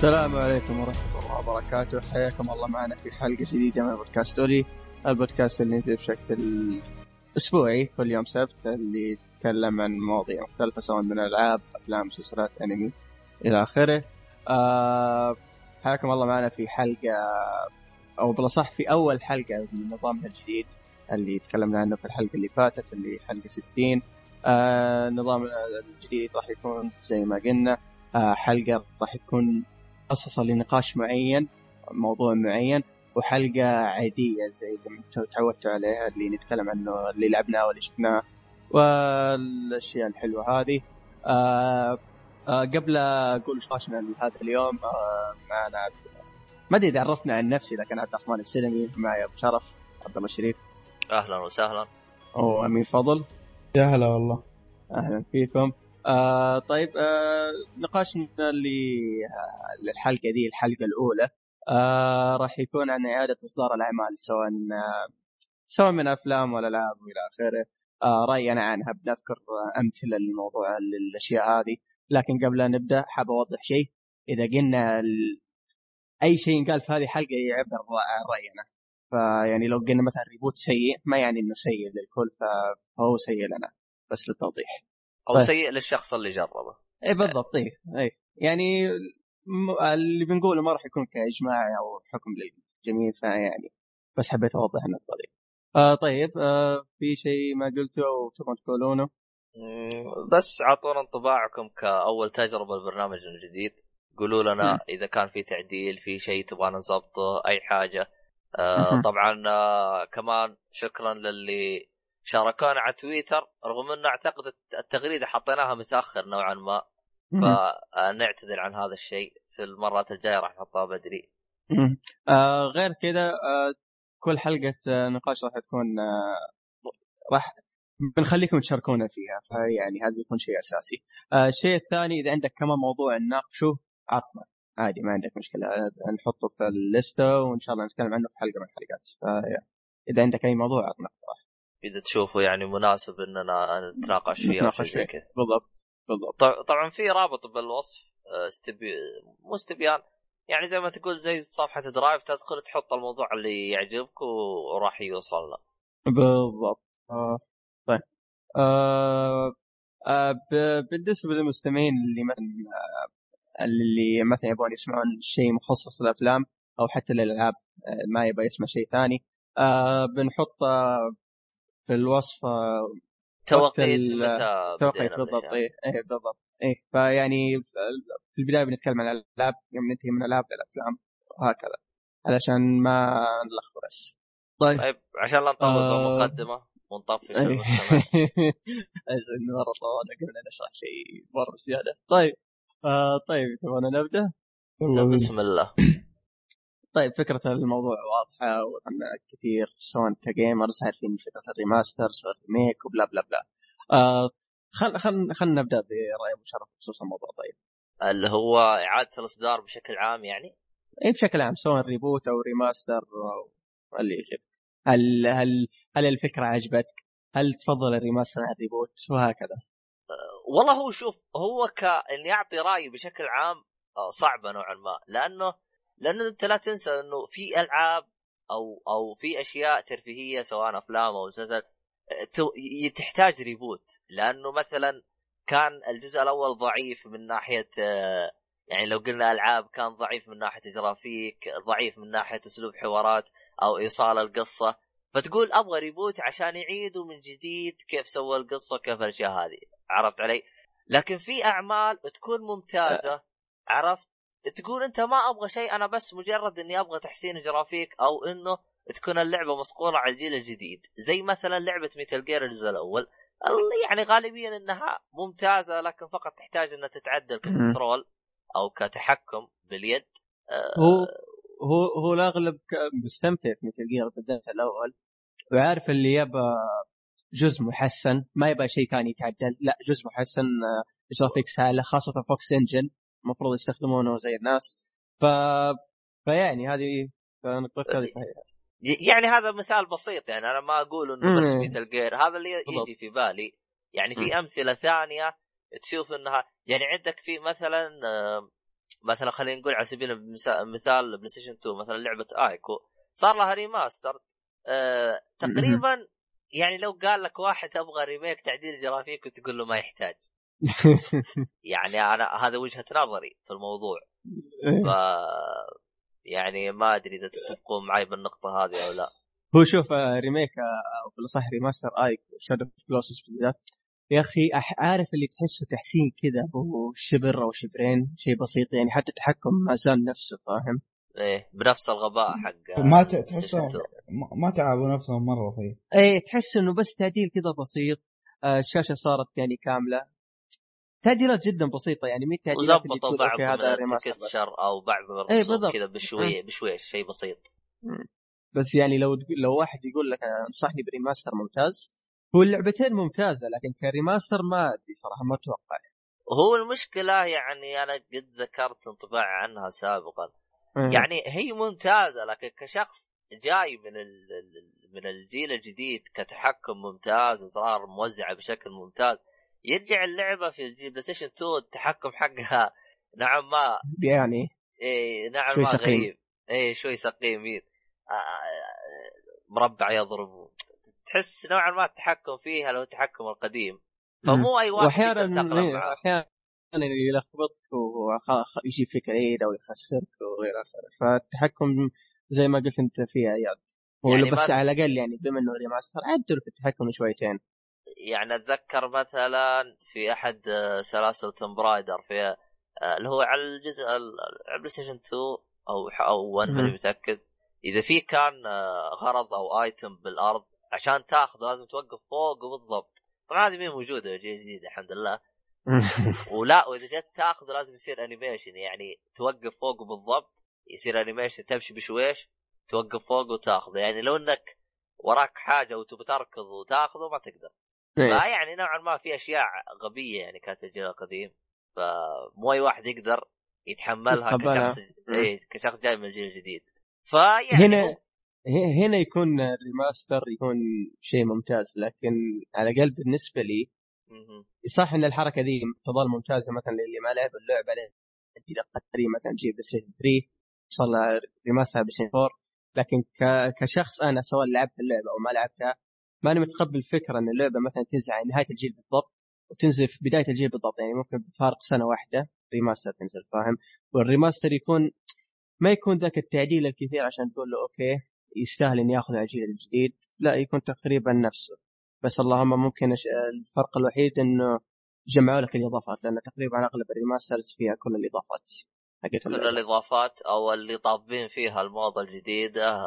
[0.00, 2.00] السلام عليكم ورحمة الله وبركاته.
[2.00, 4.64] حياكم الله معنا في حلقة جديدة من بودكاست أولي.
[5.06, 6.36] البودكاست اللي ينزل بشكل
[7.36, 12.90] أسبوعي كل يوم سبت اللي يتكلم عن مواضيع مختلفة سواء من ألعاب أفلام مسلسلات أنمي
[13.44, 14.04] إلى آخره.
[14.48, 15.36] آه
[15.84, 17.16] حياكم الله معنا في حلقة
[18.18, 20.66] أو بالأصح في أول حلقة من نظامنا الجديد
[21.12, 24.02] اللي تكلمنا عنه في الحلقة اللي فاتت اللي حلقة 60
[24.44, 25.48] آه النظام
[26.02, 27.78] الجديد راح يكون زي ما قلنا.
[28.14, 29.64] آه حلقة راح تكون
[30.10, 31.48] مخصصة لنقاش معين
[31.90, 32.82] موضوع معين
[33.14, 38.22] وحلقة عادية زي اللي تعودتوا عليها اللي نتكلم عنه اللي لعبناه واللي شفناه
[38.70, 40.80] والأشياء الحلوة هذه.
[41.26, 41.98] آه
[42.48, 45.78] آه قبل أقول إيش نقاشنا هذا اليوم آه معنا
[46.70, 49.62] ما أدري إذا عرفنا عن نفسي لكن عبد الرحمن السلمي معي أبو شرف
[50.06, 50.56] عبد الله الشريف.
[51.10, 51.86] أهلا وسهلا.
[52.34, 53.24] وامين فضل.
[53.76, 54.42] يا هلا والله.
[54.92, 55.72] أهلا فيكم.
[56.06, 58.52] آه طيب آه نقاشنا آه
[59.82, 61.28] للحلقة دي الحلقة الأولى
[61.68, 65.08] آه راح يكون عن إعادة إصدار الأعمال سواء آه
[65.68, 67.66] سواء من أفلام ولا العاب وإلى آخره.
[68.02, 71.76] آه راينا عنها بنذكر آه أمثلة للموضوع للأشياء هذه.
[72.10, 73.90] لكن قبل ان نبدأ حاب أوضح شيء؟
[74.28, 75.40] إذا قلنا ال...
[76.22, 77.76] أي شيء ينقال في هذه الحلقة يعبر
[78.10, 78.64] عن راينا
[79.10, 82.30] فيعني لو قلنا مثلا reboot سيء ما يعني إنه سيء للكل
[82.96, 83.70] فهو سيء لنا.
[84.10, 84.89] بس للتوضيح.
[85.30, 85.44] أو طيب.
[85.44, 88.88] سيء للشخص اللي جربه اي بالضبط اي اي يعني
[89.94, 93.72] اللي بنقوله ما راح يكون كإجماع أو حكم للجميع فيعني
[94.18, 95.30] بس حبيت أوضح النقطة دي
[95.76, 99.08] آه طيب آه في شيء ما قلته أو تبغون تقولونه؟
[100.32, 103.72] بس أعطونا انطباعكم كأول تجربة للبرنامج الجديد
[104.18, 104.78] قولوا لنا م.
[104.88, 108.06] إذا كان في تعديل في شيء تبغانا نظبطه أي حاجة
[108.58, 111.89] آه طبعا آه كمان شكرا للي
[112.24, 116.82] شاركونا على تويتر رغم إنه أعتقد التغريدة حطيناها متأخر نوعا ما
[117.32, 121.30] فنعتذر عن هذا الشيء في المرات الجاية راح نحطها بدري.
[122.28, 123.72] آه غير كذا آه
[124.18, 126.36] كل حلقة نقاش راح تكون آه
[127.32, 127.54] راح
[128.16, 131.02] بنخليكم تشاركونا فيها فيعني هذا بيكون شيء أساسي.
[131.32, 134.44] آه الشيء الثاني إذا عندك كمان موضوع نناقشه عطنا
[134.78, 135.66] عادي ما عندك مشكلة
[136.14, 140.54] نحطه في الليسته وإن شاء الله نتكلم عنه في حلقة من الحلقات فاذا عندك أي
[140.54, 141.49] موضوع عطنا اقتراح.
[141.84, 145.70] إذا تشوفوا يعني مناسب اننا نتناقش فيه نتناقش فيه بالضبط
[146.08, 148.10] بالضبط طبعا في رابط بالوصف
[148.48, 148.94] استبي...
[149.42, 150.00] مو استبيان
[150.48, 155.58] يعني زي ما تقول زي صفحة درايف تدخل تحط الموضوع اللي يعجبك وراح يوصل له
[156.06, 157.38] بالضبط آه.
[157.86, 158.00] طيب
[158.56, 159.54] آه.
[160.06, 160.34] آه
[160.90, 162.46] بالنسبة للمستمعين اللي مثلا
[163.60, 166.44] اللي مثلا يبغون يسمعون شيء مخصص للأفلام
[166.80, 167.54] أو حتى للألعاب
[168.08, 169.22] ما يبغى يسمع شيء ثاني
[169.58, 170.56] آه بنحط
[171.86, 172.40] في الوصف
[173.46, 175.44] توقيت متى توقيت بالضبط.
[175.52, 176.36] اي إيه بالضبط.
[176.62, 177.62] إيه فيعني
[178.34, 180.98] في البداية بنتكلم عن الألعاب يوم ننتهي من الألعاب للأفلام
[181.40, 181.76] وهكذا
[182.26, 183.14] علشان ما
[183.44, 184.18] نلخبط بس.
[184.60, 184.78] طيب.
[184.78, 186.18] طيب عشان لا نطول آه...
[186.18, 188.02] بمقدمه ونطفش المستمع.
[189.36, 191.98] انه مره طولنا قبل نشرح شيء مرة زيادة.
[192.08, 192.34] طيب.
[192.84, 194.32] آه طيب تبغى نبدأ؟
[195.14, 195.74] بسم الله.
[196.92, 198.98] طيب فكرة الموضوع واضحة وأن
[199.32, 203.46] كثير سواء ك gamers عارفين فكرة ال remasters وال remake و bla bla bla.
[203.92, 204.30] آه
[204.72, 207.28] خل خل خلينا نبدأ برأي أبو شرف بخصوص الموضوع.
[207.38, 207.54] طيب.
[208.10, 210.56] اللي هو إعادة الإصدار بشكل عام يعني؟
[211.04, 211.54] اي بشكل عام.
[211.54, 213.50] سواء reboot أو remaster أو
[214.00, 214.50] اللي يعجبك
[214.86, 219.56] هل هل هل الفكرة عجبتك؟ هل تفضل ال remaster عن ال reboot؟ وهكذا؟
[220.10, 223.56] أه والله هو شوف هو كان يعطي رأي بشكل عام
[224.20, 224.98] صعبة نوعا ما.
[225.08, 225.54] لأنه
[226.00, 228.04] لأنه أنت لا تنسى إنه في ألعاب
[228.50, 231.62] أو أو في أشياء ترفيهية سواء أفلام أو مسلسل
[232.96, 235.02] تحتاج reboot لأنه مثلا
[235.46, 237.68] كان الجزء الأول ضعيف من ناحية
[238.68, 243.24] يعني لو قلنا ألعاب كان ضعيف من ناحية جرافيك ضعيف من ناحية أسلوب حوارات
[243.62, 244.76] أو إيصال القصة.
[245.14, 249.58] فتقول أبغى reboot عشان يعيدوا من جديد كيف سوى القصة كيف الأشياء هذه.
[249.90, 250.42] عرفت علي؟
[250.88, 253.22] لكن في أعمال تكون ممتازة
[253.68, 254.09] عرفت؟
[254.56, 258.58] تقول أنت ما أبغى شيء أنا بس مجرد إني أبغى تحسين جرافيك أو إنه
[258.94, 260.86] تكون اللعبة مصقوله على الجيل الجديد.
[260.98, 263.06] زي مثلا لعبة ميتال جير الجزء الأول.
[263.88, 268.04] يعني غالبيا إنها ممتازة لكن فقط تحتاج إنها تتعدل control
[268.56, 270.04] أو كتحكم باليد.
[270.78, 271.06] هو
[271.62, 272.58] هو هو الأغلب
[273.04, 274.94] مستمتع في ميتال جير بالذات الأول.
[275.52, 276.54] وعارف اللي يبى
[277.32, 279.56] جزء محسن ما يبغى شيء ثاني يتعدل.
[279.60, 280.44] لا جزء محسن
[281.20, 282.90] graphics اعلى خاصة Fox Engine
[283.24, 284.78] المفروض يستخدمونه زي الناس.
[285.20, 285.24] ف
[286.24, 287.08] فيعني هذه
[287.44, 288.42] نقطتك هذه صحيحة.
[288.80, 292.94] يعني هذا مثال بسيط يعني أنا ما أقول إنه بس ميتل جير هذا اللي يجي
[292.98, 293.52] في بالي.
[293.92, 295.36] يعني في أمثلة ثانية
[295.82, 297.90] تشوف إنها يعني عندك في مثلا
[299.04, 302.78] مثلا خلينا نقول على سبيل المثال PlayStation 2 مثلا لعبة Ico.
[303.14, 304.18] صار لها remaster
[304.66, 306.06] آه تقريبا
[306.52, 310.14] يعني لو قال لك واحد أبغى remake تعديل جرافيك وتقول له ما يحتاج.
[311.64, 313.96] يعني أنا هذا وجهة نظري في الموضوع.
[314.64, 314.82] إيه.
[314.82, 314.86] ف
[316.24, 319.08] يعني ما أدري إذا تتفقون معي بالنقطة هذه أو لا.
[319.56, 323.54] هو شوف آه، remake آه، أو بالاصح remaster Ico Shadow of Colossus بالذات
[324.10, 329.08] يا أخي عارف اللي تحسه تحسين كذا هو شبر أو شبرين شيء بسيط يعني حتى
[329.08, 330.80] التحكم ما زال نفسه فاهم؟
[331.18, 333.82] إيه بنفس الغباء حق ما ت- PlayStation تحسهم 2.
[334.08, 335.76] ما- ما تعبوا نفسهم مرة فيه.
[336.00, 337.98] إيه تحس إنه بس تعديل كذا بسيط
[338.44, 340.02] آه، الشاشة صارت يعني كاملة.
[341.02, 344.16] تعديلات جدا بسيطة يعني مي التعديلات اللي تقول بعض من هذا remaster بس.
[344.16, 345.72] ال texture أو بعض إيه، الرسوم بالضبط.
[345.72, 347.38] كذا بشوي بشويش شيء بسيط
[348.52, 351.90] بس يعني لو لو واحد يقول لك أنصحني ب remaster ممتاز
[352.36, 355.76] هو اللعبتين ممتازة لكن ك remaster ما أدري صراحة ما أتوقع
[356.26, 360.24] وهو المشكلة يعني أنا قد ذكرت انطباع عنها سابقا
[360.76, 360.90] إيه.
[360.94, 363.92] يعني هي ممتازة لكن كشخص جاي من
[364.94, 369.18] من الجيل الجديد كتحكم ممتاز ازرار موزعة بشكل ممتاز
[369.64, 372.72] يرجع اللعبة في الجيل PlayStation 2 التحكم حقها
[373.16, 373.78] نوعا ما.
[374.02, 374.48] يعني
[374.82, 376.00] إيه نوعا شوي ما سقيم.
[376.00, 376.18] غريب.
[376.50, 377.62] إيه شوي سقيم إيه.
[378.10, 380.50] آه، مربع يضرب.
[381.06, 383.80] تحس نوعا ما التحكم فيها لو التحكم القديم.
[384.26, 385.94] فمو أي واحد واحيانا معاه.
[385.94, 386.26] أحيانا
[387.08, 387.72] يلخبطك
[388.64, 390.88] ويجيب فيك العيد أو يخسرك وغير آخره.
[391.00, 391.90] فالتحكم
[392.30, 396.00] زي ما قلت أنت فيها هو يعني يعني بس على الأقل يعني بما إنه remaster
[396.04, 397.38] عدلوا في التحكم شويتين.
[398.08, 402.36] يعني أتذكر مثلا في أحد آه، سلاسل Tomb Raider في
[402.82, 404.16] آه، اللي هو على الجزء ال-
[404.48, 405.02] على PlayStation 2
[405.68, 406.72] أو أو 1 ماني.
[406.72, 407.20] متأكد.
[407.64, 412.90] إذا في كان آه، غرض أو item بالأرض عشان تاخذه لازم توقف فوق بالضبط
[413.28, 415.20] طبعا هذه مي موجودة جديد جديد الحمد لله.
[416.32, 420.30] ولا وإذا جيت تاخذه لازم يصير animation يعني توقف فوقه بالضبط
[420.66, 422.28] يصير animation تمشي بشويش
[422.68, 423.78] توقف فوق وتاخذه.
[423.78, 424.56] يعني لو إنك
[424.98, 427.48] وراك حاجة وتبي تركض وتاخذه ما تقدر.
[427.94, 429.44] فيعني نوعا ما في أشياء
[429.84, 431.30] غبية يعني كانت الجيل القديم
[431.76, 433.24] فمو أي واحد يقدر
[433.66, 434.30] يتحملها.
[434.68, 434.78] كشخص
[435.08, 436.60] إيه كشخص جاي من الجيل الجديد
[437.04, 437.96] فيعني هنا هو-
[438.86, 440.56] هنا يكون ال remaster يكون
[441.00, 442.12] شيء ممتاز لكن
[442.54, 443.70] على الأقل بالنسبة لي.
[444.76, 447.72] صح إن الحركة دي تظل ممتازة مثلا للي ما لعب اللعبه
[448.36, 450.28] الجيل القديم مثلا جيب PlayStation 3
[450.68, 452.30] صار remaster PlayStation 4
[452.76, 453.02] لكن.
[453.60, 455.74] كشخص أنا سواء لعبت اللعبة أو ما لعبتها
[456.22, 459.12] ماني متقبل فكرة إن اللعبة مثلا تنزل على نهاية الجيل بالضبط
[459.50, 463.56] وتنزل في بداية الجيل بالضبط يعني ممكن بفارق سنة واحدة remaster تنزل فاهم
[463.92, 464.90] وال remaster يكون
[465.60, 468.06] ما يكون ذاك التعديل الكثير عشان تقول له okay
[468.36, 471.56] يستاهل إني ياخذ على الجيل الجديد لا يكون تقريبا نفسه
[472.02, 474.60] بس اللهم ممكن الفرق الوحيد إنه
[475.06, 478.50] جمعوا لك الإضافات لأن تقريبا أغلب ال remasters فيها كل الإضافات
[479.02, 479.48] حقت كل.
[479.48, 482.78] الإضافات أو اللي طابين فيها الموضة الجديدة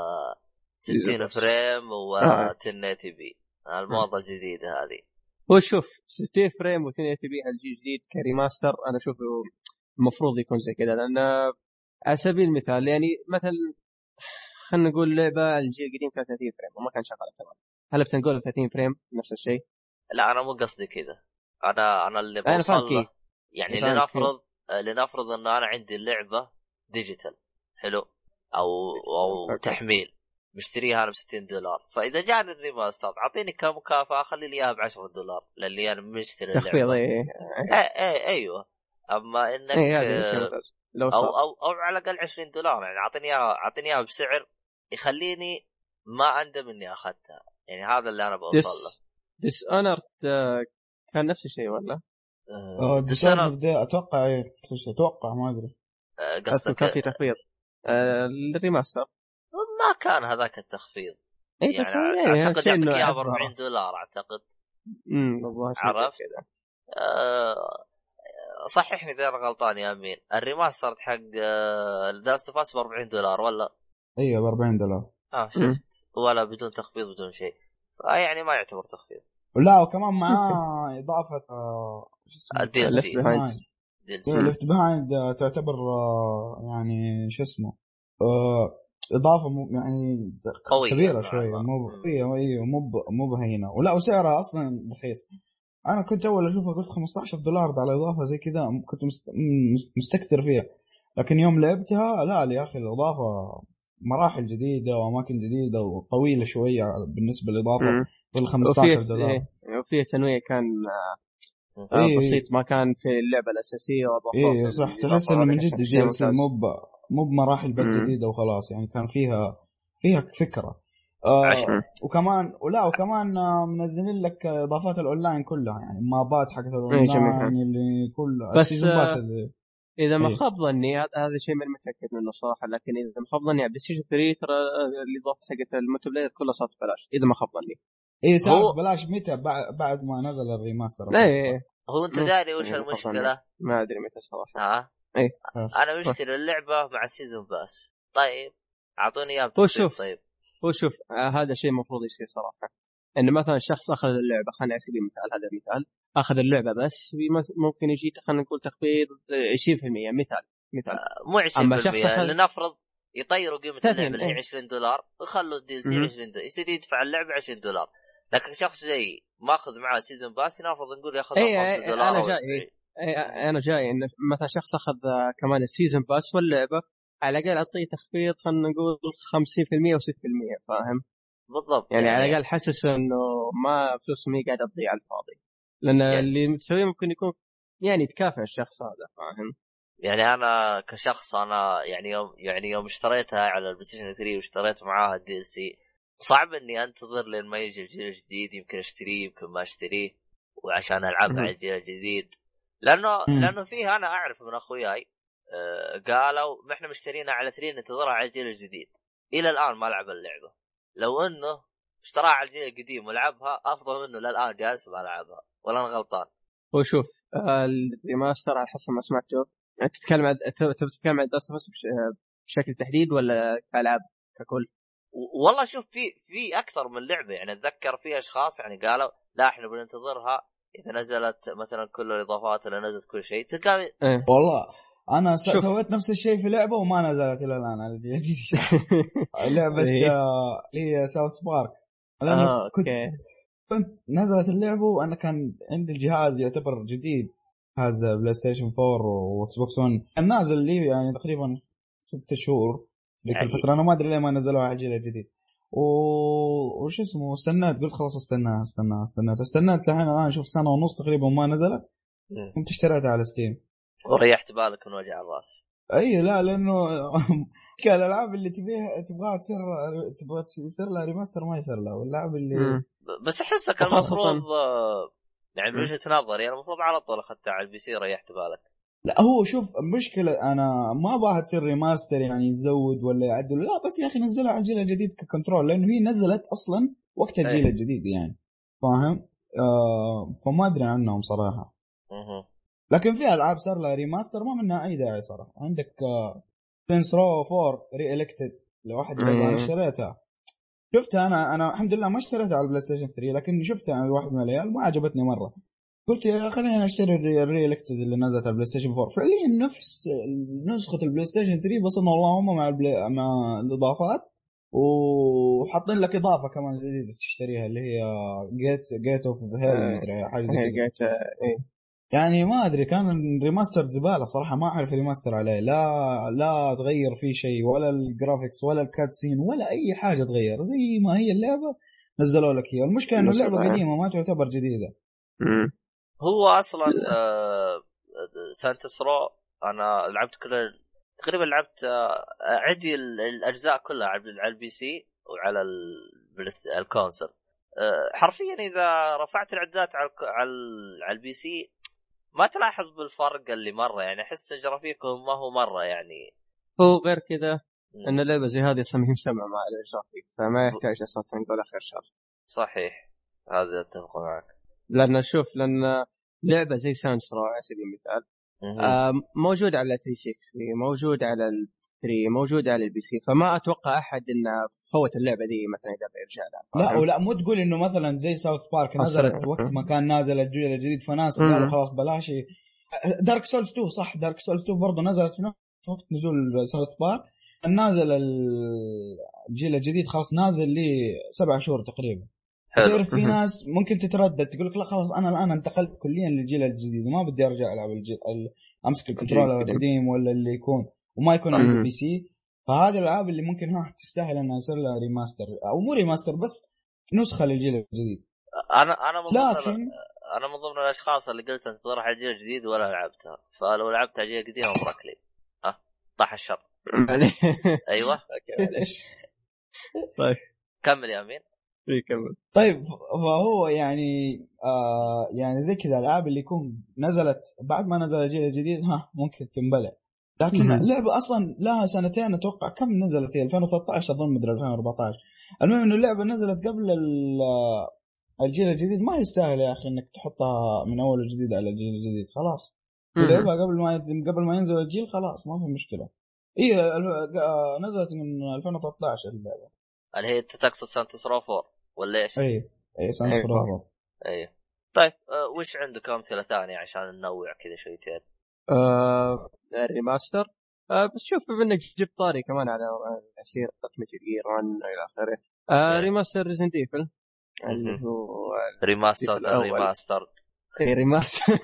[0.84, 1.34] 60 بالضبط.
[1.34, 2.52] frame و آه.
[2.52, 5.00] 1080 p الموضة الجديدة هذه
[5.52, 9.20] هو شوف 60 frame و 1080 p على الجيل الجديد ك remaster أنا اشوفه
[10.00, 11.18] المفروض يكون زي كذا لأن
[12.06, 13.52] على سبيل المثال يعني مثلا
[14.70, 17.54] خلينا نقول لعبة الجيل القديم كانت 30 frame وما كان شغاله تمام
[17.94, 19.66] هل بتنقول 30 frame نفس الشيء؟
[20.14, 21.22] لا أنا مو قصدي كذا
[21.66, 23.08] أنا أنا اللي بوصل.
[23.52, 26.50] يعني أنا فاهم لنفرض آه، لنفرض انه أنا عندي اللعبه
[26.90, 27.36] digital
[27.78, 28.08] حلو
[28.56, 29.58] أو أو.
[29.58, 30.14] تحميل
[30.54, 31.80] مشتريها أنا ب 60 دولار.
[31.96, 36.54] فإذا جاني ال remaster أعطيني كمكافأة خلي لي إياها ب 10 دولار للي أنا مشتري
[36.54, 37.22] تخفيض اللعبه اي
[37.72, 38.66] اي اي أيوه.
[39.12, 40.60] أما إنك اي شيء آه،.
[40.94, 44.48] لو أو أو أو على الأقل 20 دولار يعني أعطيني إياها أعطيني إياها بسعر
[44.92, 45.68] يخليني
[46.06, 47.44] ما أندم إني أخذتها.
[47.68, 48.92] يعني هذا اللي أنا بوصل له.
[49.40, 50.02] Dishonored
[51.14, 52.00] كان نفس الشيء ولا؟
[52.50, 55.76] آه، Dishonored Dishonored، بدي أتوقع إيه نفس الشيء أتوقع ما أدري.
[56.20, 57.36] آه، قصدك كان في تخفيض.
[57.86, 59.06] آه، ال remaster
[59.84, 61.14] ما كان هذاك التخفيض.
[61.62, 63.32] بس يعني يعني أعتقد يعطيك اياها ب أكبر.
[63.32, 64.40] 40 دولار أعتقد.
[65.12, 65.42] امم
[65.78, 66.46] عرفت؟ كذا.
[66.98, 67.86] أه
[68.68, 70.18] صححني إذا أنا غلطان يا أمين.
[70.34, 71.20] ال remaster حق
[72.24, 73.70] Last of Us ب 40 دولار ولا؟
[74.20, 75.10] أيوه ب 40 دولار.
[75.34, 75.84] آه شفت.
[76.18, 77.56] ولا بدون تخفيض بدون شيء.
[78.06, 79.22] يعني ما يعتبر تخفيض.
[79.56, 84.42] لا وكمان معاه إضافة آه، شو اسمه؟ Left سي.
[84.42, 87.74] Left Behind تعتبر آه، يعني شو اسمه؟
[88.22, 90.32] آه، إضافة مو يعني
[90.72, 91.52] قوية كبيرة شوية.
[91.62, 91.90] مو.
[92.06, 95.28] أيوه أيوه مو ب- مو بهينة ولا وسعرها أصلا رخيص
[95.88, 99.30] أنا كنت أول أشوفها قلت 15 دولار على إضافة زي كذا كنت مست-
[99.74, 100.64] مست- مستكثر فيها
[101.18, 103.62] لكن يوم لعبتها لا يا أخي الإضافة
[104.02, 107.86] مراحل جديدة وأماكن جديدة وطويلة شوية بالنسبة للإضافة
[108.36, 109.48] وفيه 15 دولار إيه،
[109.80, 110.64] وفيه تنويع كان
[111.78, 112.18] آه، آه إيه.
[112.18, 116.00] بسيط ما كان في اللعبة الأساسية واضافات إيه صح تحس إنه من جد كانت شيء
[117.10, 117.86] مو بمراحل بس.
[117.86, 119.58] جديدة وخلاص يعني كان فيها
[120.00, 120.84] فيها فكرة
[121.26, 121.56] آه.
[122.04, 126.74] وكمان ولا وكمان آه، منزلين لك آه، إضافات الأونلاين كلها يعني مابات حقت إيه،.
[126.74, 129.52] الأونلاين اللي كل بس، آه، pass اللي
[130.00, 130.36] إذا ما إيه.
[130.36, 133.70] خاب ظني هذا هذا شيء ماني متأكد منه صراحة لكن إذا ما خاب ظني على
[133.70, 134.56] PlayStation 3 ترى
[135.08, 137.76] الإضافة حقت multiplayer كلها صارت ببلاش إذا ما خاب ظني
[138.24, 142.20] اي صار هو- بلاش متى بعد, بعد ما نزل remaster إيه هو أنت.
[142.20, 145.30] داري وش المشكلة؟ ما أدري متى صراحة ها؟ إيه.
[145.76, 148.52] أنا مشتري اللعبة مع season pass طيب
[149.00, 149.98] أعطوني اياه هو شوف.
[149.98, 150.20] طيب
[150.66, 152.74] هو شوف آه هذا الشيء المفروض يصير صراحة
[153.18, 155.86] إن مثلا شخص أخذ اللعبة خلينا على سبيل المثال هذا المثال
[156.18, 160.44] أخذ اللعبة بس بيمث- ممكن يجي خلينا نقول تخفيض 20% مثال
[160.74, 162.76] مثال مو 20% أما شخص أخذ- لنفرض
[163.16, 164.38] يطيروا قيمة 30 اللعبة اللي هي إيه.
[164.38, 166.04] 20 دولار ويخلوا الدي سي مم.
[166.04, 167.90] 20 دولار يصير يدفع اللعبة 20 دولار
[168.34, 172.20] لكن شخص جاي ماخذ معاه سيزون باس نفرض نقول ياخذ إيه، 5 إيه، دولار أنا
[172.20, 172.50] أو جاي، 20.
[172.52, 172.70] إيه،
[173.50, 174.00] أنا جاي إن
[174.32, 176.82] مثلا شخص أخذ آه، كمان السيزون باس واللعبة
[177.22, 178.98] على الأقل أعطيه تخفيض خلينا نقول
[179.36, 181.02] 50% و6% فاهم؟
[181.50, 185.40] بالضبط يعني, على الأقل حسس إنه ما فلوس ما قاعدة تضيع على الفاضي
[185.82, 187.34] لأن يعني- اللي تسويه ممكن يكون
[187.82, 189.54] يعني تكافئ الشخص هذا فاهم؟
[190.00, 195.16] يعني أنا كشخص أنا يعني يوم يعني يوم اشتريتها على ال PlayStation 3 واشتريت معاها
[195.16, 195.78] ال DLC
[196.20, 200.10] صعب إني أنتظر لين ما يجي الجيل الجديد يمكن أشتريه يمكن ما أشتريه
[200.64, 201.40] وعشان ألعبها مهم.
[201.40, 202.30] على الجيل الجديد
[202.84, 203.42] لأنه مم.
[203.42, 205.06] لأنه فيه أنا أعرف من أخوياي
[205.54, 208.88] آه، قالوا ما إحنا مشترينها على 3 ننتظرها على الجيل الجديد.
[209.34, 210.54] إلى الآن ما لعب اللعبة.
[210.96, 211.64] لو إنه
[212.04, 216.26] اشتراها على الجيل القديم ولعبها أفضل منه للآن جالس ما لعبها ولا أنا غلطان.
[216.74, 219.46] وشوف آه، ال remaster على حسب ما سمعت جو
[219.78, 221.82] يعني تتكلم عن تبي تتكلم عن داست بش...
[222.48, 224.00] بشكل تحديد ولا كالعاب
[224.40, 224.68] ككل؟
[225.12, 227.34] والله شوف في في أكثر من لعبة.
[227.34, 230.42] يعني أتذكر في أشخاص يعني قالوا لا إحنا بننتظرها
[230.80, 234.26] إذا نزلت مثلا كل الإضافات اللي نزلت كل شيء تلقى إيه.
[234.30, 234.66] والله
[235.12, 235.62] أنا س- شوف.
[235.62, 238.22] سويت نفس الشيء في لعبة وما نزلت إلى الآن على الجديد
[239.58, 240.12] لعبة إيه.
[240.12, 241.72] آه، اللي هي South Park
[242.22, 243.12] آه كنت أوكي.
[243.70, 247.30] كنت نزلت اللعبة وأنا كان عندي الجهاز يعتبر جديد.
[247.78, 249.06] جهاز PlayStation 4
[249.40, 251.58] و Xbox 1 كان نازل لي يعني تقريبا
[252.02, 252.86] ست شهور.
[253.28, 255.28] ذيك يعني- الفترة أنا ما أدري ليه ما نزلوها على الجيل الجديد.
[255.78, 261.30] وش اسمه استنيت قلت خلاص استناها استناها استنيت استنيت لحين الآن شوف سنة ونص تقريبا
[261.30, 261.84] ما نزلت.
[262.56, 263.62] كنت اشتريتها على Steam
[264.06, 265.50] وريحت بالك من وجع الراس.
[265.94, 266.74] أي لا لأنه
[267.84, 269.58] كان الألعاب اللي تبيها تبغاها تصير
[270.20, 271.94] تبغى يصير لها remaster ما يصير لها.
[271.94, 272.84] والالعاب اللي مم.
[273.28, 275.10] بس احسك المفروض آه،
[275.56, 275.84] يعني من.
[275.84, 278.73] وجهة نظري أنا المفروض على طول أخذتها على ال PC ريحت بالك.
[279.06, 284.00] لا هو شوف المشكلة أنا ما أبغاها تصير remaster يعني يزود ولا يعدل لا بس
[284.00, 287.70] يا أخي نزلها على الجيل الجديد ك control لأنه هي نزلت أصلا وقت الجيل أي.
[287.70, 288.36] الجديد يعني
[288.82, 289.26] فاهم؟
[289.60, 291.76] آه فما أدري عنهم صراحة
[292.12, 292.44] مهم.
[292.92, 296.44] لكن في ألعاب صار لها remaster ما منها أي داعي صراحة عندك آه
[296.88, 299.20] Saints Row 4 Re-Elected لو واحد.
[299.20, 300.18] أنا اشتريتها
[300.96, 304.32] شفتها أنا أنا الحمد لله ما اشتريتها على ال PlayStation 3 لكن شفتها عند واحد
[304.32, 305.54] من العيال ما عجبتني مرة
[306.08, 309.66] قلت يا خليني اشتري ال Re- ال Re-Elected اللي نزلت على ال PlayStation 4 فعليا
[309.66, 310.10] نفس
[310.76, 314.22] نسخة ال PlayStation 3 بس انه اللهم مع ال Play مع الإضافات
[314.72, 318.02] وحاطين لك إضافة كمان جديدة تشتريها اللي هي
[318.54, 321.08] Gat Gat out of Hell مدري حاجة زي كذا.
[321.44, 321.58] إيه
[322.14, 325.86] يعني ما أدري كان ال remaster زبالة صراحة ما أعرف remaster عليه لا
[326.38, 331.00] لا تغير فيه شيء ولا ال graphics ولا ال cutscene ولا أي حاجة تغير زي
[331.06, 331.76] ما هي اللعبة
[332.20, 333.58] نزلوا لك هي المشكلة إنه اللعبة.
[333.74, 334.94] قديمة ما تعتبر جديدة.
[336.22, 337.84] هو أصلا آه
[338.54, 339.30] Saints Row
[339.64, 340.80] أنا لعبت كل
[341.18, 345.62] تقريبا لعبت آه عندي ال- الأجزاء كلها على ال PC وعلى
[346.78, 347.30] ال console.
[347.78, 351.72] آه حرفيا إذا رفعت الاعدادات على على ال- على ال PC
[352.34, 356.34] ما تلاحظ بالفرق اللي مرة يعني أحس الجرافيكهم ما هو مرة يعني.
[356.82, 357.62] هو غير كذا
[358.08, 361.80] إن اللعبة زي هذه أصلا ما هي مسمعه مع الجرافيك فما يحتاج أصلا نقول خير
[361.82, 362.12] شر.
[362.46, 363.10] صحيح.
[363.52, 364.46] هذا أتفق معك.
[364.90, 366.06] لأن شوف لأن
[366.44, 368.22] لعبة زي Saints Row على سبيل المثال.
[368.84, 371.68] آه موجود على 360 موجود على ال
[372.02, 374.52] 3 موجود على ال PC فما أتوقع أحد إنه
[374.94, 378.62] فوت اللعبة دي مثلا إذا بيرجع لها لا؟ ولا مو تقول إنه مثلا زي South
[378.74, 379.48] Park نزلت أصلاً.
[379.50, 381.40] وقت ما كان نازل الجيل الجديد فناس.
[381.40, 382.32] قالوا خلاص بلاش
[383.22, 385.56] Dark Souls 2 صح Dark Souls 2 برضه نزلت في نفس
[385.90, 387.22] وقت نزول South Park
[387.68, 389.18] نازل ال-
[389.50, 392.26] الجيل الجديد خلاص نازل لي سبع شهور تقريبا
[392.76, 392.88] حلو.
[392.88, 393.26] تعرف في.
[393.26, 397.46] ناس ممكن تتردد تقول لك لا خلاص أنا الآن انتقلت كليا للجيل الجديد وما بدي
[397.46, 398.54] أرجع ألعب الجيل ال-
[398.88, 400.08] أمسك ال controller القديم.
[400.08, 401.84] ولا اللي يكون وما يكون عندي مم.
[401.84, 402.30] PC.
[402.68, 406.70] فهذه الألعاب اللي ممكن ها تستاهل إنها يصير لها remaster أو مو remaster بس
[407.14, 408.24] نسخة للجيل الجديد.
[408.74, 409.82] أنا أنا من لكن
[410.38, 413.38] أنا من ضمن الأشخاص اللي قلت انتظر على الجيل الجديد ولا لعبتها.
[413.60, 415.16] فلو لعبت على الجيل القديم امرك لي
[415.66, 415.80] ها؟
[416.18, 416.58] طاح الشر.
[417.90, 418.20] أيوه.
[418.60, 419.04] معليش.
[420.18, 420.36] طيب
[420.84, 421.40] كمل يا أمين.
[422.08, 422.36] كمل.
[422.54, 428.44] طيب فهو يعني آه يعني زي كذا الألعاب اللي يكون نزلت بعد ما نزل الجيل
[428.44, 429.92] الجديد ها ممكن تنبلع.
[430.42, 430.72] لكن.
[430.72, 435.18] اللعبة أصلا لها سنتين أتوقع كم نزلت هي؟ 2013 أظن مدري 2014
[435.62, 437.42] المهم إنه اللعبة نزلت قبل ال-
[438.42, 439.02] الجيل الجديد.
[439.02, 442.76] ما يستاهل يا أخي إنك تحطها من أول وجديد على الجيل الجديد خلاص.
[443.18, 443.98] لعبها قبل ما
[444.32, 446.10] قبل ما ينزل الجيل خلاص ما في مشكلة.
[446.60, 449.68] اي آه، نزلت من 2013 اللعبة.
[450.18, 451.64] اللي هي تقصد Saints Row 4
[451.96, 452.70] ولا إيش؟ اي
[453.00, 453.42] اي Saints.
[453.42, 453.82] Four
[454.26, 454.50] أيوه
[454.94, 458.20] طيب آه وش عندك امثله ثانية عشان ننوع كذا شويتين؟
[458.70, 460.46] آه ال remaster
[460.92, 462.84] آه بس شوف بما إنك جبت طاري كمان على
[463.46, 465.38] سيرة Metal Gear 1 إلى آخره
[465.70, 466.04] آه نعم.
[466.04, 467.10] remaster Resident Evil
[467.64, 468.04] اللي مهم.
[468.06, 468.54] هو
[468.84, 469.42] remaster.
[469.62, 470.26] remaster
[470.82, 471.54] اي remaster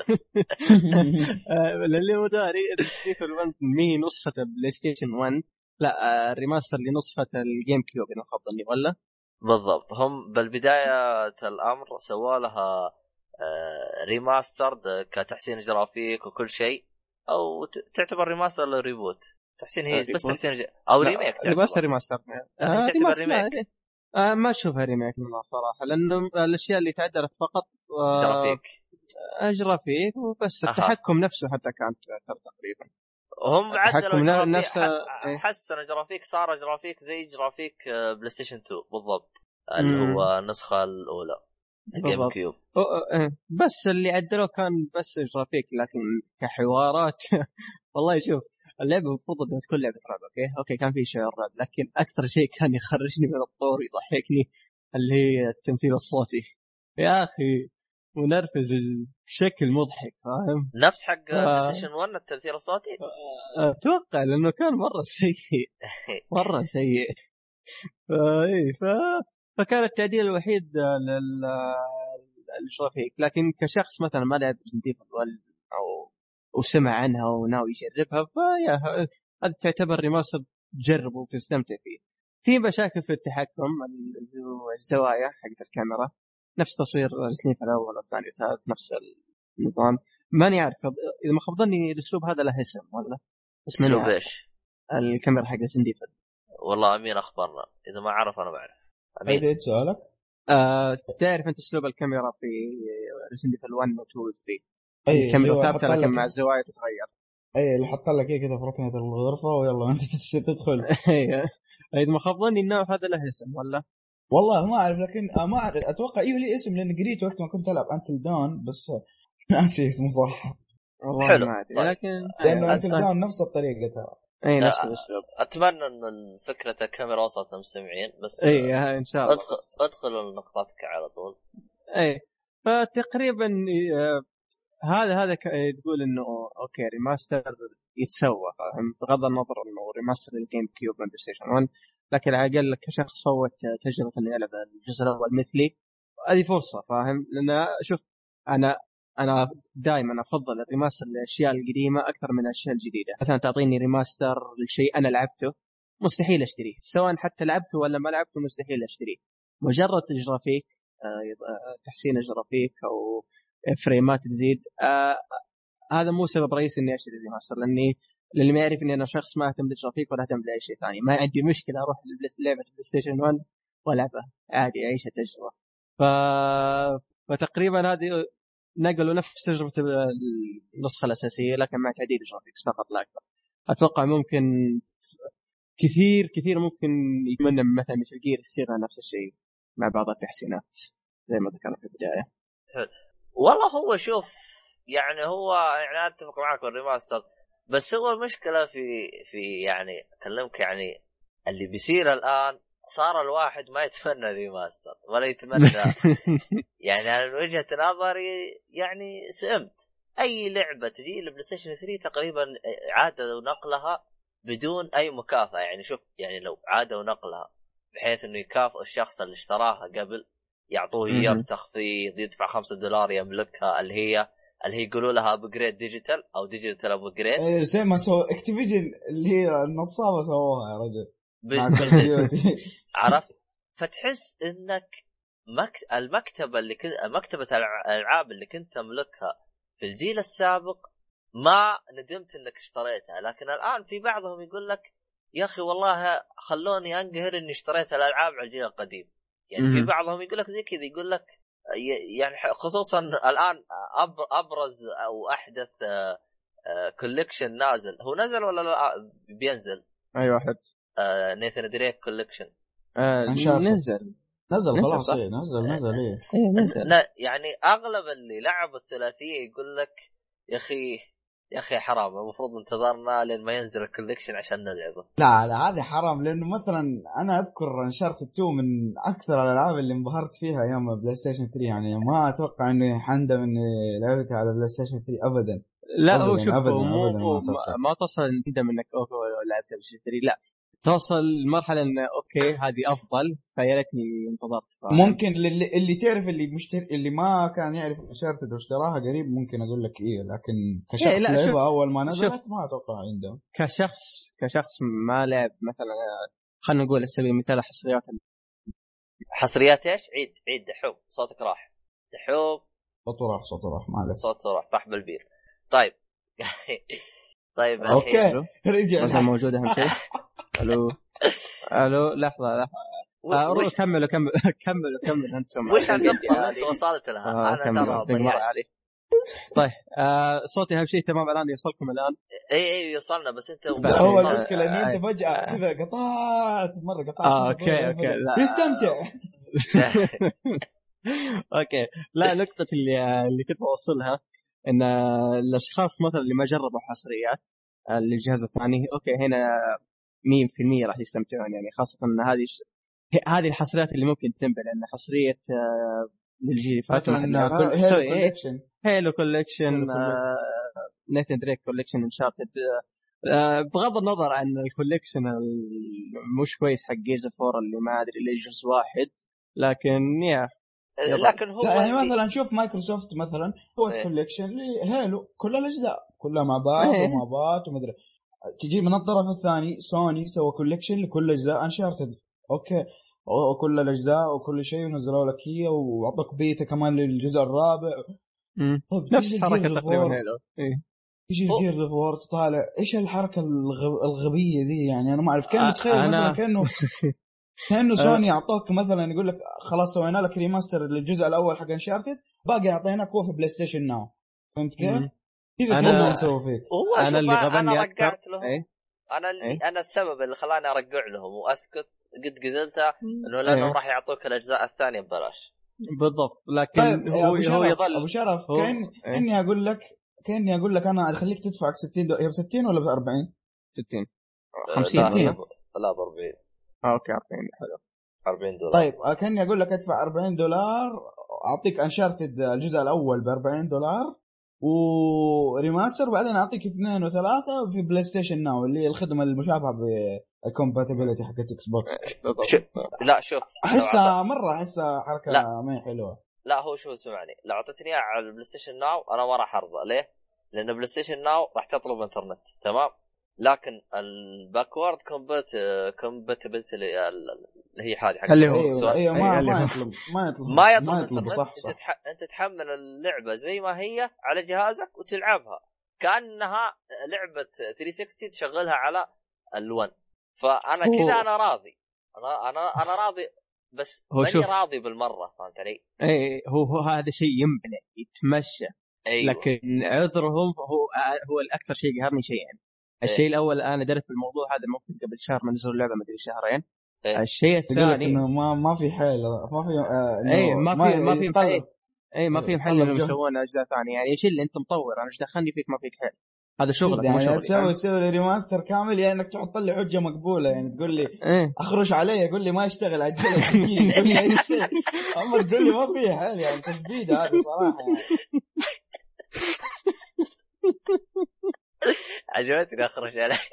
[1.52, 5.44] آه، للي هو داري Resident Evil 1 مي نسخة بلاي ستيشن 1
[5.80, 8.96] لا آه remaster لنسخة الجيم كيوب إذا خاب ظني ولا؟
[9.42, 12.92] بالضبط هم بالبداية الأمر سووا لها
[13.42, 16.86] آه remaster كتحسين graphics وكل شيء
[17.30, 17.66] أو
[17.96, 19.20] تعتبر remaster ولا reboot؟
[19.60, 20.22] تحسين هي آه، بس.
[20.22, 20.66] تحسين ج...
[20.90, 21.36] أو ريميك.
[21.46, 23.68] ريماستر ريماستر آه تعتبر ريماستر ريميك.
[24.16, 27.64] آه ما أشوفها ريميك منها صراحة لأنه الأشياء اللي تعدلت فقط
[28.00, 28.62] آه graphics
[29.60, 30.64] graphics وبس.
[30.64, 31.96] التحكم نفسه حتى كان
[32.28, 32.94] تقريبا
[33.44, 35.38] هم عدلوا نفس- إيه.
[35.38, 37.76] حسنوا graphics صار graphics زي graphics
[38.20, 39.32] بلاي ستيشن 2 بالضبط
[39.80, 40.14] اللي.
[40.16, 41.36] هو النسخة الأولى
[41.96, 42.34] الجيم بالضبط.
[42.34, 42.54] كيوب
[43.14, 43.30] إيه.
[43.50, 46.00] بس اللي عدلوه كان بس graphics لكن
[46.42, 47.24] كحوارات
[47.96, 48.44] والله شوف
[48.82, 52.48] اللعبة المفروض إنها تكون لعبة رعب okay okay كان في شيء رعب لكن أكثر شيء
[52.60, 54.50] كان يخرجني من الطور ويضحكني
[54.96, 56.58] اللي هي التمثيل الصوتي
[56.98, 57.70] يا أخي
[58.16, 58.74] منرفز
[59.28, 61.62] بشكل مضحك فاهم؟ نفس حق آه.
[61.62, 62.90] بلاي ستيشن 1 التمثيل الصوتي
[63.58, 65.70] أتوقع لأنه كان مرة سيء
[66.38, 67.08] مرة سيء
[68.10, 68.86] فا إيه ف...
[69.58, 71.46] فكان التعديل الوحيد لل
[72.62, 75.06] ال graphics لكن كشخص مثلا ما لعب Resident Evil
[75.74, 76.12] أو
[76.54, 78.80] وسمع عنها وناوي يجربها فيا
[79.44, 80.40] هذا تعتبر remaster
[80.74, 81.98] تجربه وتستمتع فيه
[82.44, 83.70] في مشاكل في التحكم
[84.80, 86.10] الزوايا حقت الكاميرا
[86.60, 88.90] نفس تصوير Resident Evil الأول والثاني والثالث نفس
[89.60, 89.98] النظام.
[90.32, 90.76] ماني عارف
[91.26, 93.18] إذا ما خاب ظني الأسلوب هذا له اسم ولا؟
[93.80, 94.50] ماني أسلوب إيش؟
[94.94, 96.08] الكاميرا حق Resident Evil
[96.70, 97.64] والله أمين أخبرنا.
[97.88, 98.72] إذا ما عرف أنا بعرف.
[99.22, 99.98] عيد امين عيد سؤالك.
[100.50, 102.48] آه تعرف أنت أسلوب الكاميرا في
[103.32, 104.64] Resident Evil 1 و 2 و 3
[105.08, 107.08] أي الكاميرا أيوة، ثابتة لكن لك- مع الزوايا تتغير.
[107.56, 110.02] أي اللي حط لك إيه كذا في ركنة الغرفة ويلا أنت
[110.48, 110.86] تدخل.
[111.16, 111.44] أيوه
[111.94, 113.84] إذا ما خاب ظني النوع هذا له اسم ولا؟
[114.32, 117.68] والله ما أعرف لكن ما أعرف أتوقع أيوه لي اسم لأن قريت وقت ما كنت
[117.70, 118.92] ألعب Until Dawn بس
[119.52, 120.54] ناسي اسمه صح
[121.04, 121.46] والله حلو.
[121.46, 121.86] ما أدري طيب.
[121.88, 122.74] لكن لأنه.
[122.74, 124.16] Until Dawn نفس الطريقة ترى
[124.46, 124.84] إي نفس لا.
[124.84, 129.82] الاسلوب أتمنى إن فكرة الكاميرا وصلت للمستمعين بس إي ها، إن شاء الله أدخل بس.
[129.82, 131.36] ادخلوا لنقطتك على طول
[131.98, 132.20] إي
[132.66, 133.46] فتقريبا
[133.96, 134.22] آه،
[134.84, 135.42] هذا هذا ك-
[135.82, 136.26] تقول إنه
[136.60, 137.44] okay remaster
[137.98, 141.68] يتسوى فاهم بغض النظر إنه remaster الجيم كيوب من بلاي ستيشن 1
[142.12, 145.76] لكن على الأقل كشخص فوت تجربة انه يلعب الجزء الأول مثلي.
[146.28, 148.00] هذه فرصة فاهم؟ لأن شوف
[148.50, 148.78] أنا
[149.20, 153.14] أنا دائما أفضل ال remaster للأشياء القديمة أكثر من الأشياء الجديدة.
[153.22, 155.54] مثلا تعطيني remaster لشيء أنا لعبته
[156.02, 156.76] مستحيل أشتريه.
[156.82, 159.16] سواء حتى لعبته ولا ما لعبته مستحيل أشتريه.
[159.62, 160.66] مجرد graphics
[161.06, 163.26] آه، تحسين ال graphics أو
[163.86, 165.18] فريمات تزيد آه
[165.92, 167.98] هذا مو سبب رئيسي إني أشتري remaster لأني
[168.36, 171.02] للي ما يعرف إني أنا شخص ما أهتم بال graphics ولا أهتم باي شيء ثاني.
[171.02, 171.98] ما عندي مشكلة أروح
[172.40, 173.40] لعبة البلاي ستيشن 1
[173.86, 174.32] وألعبها.
[174.54, 175.52] عادي أعيش التجربة.
[176.00, 176.04] ف...
[177.28, 178.26] فتقريبا هذه
[178.78, 179.72] نقلوا نفس تجربة
[180.76, 183.20] النسخة الأساسية لكن مع تعديل ال graphics فقط لا أكثر.
[183.70, 184.44] أتوقع ممكن
[185.78, 186.90] كثير كثير ممكن
[187.28, 189.34] يتمنى مثلا مثل Gear يصير نفس الشيء
[189.78, 190.72] مع بعض التحسينات
[191.28, 192.24] زي ما ذكرنا في البداية.
[193.34, 194.26] والله هو شوف
[194.88, 197.22] يعني هو يعني أتفق معك بال remaster
[197.70, 201.02] بس هو المشكلة في في يعني أكلمك يعني
[201.48, 202.60] اللي بيصير الآن
[202.96, 205.66] صار الواحد ما يتمنى remaster ولا يتمنى
[206.90, 209.72] يعني أنا من وجهة نظري يعني سئمت
[210.20, 212.46] أي لعبة تجي لبلاي ستيشن 3 تقريبا
[212.96, 214.04] عادوا نقلها
[214.44, 217.52] بدون أي مكافأة يعني شوف يعني لو عادوا نقلها
[217.96, 220.26] بحيث إنه يكافئ الشخص اللي اشتراها قبل
[220.70, 221.08] يعطوه.
[221.08, 224.28] إياه تخفيض يدفع 5 دولار يملكها اللي هي
[224.66, 229.30] اللي هي يقولوا لها upgrade digital أو digital upgrade إيه، زي ما سووا Activision اللي
[229.30, 231.08] هي النصابة سووها يا رجل.
[232.96, 233.28] عرفت؟
[233.76, 234.90] فتحس إنك
[235.48, 235.94] مكت...
[235.94, 239.34] المكتبة اللي كنت مكتبة الع- الألعاب اللي كنت تملكها
[239.80, 240.78] في الجيل السابق
[241.34, 243.22] ما ندمت إنك اشتريتها.
[243.22, 244.82] لكن الآن في بعضهم يقول لك
[245.34, 249.10] يا أخي والله خلوني أنقهر إني اشتريت الألعاب على الجيل القديم.
[249.50, 249.86] يعني في.
[249.86, 251.26] بعضهم يقول لك زي كذا يقول لك
[252.18, 253.64] يعني خصوصا الآن.
[254.32, 255.70] أبرز أو أحدث
[257.00, 257.98] collection نازل.
[258.02, 259.84] هو نزل ولا لا؟ بينزل.
[260.18, 260.56] اي واحد
[261.38, 262.50] Nathan Drake Collection
[262.98, 263.24] آه.
[263.24, 263.62] نزل.
[263.64, 264.14] نزل
[264.52, 266.22] نزل خلاص؟ إيه نزل نزل إيه.
[266.34, 266.90] اي نزل.
[266.90, 269.94] لا يعني أغلب اللي لعبوا الثلاثية يقول لك
[270.50, 271.00] يا أخي
[271.52, 275.82] يا أخي حرام المفروض انتظرنا لين ما ينزل ال collection عشان نلعبه لا لا هذه
[275.82, 276.80] حرام لأنه مثلا
[277.18, 281.96] أنا أذكر Uncharted 2 من أكثر الألعاب اللي انبهرت فيها أيام بلاي ستيشن 3 يعني
[281.98, 285.62] ما أتوقع اني حندم اني لعبتها على بلاي ستيشن 3 ابدا.
[285.98, 287.20] لا أبداً، هو شوف أبداً، مو أبداً
[287.78, 289.14] ما توصل تندم إنك okay
[289.50, 290.40] لعبت بشي لا
[290.84, 294.74] توصل لمرحلة انه أوكي هذه أفضل فيا ليتني انتظرت.
[294.82, 299.62] فاهم؟ ممكن اللي, اللي تعرف اللي مشتري اللي ما كان يعرف انشارتد واشتراها قريب ممكن
[299.62, 302.26] أقول لك إيه لكن إيه، كشخص لا، شوف- لعبها أول ما شوف.
[302.26, 303.40] نزلت ما أتوقع عنده.
[303.54, 305.88] كشخص كشخص ما لعب مثلا
[306.62, 308.04] خلينا نقول على سبيل المثال حصريات
[309.32, 311.74] حصريات إيش؟ عيد عيد دحوم صوتك راح.
[312.14, 312.60] دحوم.
[313.06, 314.16] صوته راح صوته راح ما عليك.
[314.18, 315.28] صوته راح طاح بالبير.
[315.72, 315.94] طيب.
[317.58, 318.34] طيب okay؟
[318.68, 319.04] رجع.
[319.04, 319.86] مثلا موجود أهم شيء.
[320.62, 320.92] ألو
[321.72, 322.72] ألو لحظة لحظة
[323.34, 324.32] آه، وش كملوا كملوا
[324.66, 326.10] كملوا كملوا أنتم وش هذه.
[326.50, 328.64] انت وصلت لها؟ آه، أنا ترى ضيعت علي
[329.56, 332.16] طيب آه صوتي أهم شيء تمام الآن يوصلكم الآن
[332.52, 334.20] إي إي وصلنا بس أنت هو.
[334.20, 335.56] المشكلة اني أنت آه، فجأة آه.
[335.58, 338.08] كذا قطعت مرة قطعت آه okay okay.
[338.08, 338.94] لا يستمتع
[341.60, 344.20] okay لا نقطة اللي اللي كنت بوصلها
[344.68, 344.82] إن
[345.40, 347.40] الأشخاص مثلا اللي ما جربوا حصريات
[347.90, 349.48] للجهاز الثاني okay هنا
[350.26, 352.62] 100% راح يستمتعون يعني خاصة إن هذه ش...
[353.28, 356.10] هذه الحصريات اللي ممكن تنبع لأن حصرية آه،
[356.42, 357.26] للجيل اللي فات مثلا
[358.86, 359.88] Halo إيه، collection
[361.10, 362.50] Nathan Drake collection Uncharted
[363.74, 368.20] بغض النظر عن ال collection ال- مش كويس حق Gears of War اللي ما أدري
[368.26, 369.10] ليه جزء واحد
[369.56, 370.48] لكن يا
[371.08, 371.28] يلا.
[371.28, 374.04] لكن هو يعني مثلا شوف مايكروسوفت مثلا هو إيه.
[374.04, 374.50] collection
[374.84, 377.04] Halo كل الأجزاء كلها مع بعض إيه.
[377.10, 377.94] ومع بعض ومدري
[378.60, 382.16] تجي من الطرف الثاني سوني سوى collection لكل أجزاء Uncharted
[382.52, 382.84] okay.
[382.84, 387.90] أو- كل الأجزاء وكل شيء ونزلوا لك هي واعطوك بيتا كمان للجزء الرابع.
[388.92, 390.14] طيب نفس الحركة تقريبا
[390.60, 390.82] إيه.
[391.30, 395.48] تيجي هو- Gears of War تطالع إيش الحركة الغ- الغبية ذي؟ يعني أنا ما أعرف.
[395.48, 396.64] كان آه، متخيل أنا- مثلا كأنه
[397.70, 402.70] كانه سوني أعطوك مثلا يقول لك خلاص سوينا لك remaster للجزء الأول حق Uncharted باقي
[402.70, 404.10] أعطيناك هو في PlayStation Now
[404.56, 405.10] فهمت كيف؟
[405.60, 406.64] كذا أنا- كانهم سووا فيك.
[406.98, 407.94] أنا اللي أنا غبني أكثر.
[408.06, 408.44] رجعت لهم.
[408.44, 408.66] إيه؟
[409.12, 411.88] أنا اللي إيه؟ أنا السبب اللي خلاني أرجع لهم وأسكت
[412.26, 412.94] قد قزلتها
[413.28, 413.74] إنه لأنهم إيه.
[413.74, 415.56] راح يعطوك الأجزاء الثانية ببلاش.
[416.00, 416.44] بالضبط.
[416.48, 417.96] لكن طيب هو هو شرف يظل.
[417.96, 419.14] أبو شرف هو- كان إيه.
[419.14, 419.80] كأني أقول لك
[420.26, 423.34] كأني أقول لك أنا أخليك تدفع 60 دولار هي ب 60 ولا ب 40؟
[423.74, 424.06] 60
[424.68, 425.26] لا 50 لا, ستين.
[425.28, 426.34] لا ب 40
[426.84, 427.24] آه، okay 40
[427.60, 427.78] حلو.
[428.28, 428.74] 40 دولار.
[428.74, 430.92] طيب كأني أقول لك أدفع 40 دولار
[431.48, 434.16] أعطيك Uncharted الجزء الأول ب 40 دولار
[434.62, 439.72] و remaster وبعدين أعطيك اثنين وثلاثة في PlayStation Now اللي هي الخدمة المشابهة
[440.44, 442.46] بال compatibility حقت Xbox بالضبط.
[442.46, 442.58] شو-
[443.02, 445.62] لا شوف أحسها مرة أحسها حركة لا.
[445.62, 446.18] ما هي حلوة.
[446.46, 449.88] لا هو شو اسمعني لو أعطيتني اياه على ال PlayStation Now أنا ما راح أرضى.
[449.88, 450.10] ليه؟
[450.54, 452.90] لأن PlayStation Now راح تطلب إنترنت تمام؟
[453.42, 455.46] لكن ال backward compat
[456.00, 456.86] compatibility اللي
[457.82, 460.90] هي هذه حق اللي هو- أيوه أيوه ما اللي ما يطلب ما يطلب ما يطلب
[460.90, 461.72] ما يطلب صح أنت, صح.
[461.72, 462.02] تح...
[462.08, 465.60] أنت تحمل اللعبة زي ما هي على جهازك وتلعبها.
[466.00, 466.76] كأنها
[467.08, 467.48] لعبة
[467.78, 469.06] 360 تشغلها على
[469.56, 469.92] ال1
[470.42, 471.78] فأنا كذا أنا راضي.
[472.18, 473.28] أنا أنا أنا راضي
[473.74, 474.46] بس هو ماني شوف.
[474.46, 478.66] راضي بالمرة فهمت علي؟ إيه هو هو هذا شيء ينبنى يتمشى.
[479.08, 479.34] أيوه.
[479.34, 480.88] لكن عذرهم هو
[481.32, 482.60] هو الأكثر شيء قهرني شيئين
[483.04, 486.64] الشيء الأول أنا درت بالموضوع هذا ممكن قبل شهر من نزول اللعبة مدري شهرين
[487.06, 487.22] إيه.
[487.22, 491.30] الشيء الثاني إنه ما ما في حيل ما في آه إيه ما في ما في.
[491.30, 491.62] محل
[492.16, 492.98] اي ما في محل إنهم.
[492.98, 496.12] يسوون أجزاء ثانية يعني إيش اللي أنت مطور أنا إيش دخلني فيك ما فيك حيل
[496.62, 500.50] هذا شغلك يعني شغلي تسوي فاهم؟ تسوي ريماستر كامل يعني إنك تحط لي حجة مقبولة
[500.50, 504.38] يعني تقول لي إيه أخرج علي يقول لي ما يشتغل عجله ثقيل يقول لي أي
[504.38, 504.64] شيء
[505.18, 508.04] اما تقول لي ما في حل يعني تسديد هذا صراحة يعني.
[512.36, 513.36] عجبتني أخرج عليه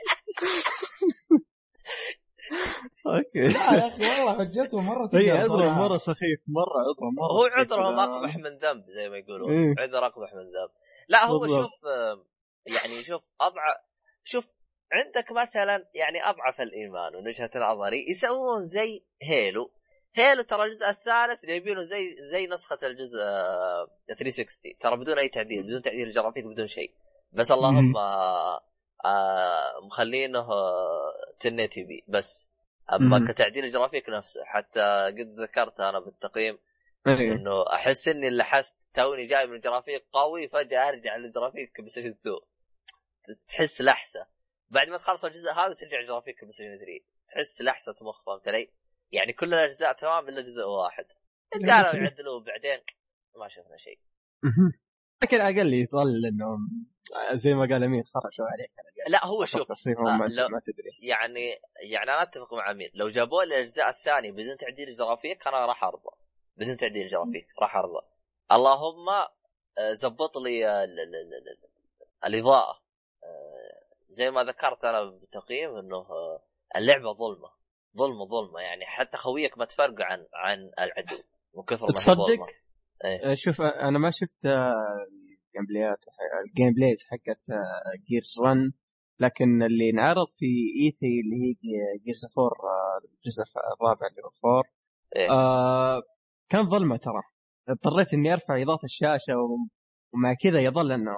[3.06, 5.68] أوكي لا يا أخي والله حجته مرة هي تقدر عذره.
[5.68, 7.44] مرة سخيف مرة عذره مرة هو.
[7.52, 8.04] عذرهم آه.
[8.04, 9.74] أقبح من ذنب زي ما يقولون إيه.
[9.78, 10.70] عذر أقبح من ذنب
[11.08, 11.60] لا هو بالضبط.
[11.62, 12.24] شوف آه،
[12.66, 13.76] يعني شوف اضعف
[14.24, 14.44] شوف
[14.92, 19.70] عندك مثلا يعني أضعف الإيمان من وجهة نظري يسوون زي هيلو
[20.14, 23.86] Halo ترى الجزء الثالث جايبينه زي زي نسخة الجزء آه،
[24.18, 26.90] 360 ترى بدون أي تعديل بدون تعديل جرافيك بدون شيء
[27.36, 28.60] بس اللهم آه
[29.04, 31.12] آه مخلينه آه
[31.44, 32.48] 1080 p بس
[32.92, 33.32] أما.
[33.32, 34.80] كتعديل الجرافيك نفسه حتى
[35.18, 36.58] قد ذكرت أنا بالتقييم
[37.06, 37.32] إيه.
[37.32, 42.36] إنه أحس إني لحست توني جاي من جرافيك قوي فجأة أرجع لل graphic PlayStation 2
[43.48, 44.26] تحس لحسة
[44.70, 48.70] بعد ما تخلص الجزء هذا ترجع graphic PlayStation 3 تحس لحسة مخ فهمت علي؟
[49.12, 51.04] يعني كل الأجزاء تمام إلا جزء واحد
[51.52, 52.78] قالوا يعدلوه بعدين
[53.36, 53.98] ما شفنا شيء.
[55.22, 56.86] لكن أقل يظل إنهم
[57.32, 58.70] زي ما قال أمين خرجوا عليك.
[59.08, 60.90] لا هو شوف آه، ما, لو- ما تدري.
[61.08, 61.50] يعني
[61.90, 62.90] يعني أنا أتفق مع أمين.
[62.94, 66.10] لو جابوا لي الأجزاء الثانية بدون تعديل جرافيك أنا راح أرضى.
[66.56, 68.00] بدون تعديل جرافيك راح أرضى.
[68.52, 69.08] اللهم
[69.78, 72.80] آه، زبط لي ال- ال- ال- ال- الإضاءة.
[73.24, 76.42] آه، زي ما ذكرت أنا بالتقييم إنه آه،
[76.76, 77.50] اللعبة ظلمة.
[77.96, 78.60] ظلمة ظلمة.
[78.60, 81.22] يعني حتى خويك ما تفرق عن عن العدو.
[81.54, 82.46] من كثر ما تصدق؟
[83.04, 84.46] آه، شوف أنا ما شفت
[85.56, 85.98] ال gameplay ات ال
[86.48, 87.40] gameplays حقت
[88.08, 88.72] Gears 1
[89.20, 90.46] لكن اللي انعرض في
[90.82, 91.54] E3 اللي هي
[92.06, 93.42] Gears 4 آه، الجزء
[93.80, 94.64] الرابع اللي هو 4
[95.16, 95.30] إيه.
[95.30, 96.02] آه
[96.48, 97.22] كان ظلمه ترى
[97.68, 99.34] اضطريت إني أرفع اضاءه الشاشة
[100.14, 101.16] ومع كذا يظل إنه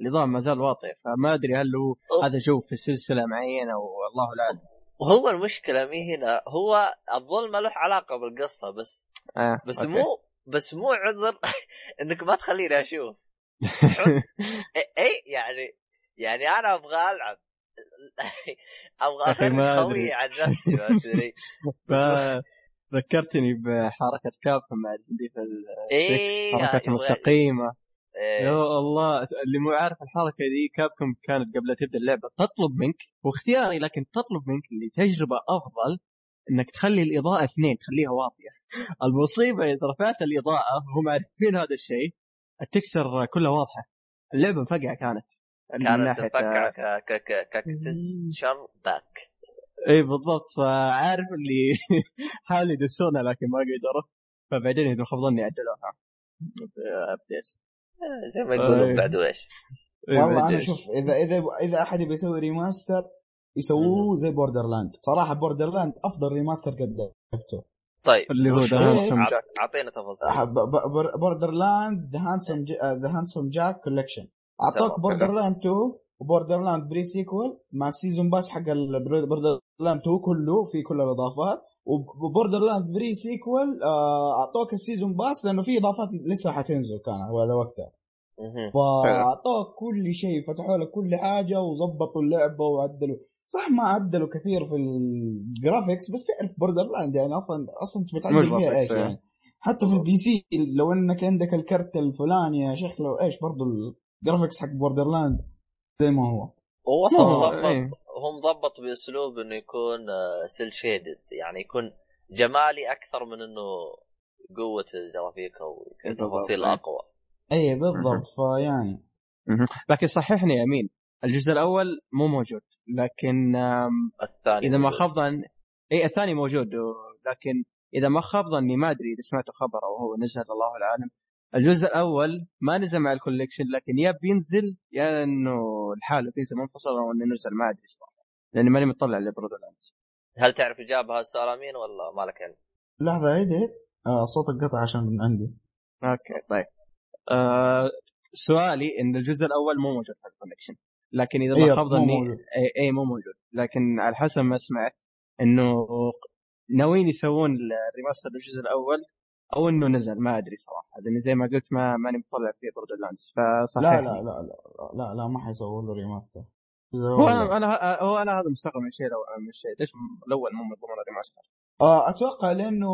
[0.00, 2.22] الإضاءة ما زال واطية فما أدري هل هو.
[2.22, 4.60] هذا جو في سلسلة معينة والله لا
[4.98, 9.06] وهو المشكلة مي هنا هو الظلمة له علاقة بالقصة بس
[9.36, 9.92] آه بس أوكي.
[9.92, 11.38] مو بس مو عذر
[12.02, 13.16] إنك ما تخليني أشوف
[13.62, 14.22] اي
[14.98, 15.76] إي، يعني
[16.16, 17.36] يعني أنا أبغى ألعب
[19.00, 19.84] أبغى ما أدري.
[19.94, 20.76] خويي عن نفسي؟
[21.88, 22.42] ف-
[22.94, 25.20] ذكرتني بحركة Capcom مع Resident
[25.92, 27.72] إيه، حركة يبغى- مستقيمه
[28.16, 28.44] إيه.
[28.46, 33.78] يا الله اللي مو عارف الحركة دي كابكم كانت قبل تبدأ اللعبة تطلب منك واختياري
[33.78, 35.98] لكن تطلب منك لتجربة أفضل
[36.50, 38.48] إنك تخلي الإضاءة اثنين تخليها واطيه
[39.02, 42.14] المصيبة إذا رفعت الإضاءة وهم عارفين هذا الشيء
[42.62, 43.82] التكسر كلها واضحة.
[44.34, 45.24] اللعبة مفقعه كانت
[45.70, 49.14] كانت ناحية- تفكع ك- ك- ك- كتستشر باك.
[49.88, 50.46] إي بالضبط.
[50.56, 51.74] فعارف اللي
[52.48, 54.02] حاولوا يدسونها لكن ما قدروا.
[54.50, 55.92] فبعدين يدوا خفضوني عدلوها
[57.12, 57.44] update
[58.34, 58.96] زي ما يقولون.
[58.96, 59.36] بعد إيش
[60.08, 60.60] والله أنا.
[60.60, 63.02] شوف إذا إذا إذا أحد يبي يسوي remaster
[63.56, 67.64] يسووه زي Borderlands صراحة Borderlands أفضل remaster قد لعبته
[68.04, 69.60] طيب اللي هو Handsome عط- Jack.
[69.60, 70.54] اعطينا تفاصيل.
[71.20, 72.64] Borderlands The Handsome
[73.02, 74.26] The Handsome Jack Collection
[74.62, 75.00] اعطوك.
[75.00, 75.74] Borderlands 2
[76.20, 78.62] و Borderlands Pre-Sequel مع ال season pass حق
[79.28, 81.62] Borderlands 2 كله في كل الإضافات.
[81.86, 83.82] و Borderlands Pre-Sequel
[84.38, 87.90] أعطوك ال season pass لأنه في إضافات لسه حتنزل كان ولا وقتها.
[88.74, 93.16] فأعطوك كل شيء فتحوا لك كل حاجة وظبطوا اللعبة وعدلوا.
[93.52, 98.48] صح ما عدلوا كثير في ال graphics بس تعرف Borderlands يعني أصلا أصلا أنت بتعدل
[98.48, 98.98] فيها graphics، إيش إيه.
[98.98, 99.18] يعني
[99.60, 100.46] حتى في ال PC
[100.76, 103.64] لو إنك عندك الكرت الفلاني يا شيخ لو إيش برضو
[104.22, 105.38] ال graphics حق Borderlands
[106.00, 106.42] زي ما هو
[106.88, 107.90] هو أصلا مضبط إيه.
[108.18, 110.06] هو مضبط بأسلوب إنه يكون
[110.46, 111.92] cel shaded يعني يكون
[112.30, 113.66] جمالي أكثر من إنه
[114.56, 116.72] قوة الجرافيك أو بالضبط، تفاصيل إيه.
[116.72, 117.00] أقوى
[117.52, 119.02] اي بالضبط فيعني.
[119.90, 120.90] لكن صححني يا أمين
[121.24, 123.56] الجزء الأول مو موجود لكن
[124.22, 124.90] الثاني إذا ما.
[124.90, 125.42] خاب ظن
[125.92, 126.70] إي الثاني موجود
[127.26, 131.10] لكن إذا ما خاب ظني ما أدري إذا سمعتوا خبر أو هو نزل الله اعلم
[131.54, 135.60] الجزء الأول ما نزل مع ال collection لكن يا بينزل يا إنه
[135.96, 139.96] لحاله بينزل منفصل أو إنه نزل ما أدري صراحة لأني ماني مطلع ل Borderlands
[140.38, 142.54] هل تعرف إجابة هالسؤال امين ولا مالك علم؟
[143.00, 143.70] لحظة عيد عيد.
[144.06, 145.54] آه صوتك قطع عشان من عندي.
[146.04, 146.64] أوكي طيب.
[147.30, 147.90] آه
[148.32, 150.74] سؤالي إن الجزء الأول مو موجود في ال collection.
[151.12, 152.30] لكن إذا ما أيوة، خاب ظني.
[152.30, 153.34] اي, اي مو موجود.
[153.52, 154.96] لكن على حسب ما سمعت
[155.40, 155.86] إنه
[156.70, 159.02] ناويين يسوون ال remaster للجزء الأول
[159.56, 161.00] أو إنه نزل ما أدري صراحة.
[161.04, 164.90] لاني زي ما قلت ما ماني مطلع في Borderlands فصحيح لا لا لا لا لا,
[164.94, 166.44] لا, لا ما حيسووا له remaster
[166.94, 169.70] هو أنا أنا هو أنا هذا مستغرب من شيء لو من شيء.
[169.80, 169.92] ليش
[170.26, 171.42] الأول مو مضمون remaster
[171.80, 172.88] آه، أتوقع لأنه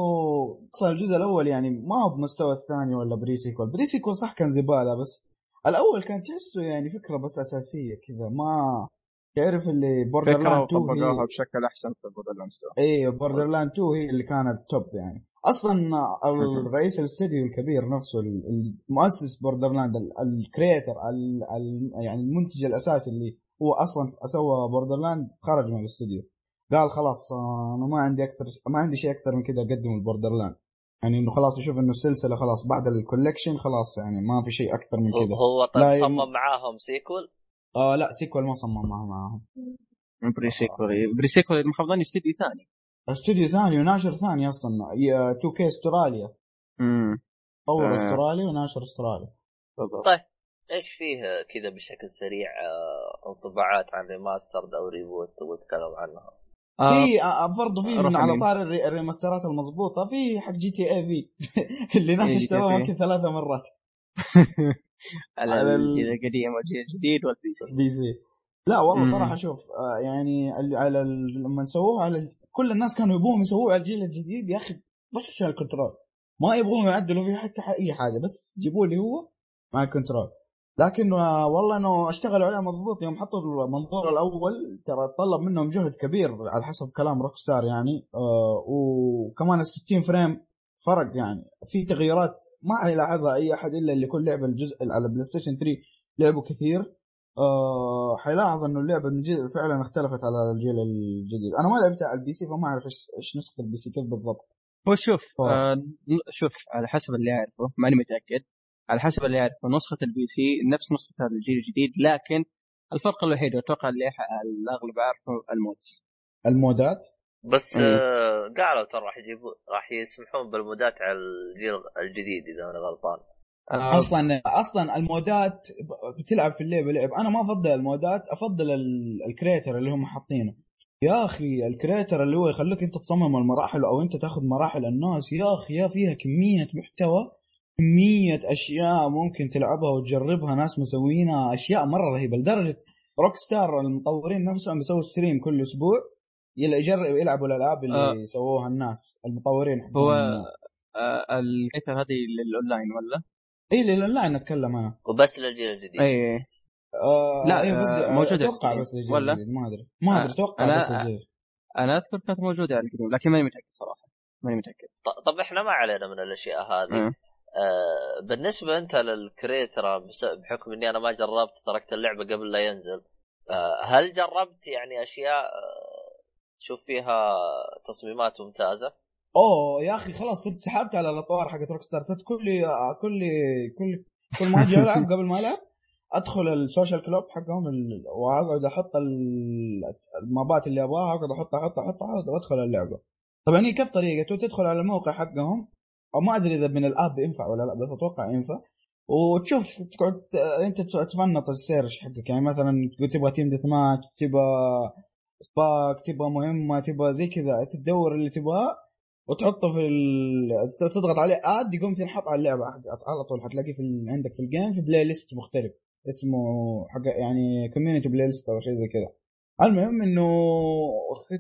[0.75, 5.23] أصلا الجزء الأول يعني ما هو بمستوى الثاني ولا Pre-Sequel Pre-Sequel صح كان زبالة بس
[5.67, 8.89] الأول كان تحسه يعني فكرة بس أساسية كذا ما
[9.37, 13.89] تعرف اللي Borderlands 2 وطبقوها هي بشكل أحسن في Borderlands 2 اي Border lands 2
[13.89, 15.25] هي اللي كانت top يعني.
[15.45, 15.91] أصلا
[16.67, 20.95] الرئيس الاستوديو الكبير نفسه المؤسس Borderlands ال creator
[22.05, 26.23] يعني المنتج الأساسي اللي هو أصلا سوى Borderlands خرج من الاستوديو.
[26.73, 30.31] قال خلاص آه، أنا ما عندي أكثر ما عندي شيء أكثر من كذا اقدمه ال
[30.31, 30.57] Borderlands
[31.03, 34.75] يعني إنه خلاص يشوف إنه السلسلة خلاص بعد ال collection خلاص يعني ما في شيء
[34.75, 37.31] أكثر من كذا هو طيب يعني- صمم معاهم Sequel
[37.77, 39.45] آه لا Sequel ما صمم معه معاهم.
[40.37, 42.69] Pre-Sequel Pre-Sequel اذا ما خاب ظني استديو ثاني.
[43.09, 44.71] استوديو ثاني وناشر ثاني أصلا
[45.39, 46.29] 2K Australia
[46.81, 47.19] امم
[47.67, 47.97] طور آه.
[47.97, 49.29] استرالي وناشر استرالي
[49.79, 50.05] بالضبط.
[50.05, 50.21] طيب
[50.71, 51.17] إيش فيه
[51.55, 56.46] كذا بشكل سريع آه، انطباعات عن remastered أو reboot تبغى تتكلم عنها؟ آه
[56.79, 58.41] في آه، برضه في من على يمين.
[58.41, 61.29] طار ال re- الريماسترات المضبوطة في حق GTA V.
[61.99, 62.81] اللي ناس إيه، اشتروها GTA.
[62.81, 63.63] يمكن ثلاثة مرات.
[65.39, 67.55] على القديم والجيل الجديد وال PC.
[67.55, 68.21] PC.
[68.69, 69.11] لا والله.
[69.11, 70.99] صراحة شوف آه، يعني على
[71.45, 74.51] لما سووها على كل الناس كانوا يبغون يسووها على الجيل الجديد.
[74.51, 74.75] يا أخي
[75.17, 75.97] بس عشان ال control.
[76.41, 79.29] ما يبغون يعدلوا فيه حتى أي حاجة بس جيبوا لي هو
[79.75, 80.31] مع ال control.
[80.79, 86.31] لكن والله إنه اشتغلوا عليه مضبوط يوم حطوا المنظور الأول ترى طلب منهم جهد كبير
[86.49, 90.47] على حسب كلام Rockstar يعني آه، وكمان ال 60 frame
[90.87, 95.57] فرق يعني في تغييرات ما حيلاحظها أي أحد إلا اللي يكون لعب الجزء على PlayStation
[95.57, 95.67] 3
[96.19, 96.81] لعبه كثير
[97.39, 101.53] آه حيلاحظ إنه اللعبه من جد فعلا اختلفت على الجيل الجديد.
[101.61, 102.85] أنا ما لعبتها على ال PC فما أعرف
[103.19, 104.49] إيش نسخة ال PC كيف بالضبط.
[104.89, 105.73] هو شوف طبعا.
[105.73, 105.77] آه
[106.31, 108.45] شوف على حسب اللي أعرفه ماني متأكد.
[108.91, 112.45] على حسب اللي اعرفه نسخة ال PC نفس نسخة هذا الجيل الجديد لكن
[112.93, 114.05] الفرق الوحيد واتوقع اللي
[114.45, 116.05] الأغلب عارفه ال mods.
[116.47, 117.07] المودات؟
[117.45, 117.89] بس أيوه.
[117.99, 123.19] آه، قالوا ترى راح يجيبوا راح يسمحون بالمودات على الجيل الجديد إذا أنا غلطان.
[123.71, 123.99] آه.
[123.99, 125.69] أصلا أصلا المودات
[126.19, 127.11] بتلعب في اللعبة لعب.
[127.13, 130.55] أنا ما أفضل المودات أفضل ال- ال creator اللي هم حاطينه.
[131.03, 135.33] يا أخي ال creator اللي هو يخليك أنت تصمم المراحل أو أنت تاخذ مراحل الناس
[135.33, 137.33] يا أخي يا فيها كمية محتوى
[137.79, 142.77] كميه أشياء ممكن تلعبها وتجربها ناس مسوينها أشياء مرة رهيبة لدرجة
[143.19, 145.99] Rockstar المطورين نفسهم بيسووا stream كل أسبوع
[146.57, 148.25] يجرب يلعبوا الألعاب اللي آه.
[148.25, 150.13] سووها الناس المطورين هو.
[150.97, 151.27] آه
[151.89, 153.23] هذه للأونلاين ولا؟
[153.73, 154.95] اي للأونلاين أتكلم أنا.
[155.09, 156.01] وبس للجيل الجديد.
[156.01, 156.35] اي
[156.95, 158.45] آه لا، إيه بس آه، موجودة.
[158.45, 159.87] أتوقع في بس الجيل ولا؟ الجديد، ما أدري.
[160.03, 161.21] ما أدري آه، أتوقع أنا- بس الجديد
[161.79, 164.07] أنا أذكر كانت موجودة على القديم لكن ماني متأكد صراحة.
[164.43, 164.87] ماني متأكد.
[165.05, 167.13] ط- طب إحنا ما علينا من الأشياء هذه.
[167.57, 168.21] آه.
[168.23, 173.03] بالنسبة أنت لل creator بس- بحكم إني أنا ما جربت تركت اللعبة قبل لا ينزل
[173.51, 176.17] آه هل جربت يعني أشياء آه
[176.61, 177.35] تشوف فيها
[177.89, 178.93] تصميمات ممتازة؟
[179.37, 182.45] أوه يا أخي خلاص صرت سحبت على الأطوار حقت Rockstar صرت كل
[183.03, 183.21] كل
[183.79, 184.05] كل
[184.39, 185.59] كل ما أجي ألعب قبل ما ألعب
[186.13, 187.65] أدخل ال Social Club حقهم
[188.17, 189.83] وأقعد أحط ال-
[190.23, 193.01] المابات اللي أبغاها أقعد أحط أحط أحط أحط وأدخل اللعبة
[193.47, 195.69] طبعا هي كيف طريقته تدخل على الموقع حقهم
[196.17, 198.61] أو ما أدري إذا من ال app ينفع ولا لا بس أتوقع ينفع
[199.09, 200.23] وتشوف تقعد
[200.67, 204.47] أنت تفنط ال search حقك يعني مثلا تقول تبغى team deathmatch تبغى
[205.41, 208.77] سباك تبغى مهمة تبغى زي كذا تدور اللي تبغاه
[209.29, 209.89] وتحطه في.
[210.81, 212.65] تضغط عليه add يقوم تنحط على اللعبة
[213.07, 214.05] على طول حتلاقيه في.
[214.09, 215.73] عندك في ال game في playlist مختلف
[216.09, 216.39] اسمه
[216.89, 219.09] حق يعني community playlist أو شيء زي كذا
[219.63, 220.29] المهم إنه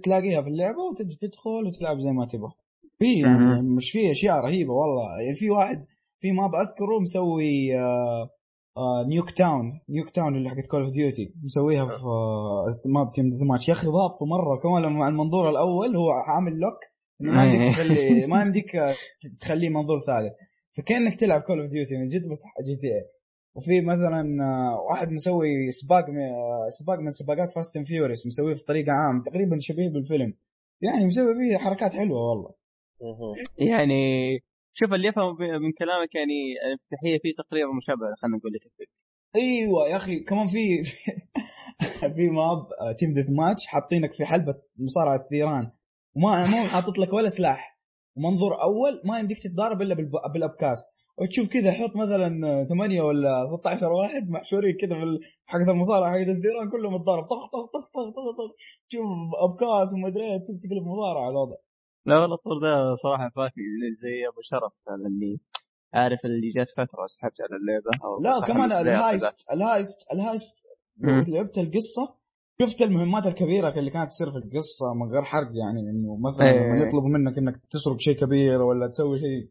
[0.04, 2.52] تلاقيها في اللعبة وتجي تدخل وتلعب زي ما تبغى
[2.98, 3.62] في يعني.
[3.62, 5.20] مش في أشياء رهيبة والله.
[5.20, 5.86] يعني في واحد
[6.20, 8.30] في ما بذكره مسوي آه
[8.76, 13.74] آه Nuketown Nuketown اللي حقت Call of Duty مسويها في آه map team deathmatch يا
[13.74, 16.78] أخي ضابطه مرة كمان مع المنظور الأول هو عامل lock
[17.20, 18.94] ما يمديك تخلي ما يمديك آه،
[19.40, 20.32] تخليه منظور ثالث.
[20.76, 23.04] فكأنك تلعب Call of Duty من جد بس GTA
[23.56, 28.54] وفي مثلا آه، واحد مسوي سباق من آه، سباق من سباقات Fast and Furious مسويه
[28.54, 30.34] في طريقة عام تقريبا شبيه بالفيلم.
[30.82, 32.65] يعني مسوي فيه حركات حلوة والله.
[33.58, 34.38] يعني
[34.72, 36.34] شوف اللي يفهم من كلامك يعني
[36.66, 38.88] الافتتاحية فيه تقريبا مشابهة خلينا نقول لك
[39.36, 40.82] أيوه يا أخي كمان في
[42.16, 42.66] في map
[42.98, 45.70] team deathmatch حاطينك في حلبة مصارعة ثيران
[46.16, 47.78] وما مو حاطط لك ولا سلاح.
[48.16, 49.94] ومنظور أول ما يمديك تتضارب إلا
[50.32, 50.78] بالأبكاس.
[51.18, 56.10] وتشوف كذا حط مثلا آه، ثمانية ولا 16 واحد محشورين كذا في ال- حقت المصارعة
[56.12, 57.24] حقت الثيران كلهم متضارب.
[57.24, 58.50] طخ طخ طخ طخ طخ طخ
[58.88, 59.04] تشوف
[59.44, 61.56] أبكاس وما أدري إيه، تصير تقلب مصارعة الوضع.
[62.06, 63.64] لا والله الطور ده صراحة فاتني
[64.02, 64.72] زي أبو شرف
[65.06, 65.38] اللي
[65.94, 68.72] عارف اللي جات فترة سحبت على اللعبة أو لا كمان.
[68.72, 70.54] ال heist ال heist ال heist.
[71.28, 72.14] لعبت القصة
[72.62, 76.58] شفت المهمات الكبيرة اللي كانت تصير في القصة من غير حرق يعني إنه مثلا إيه.
[76.60, 79.48] لما يطلبوا منك إنك تسرق شيء كبير ولا تسوي شيء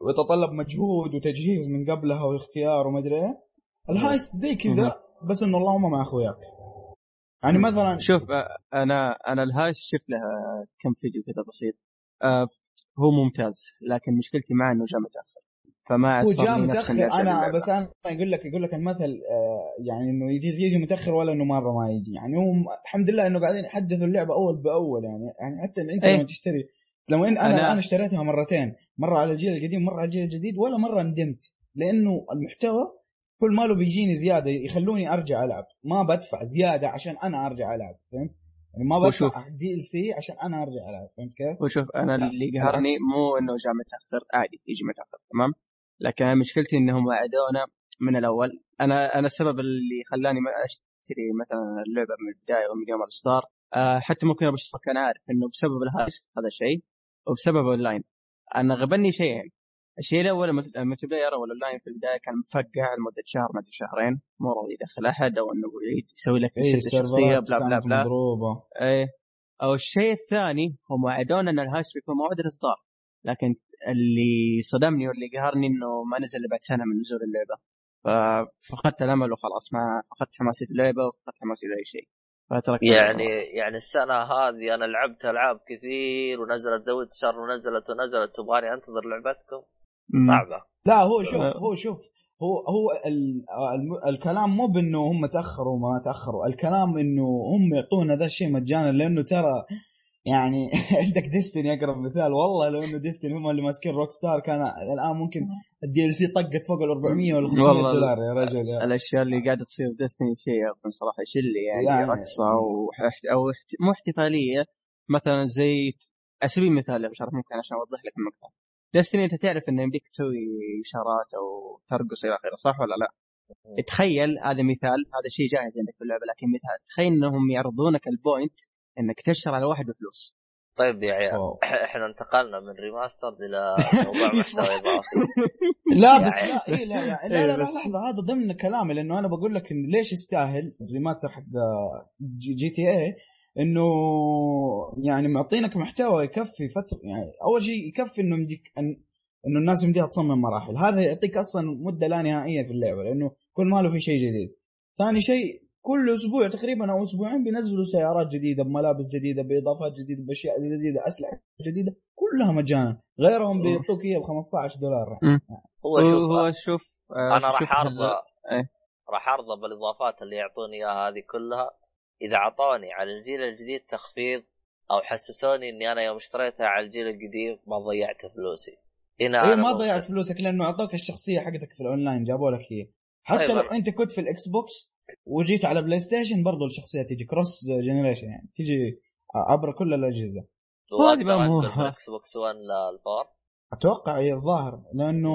[0.00, 3.38] ويتطلب مجهود وتجهيز من قبلها واختيار وما أدري إيه
[3.90, 4.96] ال heist زي كذا
[5.30, 6.36] بس إنه اللهم مع أخوياك
[7.44, 8.22] يعني مثلا شوف
[8.74, 11.74] أنا أنا ال heist شفت لها كم فيديو كذا بسيط.
[12.98, 15.40] هو ممتاز لكن مشكلتي معه إنه جاء متأخر.
[15.88, 17.20] فما هو جاء متأخر.
[17.20, 17.52] أنا.
[17.52, 19.20] بس أنا يقول لك يقول لك المثل
[19.86, 22.12] يعني إنه يجي يجي متأخر ولا إنه مرة ما يجي.
[22.14, 22.52] يعني هو
[22.84, 25.24] الحمد لله إنه قاعدين يحدثوا اللعبة أول بأول يعني.
[25.40, 26.14] يعني حتى أنت إيه.
[26.16, 26.68] لما تشتري
[27.10, 30.76] لما إن أنا أنا- اشتريتها مرتين مرة على الجيل القديم مرة على الجيل الجديد ولا
[30.76, 31.52] مرة ندمت.
[31.74, 32.97] لأنه المحتوى
[33.40, 38.30] كل ماله بيجيني زيادة يخلوني أرجع ألعب ما بدفع زيادة عشان أنا أرجع ألعب فهمت
[38.74, 38.98] يعني ما.
[38.98, 42.88] بدفع DLC عشان أنا أرجع ألعب فهمت كيف؟ وشوف أنا لا، اللي قهرني.
[43.14, 45.52] مو إنه جاء متأخر عادي يجي متأخر تمام
[46.00, 47.66] لكن مشكلتي إنهم وعدونا
[48.00, 53.02] من الأول أنا أنا السبب اللي خلاني ما أشتري مثلا اللعبة من البداية ومن يوم
[53.02, 53.42] الستار
[53.74, 56.82] آه حتى ممكن ابو كان عارف إنه بسبب ال heist هذا شيء
[57.26, 58.04] وبسبب اونلاين
[58.56, 59.50] أنا غبني شيئين
[59.98, 63.60] الشيء الأول ال multi- ال multiplayer أو الاونلاين في البداية كان مفقع لمدة شهر ما
[63.60, 65.68] أدري شهرين مو راضي يدخل أحد أو إنه
[66.18, 68.00] يسوي لك اي شده شخصيه بلا بلا بلا.
[68.00, 68.62] مضروبة.
[68.80, 69.06] إيه.
[69.62, 72.76] أو الشيء الثاني هم وعدونا إن ال heist بيكون موعد الإصدار.
[73.24, 73.54] لكن
[73.88, 77.56] اللي صدمني واللي قهرني إنه ما نزل بعد سنة من نزول اللعبة.
[78.04, 82.08] ففقدت الأمل وخلاص ما فقدت حماسي في اللعبة وفقدت حماسي لاي شيء.
[82.50, 83.24] فتركت يعني
[83.60, 89.62] يعني السنة هذه أنا لعبت ألعاب كثير ونزلت The Witcher ونزلت ونزلت تبغاني أنتظر لعبتكم.
[90.26, 90.62] صعبة.
[90.86, 91.40] لا هو شوف.
[91.40, 91.98] هو شوف
[92.42, 93.44] هو هو ال
[93.74, 98.92] ال الكلام مو بأنه هم تأخروا وما تأخروا الكلام إنه هم يعطونا ذا الشيء مجانا
[98.92, 99.64] لأنه ترى
[100.26, 100.70] يعني
[101.04, 102.32] عندك Destiny أقرب مثال.
[102.32, 105.40] والله لو إنه Destiny هم اللي ماسكين Rockstar كان الآن ممكن
[105.84, 108.84] ال DLC طقت فوق ال 400 ولا 500 والله دولار يا رجل يا.
[108.84, 113.24] الأشياء اللي قاعدة تصير في Destiny شيء صراحة يشل يعني, يعني- رقصه أو احت...
[113.32, 113.68] أو احت...
[113.80, 114.64] مو احتفالية
[115.08, 115.92] مثلا زي
[116.42, 118.48] على سبيل المثال يا بشرف ممكن عشان أوضح لك المقطع.
[118.94, 120.36] Destiny أنت تعرف إنه يمديك تسوي
[120.84, 123.08] إشارات أو ترقص إلى آخره صح ولا لا؟
[123.86, 128.16] تخيل هذا مثال هذا شيء جاهز عندك في اللعبة لكن مثال تخيل إنهم يعرضونك ال
[128.16, 128.58] point
[128.98, 130.36] إنك تشتغل على واحد بفلوس.
[130.76, 131.58] طيب يا عيال أوه.
[131.64, 133.74] إحنا انتقلنا من remaster إلى
[134.06, 135.16] موضوع محتوى إضافي.
[136.02, 138.94] لا بس لا إيه لا, لا, إيه لا, لا, لا بس- لحظة هذا ضمن كلامي
[138.94, 141.42] لأنه أنا بقول لك إنه ليش يستاهل ال remaster حق
[142.38, 143.14] GTA
[143.58, 143.86] إنه
[144.96, 148.96] يعني معطينك محتوى يكفي فترة يعني أول شيء يكفي إنه يمديك أن
[149.46, 150.76] إنه الناس يمديها تصمم مراحل.
[150.76, 154.50] هذا يعطيك أصلا مدة لا نهائية في اللعبة لأنه كل ما له في شيء جديد.
[154.98, 160.54] ثاني شيء كل أسبوع تقريبا أو أسبوعين بينزلوا سيارات جديدة بملابس جديدة بإضافات جديدة بأشياء
[160.60, 163.00] جديدة أسلحة جديدة كلها مجانا.
[163.20, 165.18] غيرهم بيعطوك إياها ب 15 دولار
[165.86, 168.10] هو شوف هو شوف آه، أنا راح ارضى
[168.52, 168.70] إيه.
[169.10, 171.70] راح ارضى بالإضافات اللي يعطوني إياها هذه كلها.
[172.22, 174.42] إذا اعطوني على الجيل الجديد تخفيض
[174.90, 178.76] أو حسسوني إني أنا يوم اشتريتها على الجيل القديم ما ضيعت فلوسي.
[179.20, 182.88] هنا اي أنا ما ضيعت فلوسك لأنه أعطوك الشخصية حقتك في الأونلاين جابوا لك هي.
[183.22, 184.94] حتى طيب، لو أنت كنت في ال Xbox
[185.26, 189.00] وجيت على PlayStation برضو الشخصية تيجي cross-generation يعني تيجي
[189.34, 190.44] عبر كل الأجهزة.
[190.92, 193.24] هذه ما هو- انقل من الإكس بوكس 1 للفور
[193.72, 195.30] أتوقع اي الظاهر لأنه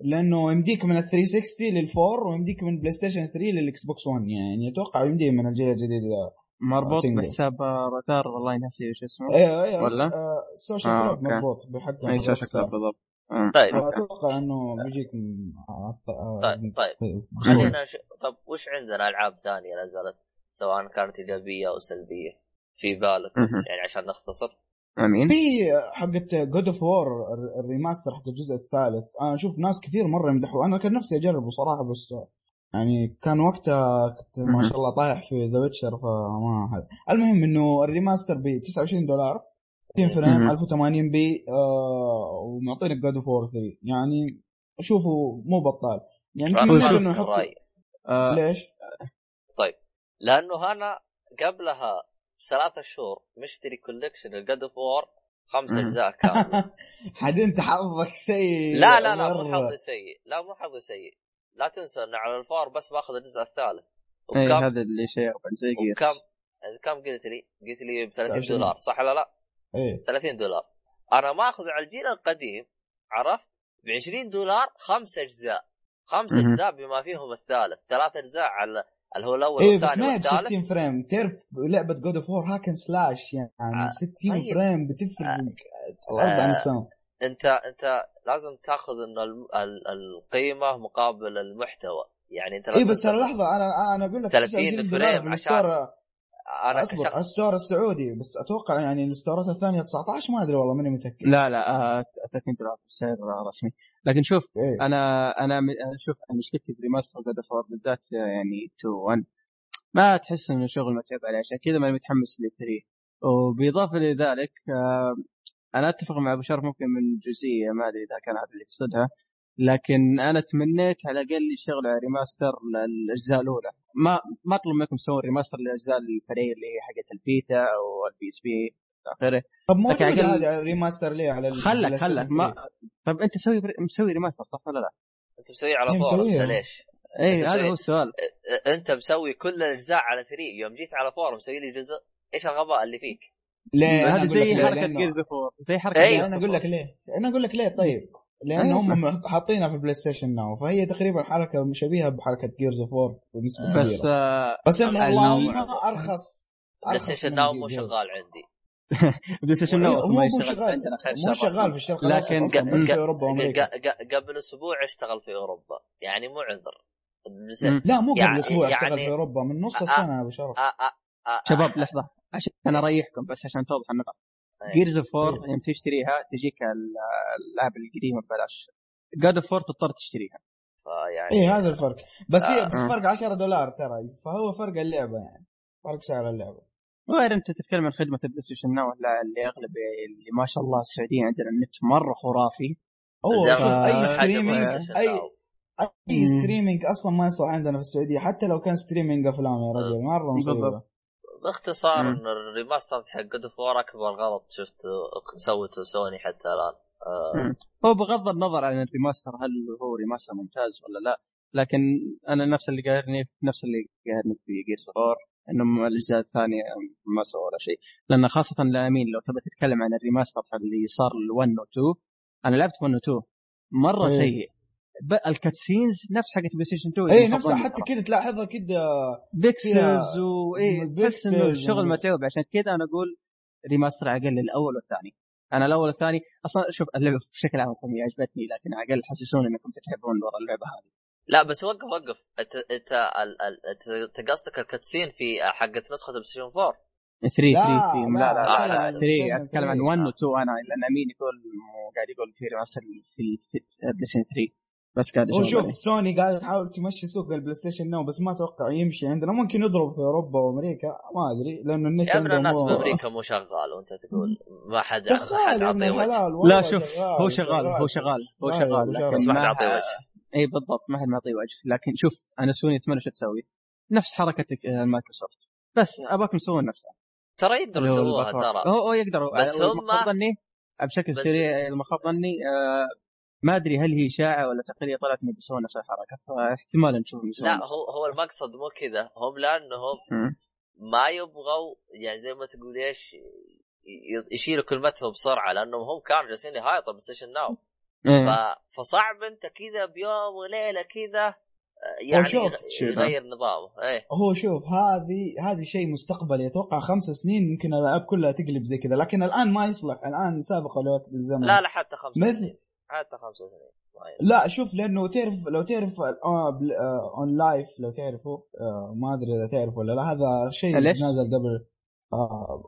[0.00, 4.68] لأنه يمديك من ال 360 للفور ويمديك من بلاي ستيشن 3 للإكس بوكس 1 يعني
[4.72, 6.30] أتوقع يمديه من الجيل الجديد ذا
[6.60, 7.02] مربوط.
[7.06, 11.22] بحساب روتار والله ناسي وش اسمه أيوه أيوه ولا؟ آه، السوشيال آه، كلوب.
[11.24, 12.64] مربوط بحق اي شاشه روكستار.
[12.64, 12.96] بالضبط
[13.30, 13.50] آه.
[13.54, 15.10] طيب أتوقع إنه بيجيك
[15.68, 15.98] آه،
[16.42, 17.24] طيب طيب.
[17.40, 17.96] خلينا ش...
[18.20, 20.16] طب وش عندنا ألعاب ثانية نزلت
[20.58, 22.30] سواء كانت إيجابية أو سلبية
[22.76, 23.32] في بالك.
[23.36, 24.56] يعني عشان نختصر
[24.98, 25.28] آمين.
[25.28, 25.34] في
[25.92, 27.06] حقت God of War
[27.60, 29.04] ال remaster حق الجزء الثالث.
[29.20, 30.64] أنا أشوف ناس كثير مرة يمدحوا.
[30.66, 32.14] أنا كان نفسي أجربه صراحة بس
[32.74, 36.88] يعني كان وقتها كنت ما شاء الله طايح في The Witcher فما هذا.
[37.10, 39.40] المهم إنه ال remaster ب 29 دولار
[39.92, 40.50] 60 frame مهم.
[40.50, 44.26] 1080 p آه ومعطينك God of War 3 يعني
[44.78, 46.00] أشوفه مو بطال.
[46.34, 46.62] يعني ما
[46.98, 47.26] إنه يحط.
[48.08, 48.66] آه ليش؟
[50.20, 50.98] لأنه أنا
[51.44, 52.02] قبلها
[52.50, 55.02] ثلاثة شهور مشتري collection ال God of War
[55.46, 55.70] خمس.
[55.72, 56.72] أجزاء كاملة
[57.20, 59.52] حد أنت حظك سيء لا لا لا مو.
[59.66, 61.16] حظي سيء لا مو حظي سيء
[61.54, 63.84] لا تنسى إن على ال four بس باخذ الجزء الثالث
[64.36, 66.22] اي وكم هذا اللي شيء زي وكم Gears
[66.82, 68.58] كم قلت لي؟ قلت لي ب 30 عشرين.
[68.58, 69.30] دولار صح ولا لا؟
[69.74, 70.62] إيه 30 دولار
[71.12, 72.66] أنا ماخذ على الجيل القديم
[73.10, 73.44] عرفت؟
[73.84, 75.64] ب 20 دولار خمس أجزاء
[76.04, 76.32] خمس.
[76.32, 78.84] أجزاء بما فيهم الثالث ثلاث أجزاء على
[79.16, 80.46] اللي هو الأول بس والثاني ما هي ب والثالث.
[80.46, 81.02] 60 فريم.
[81.02, 84.54] تعرف لعبة جود اوف وور هاكن سلاش يعني آه، 60 طيب.
[84.54, 86.88] فريم بتفرق آه، الأرض عن آه، السماء
[87.22, 87.82] أنت أنت
[88.26, 89.22] لازم تأخذ إنه
[89.92, 92.04] القيمة مقابل المحتوى.
[92.30, 95.52] يعني أنت اي بس لحظة أنا أنا أقول لك 30 29 دولار فريم عشان
[96.64, 100.90] أنا أصبر كشخص الستور السعودي بس أتوقع يعني الستورات الثانية 19 ما أدري والله ماني
[100.90, 101.26] متأكد.
[101.28, 103.16] لا لا آه 30 دولار سعر
[103.48, 103.70] رسمي.
[104.04, 104.86] لكن شوف إيه.
[104.86, 108.94] أنا أنا م- أنا شوف أنا مشكلتي في remaster God of بالذات آه، يعني 2
[108.94, 109.24] 1
[109.94, 112.80] ما تحس إنه شغل متعب عليه عشان كذا ماني متحمس ل 3
[113.22, 115.16] وبالاضافه لذلك آه
[115.74, 119.08] أنا أتفق مع أبو شرف ممكن من جزئية ما أدري إذا كان هذا اللي يقصدها.
[119.58, 125.20] لكن أنا تمنيت على الأقل يشتغلوا على remaster للأجزاء الأولى ما ما أطلب منكم تسوون
[125.20, 129.90] remaster للأجزاء الفرعيه اللي هي حقت الفيتا أو البي اس بي إلى آخره طب مو
[129.90, 132.68] هذا remaster ليه على ال- خلك خلك ما 3.
[133.04, 134.90] طب أنت مسوي مسوي remaster صح ولا لا؟
[135.38, 136.46] أنت مسويه على انت مسويها.
[136.46, 136.66] ليش؟
[137.20, 138.12] اي هذا هو السؤال
[138.66, 141.94] أنت مسوي كل الأجزاء على 3 يوم جيت على four مسوي لي جزء
[142.34, 143.20] إيش الغباء اللي فيك؟
[143.74, 145.14] ليه أنا هذه أقول لك زي ليه؟ حركة جيرز
[145.68, 148.08] زي حركة أنا أقول لك ليه أنا أقول لك ليه طيب
[148.44, 148.80] لأن أيوة.
[148.80, 153.80] هم حاطينها في بلاي ستيشن Now فهي تقريبا حركة شبيهة بحركة Gears of War بنسبة
[153.80, 154.14] بس كبيرة.
[154.14, 156.46] آه بس يا أخي والله ارخص
[156.86, 157.68] بلاي ستيشن Now مو.
[157.68, 158.42] شغال عندي.
[159.42, 160.44] بلاي ستيشن Now هو أصلا مو ما يشتغل.
[160.56, 160.70] شغال.
[160.70, 161.70] عندنا خير مو شغال.
[161.70, 162.46] في الشرق لكن
[162.86, 163.64] في أوروبا وأمريكا.
[164.16, 165.78] قبل أسبوع اشتغل في أوروبا.
[166.00, 166.82] يعني مو عذر.
[167.84, 170.30] لا مو قبل يعني- أسبوع اشتغل يعني- في أوروبا من نص آه، السنة يا أبو
[170.30, 170.56] شرف.
[170.58, 170.92] آه، آه،
[171.30, 174.35] آه، شباب لحظة عشان اريحكم بس عشان توضح النقط إيه.
[174.74, 175.50] Gears of 4 إيه.
[175.50, 176.94] يوم تشتريها تجيك ال-
[177.40, 178.70] الالعاب القديمة ببلاش
[179.16, 180.38] God of 4 تضطر تشتريها
[180.84, 181.96] فيعني اي إيه، هذا الفرق
[182.28, 182.68] بس هي آه.
[182.68, 185.46] بس فرق 10 دولار ترى فهو فرق اللعبة يعني
[185.84, 186.62] فرق سعر اللعبة
[187.08, 189.72] وغير أنت تتكلم عن خدمة البلاي ستيشن Now اللي أغلب
[190.08, 192.76] اللي ما شاء الله السعوديين عندنا النت مرة خرافي
[193.56, 195.08] شوف ما- أي streaming أي.
[196.10, 196.26] أي.
[196.26, 200.32] streaming أصلا ما يصلح عندنا في السعودية حتى لو كان streaming أفلام يا رجل مرة
[200.36, 200.82] مصيبة.
[201.42, 202.08] باختصار مم.
[202.08, 204.88] إن ال remaster حق God of War أكبر غلط شفته
[205.36, 206.74] سوته سوني حتى الآن
[207.06, 207.54] آه،.
[207.84, 209.50] هو بغض النظر عن ال remaster هل
[209.82, 211.20] هو remaster ممتاز ولا لا
[211.54, 211.80] لكن
[212.28, 215.16] أنا نفس اللي قاهرني نفس اللي قاهرني في Gears of
[215.50, 216.62] انهم الأجزاء الثانية
[217.16, 217.78] ما سووا ولا شيء
[218.08, 222.00] لأن خاصة أمين لو تبي تتكلم عن ال remaster اللي صار ال1 و2
[222.44, 223.22] أنا لعبت 1 و2
[223.70, 224.08] مرة.
[224.08, 224.50] سيء
[225.26, 227.82] ال cutscenes نفس حقت بلاي ستيشن 2 اي نفسها حتى.
[227.82, 228.84] كذا تلاحظها كذا
[229.32, 232.24] pixels وايه تحس إنه الشغل متعوب.
[232.24, 233.16] عشان كذا أنا أقول
[233.70, 235.14] remaster أقل الأول والثاني.
[235.52, 239.46] أنا الأول والثاني أصلا شوف اللعبة بشكل عام أصلا هي عجبتني لكن على الأقل حسسوني
[239.48, 240.90] إنكم تحبون ورا اللعبة هذه.
[241.28, 242.18] لا بس وقف وقف.
[242.38, 246.74] أنت أنت قصدك ال cutscene في حقت نسخة البلاي ستيشن 4
[247.22, 250.06] 3 لا، 3 لا لا لا، لا, لا، 3 أتكلم عن 1 آه.
[250.06, 251.34] و 2 أنا لأن أمين يقول
[251.96, 252.80] قاعد يقول في remaster
[253.16, 253.22] في
[253.82, 254.65] بلاي ستيشن 3
[254.96, 255.74] بس قاعد هو أشوف شوف.
[255.76, 259.32] سوني قاعدة تحاول تمشي سوق البلاي ستيشن Now بس ما أتوقع يمشي عندنا.
[259.32, 263.22] ممكن يضرب في أوروبا وأمريكا ما أدري لأنه النت يا عندهم الناس هو- بامريكا مو
[263.22, 265.18] شغال وأنت تقول ما حد ما
[265.52, 266.48] حد عطيه وجه.
[266.48, 266.82] لا شوف
[267.20, 269.82] هو شغال هو شغال هو شغال بس ما حد ما عطيه وجه.
[270.36, 271.74] إي بالضبط ما حد معطيه وجه.
[271.74, 273.42] لكن شوف أنا سوني أتمنى شو تسوي.
[273.90, 275.38] نفس حركة آه، مايكروسوفت.
[275.76, 276.90] بس اباكم تسوون نفسها
[277.36, 278.32] ترى يقدروا يسووها.
[278.32, 278.62] ترى.
[278.66, 279.40] هو هو يقدروا.
[279.40, 280.34] بس هم- ظني
[280.82, 282.86] بشكل سريع ما خاب ظني آه،
[283.46, 287.48] ما أدري هل هي إشاعة ولا تقرير طلعت انه بيسوون نفس الحركة فاحتمال نشوفهم يسوون
[287.48, 289.10] لا هو هو المقصد مو كذا.
[289.16, 290.36] هم لانهم.
[290.76, 293.16] ما يبغوا يعني زي ما تقول إيش
[294.32, 297.56] يشيلوا كلمتهم بسرعة لأنهم هم كانوا جالسين يهايطوا بلاي ستيشن Now
[298.06, 298.56] إيه.
[298.76, 302.28] فصعب أنت كذا بيوم وليلة كذا آه، يعني
[302.80, 304.06] يغير نظامه إيه.
[304.12, 306.46] هو شوف هذه هذه شيء مستقبلي.
[306.46, 310.00] أتوقع خمس سنين ممكن الالعاب كلها تقلب زي كذا لكن الآن ما يصلح.
[310.06, 314.36] الآن سابقة لوقت الزمن لا لا حتى خمسة مثل حتى خمسة سنين ما ينفع.
[314.36, 316.00] لا شوف لأنه تعرف لو تعرف
[317.18, 321.66] OnLive لو تعرفوا آه، ما أدري إذا تعرف ولا لا هذا شيء؟ نازل قبل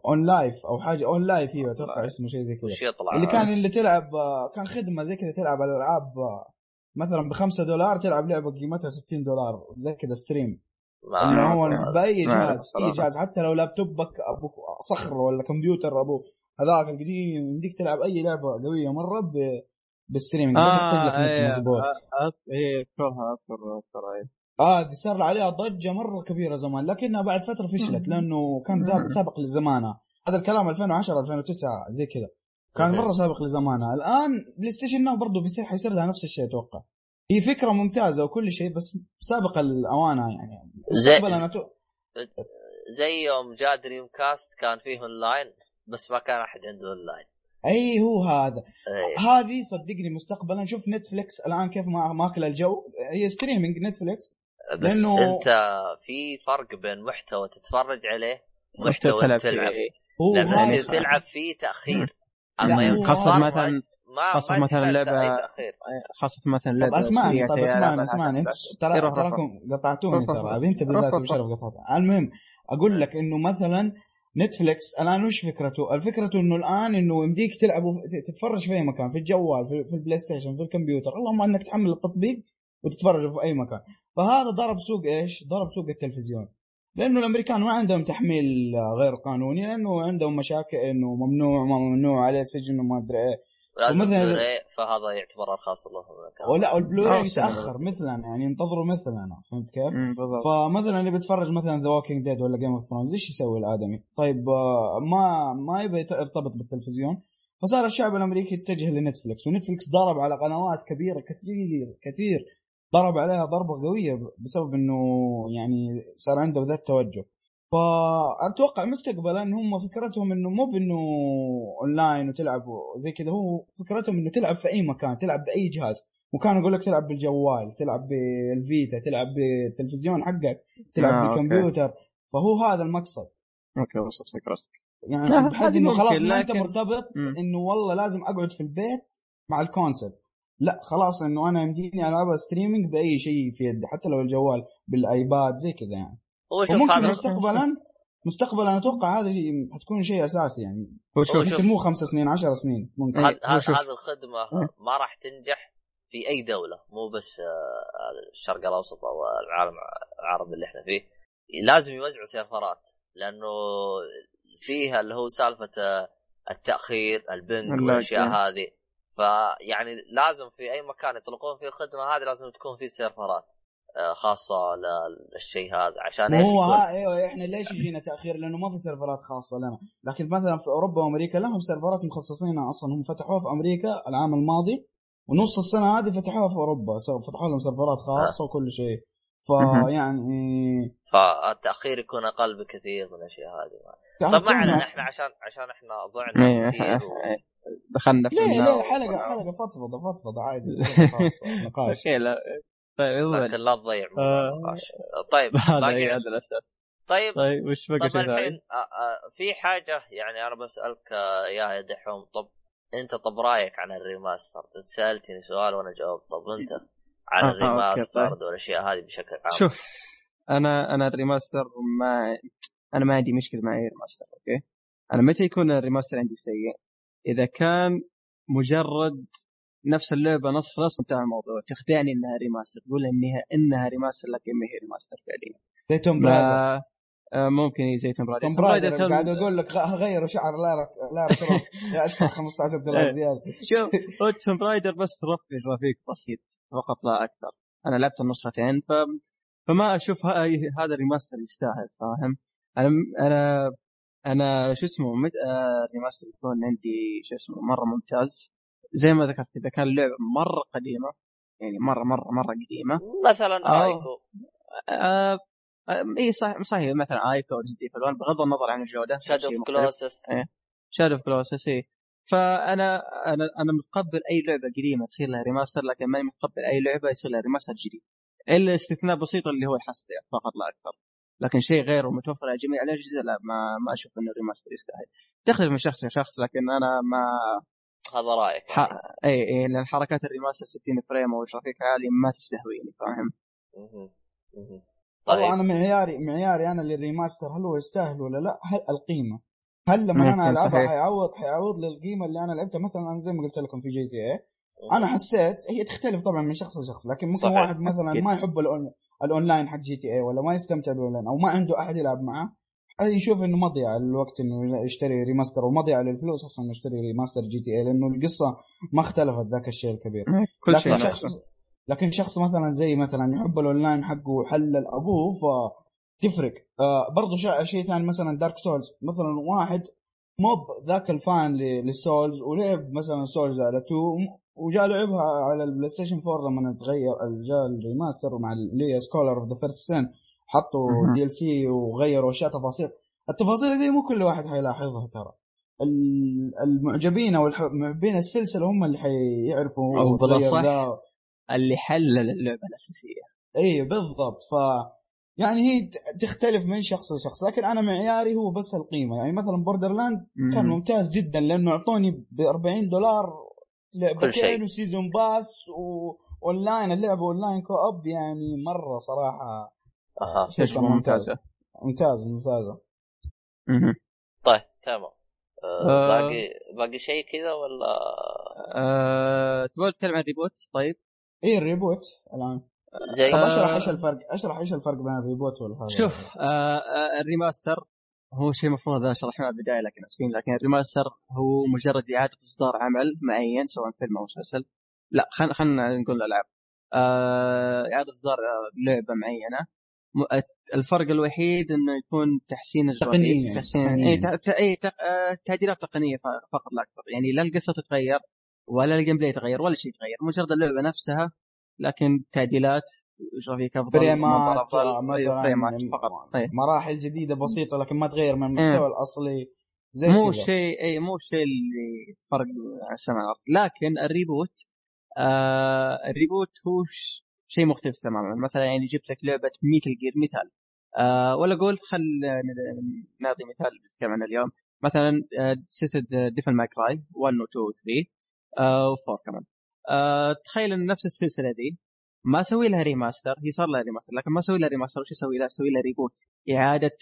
[0.06, 2.70] OnLive أو حاجة OnLive أيوه أتوقع اسمه شيء زي كذا
[3.14, 6.52] اللي كان اللي تلعب آه، كان خدمة زي كذا تلعب الألعاب آه،
[6.96, 10.60] مثلا ب 5 دولار تلعب لعبة قيمتها 60 دولار زي كذا stream
[11.04, 11.92] اللي هو.
[11.94, 12.90] بأي جهاز أي.
[12.92, 16.24] جهاز حتى لو لابتوبك أبوك صخر ولا كمبيوتر أبوك
[16.60, 19.32] هذاك القديم يمديك تلعب أي لعبة قوية مرة
[20.08, 21.82] ب ب streaming بس يحتاج لك آه نت إيه مظبوط
[22.50, 24.28] إيه أذكرها أذكر أذكر إيه.
[24.60, 29.06] آه دي صار عليها ضجة مرة كبيرة زمان لكنها بعد فترة فشلت لأنه كان سابق,
[29.06, 30.00] سابق لزمانها.
[30.28, 32.28] هذا الكلام 2010 2009 زي كذا.
[32.76, 32.92] كان.
[32.96, 33.94] مرة سابق لزمانها.
[33.94, 36.80] الآن بلاي ستيشن Now برضه بيصير حيصير لها نفس الشيء أتوقع.
[37.30, 40.72] هي فكرة ممتازة وكل شيء بس سابقه الاوانه يعني.
[40.90, 41.58] زي- أتو...
[42.90, 45.52] زي يوم جاء Dreamcast كان فيه اونلاين
[45.86, 47.26] بس ما كان أحد عنده اونلاين
[47.66, 49.18] أي هو هذا؟ إيه.
[49.30, 50.64] هذه صدقني مستقبلا.
[50.64, 52.84] شوف Netflix الآن كيف ما ماكل الجو.
[53.12, 54.32] هي streaming Netflix
[54.80, 55.48] بس لأنه- أنت
[56.06, 58.42] في فرق بين محتوى تتفرج عليه
[58.78, 59.90] محتوى ومحتوى تلعب فيه.
[60.36, 62.14] لما تلعب فيه تأخير.
[62.60, 63.82] أما يوم هذا- مثلا
[64.16, 65.36] ما خاصة ما مثلا لعبة.
[66.14, 68.40] خاصة مثلا طب لعبة اسمعني طب اسمعني ما اسمعني.
[68.40, 68.76] أساس.
[68.80, 70.68] ترى إيه، تراكم قطعتوني ترى.
[70.68, 71.28] انت بالذات روح، ابو روح.
[71.28, 72.30] شرف قطعت المهم
[72.70, 73.92] أقول لك إنه مثلا
[74.38, 77.92] Netflix الآن وش فكرته؟ الفكرة إنه الآن إنه يمديك تلعبوا
[78.26, 81.90] تتفرج في أي مكان في الجوال في, في البلاي ستيشن في الكمبيوتر اللهم إنك تحمل
[81.90, 82.42] التطبيق
[82.82, 83.80] وتتفرج في أي مكان
[84.16, 86.48] فهذا ضرب سوق إيش؟ ضرب سوق التلفزيون
[86.96, 92.42] لأنه الأمريكان ما عندهم تحميل غير قانوني لأنه عندهم مشاكل إنه ممنوع ما ممنوع عليه
[92.42, 93.36] سجن وما أدري إيه
[94.26, 99.36] بلوراي، فهذا يعتبر ارخص الله من ولا والبلوراي أو سنة يتاخر مثلنا يعني ينتظروا مثلنا
[99.50, 99.92] فهمت كيف؟
[100.44, 104.48] فمثلا اللي بيتفرج مثلا The Walking Dead ولا Game of Thrones إيش يسوي الآدمي؟ طيب
[104.48, 107.22] آه، ما ما يبي يرتبط بالتلفزيون.
[107.62, 112.40] فصار الشعب الأمريكي يتجه ل Netflix و Netflix ضرب على قنوات كبيرة كثير كثير
[112.94, 115.00] ضرب عليها ضربة قوية بسبب إنه
[115.56, 117.24] يعني صار عنده ذا التوجه.
[117.72, 120.98] فأتوقع مستقبلا هم فكرتهم إنه مو بإنه
[121.80, 122.62] أونلاين وتلعب
[122.96, 126.02] زي كذا هو فكرتهم إنه تلعب في أي مكان تلعب بأي جهاز.
[126.32, 130.60] وكانوا يقول لك تلعب بالجوال تلعب بال Vita تلعب بالتلفزيون حقك
[130.94, 131.92] تلعب آه، بالكمبيوتر.
[132.32, 133.28] فهو هذا المقصد.
[133.78, 137.04] أوكي وصلت فكرتك يعني بحيث إنه خلاص ما أنت لكن- مرتبط.
[137.38, 139.14] إنه والله لازم أقعد في البيت
[139.50, 140.12] مع ال console.
[140.60, 145.11] لا خلاص إنه أنا يمديني العبها streaming بأي شيء في يدي حتى لو الجوال بال
[145.11, 146.18] iPad زي كذا يعني.
[146.52, 147.76] هو شوف وممكن هذا مستقبلا
[148.26, 149.30] مستقبلا أتوقع هذا
[149.72, 151.52] حتكون شيء أساسي يعني هو شوف.
[151.52, 153.38] يمكن مو خمس سنين عشر سنين ممكن هذه.
[153.44, 154.68] هذه الخدمة أه.
[154.78, 155.72] ما راح تنجح
[156.10, 159.74] في أي دولة مو بس آه، الشرق الأوسط أو العالم
[160.22, 161.00] العربي اللي إحنا فيه
[161.64, 162.78] لازم يوزعوا سيرفرات
[163.14, 163.46] لأنه
[164.60, 166.08] فيها اللي هو سالفة آه،
[166.50, 168.28] التأخير اللاج، والأشياء.
[168.28, 168.70] هذه
[169.16, 173.57] فيعني لازم في أي مكان يطلقون فيه الخدمة هذه لازم تكون في سيرفرات آه،
[174.22, 174.54] خاصة
[175.34, 175.94] للشيء هذا.
[176.06, 176.62] عشان إيش هو
[176.96, 179.78] إيوه إحنا ليش يجينا تأخير؟ لأنه ما في سيرفرات خاصة لنا.
[180.04, 182.94] لكن مثلا في أوروبا وأمريكا لهم سيرفرات مخصصين أصلا.
[182.94, 184.86] هم فتحوها في أمريكا العام الماضي
[185.28, 186.92] ونص السنة هذه فتحوها في أوروبا.
[187.26, 188.98] فتحوا لهم سيرفرات خاصة وكل شيء.
[189.46, 193.78] فيعني فالتأخير يكون أقل بكثير من الأشياء هذه.
[194.20, 197.10] طب ما علينا إحنا عشان عشان إحنا ضعنا إيه، كثير و...
[197.94, 202.06] دخلنا في ليه ليه حلقه حلقة فضفضه فضفضة عادي خلاص نقاش.
[202.06, 202.36] أوكي لا.
[202.98, 204.76] طيب لكن لا تضيع آه.
[205.32, 206.72] طيب هذا باقي- هذا الاساس
[207.08, 211.10] طيب طيب وش بقى شيء ثاني؟ آه، آه، في حاجة يعني أنا بسألك
[211.56, 212.48] يا دحوم طب
[212.94, 216.24] أنت طب رأيك عن ال remaster؟ أنت سألتني سؤال وأنا جاوبت.
[216.30, 216.72] طب أنت
[217.28, 218.42] عن آه، أوكي، ال remaster طيب.
[218.42, 219.80] والأشياء هذه بشكل عام؟ شوف
[220.50, 221.64] أنا أنا ال remaster
[222.00, 222.38] ما
[222.94, 224.66] أنا ما عندي مشكلة مع أي remaster أوكي؟
[225.12, 226.74] أنا متى يكون ال remaster عندي سيء؟
[227.26, 228.00] إذا كان
[228.48, 229.26] مجرد
[229.86, 231.60] نفس اللعبة نسخ نسخ انتهى الموضوع.
[231.68, 235.58] تخدعني إنها remaster تقول انها إنها remaster لكن ما هي remaster فعليا.
[235.90, 236.26] زي Tomb
[237.32, 241.60] آه، ممكن زي Tomb Raider Tomb Raider قاعد أقول لك غيروا شعر Lara Lara
[242.04, 243.10] أدفع 15 دولار إيه.
[243.10, 243.42] زيادة.
[243.62, 243.90] شوف
[244.44, 246.40] Tomb Raider بس رفع جرافيك بسيط
[246.72, 247.50] فقط لا أكثر.
[247.86, 248.92] أنا لعبت النسختين ف...
[249.68, 252.36] فما أشوف هاي هذا ال remaster يستاهل فاهم؟
[252.78, 253.70] أنا أنا
[254.26, 255.32] أنا شو اسمه مت...
[255.46, 258.50] آه ال remaster يكون عندي شو اسمه مرة ممتاز.
[258.92, 261.10] زي ما ذكرت إذا كان اللعبة مرة قديمة
[261.60, 263.00] يعني مرة مرة مرة قديمة.
[263.28, 263.56] مثلا.
[263.56, 264.20] رايكو
[264.88, 265.38] آه
[265.88, 269.66] آه إي صح صحيح مثلا Ico Resident Evil بغض النظر عن الجودة Shadow of.
[269.66, 270.22] Colossus
[270.90, 271.82] Shadow of Colossus إي.
[272.30, 277.10] فأنا أنا أنا متقبل أي لعبة قديمة تصير لها remaster لكن ماني متقبل أي لعبة
[277.10, 278.00] يصير لها remaster جديد.
[278.48, 280.98] إلا استثناء بسيط اللي هو الحصريات فقط لا أكثر.
[281.40, 285.06] لكن شيء غيره متوفر على جميع الاجهزه لا ما ما أشوف إنه remaster يستاهل.
[285.44, 287.22] تختلف من شخص لشخص لكن أنا ما
[288.14, 288.78] هذا رأيك ح...
[288.78, 289.00] يعني.
[289.24, 293.30] اي اي لأن حركات ال remaster 60 frame أو جرافيك عالي ما تستهويني فاهم
[295.26, 299.40] طيب أنا معياري معياري أنا لل remaster هل هو يستاهل ولا لا هل القيمة
[299.88, 300.90] هل لما أنا ألعبها صحيح.
[300.90, 304.38] حيعوض حيعوض لي القيمة اللي أنا لعبتها مثلا أنا زي ما قلت لكم في GTA
[304.92, 307.60] أنا حسيت هي تختلف طبعا من شخص لشخص لكن ممكن صحيح.
[307.60, 308.12] واحد مثلا.
[308.12, 308.92] ما يحب ال on...
[309.24, 312.56] ال online حق GTA ولا ما يستمتع بالأونلاين أو ما عنده أحد يلعب معه
[313.02, 318.06] يشوف إنه مضيع الوقت إنه يشتري remaster ومضيع للفلوس أصلا إنه يشتري remaster GTA لأنه
[318.06, 318.56] القصة
[318.92, 320.24] ما اختلفت ذاك الشيء الكبير.
[320.64, 321.42] كل شيء لكن شخص نفسه
[321.88, 326.54] لكن شخص مثلا زي مثلا يحب الأونلاين حقه وحلل ابوه فتفرق.
[326.80, 329.82] آه برضو شيء شيء ثاني مثلا Dark Souls مثلا واحد
[330.40, 333.88] موب ذاك ال fan لل Souls ولعب مثلا Souls على 2
[334.56, 339.40] وجاء لعبها على ال PlayStation 4 لما تغير جاء ال remaster مع اللي هي Scholar
[339.40, 340.12] of the First Sin
[340.48, 341.14] حطوا.
[341.14, 342.88] DLC وغيروا أشياء تفاصيل.
[343.30, 345.32] التفاصيل دي مو كل واحد حيلاحظها ترى.
[345.82, 350.98] ال- المعجبين أو محبين السلسلة هم اللي حيعرفوا بالأصح ذا
[351.50, 353.22] اللي حلل اللعبة الأساسية.
[353.56, 354.38] اي بالضبط.
[354.50, 354.54] ف
[355.36, 355.90] يعني هي
[356.20, 357.44] تختلف من شخص لشخص.
[357.44, 359.16] لكن أنا معياري هو بس القيمة.
[359.18, 360.70] يعني مثلا Borderlands كان مم.
[360.72, 363.48] ممتاز جدا لأنه أعطوني ب 40 دولار.
[363.94, 369.77] لعبتين و season pass و online اللعبة online co-op يعني مرة صراحة
[370.22, 370.50] أها.
[370.50, 371.38] شيء تجربه ممتازه
[371.82, 372.26] ممتاز.
[372.26, 372.80] ممتازة.
[373.68, 373.94] مهم.
[374.44, 375.02] طيب تمام.
[375.64, 376.08] آه، آه.
[376.08, 377.98] باقي باقي شيء كذا ولا؟
[378.74, 379.66] أه...
[379.66, 380.96] تبغى تتكلم عن reboot طيب.
[381.44, 382.02] اي ال reboot
[382.34, 382.60] الآن.
[383.16, 383.46] زي طب آه.
[383.46, 387.84] أشرح إيش الفرق أشرح إيش الفرق بين ال reboot والهذا شوف آه آه ال remaster
[388.34, 392.76] هو شيء المفروض أشرحه من البداية لكن اسفين لكن ال remaster هو مجرد إعادة إصدار
[392.76, 394.64] عمل معين سواء فيلم أو مسلسل.
[395.10, 396.44] لا خلينا خلينا نقول ألعاب.
[396.94, 399.66] آه إعادة إصدار آه، لعبة معينة.
[400.74, 403.54] الفرق الوحيد إنه يكون تحسين تقنية.
[403.54, 404.06] تحسين تقنية.
[404.06, 404.20] اي
[404.58, 408.18] اي آه، تعديلات تقنية ف- فقط لا أكثر يعني لا القصة تتغير
[408.66, 411.32] ولا ال gameplay يتغير ولا شيء يتغير مجرد اللعبة نفسها
[411.78, 412.82] لكن تعديلات
[413.46, 416.48] جرافيك افضل فريمات مثلا أيوة، فريمات يعني فقط أي.
[416.52, 418.66] مراحل جديدة بسيطة لكن ما تغير من إيه.
[418.66, 419.46] المحتوى الأصلي
[419.92, 420.32] زي مو.
[420.32, 422.46] شيء اي مو الشيء اللي فرق
[422.92, 424.52] السماء لكن ال reboot
[425.18, 426.82] آه ال reboot هو
[427.48, 428.34] شيء مختلف تماما.
[428.46, 430.50] مثلا يعني جبت لك لعبة Metal Gear مثال.
[430.98, 432.02] آه ولا أقول خل
[433.20, 434.50] نعطي مثال نتكلم عنه اليوم.
[434.82, 435.22] مثلا
[435.68, 438.10] سلسله Devil May Cry 1 و 2 و 3
[438.58, 439.42] آه و4 كمان.
[439.90, 441.78] آه تخيل إن نفس السلسلة دي
[442.24, 445.38] ما أسوي لها remaster هي صار لها ريماستر لكن ما أسوي لها remaster وش أسوي
[445.38, 446.12] لها؟ أسوي لها reboot
[446.50, 446.98] إعادة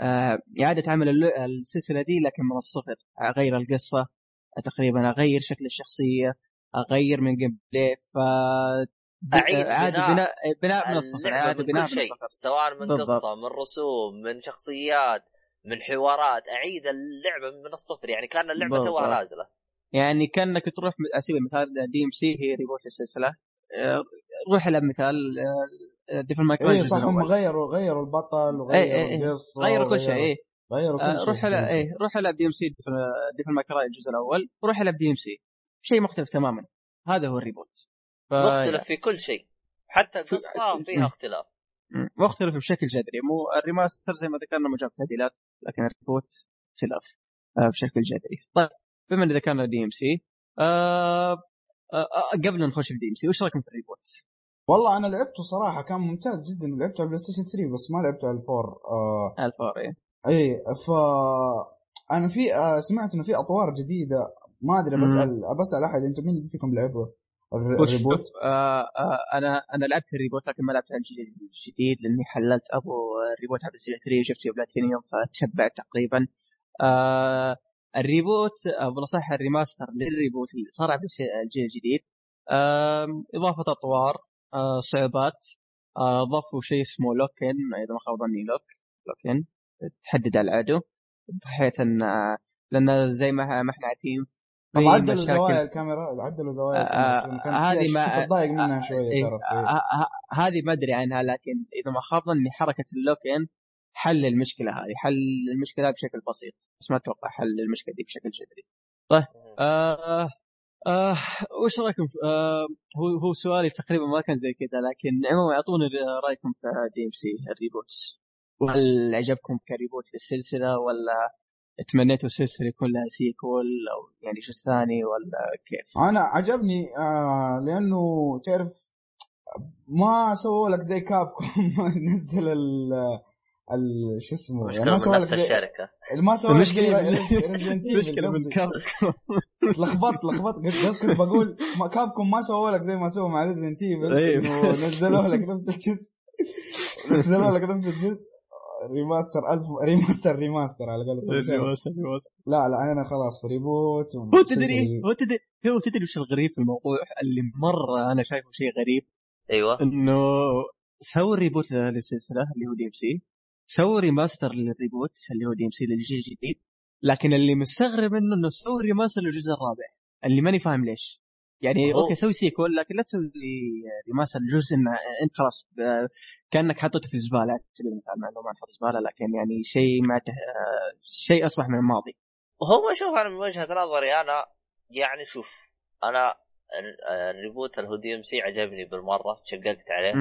[0.00, 2.94] آه إعادة عمل السلسلة دي لكن من الصفر.
[3.22, 4.06] أغير القصة
[4.64, 6.34] تقريبا أغير شكل الشخصية
[6.76, 7.96] أغير من gameplay
[9.42, 12.28] أعيد اعاده بناء بناء بناء من الصفر بناء من الصفر.
[12.34, 13.10] سواء من بالضبط.
[13.10, 15.24] قصة من رسوم من شخصيات
[15.64, 18.08] من حوارات أعيد اللعبة من الصفر.
[18.08, 18.88] يعني كأن اللعبة بالضبط.
[18.88, 19.46] توها نازلة.
[19.92, 23.34] يعني كأنك تروح على سبيل المثال DMC هي reboot للسلسله
[23.78, 24.04] آه،
[24.52, 25.14] روح العب مثال
[26.12, 29.26] Devil May Cry اي صح هم غيروا غيروا البطل إيه، إيه، وغيروا إيه.
[29.30, 30.36] القصة غيروا كل شيء إيه.
[30.72, 31.28] غيروا كل آه، شيء.
[31.28, 32.68] روح العب إيه روح العب DMC
[33.36, 34.48] Devil May Cry الجزء الأول.
[34.64, 35.40] روح العب DMC.
[35.82, 36.64] شيء مختلف تماما.
[37.08, 37.88] هذا هو ال reboot.
[38.30, 38.34] ف...
[38.34, 39.46] مختلف في كل شيء
[39.86, 41.46] حتى في- القصة فيها اختلاف.
[42.16, 46.28] مختلف بشكل جذري مو ال remaster زي ما ذكرنا مجرد تعديلات لكن ال reboot
[46.74, 47.02] اختلاف
[47.58, 48.68] آه، بشكل جذري طيب
[49.10, 50.24] بما إن ذكرنا DMC
[52.46, 53.98] قبل نخش في DMC وش رأيكم في ال reboot؟
[54.68, 58.28] والله أنا لعبته صراحة كان ممتاز جدا لعبته على ال PlayStation 3 بس ما لعبته
[58.28, 59.96] على ال four آه ال four إيه.
[60.26, 60.56] اي
[60.86, 60.90] ف
[62.12, 65.02] أنا في آه سمعت إنه في أطوار جديدة ما أدري.
[65.02, 67.12] بسأل بسأل أحد أنتم مين فيكم لعبه
[67.54, 72.24] ال reboot؟ آه آه أنا أنا لعبت ال reboot لكن ما لعبت الجديد الجديد لأني
[72.24, 72.92] حللت أبو
[73.36, 76.26] ال reboot على ال Play 3 وشفت فيه بلاتينيوم فتشبعت تقريبا.
[76.82, 77.56] آه
[77.96, 81.00] ال reboot أو بالاصح ال remaster لل reboot اللي صار على
[81.44, 82.00] الجيل الجديد
[82.50, 84.16] آه إضافة أطوار
[84.54, 85.40] آه صعوبات.
[85.98, 88.62] آه ضافوا شيء اسمه lock on إذا ما خاب ظني lock
[89.08, 89.44] lock on
[90.04, 90.80] تحدد على العدو
[91.28, 92.38] بحيث أن آه،
[92.70, 94.26] لأن زي ما ما إحنا عارفين
[94.78, 99.22] في طب عدلوا زوايا الكاميرا عدلوا زوايا آه، الكاميرا كان هذه ما- تضايق منها شوية
[99.22, 99.38] ترى.
[99.50, 103.46] آه، آه، هذه ما أدري عنها لكن إذا ما خاب ظني حركة اللوكن
[103.92, 105.16] حل المشكلة هذه حل
[105.54, 108.64] المشكلة بشكل بسيط بس ما أتوقع حل المشكلة دي بشكل جذري.
[109.58, 110.28] آه.
[110.86, 111.16] آه
[111.64, 112.66] وش رأيكم في- آه
[112.96, 115.84] هو هو سؤالي تقريبا ما كان زي كذا لكن عموما اعطونا
[116.26, 117.86] رأيكم في DMC ال reboot
[118.60, 121.34] وهل عجبكم ك reboot للسلسلة ولا
[121.92, 128.00] تمنيتوا السلسله يكون لها sequel أو يعني شو الثاني ولا كيف؟ أنا عجبني آه لأنه
[128.44, 128.68] تعرف
[129.88, 131.44] ما سووا لك زي Capcom
[132.14, 132.92] نزل ال
[133.72, 135.88] ال شو اسمه يعني ما سووا لك نفس زي الشركة
[136.22, 136.98] ما سووا لك زي
[137.92, 138.48] المشكلة من.
[138.50, 139.12] كابكم
[139.82, 143.82] لخبطت لخبطت بس كنت بقول ما Capcom ما سووا لك زي ما سووا مع Resident
[143.82, 144.72] Evil أيوه.
[144.72, 146.12] نزلوا لك نفس الجزء
[147.12, 148.20] نزلوا لك نفس الجزء
[148.90, 151.30] remaster ألف remaster remaster على قولتهم
[152.46, 156.98] لا لا أنا خلاص reboot هو تدري هو تدري هو تدري وش الغريب في الموضوع؟
[157.22, 159.02] اللي مرة أنا شايفه شيء غريب.
[159.50, 159.82] أيوه.
[159.82, 160.18] إنه
[161.00, 163.22] سووا reboot للسلسلة اللي هو DMC
[163.66, 166.60] سووا remaster لل reboot اللي هو DMC للجيل الجديد.
[167.02, 169.88] لكن اللي مستغرب انه إنه سووا remaster للجزء الرابع.
[170.24, 171.20] اللي ماني فاهم ليش.
[171.60, 174.88] يعني هو- okay سوي sequel لكن لا تسوي لي remaster لجزء إن
[175.24, 175.66] انت خلاص
[176.50, 180.02] كأنك حطيته في الزباله على سبيل المثال مع انه ما نحط زبالة لكن يعني شيء
[180.02, 180.32] ما ته...
[181.02, 182.16] شيء أصبح من الماضي
[182.62, 184.46] هو شوف أنا من وجهة نظري أنا
[184.90, 185.46] يعني شوف
[186.04, 186.34] أنا
[186.78, 190.14] ال- ال reboot اللي هو DMC عجبني بالمرة شققت عليه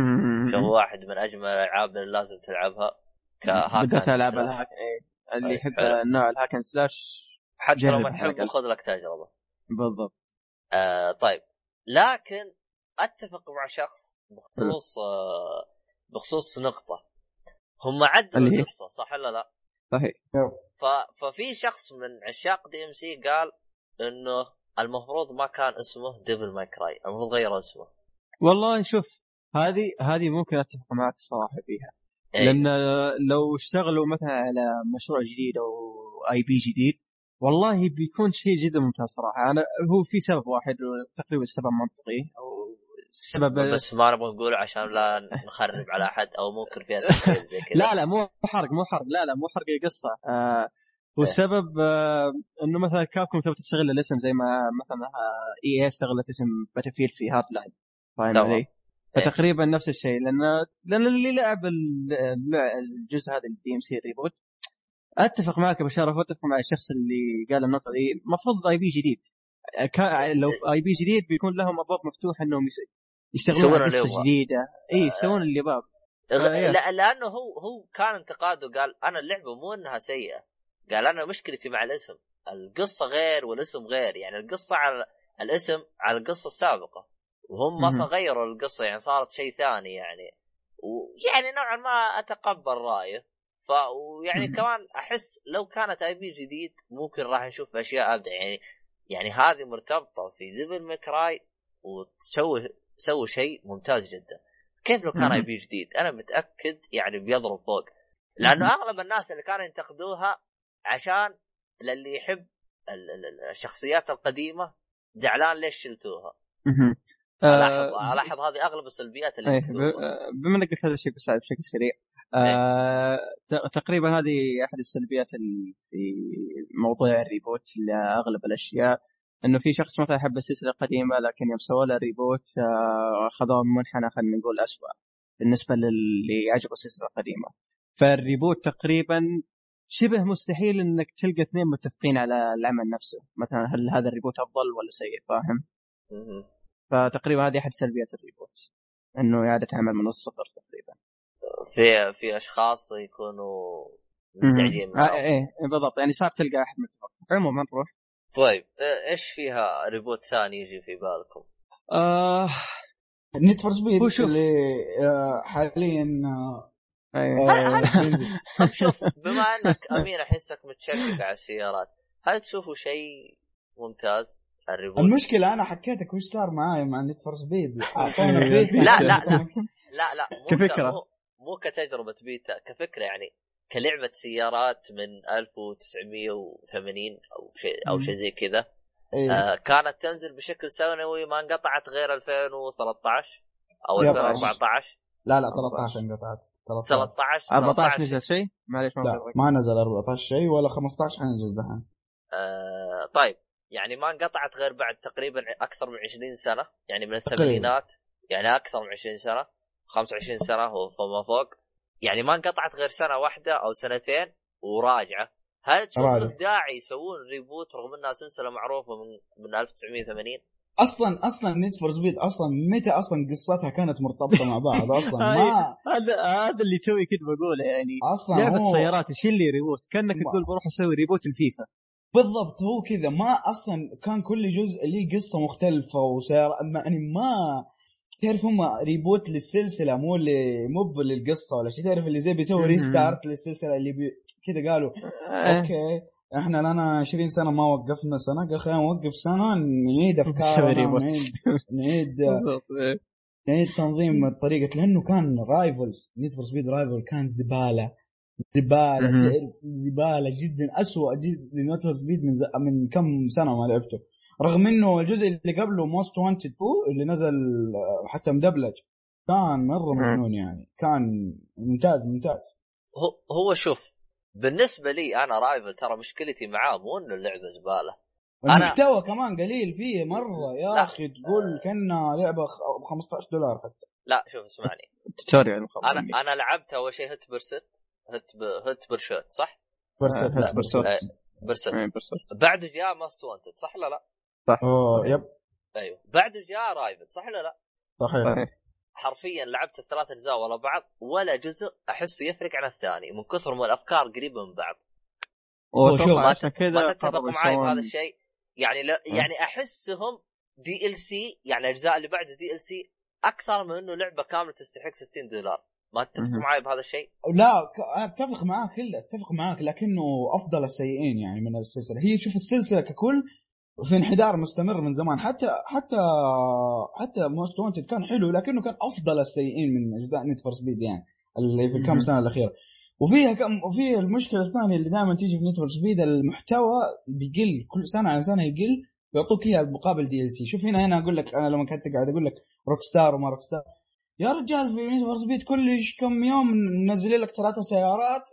[0.59, 2.91] هو واحد من أجمل الألعاب اللي لازم تلعبها
[3.41, 4.33] ك hack بالذات العاب.
[4.37, 4.99] ال hack إيه.
[5.37, 5.73] اللي أي، يحب.
[6.05, 7.23] نوع ال hack slash
[7.57, 8.49] حتى لو ما على تحب الأقل.
[8.49, 9.29] خذ لك تجربة
[9.69, 10.13] بالضبط
[10.73, 11.41] آه طيب
[11.87, 12.51] لكن
[12.99, 15.76] أتفق مع شخص بخصوص آه
[16.09, 17.03] بخصوص نقطة
[17.85, 19.49] هم عدلوا؟ القصة صح ولا لا؟
[19.91, 20.11] صحيح
[20.79, 20.85] ف...
[21.21, 23.51] ففي شخص من عشاق DMC قال
[24.01, 24.45] إنه
[24.79, 27.87] المفروض ما كان اسمه Devil May Cry المفروض غير اسمه
[28.41, 29.05] والله شوف
[29.55, 31.91] هذه هذه ممكن اتفق معك صراحة فيها
[32.35, 32.45] إيه.
[32.45, 32.63] لأن
[33.29, 35.71] لو اشتغلوا مثلا على مشروع جديد أو
[36.31, 36.99] IP جديد
[37.41, 40.75] والله بيكون شيء جدا ممتاز صراحة أنا هو في سبب واحد
[41.17, 42.46] تقريبا السبب منطقي أو
[43.11, 47.07] السبب بس ما نبغى نقوله عشان لا نخرب على أحد أو ممكن فيها زي
[47.69, 50.67] كذا لا لا مو حرق مو حرق لا لا مو حرق القصة آه إيه.
[51.17, 52.33] والسبب آه
[52.63, 55.09] إنه مثلا Capcom تبغى تستغل الاسم زي ما مثلا
[55.65, 56.45] EA استغلت اسم
[56.75, 57.71] Battlefield Hardline
[58.17, 58.37] فاهم.
[58.37, 58.65] علي؟
[59.15, 60.39] فتقريبا نفس الشيء لأن
[60.85, 64.31] لأن اللي لعب ال- ال- الجزء هذا ال DMC reboot
[65.17, 69.19] أتفق معك ابو شرف وأتفق مع الشخص اللي قال النقطة دي المفروض IP جديد
[69.93, 72.65] كان لو IP جديد بيكون لهم أبواب مفتوحة إنهم
[73.49, 74.21] يشتغلون على قصة.
[74.21, 74.67] جديدة.
[74.93, 75.81] اي يسوون اللي غ-
[76.31, 80.43] آه، لا لأنه هو هو كان انتقاده قال أنا اللعبة مو إنها سيئة.
[80.91, 82.13] قال أنا مشكلتي مع الاسم.
[82.51, 84.17] القصة غير والاسم غير.
[84.17, 85.05] يعني القصة على
[85.41, 87.07] الاسم على القصة السابقة.
[87.49, 87.85] وهم.
[87.85, 90.31] أصلا غيروا القصة يعني صارت شيء ثاني يعني.
[90.83, 93.23] ويعني نوعا ما أتقبل رأيه.
[93.67, 94.47] ف ويعني.
[94.47, 98.31] كمان أحس لو كانت IP جديد ممكن راح نشوف أشياء أبدع.
[98.31, 98.59] يعني
[99.09, 101.39] يعني هذه مرتبطة في Devil May Cry
[101.83, 104.39] وتسوي سووا شيء ممتاز جدا
[104.83, 105.31] كيف لو كان.
[105.31, 107.85] IP جديد أنا متأكد يعني بيضرب فوق
[108.39, 108.67] لأنه.
[108.73, 110.37] أغلب الناس اللي كانوا ينتقدوها
[110.85, 111.35] عشان
[111.81, 112.45] للي يحب
[112.89, 114.73] ال- ال- ال- الشخصيات القديمة
[115.13, 116.33] زعلان ليش شلتوها.
[117.43, 119.59] الاحظ آه، ألاحظ هذه أغلب السلبيات اللي إيه،.
[119.61, 121.91] ب- بما إنك قلت هذا الشيء بس بشكل سريع
[122.33, 123.19] آه
[123.49, 125.97] ت- تقريبا هذه أحد السلبيات اللي في
[126.83, 129.01] موضوع ال reboot لأغلب الأشياء
[129.45, 133.73] إنه في شخص مثلا حب السلسلة القديمة لكن يوم سووا لها reboot آه خذوها من
[133.77, 134.89] منحنى خلينا نقول اسوء
[135.39, 137.47] بالنسبة للي عجبه السلسلة القديمة.
[137.99, 139.21] فال reboot تقريبا
[139.87, 143.19] شبه مستحيل إنك تلقى اثنين متفقين على العمل نفسه.
[143.37, 145.63] مثلا هل هذا ال reboot أفضل ولا سيء؟ فاهم.
[146.91, 148.71] فتقريبا هذه أحد سلبيات ال reboot
[149.17, 150.93] إنه إعادة عمل من الصفر تقريبا.
[151.73, 153.85] في في أشخاص يكونوا
[154.35, 155.13] منزعجين آه معهم.
[155.13, 155.97] إيه بالضبط.
[155.97, 157.11] يعني صعب تلقى أحد متفق.
[157.31, 157.87] عموما نروح
[158.37, 161.43] طيب إيه، إيش فيها reboot ثاني يجي في بالكم؟
[161.91, 162.49] آه
[163.35, 164.01] Need for Speed.
[164.29, 166.71] اللي آه، حاليا آه،
[167.15, 167.37] أيه.
[167.49, 167.81] آه،.
[168.59, 171.87] طب شوف بما إنك امين احسك متشكك على السيارات
[172.23, 173.37] هل تشوفوا شيء
[173.77, 177.77] ممتاز ال reboot؟ المشكلة أنا حكيتك وش صار معاي مع Need for Speed.
[177.77, 179.47] لا، لا، لا.
[179.99, 180.89] لا لا مو كفكرة.
[180.89, 181.07] ك- مو,
[181.39, 183.33] مو كتجربة بيتا كفكرة يعني
[183.71, 187.99] كلعبة سيارات من 1980 أو شيء أو.
[187.99, 188.65] شيء زي كذا
[189.13, 189.31] إيه.
[189.31, 193.43] آه كانت تنزل بشكل سنوي ما انقطعت غير 2013
[193.89, 194.17] أو يب.
[194.17, 199.31] 2014 لا لا 13 انقطعت 13 13 14 نزل شيء معليش ما لا.
[199.35, 201.85] ما نزل 14 شيء ولا 15 حينزل دحين
[202.33, 203.35] آه طيب
[203.71, 207.13] يعني ما انقطعت غير بعد تقريبا أكثر من 20 سنة يعني من.
[207.13, 207.85] الثمانينات
[208.29, 209.45] يعني أكثر من 20 سنة
[209.87, 211.49] 25 سنة وفما فوق
[212.01, 214.27] يعني ما انقطعت غير سنة واحدة أو سنتين
[214.61, 215.29] وراجعة.
[215.63, 216.03] هل تشوف
[216.39, 219.09] داعي يسوون reboot رغم إنها سلسلة معروفة من
[219.45, 220.25] من 1980
[220.79, 225.77] أصلا أصلا Need for Speed أصلا متى أصلا قصتها كانت مرتبطة مع بعض؟ أصلا ما.
[225.93, 227.97] هذا هذا اللي توي كنت بقوله يعني.
[228.13, 231.63] أصلا لعبه هو سيارات إيش اللي reboot كأنك تقول بروح أسوي reboot الفيفا.
[232.13, 233.09] بالضبط هو كذا.
[233.09, 237.31] ما أصلا كان كل جزء ليه قصة مختلفة وسيارة ما- يعني ما
[238.21, 242.65] تعرف هم reboot للسلسلة مو اللي مو للقصة ولا شيء تعرف اللي زي بيسوي.
[242.65, 244.11] restart للسلسلة اللي بي...
[244.47, 244.91] كذا قالوا
[245.29, 245.57] آه.
[245.59, 246.01] okay
[246.37, 250.99] إحنا لنا 20 سنة ما وقفنا سنة قال خلينا نوقف سنة نعيد أفكارنا
[251.71, 252.63] نعيد بالضبط.
[252.81, 252.99] إيه.
[253.47, 257.91] نعيد تنظيم طريقه لأنه كان Rivals Need for Speed Rivals كان زبالة
[258.55, 262.39] زبالة زبالة جدا اسوء جدا ل Need for Speed من ز...
[262.59, 263.99] من كم سنة ما لعبته
[264.41, 266.57] رغم إنه الجزء اللي قبله Most Wanted 2
[266.91, 267.35] اللي نزل
[267.75, 268.73] آه، حتى مدبلج
[269.27, 269.93] كان مرة.
[270.13, 272.57] مجنون يعني كان ممتاز ممتاز
[272.97, 273.91] هو هو شوف
[274.35, 277.91] بالنسبة لي أنا Rivals ترى مشكلتي معاه مو إنه اللعبة زبالة
[278.45, 280.83] أنا- المحتوى كمان قليل فيه مرة يا لا.
[280.83, 282.43] أخي تقول كأنها لعبة
[282.81, 284.81] ب 15 دولار حتى لا شوف اسمعني
[285.27, 287.65] tutorial أنا أنا لعبت أول شيء Hot Pursuit
[288.13, 288.43] Hot P...
[288.67, 289.59] Hot Pursuit صح؟
[290.01, 290.75] Pursuit آه، لا Pursuit.
[290.75, 290.97] آه،
[292.35, 294.01] بعده جاء Most Wanted صح ولا لا؟
[294.49, 295.23] أوه yep.
[295.75, 295.99] أيوه.
[296.13, 297.57] بعده جاء Rivals صح ولا لا؟
[297.99, 298.23] صحيح.
[298.23, 298.57] صحيح.
[298.93, 303.65] حرفيا لعبت الثلاث أجزاء ورا بعض ولا جزء أحسه يفرق عن الثاني من كثر ما
[303.65, 304.75] الأفكار قريبة من بعض.
[305.75, 308.17] هو شوف، واتوقع عشان ما كذا تتفق قرروا معي بهذا يسوون الشيء.
[308.57, 310.19] يعني لا يعني أحسهم
[310.57, 312.91] DLC يعني الأجزاء اللي بعد DLC
[313.23, 315.63] أكثر من إنه لعبة كاملة تستحق 60 دولار.
[315.93, 316.19] ما تتفق.
[316.21, 317.71] معي بهذا الشيء؟ لا
[318.05, 320.03] أتفق معاك كله أتفق معاك لكنه
[320.35, 321.99] أفضل السيئين يعني من السلسلة.
[322.01, 323.23] هي شوف السلسلة ككل
[323.83, 325.19] في انحدار مستمر من زمان.
[325.19, 325.97] حتى حتى
[326.95, 331.05] حتى Most Wanted كان حلو لكنه كان أفضل السيئين من أجزاء Need for Speed يعني
[331.39, 331.99] اللي في الكم مهم.
[331.99, 332.53] سنة الأخيرة.
[332.99, 337.87] وفيها كم وفي المشكلة الثانية اللي دائما تيجي في Need for Speed المحتوى بيقل كل
[337.87, 341.65] سنة عن سنة يقل يعطوك إياها مقابل DLC شوف هنا هنا أقول لك أنا لما
[341.65, 342.33] كنت قاعد أقول لك
[342.67, 343.63] Rockstar وما Rockstar
[344.19, 346.47] يا رجال في Need for Speed كل كم يوم
[346.87, 348.23] منزلين لك ثلاثة سيارات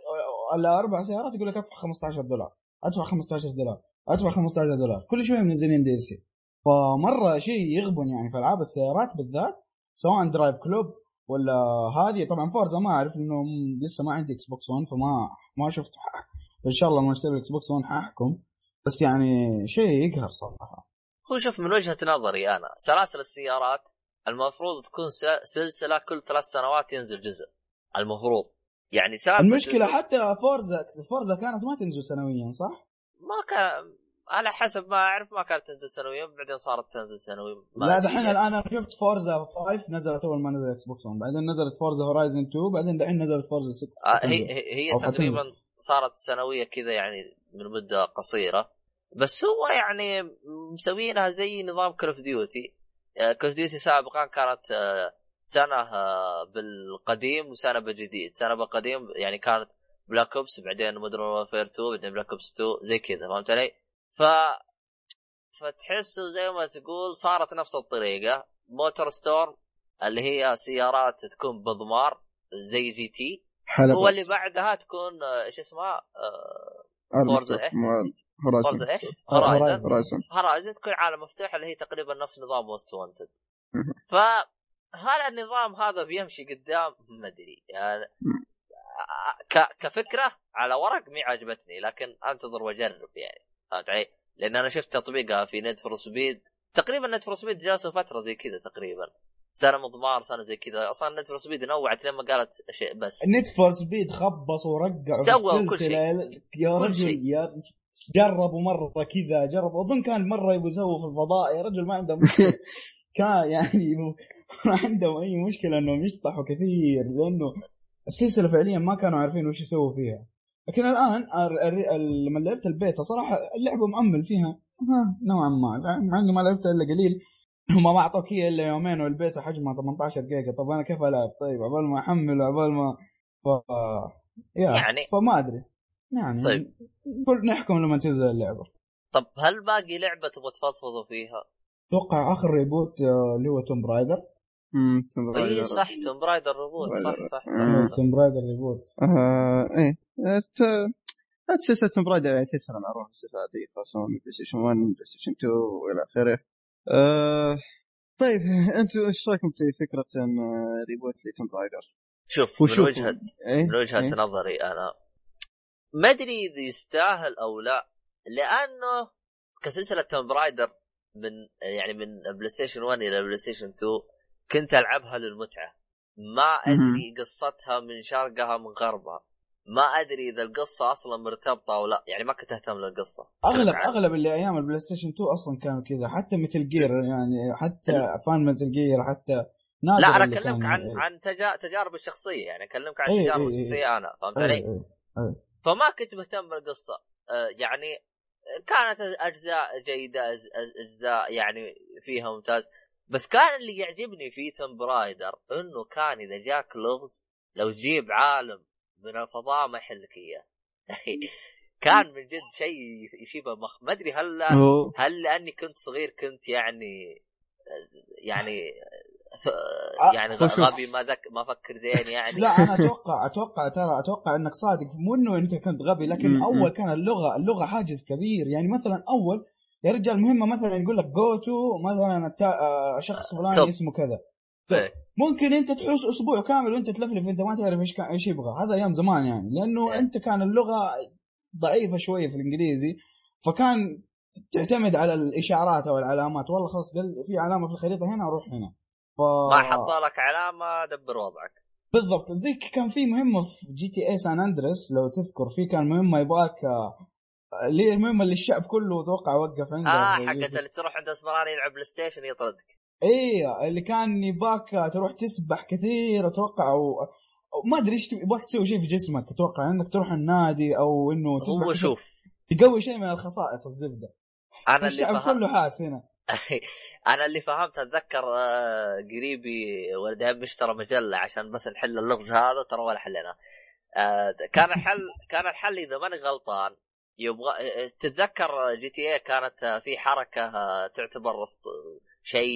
[0.53, 2.51] ولا أربع سيارات يقول لك أدفع 15 دولار.
[2.83, 3.81] أدفع 15 دولار.
[4.09, 5.05] أدفع 15 دولار.
[5.09, 6.23] كل شوية منزلين DLC.
[6.65, 9.55] فمرة شيء يغبن يعني في ألعاب السيارات بالذات
[9.95, 10.85] سواء Driveclub
[11.27, 11.57] ولا
[11.97, 12.27] هذه.
[12.27, 13.43] طبعا Forza ما أعرف إنه
[13.81, 15.91] لسه ما عندي Xbox One فما ما شفت.
[16.67, 18.37] إن شاء الله لما أشتري ال Xbox One حأحكم.
[18.85, 19.31] بس يعني
[19.67, 20.87] شيء يقهر صراحة.
[21.31, 23.81] هو شوف من وجهة نظري أنا سلاسل السيارات
[24.27, 25.05] المفروض تكون
[25.43, 27.47] سلسلة كل ثلاث سنوات ينزل جزء.
[27.97, 28.45] المفروض.
[28.91, 30.77] يعني إنه حتى Forza
[31.09, 32.87] Forza كانت ما تنزل سنويا صح؟
[33.19, 33.93] ما كان
[34.27, 38.19] على حسب ما أعرف ما كانت تنزل سنويا بعدين صارت تنزل سنويا لا دحين.
[38.19, 42.39] الآن أنا شفت Forza 5 نزلت أول ما نزل Xbox One بعدين نزلت Forza Horizon
[42.39, 44.99] 2 بعدين دحين نزلت Forza 6 آه، هي هي.
[45.11, 45.43] تقريبا
[45.79, 48.69] صارت سنوية كذا يعني من مدة قصيرة.
[49.15, 50.29] بس هو يعني
[50.73, 52.73] مسوينها زي نظام Call of Duty
[53.41, 55.13] Call of Duty سابقا كانت آه،
[55.45, 59.69] سنة آه، بالقديم وسنة بالجديد سنة بالقديم يعني كانت
[60.07, 63.71] Black Ops بعدين Modern Warfare 2 بعدين Black Ops 2 زي كذا فهمت علي؟
[64.17, 64.23] ف
[65.59, 69.55] فتحسه زي ما تقول صارت نفس الطريقة Motorsport
[70.03, 72.21] اللي هي سيارات تكون بمضمار
[72.53, 77.55] زي GT حلبة هو اللي بعدها تكون إيش اسمها؟ آه، Forza؟
[78.45, 79.85] Horizon Forza إيش؟ Horizon.
[79.87, 83.27] Horizon Horizon تكون عالم مفتوح اللي هي تقريبا نفس نظام Most Wanted.
[84.09, 88.05] فهل النظام هذا بيمشي قدام؟ ما أدري يعني.
[89.79, 93.41] كفكرة على ورق مي عجبتني لكن أنتظر وأجرب يعني
[93.71, 94.05] فهمت علي؟
[94.37, 96.41] لأن أنا شفت تطبيقها في Need for Speed
[96.73, 99.07] تقريبا Need for Speed جلسوا فترة زي كذا تقريبا.
[99.53, 100.89] سنة مضمار سنة زي كذا.
[100.89, 103.19] أصلا Need for Speed نوعت لما قالت شيء بس.
[103.27, 106.41] Need for Speed خبص ورقع سووا كل بالسلسلة.
[106.59, 107.19] يا رجل شيء.
[107.23, 107.61] يا
[108.15, 109.85] جربوا مرة كذا جربوا.
[109.85, 111.57] أظن كان مرة يبغوا يسووا في الفضاء.
[111.57, 112.19] يا رجل ما عندهم
[113.17, 113.95] كان يعني
[114.65, 117.53] ما عندهم أي مشكلة إنهم يشطحوا كثير لأنه
[118.07, 120.25] السلسلة فعليا ما كانوا عارفين وش يسووا فيها.
[120.67, 124.59] لكن الآن ال- ال- ال- لما لعبت البيتا صراحة اللعبة مؤمل فيها.
[124.81, 125.77] ها نوعا ما.
[126.11, 127.19] مع اني ما لعبتها إلا قليل.
[127.71, 130.51] هم ما أعطوك هي إلا يومين والبيتا حجمها 18 جيجا.
[130.51, 132.97] طب أنا كيف ألعب؟ طيب عبال ما أحمل وعبال ما
[133.43, 133.47] ف...
[134.55, 135.63] يا يعني- فما أدري.
[136.11, 136.73] يعني طيب.
[137.45, 138.63] نحكم لما تنزل اللعبة.
[139.13, 141.43] طب هل باقي لعبة تبغى تفضفضوا فيها؟
[141.87, 144.17] أتوقع آخر reboot آه، اللي هو Tomb Raider
[145.37, 145.65] أي.
[145.65, 147.89] صح توم برايدر روبوت صح صح آه.
[147.95, 149.97] Tomb Raider reboot آه، إيه
[150.27, 150.93] آه، ت-
[151.49, 155.53] هذه سلسلة Tomb Raider يعني سلسلة معروفة السلسلة هذه خاصة من PlayStation 1 PlayStation 2
[155.53, 156.39] وإلى آخره.
[156.91, 157.57] آه،
[158.17, 158.41] طيب
[158.79, 159.63] أنتم إيش رأيكم في
[160.39, 161.93] آه، reboot لتوم رايدر؟
[162.27, 162.85] شوف من.
[162.85, 164.93] وجهه إيه؟ من وجهة إيه؟ نظري أنا
[165.93, 167.87] ما أدري إذا يستاهل أو لا
[168.27, 169.09] لأنه
[169.63, 170.67] كسلسلة توم رايدر
[171.15, 172.07] من يعني من
[172.37, 173.77] بلاي ستيشن 1 إلى بلاي ستيشن 2
[174.51, 175.75] كنت ألعبها للمتعة.
[176.17, 179.19] ما أدري قصتها من شرقها من غربها.
[179.67, 182.03] ما أدري إذا القصة أصلا مرتبطة أو لا.
[182.07, 183.27] يعني ما كنت أهتم للقصة.
[183.45, 183.75] اغلب.
[183.75, 186.07] أغلب اللي أيام البلاي ستيشن 2 أصلا كانوا كذا.
[186.07, 187.91] حتى مثل جير يعني حتى
[188.25, 189.45] فان مثل جير حتى
[189.83, 191.55] نادر لا أنا أكلمك عن عن تجا...
[191.55, 192.45] تجاربي الشخصية.
[192.45, 193.61] يعني أكلمك عن إيه، تجاربي إيه، إيه.
[193.61, 194.15] الشخصية أنا.
[194.21, 195.35] فهمت إيه، علي؟ إيه.
[195.65, 196.93] فما كنت مهتم بالقصة.
[197.29, 197.87] آه، يعني
[198.67, 202.63] كانت أجزاء جيدة أج- أج- أجزاء يعني فيها ممتاز.
[203.07, 207.23] بس كان اللي يعجبني في توم رايدر إنه كان إذا جاك لغز
[207.55, 208.63] لو تجيب عالم
[209.03, 210.45] من الفضاء ما يحلك إياه
[211.81, 214.43] كان من جد شيء شبه مخ ما أدري هل
[214.95, 217.21] هل لأني كنت صغير كنت يعني
[218.23, 218.71] يعني
[219.47, 220.35] آه، يعني.
[220.35, 224.95] غبي ما ذك ما أفكر زين يعني لا أنا أتوقع أتوقع ترى أتوقع إنك صادق
[224.95, 226.43] مو إنه أنت كنت غبي لكن.
[226.43, 229.45] أول كان اللغة اللغة حاجز كبير يعني مثلا أول
[229.85, 233.67] يا رجال مهمة مثلا يقول لك go to مثلا التا- آه، شخص فلاني توب.
[233.67, 234.19] اسمه كذا.
[234.71, 234.91] إيه.
[235.17, 238.51] ممكن أنت تحوس أسبوع كامل وأنت تلفلف أنت ما تعرف إيش كان إيش يبغى.
[238.63, 239.49] هذا أيام زمان يعني.
[239.51, 239.99] لأنه إيه.
[239.99, 240.77] أنت كان اللغة
[241.61, 242.95] ضعيفة شوية في الإنجليزي
[243.45, 244.01] فكان
[244.51, 246.49] تعتمد على الإشارات أو العلامات.
[246.49, 248.73] والله خلاص قال في علامة في الخريطة هنا أروح هنا.
[249.17, 249.21] ف...
[249.51, 251.51] ما حط لك علامة دبر وضعك.
[251.93, 252.31] بالضبط.
[252.31, 256.19] زي كان في مهمة في جي تي اي سان اندريس لو تذكر في كان مهمة
[256.19, 257.07] يبغاك آه،
[257.67, 261.51] اللي هي المهمة اللي الشعب كله أتوقع وقف عنده آه حقت اللي تروح عند اسمراني
[261.51, 262.65] يلعب بلاي ستيشن يطردك.
[263.03, 267.01] إيه اللي كان يباك تروح تسبح كثير أتوقع أو,
[267.53, 271.39] أو ما أدري إيش يبغاك تسوي شيء في جسمك أتوقع إنك تروح النادي أو إنه
[271.39, 271.73] تسبح هو.
[271.73, 271.99] شوف.
[272.49, 274.09] تقوي شيء من الخصائص الزبدة.
[274.67, 276.03] أنا اللي الشعب فهم كله حاس هنا.
[277.07, 282.63] أنا اللي فهمت أتذكر آه، قريبي ولد عمي اشترى مجلة عشان بس نحل اللغز هذا
[282.69, 283.35] ترى ولا حلينا
[283.97, 284.99] آه، كان الحل
[285.29, 286.75] كان الحل إذا ماني غلطان
[287.17, 290.51] يبغى تتذكر جي تي اي كانت في حركة
[290.87, 291.45] تعتبر
[292.23, 292.49] شيء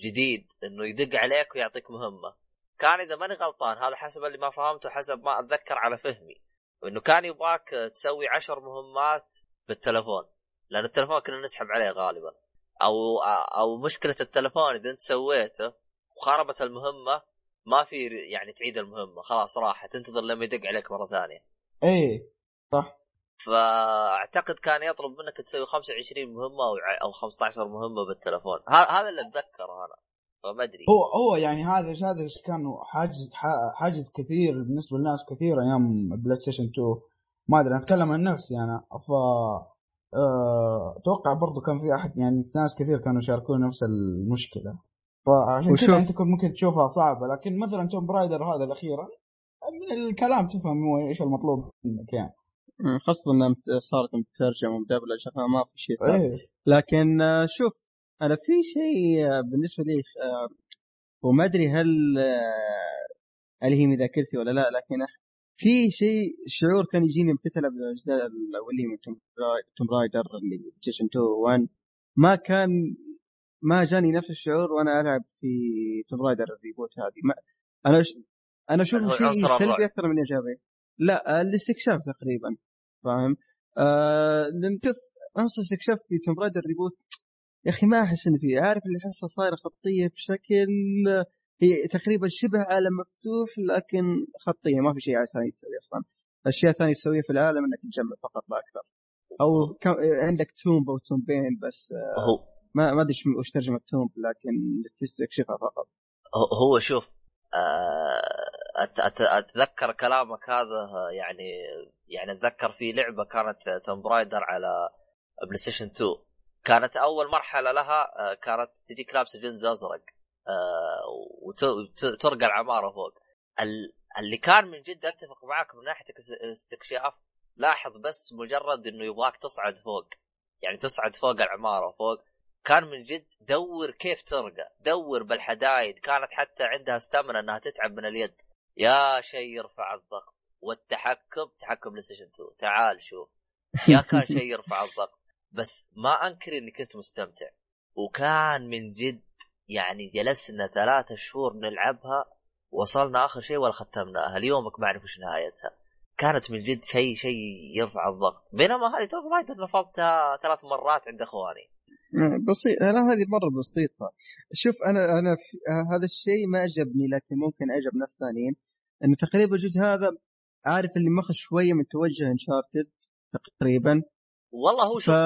[0.00, 2.34] جديد إنه يدق عليك ويعطيك مهمة.
[2.78, 6.42] كان إذا ماني غلطان هذا حسب اللي ما فهمته حسب ما أتذكر على فهمي.
[6.84, 9.26] انه كان يبغاك تسوي عشر مهمات
[9.68, 10.24] بالتلفون
[10.70, 12.34] لأن التلفون كنا نسحب عليه غالبا.
[12.82, 13.22] أو
[13.58, 15.72] أو مشكلة التلفون إذا أنت سويته
[16.16, 17.22] وخربت المهمة
[17.66, 21.44] ما في يعني تعيد المهمة خلاص راحت تنتظر لما يدق عليك مرة ثانية.
[21.82, 22.30] إيه
[22.72, 23.05] صح.
[23.46, 28.58] فأعتقد كان يطلب منك تسوي 25 مهمة أو أو 15 مهمة بالتلفون.
[28.68, 29.96] ه- هذا اللي أتذكره أنا
[30.42, 30.84] فما أدري.
[30.88, 33.30] هو هو يعني هذا هذا كان حاجز
[33.74, 36.96] حاجز كثير بالنسبة لناس كثير أيام بلاي ستيشن 2
[37.48, 38.84] ما أدري أتكلم عن نفسي أنا.
[39.06, 39.10] ف
[40.14, 40.94] أه...
[40.98, 44.78] أتوقع برضو كان في أحد يعني ناس كثير كانوا يشاركون نفس المشكلة.
[45.26, 49.08] فعشان كذا أنت كنت ممكن تشوفها صعبة لكن مثلا توم رايدر هذا الاخيرا
[49.72, 52.34] من الكلام تفهم هو إيش المطلوب منك يعني.
[53.06, 56.20] خاصة إنها صارت مترجمة ومدبلجة فما في شيء صعب.
[56.20, 56.46] إيه.
[56.66, 57.72] لكن آه، شوف
[58.22, 60.48] أنا في شيء آه، بالنسبة لي آه،
[61.22, 61.86] وما أدري هل
[63.62, 64.96] هل هي من ذاكرتي ولا لا لكن
[65.56, 68.98] في شيء شعور كان يجيني يوم كنت العب الأجزاء الأولية من
[69.76, 71.68] توم رايدر اللي ستيشن 2 1
[72.16, 72.96] ما كان
[73.62, 75.48] ما جاني نفس الشعور وأنا ألعب في
[76.08, 77.20] توم رايدر ال reboot هذه.
[77.24, 77.34] ما
[77.86, 78.06] أنا ش...
[78.70, 80.60] أنا أشوف شيء سلبي أكثر من إيجابي.
[80.98, 82.56] لا الاستكشاف تقريبا
[83.04, 83.36] فاهم؟
[83.78, 84.96] آه لأن شوف
[85.36, 86.96] عنصر استكشاف في توم رايدر reboot
[87.64, 90.68] يا أخي ما أحس ان فيه عارف اللي احسها صايره خطية بشكل
[91.62, 96.04] هي تقريبا شبه عالم مفتوح لكن خطية ما في شيء ثاني تسويه أصلا.
[96.46, 98.80] الاشياء الثانية تسويها في العالم إنك تجمع فقط لا أكثر.
[99.40, 99.94] أو كم...
[100.28, 102.44] عندك tomb أو tombين بس آه هو
[102.74, 105.88] ما ما أدري وش ترجمة tomb لكن تستكشفها فقط.
[106.62, 107.15] هو شوف آه،
[109.20, 111.50] أتذكر كلامك هذا يعني
[112.08, 114.88] يعني أتذكر في لعبة كانت توم رايدر على
[115.42, 116.16] بلاي ستيشن 2
[116.64, 120.04] كانت أول مرحلة لها آه، كانت تجيك لابسه جنز ازرق
[120.48, 121.02] آه،
[121.42, 123.14] وترقى العمارة فوق.
[124.18, 126.04] اللي كان من جد أتفق معاك من ناحية
[126.42, 127.14] الاستكشاف
[127.56, 130.08] لاحظ بس مجرد إنه يبغاك تصعد فوق.
[130.62, 132.18] يعني تصعد فوق العمارة فوق.
[132.66, 138.04] كان من جد دور كيف ترقى دور بالحدايد كانت حتى عندها stamina إنها تتعب من
[138.04, 138.34] اليد.
[138.76, 140.34] يا شيء يرفع الضغط.
[140.60, 143.28] والتحكم تحكم بلاي ستيشن 2 تعال شوف.
[143.88, 145.20] يا كان شيء يرفع الضغط.
[145.52, 147.46] بس ما أنكر إني كنت مستمتع.
[147.94, 149.22] وكان من جد
[149.68, 152.24] يعني جلسنا ثلاثة شهور نلعبها
[152.70, 155.70] وصلنا آخر شيء ولا ختمناها ليومك ما أعرف وش نهايتها.
[156.18, 157.36] كانت من جد شيء شيء
[157.76, 158.48] يرفع الضغط.
[158.52, 161.75] بينما هذه توم رايدر نفضتها ثلاث مرات عند إخواني.
[162.48, 162.80] بسيط.
[162.80, 164.06] لا هذه مرة بسيطة.
[164.52, 165.58] شوف أنا أنا في...
[165.92, 168.56] هذا الشيء ما عجبني لكن ممكن عجب ناس ثانيين.
[169.04, 170.10] إنه تقريبا الجزء هذا
[170.66, 172.90] عارف اللي ماخذ شوية من توجه انشارتد
[173.58, 174.02] تقريبا؟
[174.52, 175.18] والله هو شوف ف...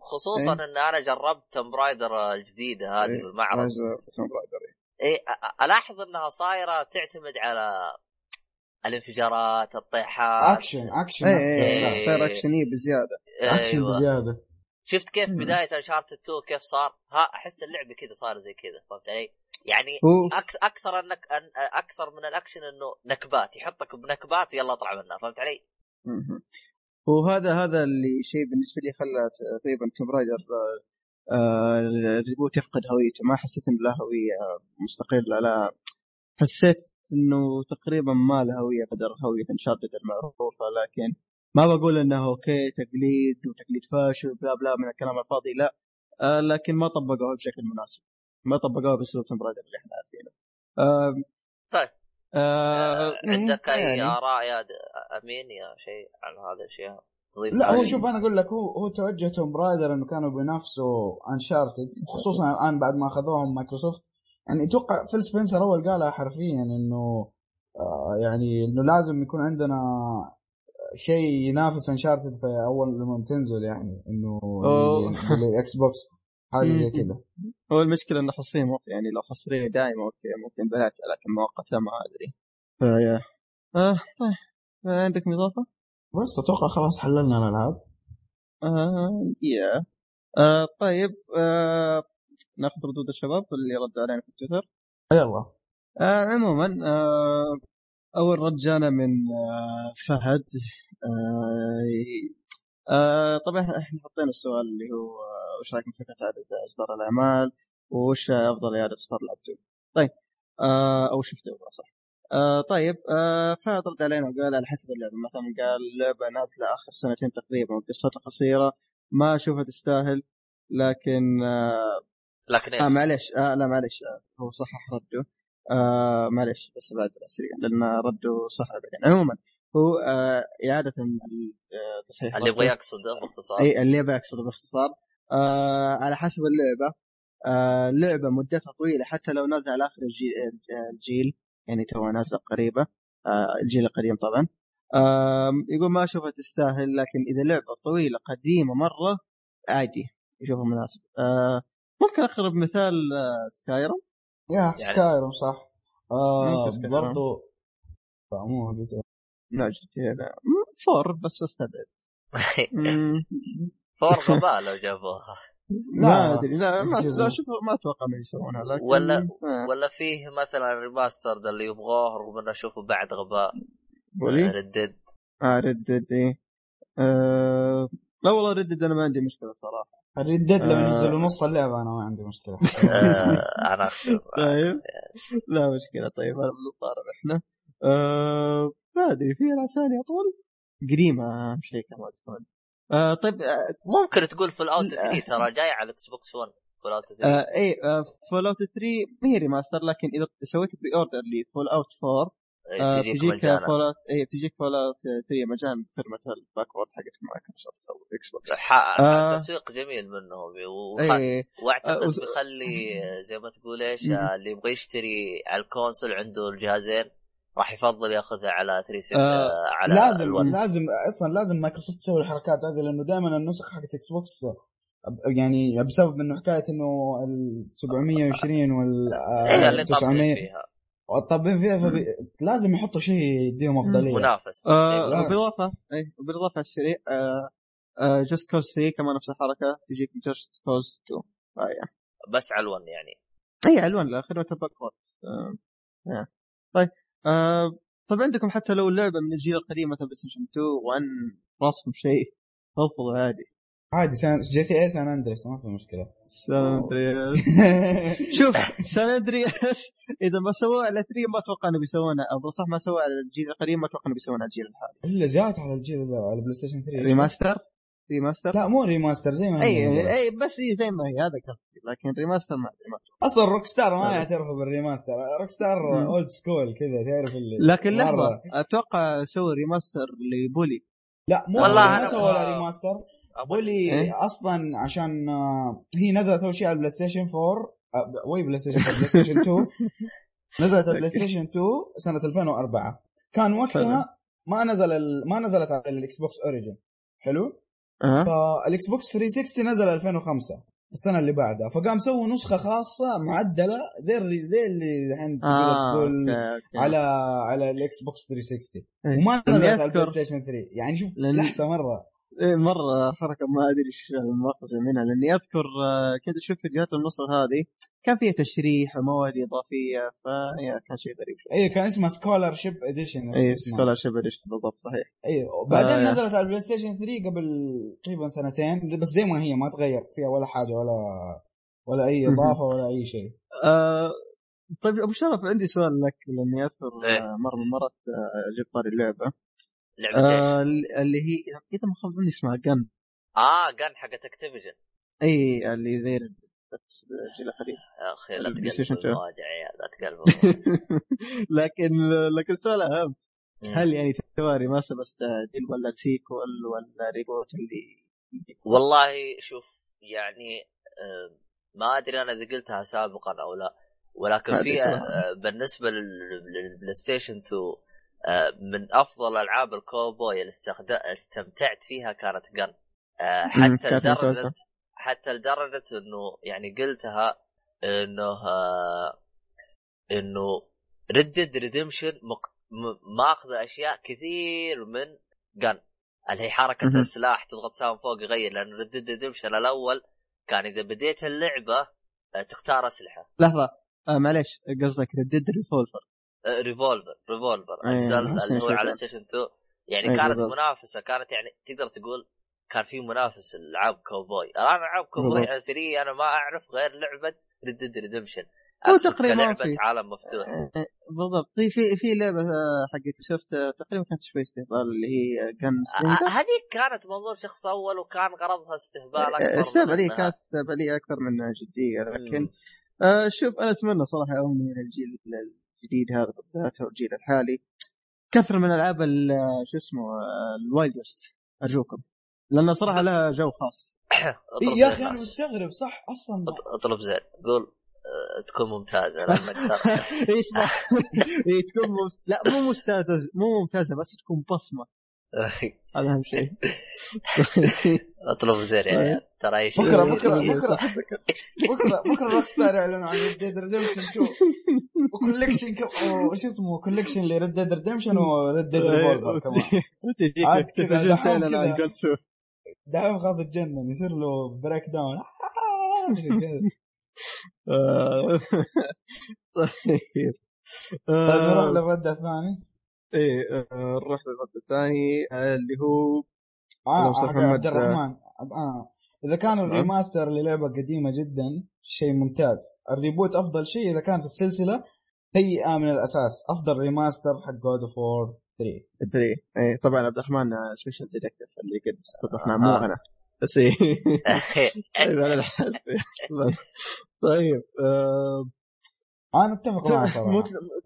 [0.00, 3.68] خصوصا إيه؟ إن أنا جربت توم رايدر الجديدة هذه إيه؟ بالمعرض.
[4.12, 4.58] توم رايدر
[5.02, 5.18] اي
[5.64, 7.94] ألاحظ إنها صايرة تعتمد على
[8.86, 10.56] الانفجارات الطيحات.
[10.56, 13.16] action action اي اي صار اكشنيه بزيادة.
[13.42, 13.98] اكشن أيوة.
[13.98, 14.49] بزيادة.
[14.90, 19.08] شفت كيف بداية انشارتد 2 كيف صار؟ ها أحس اللعبة كذا صار زي كذا فهمت
[19.08, 19.28] علي؟
[19.66, 19.94] يعني
[20.32, 20.50] أك...
[20.62, 21.26] أكثر إنك
[21.56, 25.60] أكثر من الأكشن إنه نكبات يحطك بنكبات يلا اطلع منها فهمت علي؟
[27.06, 29.22] وهذا هذا اللي شيء بالنسبة لي خلى
[29.58, 30.40] تقريبا توم رايدر
[31.32, 31.80] آه
[32.20, 34.36] ال reboot يفقد هويته ما حسيت إنه له هوية
[34.80, 35.74] مستقلة لا
[36.40, 36.76] حسيت
[37.12, 41.14] إنه تقريبا ما له هوية قدر هوية Uncharted المعروفة لكن
[41.54, 45.74] ما بقول إنه okay تقليد وتقليد فاشل blah blah من الكلام الفاضي لا.
[46.20, 48.02] آه لكن ما طبقوها بشكل مناسب.
[48.44, 50.30] ما طبقوها بأسلوب Tomb Raider اللي إحنا عارفينه.
[50.78, 51.14] آه
[51.72, 51.88] طيب.
[52.34, 54.02] آه عندك أي يعني.
[54.02, 54.60] آراء يا
[55.22, 57.10] أمين يا شيء عن هذا الشيء؟
[57.52, 61.90] لا هو شوف أنا أقول لك هو هو توجه Tomb Raider إنه كانوا بينافسوا Uncharted
[62.08, 64.02] خصوصا الآن بعد ما أخذوهم مايكروسوفت
[64.48, 67.30] يعني أتوقع فيل سبنسر أول قالها حرفيا إنه
[67.80, 69.76] آه يعني إنه لازم يكون عندنا
[70.96, 74.40] شيء ينافس Uncharted في أول لما تنزل يعني إنه
[75.54, 75.98] الاكس بوكس
[76.52, 77.18] حاجة زي كذا.
[77.72, 82.34] هو المشكلة إنه حصريه يعني لو حصريه دائما okay ممكن بلعت لكن مؤقته ما أدري.
[82.78, 83.20] فيا
[83.76, 84.92] آه طيب.
[84.92, 85.66] آه عندك إضافة؟
[86.22, 87.80] بس أتوقع خلاص حللنا الألعاب.
[88.62, 89.84] آه يا.
[90.38, 92.02] آه طيب آه
[92.56, 94.68] ناخذ ردود الشباب اللي ردوا علينا في تويتر
[95.12, 95.44] يلا.
[96.00, 97.60] آه عموما آه
[98.16, 100.44] أول رد جانا من آه، فهد.
[101.04, 105.18] آه، آه، طبعا إحنا حطينا السؤال اللي هو
[105.60, 107.52] وش رايكم في فكرة اعاده إصدار الأعمال؟
[107.90, 109.58] وش أفضل إعادة إصدار لعبته
[109.94, 110.10] طيب
[111.12, 111.90] أو شفته صح
[112.68, 112.96] طيب
[113.64, 118.20] فهد رد علينا وقال على حسب اللعبه مثلا قال لعبة نازلة آخر سنتين تقريبا وقصتها
[118.20, 118.72] قصيرة
[119.10, 120.22] ما أشوفها تستاهل
[120.70, 121.40] لكن
[122.48, 125.26] لكن آه معلش آه لا معلش آه هو صحح رده.
[125.70, 129.14] آه معليش بس بعد سريع لأن رده صح بعدين.
[129.14, 129.34] عموما
[129.76, 130.92] هو آه إعادة
[132.02, 133.60] التصحيح اللي يبغى يقصده باختصار.
[133.60, 134.90] إي اللي يبغى يقصده باختصار.
[135.32, 136.94] آه على حسب اللعبة.
[137.46, 140.32] آه اللعبة مدتها طويلة حتى لو نازلة على آخر الجيل,
[140.92, 141.34] الجيل
[141.68, 142.86] يعني تو نازلة قريبة.
[143.26, 144.46] آه الجيل القديم طبعا.
[144.94, 149.18] آه يقول ما أشوفها تستاهل لكن إذا لعبة طويلة قديمة مرة
[149.68, 150.04] عادي
[150.40, 151.00] يشوفها مناسب.
[151.18, 151.62] آه
[152.02, 154.00] ممكن أقرب مثال آه Skyrim.
[154.50, 155.70] يا يعني- سكايرم صح
[156.12, 156.70] آه.
[156.90, 157.42] برضو
[158.32, 159.02] لا، مو GTA.
[159.50, 161.86] لا GT لا م- four بس استبعد.
[164.00, 165.36] four غباء لو جابوها
[165.94, 167.22] ما أدري لا ما جزء.
[167.22, 169.66] لا شوف ما أتوقع انه يسوونها لكن ولا- آه.
[169.68, 173.52] ولا فيه مثلا remaster اللي يبغوه رغم إنه أشوفه بعد غباء
[174.14, 174.96] Bully Red Dead
[175.42, 176.38] آه Red Dead إيه
[176.98, 177.88] آه،
[178.22, 180.00] لا والله Red Dead أنا ما عندي مشكلة صراحة.
[180.16, 180.88] لو آه.
[180.88, 182.58] ينزلوا نص اللعبة أنا ما عندي مشكلة.
[183.74, 184.18] أنا أكثر.
[184.36, 184.80] طيب.
[185.48, 186.08] لا مشكلة.
[186.16, 187.40] طيب أنا بنتضارب إحنا.
[187.84, 190.26] آه، ما أدري في ألعاب ثانية أطول؟
[190.92, 192.46] قديمه أهم شيء كمان تكون
[192.92, 193.56] آه طيب آه
[193.86, 194.96] ممكن تقول Fallout لا.
[194.96, 196.52] 3 ترى جاي على إكس بوكس 1
[196.82, 197.74] Fallout 3 آه إيه
[198.30, 198.70] Fallout 3
[199.22, 202.30] ما هي remaster لكن إذا سويت pre-order ل Fallout 4
[202.80, 207.78] آه، تجيك تجيك مجانا Fallout اي تجيك Fallout 3 مجانا بخدمه ال backward حقت مايكروسوفت
[207.90, 208.50] أو إكس بوكس
[209.00, 209.36] آه.
[209.36, 214.10] تسويق جميل منهم وخ- اي واعتقد آه، بيخلي زي ما تقول إيش.
[214.10, 217.04] آه، اللي يبغى يشتري على ال console عنده الجهازين
[217.58, 220.50] راح يفضل ياخذها على 360 آه، آه، على لازم ال One.
[220.52, 224.46] لازم أصلا لازم مايكروسوفت تسوي الحركات هذه لأنه دائما النسخ حقت إكس بوكس
[225.36, 229.10] يعني بسبب انه حكاية إنه ال 720 وال
[229.48, 230.34] هي اللي آه، طبل 900
[231.60, 232.06] فيها فبي...
[232.40, 234.14] لازم يحطوا شيء يديهم أفضلية.
[234.14, 234.66] منافس.
[234.66, 235.20] آه لا.
[235.20, 237.48] وبالإضافة اي وبالإضافة على السريع آه
[238.00, 241.20] آه Just Cause 3 كمان نفس الحركة تجيك Just Cause 2
[241.58, 241.88] آه
[242.28, 243.14] بس على ال One يعني.
[243.66, 244.92] اي ال One لا خدمه ال backward
[245.24, 245.54] آه.
[246.06, 246.26] آه.
[246.74, 246.88] طيب
[247.26, 247.70] آه
[248.08, 251.02] طيب عندكم حتى لو اللعبة من الجيل القديم مثلا بلاي ستيشن 2 one
[251.62, 252.34] راسكم شيء
[252.76, 253.44] تفضلوا عادي.
[253.92, 257.36] عادي سان GTA San Andreas ما في مشكلة سان أندرياس
[258.38, 258.56] شوف
[258.86, 259.92] San Andreas
[260.22, 263.50] إذا ما سووها على 3 ما أتوقع إنه بيسوونها أو صح ما سووها على الجيل
[263.50, 266.82] القديم ما أتوقع إنه بيسوونها على الجيل الحالي إلا جات على الجيل على البلاي ستيشن
[266.82, 267.56] 3 remaster
[268.10, 269.66] remaster لا مو remaster زي ما هي.
[269.66, 272.98] أي أي بس هي زي ما هي هذا قصدي لكن remaster ما أدري ما.
[273.26, 274.12] أصلا Rockstar ما.
[274.12, 276.06] يعترفوا بال remaster Rockstar.
[276.06, 277.90] old school كذا تعرف اللي لكن.
[277.96, 280.84] لحظة أتوقع سووا remaster ل Bully
[281.28, 282.94] لا مو والله ما سووا remaster
[283.40, 287.30] أبو Bully إيه؟ أصلا عشان آه، هي نزلت أول شيء على البلاي ستيشن 4
[287.94, 289.66] آه، وي بلاي ستيشن 4 بلاي ستيشن 2
[290.60, 291.64] نزلت على البلاي ستيشن 2
[291.96, 293.02] سنة 2004
[293.32, 295.28] كان وقتها ما نزل ال...
[295.28, 296.76] ما نزلت على الاكس بوكس original
[297.18, 297.60] حلو
[298.04, 298.24] أه.
[298.24, 300.62] فالاكس بوكس 360 نزل 2005
[300.92, 301.68] السنة اللي بعدها.
[301.68, 306.30] فقام سووا نسخة خاصة معدلة زي اللي زي اللي الحين تقول آه تقول
[306.76, 306.96] على
[307.50, 309.18] على الاكس بوكس 360 إيه.
[309.18, 312.04] وما نزلت على البلاي ستيشن 3 يعني شوف لحسة مرة.
[312.40, 317.30] إيه، مرة حركة ما أدري إيش المقصد منها لأني أذكر آه، كنت أشوف فيديوهات النسخ
[317.30, 317.64] هذه
[318.02, 323.34] كان فيها تشريح ومواد إضافية فيا كان شيء غريب شوي اي كان اسمها Scholarship Edition
[323.34, 324.12] اي Scholarship
[324.46, 326.12] بالضبط صحيح أيوه وبعدين آه.
[326.12, 327.46] نزلت على البلاي ستيشن 3 قبل
[328.04, 330.96] تقريبا سنتين بس زي ما هي ما تغير فيها ولا حاجة ولا
[331.86, 332.26] ولا أي.
[332.26, 333.32] إضافة ولا أي شيء
[333.64, 334.10] آه
[334.82, 337.18] طيب أبو شرف عندي سؤال لك لأني أذكر إيه.
[337.18, 339.32] آه، مرة من المرات آه، جبت طاري اللعبة
[340.00, 340.62] لعبة؟ آه
[341.02, 341.36] اللي هي
[341.72, 342.86] إذا ما خاب ظني اسمها Gun
[343.36, 344.72] آه Gun حقت Activision
[345.22, 347.46] إي اللي زي الجيل
[348.00, 349.14] يا أخي لا البلاي ستيشن تقلبوا 2.
[349.14, 351.62] المواجع يا عيال لا.
[351.62, 351.90] لكن
[352.38, 353.14] لكن السؤال أهم
[353.76, 358.04] هل يعني تسوى remaster بس تعديل ولا sequel ولا reboot اللي
[358.64, 359.64] والله شوف
[360.02, 360.64] يعني
[361.74, 363.74] ما أدري أنا إذا قلتها سابقا أو لا
[364.14, 364.82] ولكن ما في.
[364.82, 367.76] آه، بالنسبة لل- للبلاي ستيشن 2 آه،
[368.60, 370.52] من أفضل ألعاب الكوبوي اللي
[371.12, 372.74] استمتعت فيها كانت Gun
[373.20, 374.52] آه، حتى لدرجه.
[374.94, 377.38] حتى لدرجة إنه يعني قلتها
[377.84, 379.18] إنه آه،
[380.12, 380.62] إنه
[381.16, 382.12] Red Dead Redemption
[383.18, 385.16] ماخذه أشياء كثير من
[385.56, 385.80] جن
[386.30, 386.86] اللي هي حركة.
[386.86, 390.02] السلاح تضغط سهم فوق يغير لأن ردد ريدمشن الأول
[390.48, 391.88] كان إذا بديت اللعبة
[392.34, 393.70] آه، تختار أسلحة لحظة
[394.08, 394.46] آه معليش
[394.82, 396.09] قصدك ردد ريفولفر آه،
[396.46, 398.92] ريفولفر ريفولفر الزل نفس اللي هو على كان.
[398.92, 399.46] ستيشن 2
[399.88, 400.52] يعني أي، كانت بالضبط.
[400.52, 402.26] منافسة كانت يعني تقدر تقول
[402.70, 405.48] كان في منافس العاب كوبوي الان العاب كوبوي بالضبط.
[405.50, 407.36] على 3 أنا ما أعرف غير لعبة
[407.66, 408.42] ردد ريدمشن
[408.88, 409.76] هو تقريبا لعبه.
[409.80, 414.42] عالم مفتوح آه، بالضبط في في في لعبة آه، حقت شفت آه، تقريبا كانت شوي
[414.42, 415.76] استهبال اللي هي جن
[416.08, 421.32] آه، هذيك كانت منظور شخص أول وكان غرضها استهبال أكثر استهبالية كانت استهبالية أكثر من
[421.60, 422.48] جدية لكن.
[423.02, 425.18] آه شوف أنا أتمنى صراحة من الجيل
[425.82, 427.58] الجديد هذا بالذات أو الجيل الحالي.
[428.32, 430.02] كثر من ألعاب ال- شو اسمه
[430.66, 431.20] ال Wild West
[431.62, 431.96] أرجوكم.
[432.50, 433.96] لأن صراحة لها جو خاص.
[434.12, 435.12] اطلب يا أخي أنا.
[435.12, 436.44] مستغرب صح؟ أصلا.
[436.44, 437.20] أط- اطلب زين.
[437.44, 437.72] قول
[438.06, 439.24] آه، تكون ممتازة.
[440.34, 440.46] إيش
[441.48, 441.88] إيه، تكون.
[442.26, 444.86] لا مو ممتازه مو ممتازة بس تكون بصمة.
[445.34, 445.50] هذا
[446.12, 446.52] اهم شيء.
[448.36, 450.76] أطلب زين يا عيال ترى أي شيء بكرة بكرة بكرة.
[450.96, 454.28] بكرة بكرة Rockstar يعلنوا عن Red Dead Redemption 2
[455.12, 455.86] و collection كم
[456.30, 459.82] وش اسمه collection ل Red Dead Redemption و Red Dead Revolver كمان.
[460.46, 461.14] عاد كذا
[462.86, 465.16] دحين خلاص اتجنن يصير له breakdown
[467.68, 468.40] آه.
[469.54, 470.34] طيب.
[471.06, 472.69] طيب نروح آه، للرد الثاني.
[473.14, 476.22] إيه آه، نروح للرد الثاني آه، اللي هو
[476.86, 477.12] آه.
[477.52, 478.16] عبد الرحمن
[478.52, 478.90] آه.
[479.24, 482.58] إذا كان ال remaster للعبة قديمة جدا شيء ممتاز.
[482.90, 484.84] ال reboot أفضل شيء إذا كانت السلسلة
[485.32, 486.42] سيئة من الأساس.
[486.50, 488.80] أفضل remaster حق God of War 3
[489.12, 489.26] 3
[489.56, 492.56] إيه طبعا عبد الرحمن Special Detective اللي قد استضفناه.
[492.56, 492.84] مو آه.
[492.84, 492.96] أنا.
[493.42, 493.72] بس إيه.
[497.22, 497.62] طيب
[499.34, 500.42] أنا آه، أتفق معك صراحة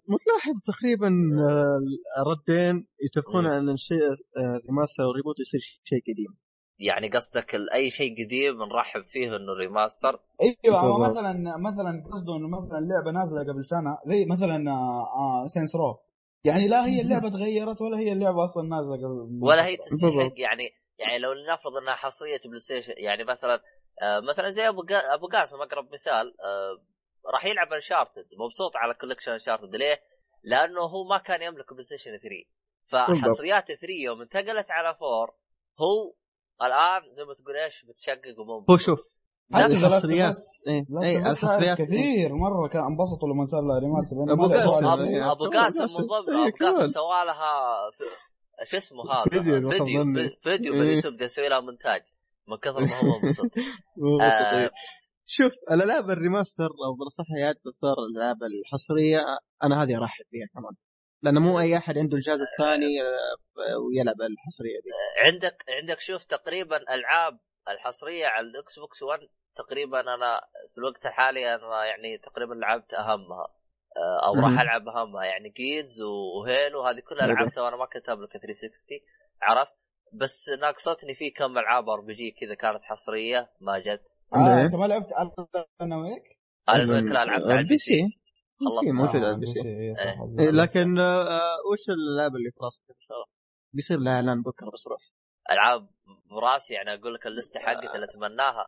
[0.09, 1.79] متلاحظ تقريبا آه،
[2.23, 3.51] الردين يتفقون مم.
[3.51, 4.03] إن الشيء
[4.37, 6.37] آه، remaster و reboot يصير شيء قديم
[6.79, 10.99] يعني قصدك أي شيء قديم نرحب فيه إنه remaster أيوه هو.
[11.11, 16.01] مثلا مثلا قصده إنه مثلا لعبة نازلة قبل سنة زي مثلا آه Saints Row
[16.45, 19.77] يعني لا هي اللعبة تغيرت ولا هي اللعبة أصلا نازلة قبل ولا هي.
[19.77, 23.63] تستحق يعني يعني لو لنفرض إنها حصرية PlayStation يعني مثلا
[24.03, 26.94] آه مثلا زي أبو قاسم أقرب مثال آه
[27.33, 30.01] راح يلعب Uncharted مبسوط على collection Uncharted ليه؟
[30.45, 32.29] لأنه هو ما كان يملك PlayStation 3
[32.91, 34.99] فحصريات 3 يوم انتقلت على 4
[35.81, 36.15] هو
[36.63, 38.71] الآن زي ما تقول إيش بتشقق ومنبسط.
[38.71, 38.99] هو شوف
[39.55, 40.35] الحصريات.
[41.05, 41.79] إيه بس الحصريات.
[41.79, 42.35] كثير.
[42.35, 44.17] مرة كان انبسطوا لما صار لها remaster.
[44.29, 44.87] لعبوا قاسم.
[44.87, 45.63] ابو, كمان.
[45.63, 46.89] قاسم إيه، أبو قاسم.
[46.89, 47.75] سوى لها
[48.65, 50.05] شو اسمه هذا؟ فيديو فيديو.
[50.43, 50.81] فيديو إيه.
[50.81, 52.03] باليوتيوب قاعد يسوي لها مونتاج.
[52.49, 53.51] من كثر ما هو منبسط
[55.27, 59.19] شوف الألعاب ال remaster أو بالأصح اعاده اصدار الألعاب الحصرية
[59.63, 60.73] أنا هذه ارحب فيها كمان.
[61.23, 64.91] لأنه مو أي أحد عنده الجهاز الثاني آه، ويلعب الحصرية دي.
[65.27, 67.39] عندك عندك شوف تقريبا العاب
[67.69, 69.21] الحصرية على ال Xbox 1
[69.57, 70.41] تقريبا أنا
[70.73, 73.47] في الوقت الحالي أنا يعني تقريبا لعبت أهمها
[73.97, 74.61] آه، أو راح.
[74.61, 75.25] ألعب أهمها.
[75.25, 77.27] يعني Gears و Halo هذه كلها.
[77.27, 78.73] لعبتها وأنا ما كنت املك 360
[79.43, 79.75] عرفت؟
[80.13, 84.03] بس ناقصتني في كم ألعاب RPG كذا كانت حصرية ما جت.
[84.37, 84.65] إيه.
[84.65, 85.09] انت ما لعبت
[85.81, 86.23] أنا وياك؟
[86.69, 88.03] أنا كلها لعبتها على البي سي
[88.61, 88.93] خلصت.
[88.93, 90.05] موجود آه، على ال PC إيه، صح،
[90.41, 90.51] إيه.
[90.51, 93.27] لكن آه، وش الالعاب اللي في راسك إن شاء الله
[93.75, 95.01] بيصير لها إعلان بكرة بس روح
[95.51, 95.89] ألعاب
[96.31, 98.67] براسي يعني أقول لك اللستة حقتي اللي أتمناها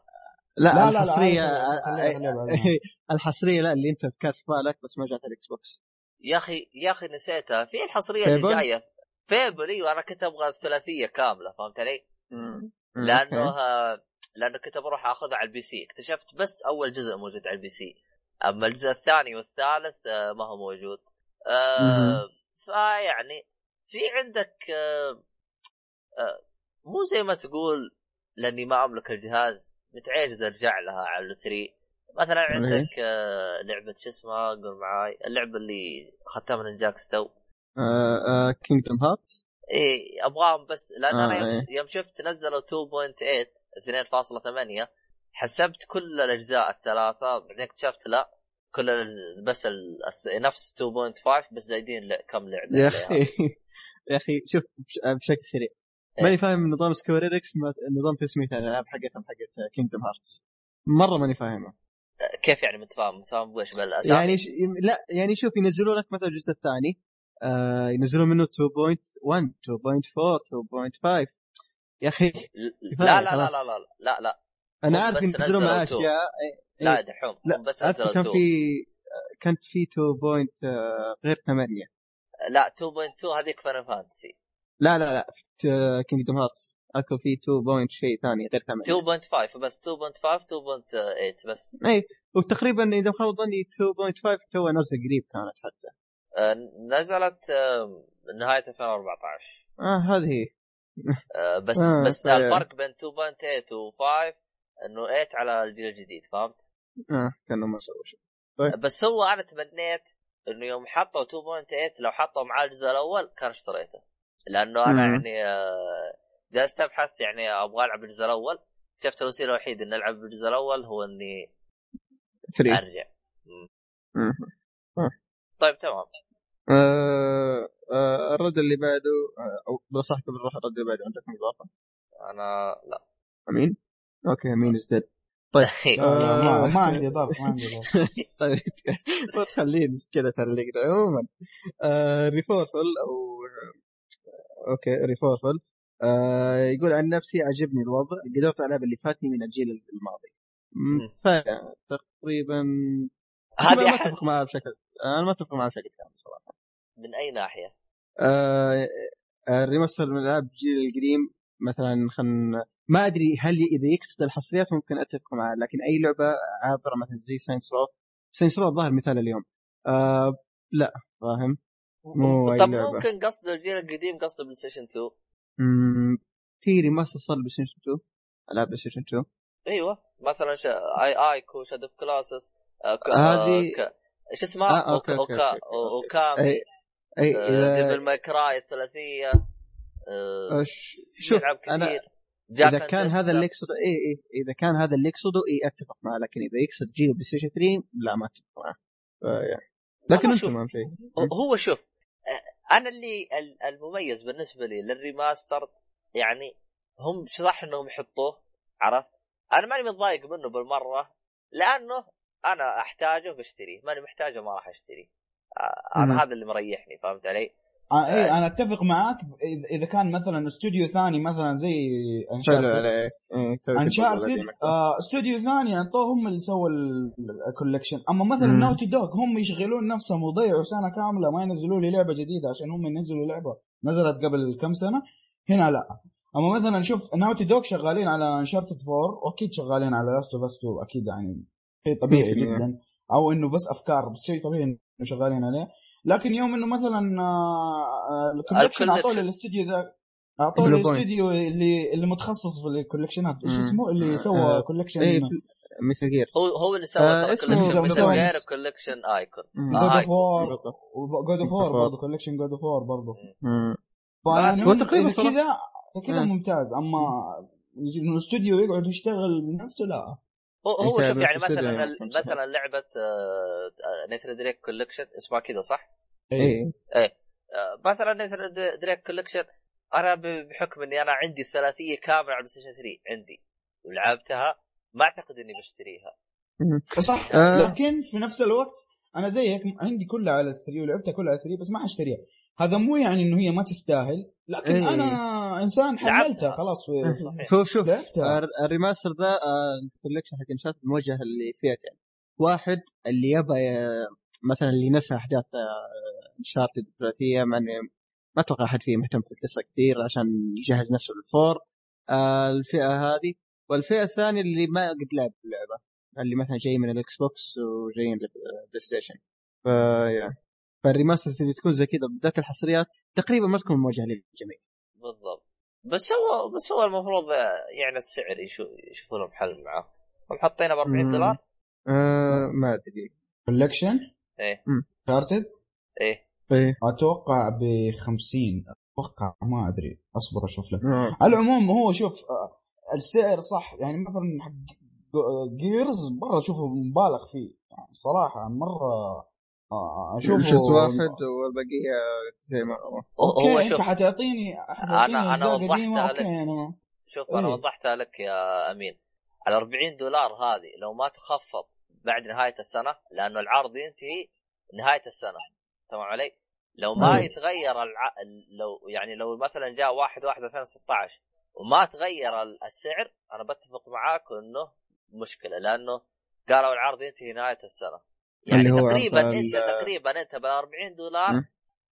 [0.59, 2.55] لا لا، لا، لا، الحصرية عادي، خليها- خليها بعدين.
[2.67, 2.79] إيه،
[3.11, 5.83] الحصرية لا اللي أنت كانت في بالك بس ما جات على ال Xbox
[6.21, 8.83] يا أخي يا أخي نسيتها في الحصرية اللي؟ جاية
[9.29, 12.07] Fable إيوه أنا كنت أبغى الثلاثية كاملة فهمت علي؟
[12.97, 13.55] لأنه
[14.37, 15.85] لأنه كنت بروح أخذها على ال PC.
[15.85, 17.97] اكتشفت بس أول جزء موجود على ال PC.
[18.45, 20.99] أما الجزء الثاني والثالث آه، ما هو موجود.
[21.47, 22.29] آه،.
[22.65, 23.47] فيعني
[23.89, 25.23] في عندك آه،
[26.85, 27.97] مو زي ما تقول
[28.37, 31.77] لأني ما أملك الجهاز متعجز أرجع لها على الثري
[32.19, 32.99] مثلا عندك
[33.65, 35.19] لعبة شو اسمها؟ قول معاي.
[35.27, 37.29] اللعبة اللي اخذتها من جاك ستو.
[38.65, 41.77] كينجدم هارت إيه أبغاهم بس لأن آه، أنا يوم, إيه.
[41.77, 44.89] يوم شفت نزلوا 2.8 2.8
[45.33, 48.31] حسبت كل الأجزاء الثلاثة بعدين اكتشفت لا
[48.75, 49.07] كل
[49.47, 49.99] بس ال...
[50.43, 52.89] نفس 2.5 بس زايدين كم لعبة يا.
[52.89, 53.21] أخي.
[54.11, 55.69] يا أخي شوف بش- بشكل سريع.
[56.19, 56.25] إيه.
[56.25, 57.53] ماني فاهم نظام Square Enix
[57.99, 60.43] نظام تسميه الألعاب حقتهم حقت Kingdom Hearts
[60.87, 61.73] مرة ماني فاهمه
[62.43, 64.47] كيف يعني منت فاهم؟ منت فاهم وش بالاساس يعني ش...
[64.81, 67.01] لا يعني شوف ينزلوا لك مثلا الجزء الثاني
[67.43, 68.49] آه ينزلون منه 2.1
[69.39, 71.27] 2.4 2.5
[72.03, 72.33] يا أخي
[72.99, 73.53] لا لا لا خلاص.
[73.53, 74.21] لا لا لا.
[74.21, 74.39] لا
[74.85, 75.99] أنا عارف ينزلون نزلوا معاه تو.
[75.99, 76.23] أشياء.
[76.43, 77.05] إيه، لا إيه.
[77.05, 78.87] دحوم لا بس كان 2 في
[79.41, 80.65] كانت في 2 point
[81.25, 81.67] غير 8
[82.51, 84.37] لا 2.2 هذيك Final Fantasy
[84.81, 85.27] لا لا لا
[86.09, 88.85] Kingdom Hearts اذكر في 2 point شيء ثاني غير 8
[89.55, 91.59] 2.5 بس 2.5 2.8 بس.
[91.87, 92.03] اي
[92.35, 95.89] وتقريبا إذا ما خاب ظني 2.5 تو نزل قريب كانت حتى.
[96.39, 96.55] آه،
[97.01, 98.05] نزلت آه،
[98.39, 100.47] نهاية 2014 آه هذه
[101.37, 102.35] آه، بس آه، بس طيب.
[102.35, 104.37] الفرق بين 2.8 و 5
[104.87, 106.55] إنه 8 على الجيل الجديد فهمت؟
[107.11, 108.21] آه كانوا ما سووا شيء
[108.77, 110.03] بس هو أنا تمنيت
[110.49, 114.03] إنه يوم حطوا 2.8 لو حطوا معاه الجزء الأول كان اشتريته
[114.47, 115.03] لأنه أنا.
[115.07, 116.15] يعني آه،
[116.53, 118.59] جلست أبحث يعني أبغى ألعب الجزء الأول
[119.05, 121.51] شفت الوسيلة الوحيدة إني ألعب الجزء الأول هو إني
[122.57, 123.05] 3 أرجع
[123.47, 123.69] مم.
[124.97, 125.11] مم.
[125.59, 126.07] طيب تمام آه
[126.71, 127.69] آه
[128.35, 131.71] الرد اللي بعده آه أو بصح قبل نروح الرد اللي بعده عندكم إضافة؟
[132.31, 133.05] أنا لا.
[133.51, 133.77] أمين؟
[134.29, 135.03] أوكي أمين از ديد
[135.53, 135.69] طيب
[135.99, 136.67] ما, آه.
[136.67, 138.09] ما عندي ضغط ما عندي ضغط
[138.41, 138.61] طيب
[139.37, 141.27] ما تخليني كذا تعليق عموما.
[141.85, 143.37] آه ريفورفل أو
[144.69, 145.61] أوكي ريفورفل
[146.03, 150.29] آه يقول عن نفسي عجبني الوضع قدرت ألعب اللي فاتني من الجيل الماضي.
[151.25, 152.63] فتقريبا
[153.59, 156.66] هذه ما أتفق معاه بشكل أنا ما أتفق معاه بشكل كامل صراحة.
[156.97, 157.75] من أي ناحية؟
[158.21, 158.89] آه
[159.49, 162.53] ال remaster من الألعاب الجيل القديم مثلا خن
[162.89, 167.39] ما أدري هل إذا يقصد الحصريات ممكن أتفق معاه لكن أي لعبة عابرة مثلا زي
[167.39, 167.87] Saints Row
[168.33, 169.45] Saints Row الظاهر مثال اليوم
[169.87, 170.37] آه
[170.73, 171.59] لا فاهم
[172.05, 175.11] مو طب ممكن قصده الجيل القديم قصده بلاي ستيشن 2
[175.59, 176.19] مم،
[176.61, 177.99] في remaster صار بلاي ستيشن 2
[178.53, 179.25] ألعاب بلاي ستيشن 2
[179.69, 180.71] أيوه مثلا شا...
[181.05, 182.53] اي Ico Shadow of Colossus
[182.85, 183.93] هذه-
[184.33, 184.93] إيش اسمها؟ آه،.
[185.97, 186.61] Okami
[187.19, 189.31] أي Devil May Cry الثلاثية
[190.09, 190.63] آه،
[191.15, 192.01] في شوف أنا
[192.51, 193.31] إذا كان هذا.
[193.31, 196.93] اللي يقصده إي إي إذا كان هذا اللي يقصده إي أتفق معه لكن إذا يقصد
[196.93, 198.75] جيل بلاي ستيشن 3 لا ما أتفق معه
[199.23, 200.53] ف- لكن أنتم.
[200.55, 200.85] ما شيء
[201.19, 201.79] هو- هو شوف
[202.73, 205.69] أنا اللي ال- المميز بالنسبة لي لل remaster
[206.15, 206.53] يعني
[207.01, 208.41] هم صح إنهم يحطوه
[208.81, 209.09] عرفت؟
[209.53, 211.11] أنا ماني متضايق منه بالمرة
[211.53, 212.05] لأنه
[212.47, 215.07] أنا أحتاجه بشتريه ماني محتاجه ما راح أشتريه.
[215.97, 217.51] أنا هذا اللي مريحني فهمت علي؟
[217.93, 221.75] آه اي أنا أتفق معاك إذا- إذا كان مثلا استوديو ثاني مثلا زي
[222.35, 224.29] Uncharted إيه، Uncharted.
[224.63, 227.13] آه استوديو ثاني أعطوه هم اللي سووا ال-
[227.49, 228.47] ال collection أما مثلا.
[228.47, 232.87] Naughty Dog هم يشغلون نفسهم ويضيعوا سنة كاملة ما ينزلوا لي لعبة جديدة عشان هم
[232.87, 235.03] ينزلوا لعبة نزلت قبل كم سنة
[235.51, 235.87] هنا لا
[236.37, 240.59] أما مثلا شوف Naughty Dog شغالين على Uncharted 4 وأكيد شغالين على Last of Us
[240.59, 241.45] 2 أكيد يعني
[241.87, 242.37] شيء طبيعي 100%.
[242.43, 242.79] جدا
[243.13, 245.69] أو إنه بس أفكار بس شيء طبيعي شغالين عليه
[246.05, 249.13] لكن يوم إنه مثلا آه، ال collection أعطوه.
[249.13, 249.93] للاستوديو ذا
[250.41, 250.69] أعطوه.
[250.69, 253.59] للاستوديو اللي اللي متخصص في الكولكشنات إيش.
[253.59, 255.01] اسمه اللي آه، سوى collection
[255.91, 259.45] Metal Gear هو هو اللي سوى آه، ترى اسمه collection مثل Ico.
[259.57, 260.09] آه، God of.
[260.09, 260.59] War.
[261.27, 261.73] God of War.
[261.73, 263.15] برضه collection God of War برضه.
[264.25, 264.65] فيعني
[265.15, 265.57] كذا
[266.07, 266.29] كذا مم.
[266.29, 266.99] ممتاز أما
[268.03, 270.17] إنه الاستوديو يقعد يشتغل بنفسه لا
[270.67, 271.97] هو هو شوف يعني مثلا.
[272.21, 272.85] مثلا لعبة
[274.11, 275.91] Nathan Drake Collection اسمها كذا صح؟
[276.33, 277.11] إيه آه،
[277.85, 278.49] مثلا Nathan
[278.83, 279.45] Drake Collection
[279.95, 283.43] أنا بحكم إني أنا عندي الثلاثيه كاملة على بلاي ستيشن 3 عندي
[283.85, 284.55] ولعبتها
[284.95, 286.17] ما أعتقد إني بشتريها
[286.99, 287.71] صح آه.
[287.71, 288.87] لكن في نفس الوقت
[289.17, 292.19] أنا زيك عندي كلها على ال three ولعبتها كلها على ال three بس ما حاشتريها
[292.59, 294.95] هذا مو يعني إنه هي ما تستاهل لكن إيه.
[294.95, 296.57] أنا إنسان حملتها.
[296.57, 296.93] خلاص في
[297.25, 297.51] صحيح.
[297.51, 297.87] شوف شوف.
[298.65, 301.99] ال remaster ذا آه، ال collection حق Uncharted موجه لفئتين
[302.39, 304.07] واحد اللي يبغى ي-
[304.51, 305.45] مثلا اللي نسى أحداث
[306.39, 307.73] Uncharted الثلاثيه مع اني
[308.37, 310.27] ما أتوقع أحد فيه مهتم في القصة كثير عشان
[310.59, 311.59] يجهز نفسه لل four
[312.11, 313.33] آه، الفئة هذه.
[313.71, 315.77] والفئة الثانية اللي ما قد لعب اللعبة
[316.19, 319.15] اللي مثلا جاي من الإكس بوكس وجايين للبلاي ستيشن.
[319.65, 319.69] ف
[320.87, 320.93] يا.
[320.93, 324.59] فال remaster اللي تكون زي كذا بالذات الحصريات تقريبا ما تكون موجهة للجميع.
[324.95, 325.43] بالضبط.
[325.85, 327.25] بس هو بس هو المفروض
[327.81, 329.87] يعني السعر يشو- يشوفوا لهم حل معاه
[330.31, 331.13] هم حاطينه ب 40 مم.
[331.13, 331.37] دولار؟
[331.89, 333.13] آه ما أدري.
[333.47, 333.99] collection
[334.41, 334.63] إيه.
[335.09, 335.45] Uncharted
[336.01, 336.27] إيه.
[336.53, 336.75] إيه.
[336.83, 339.99] أتوقع ب 50 أتوقع ما أدري.
[340.17, 340.85] أصبر أشوف لك.
[340.85, 341.17] آه.
[341.21, 342.57] على العموم هو شوف آه،
[342.95, 343.75] السعر صح.
[343.81, 344.53] يعني مثلا حق
[345.57, 347.51] Gears مرة أشوفه مبالغ فيه.
[347.71, 349.25] يعني صراحة مرة
[349.73, 351.97] آه، اشوفه جزء واحد والبقية
[352.43, 356.21] زي ما هو okay هو أنت حتعطيني أنا- أنا أجزاء وضحتها لك.
[356.21, 356.75] أنا
[357.07, 357.53] شوف أنا إيه.
[357.55, 358.99] وضحتها لك يا أمين
[359.49, 361.65] ال 40 دولار هذه لو ما تخفض
[362.05, 364.29] بعد نهاية السنة لأنه العرض ينتهي
[364.75, 365.39] نهاية السنة
[365.91, 366.33] تمام علي؟
[366.75, 367.25] لو ما إيه.
[367.25, 368.15] يتغير الع...
[368.59, 371.21] لو يعني لو مثلا جاء 1 1 2016
[371.55, 374.69] وما تغير ال- السعر أنا بتفق معاك إنه
[375.23, 376.01] مشكلة لأنه
[376.49, 378.01] قالوا العرض ينتهي نهاية السنة
[378.47, 381.45] يعني تقريبا أنت تقريبا أنت بال 40 دولار م.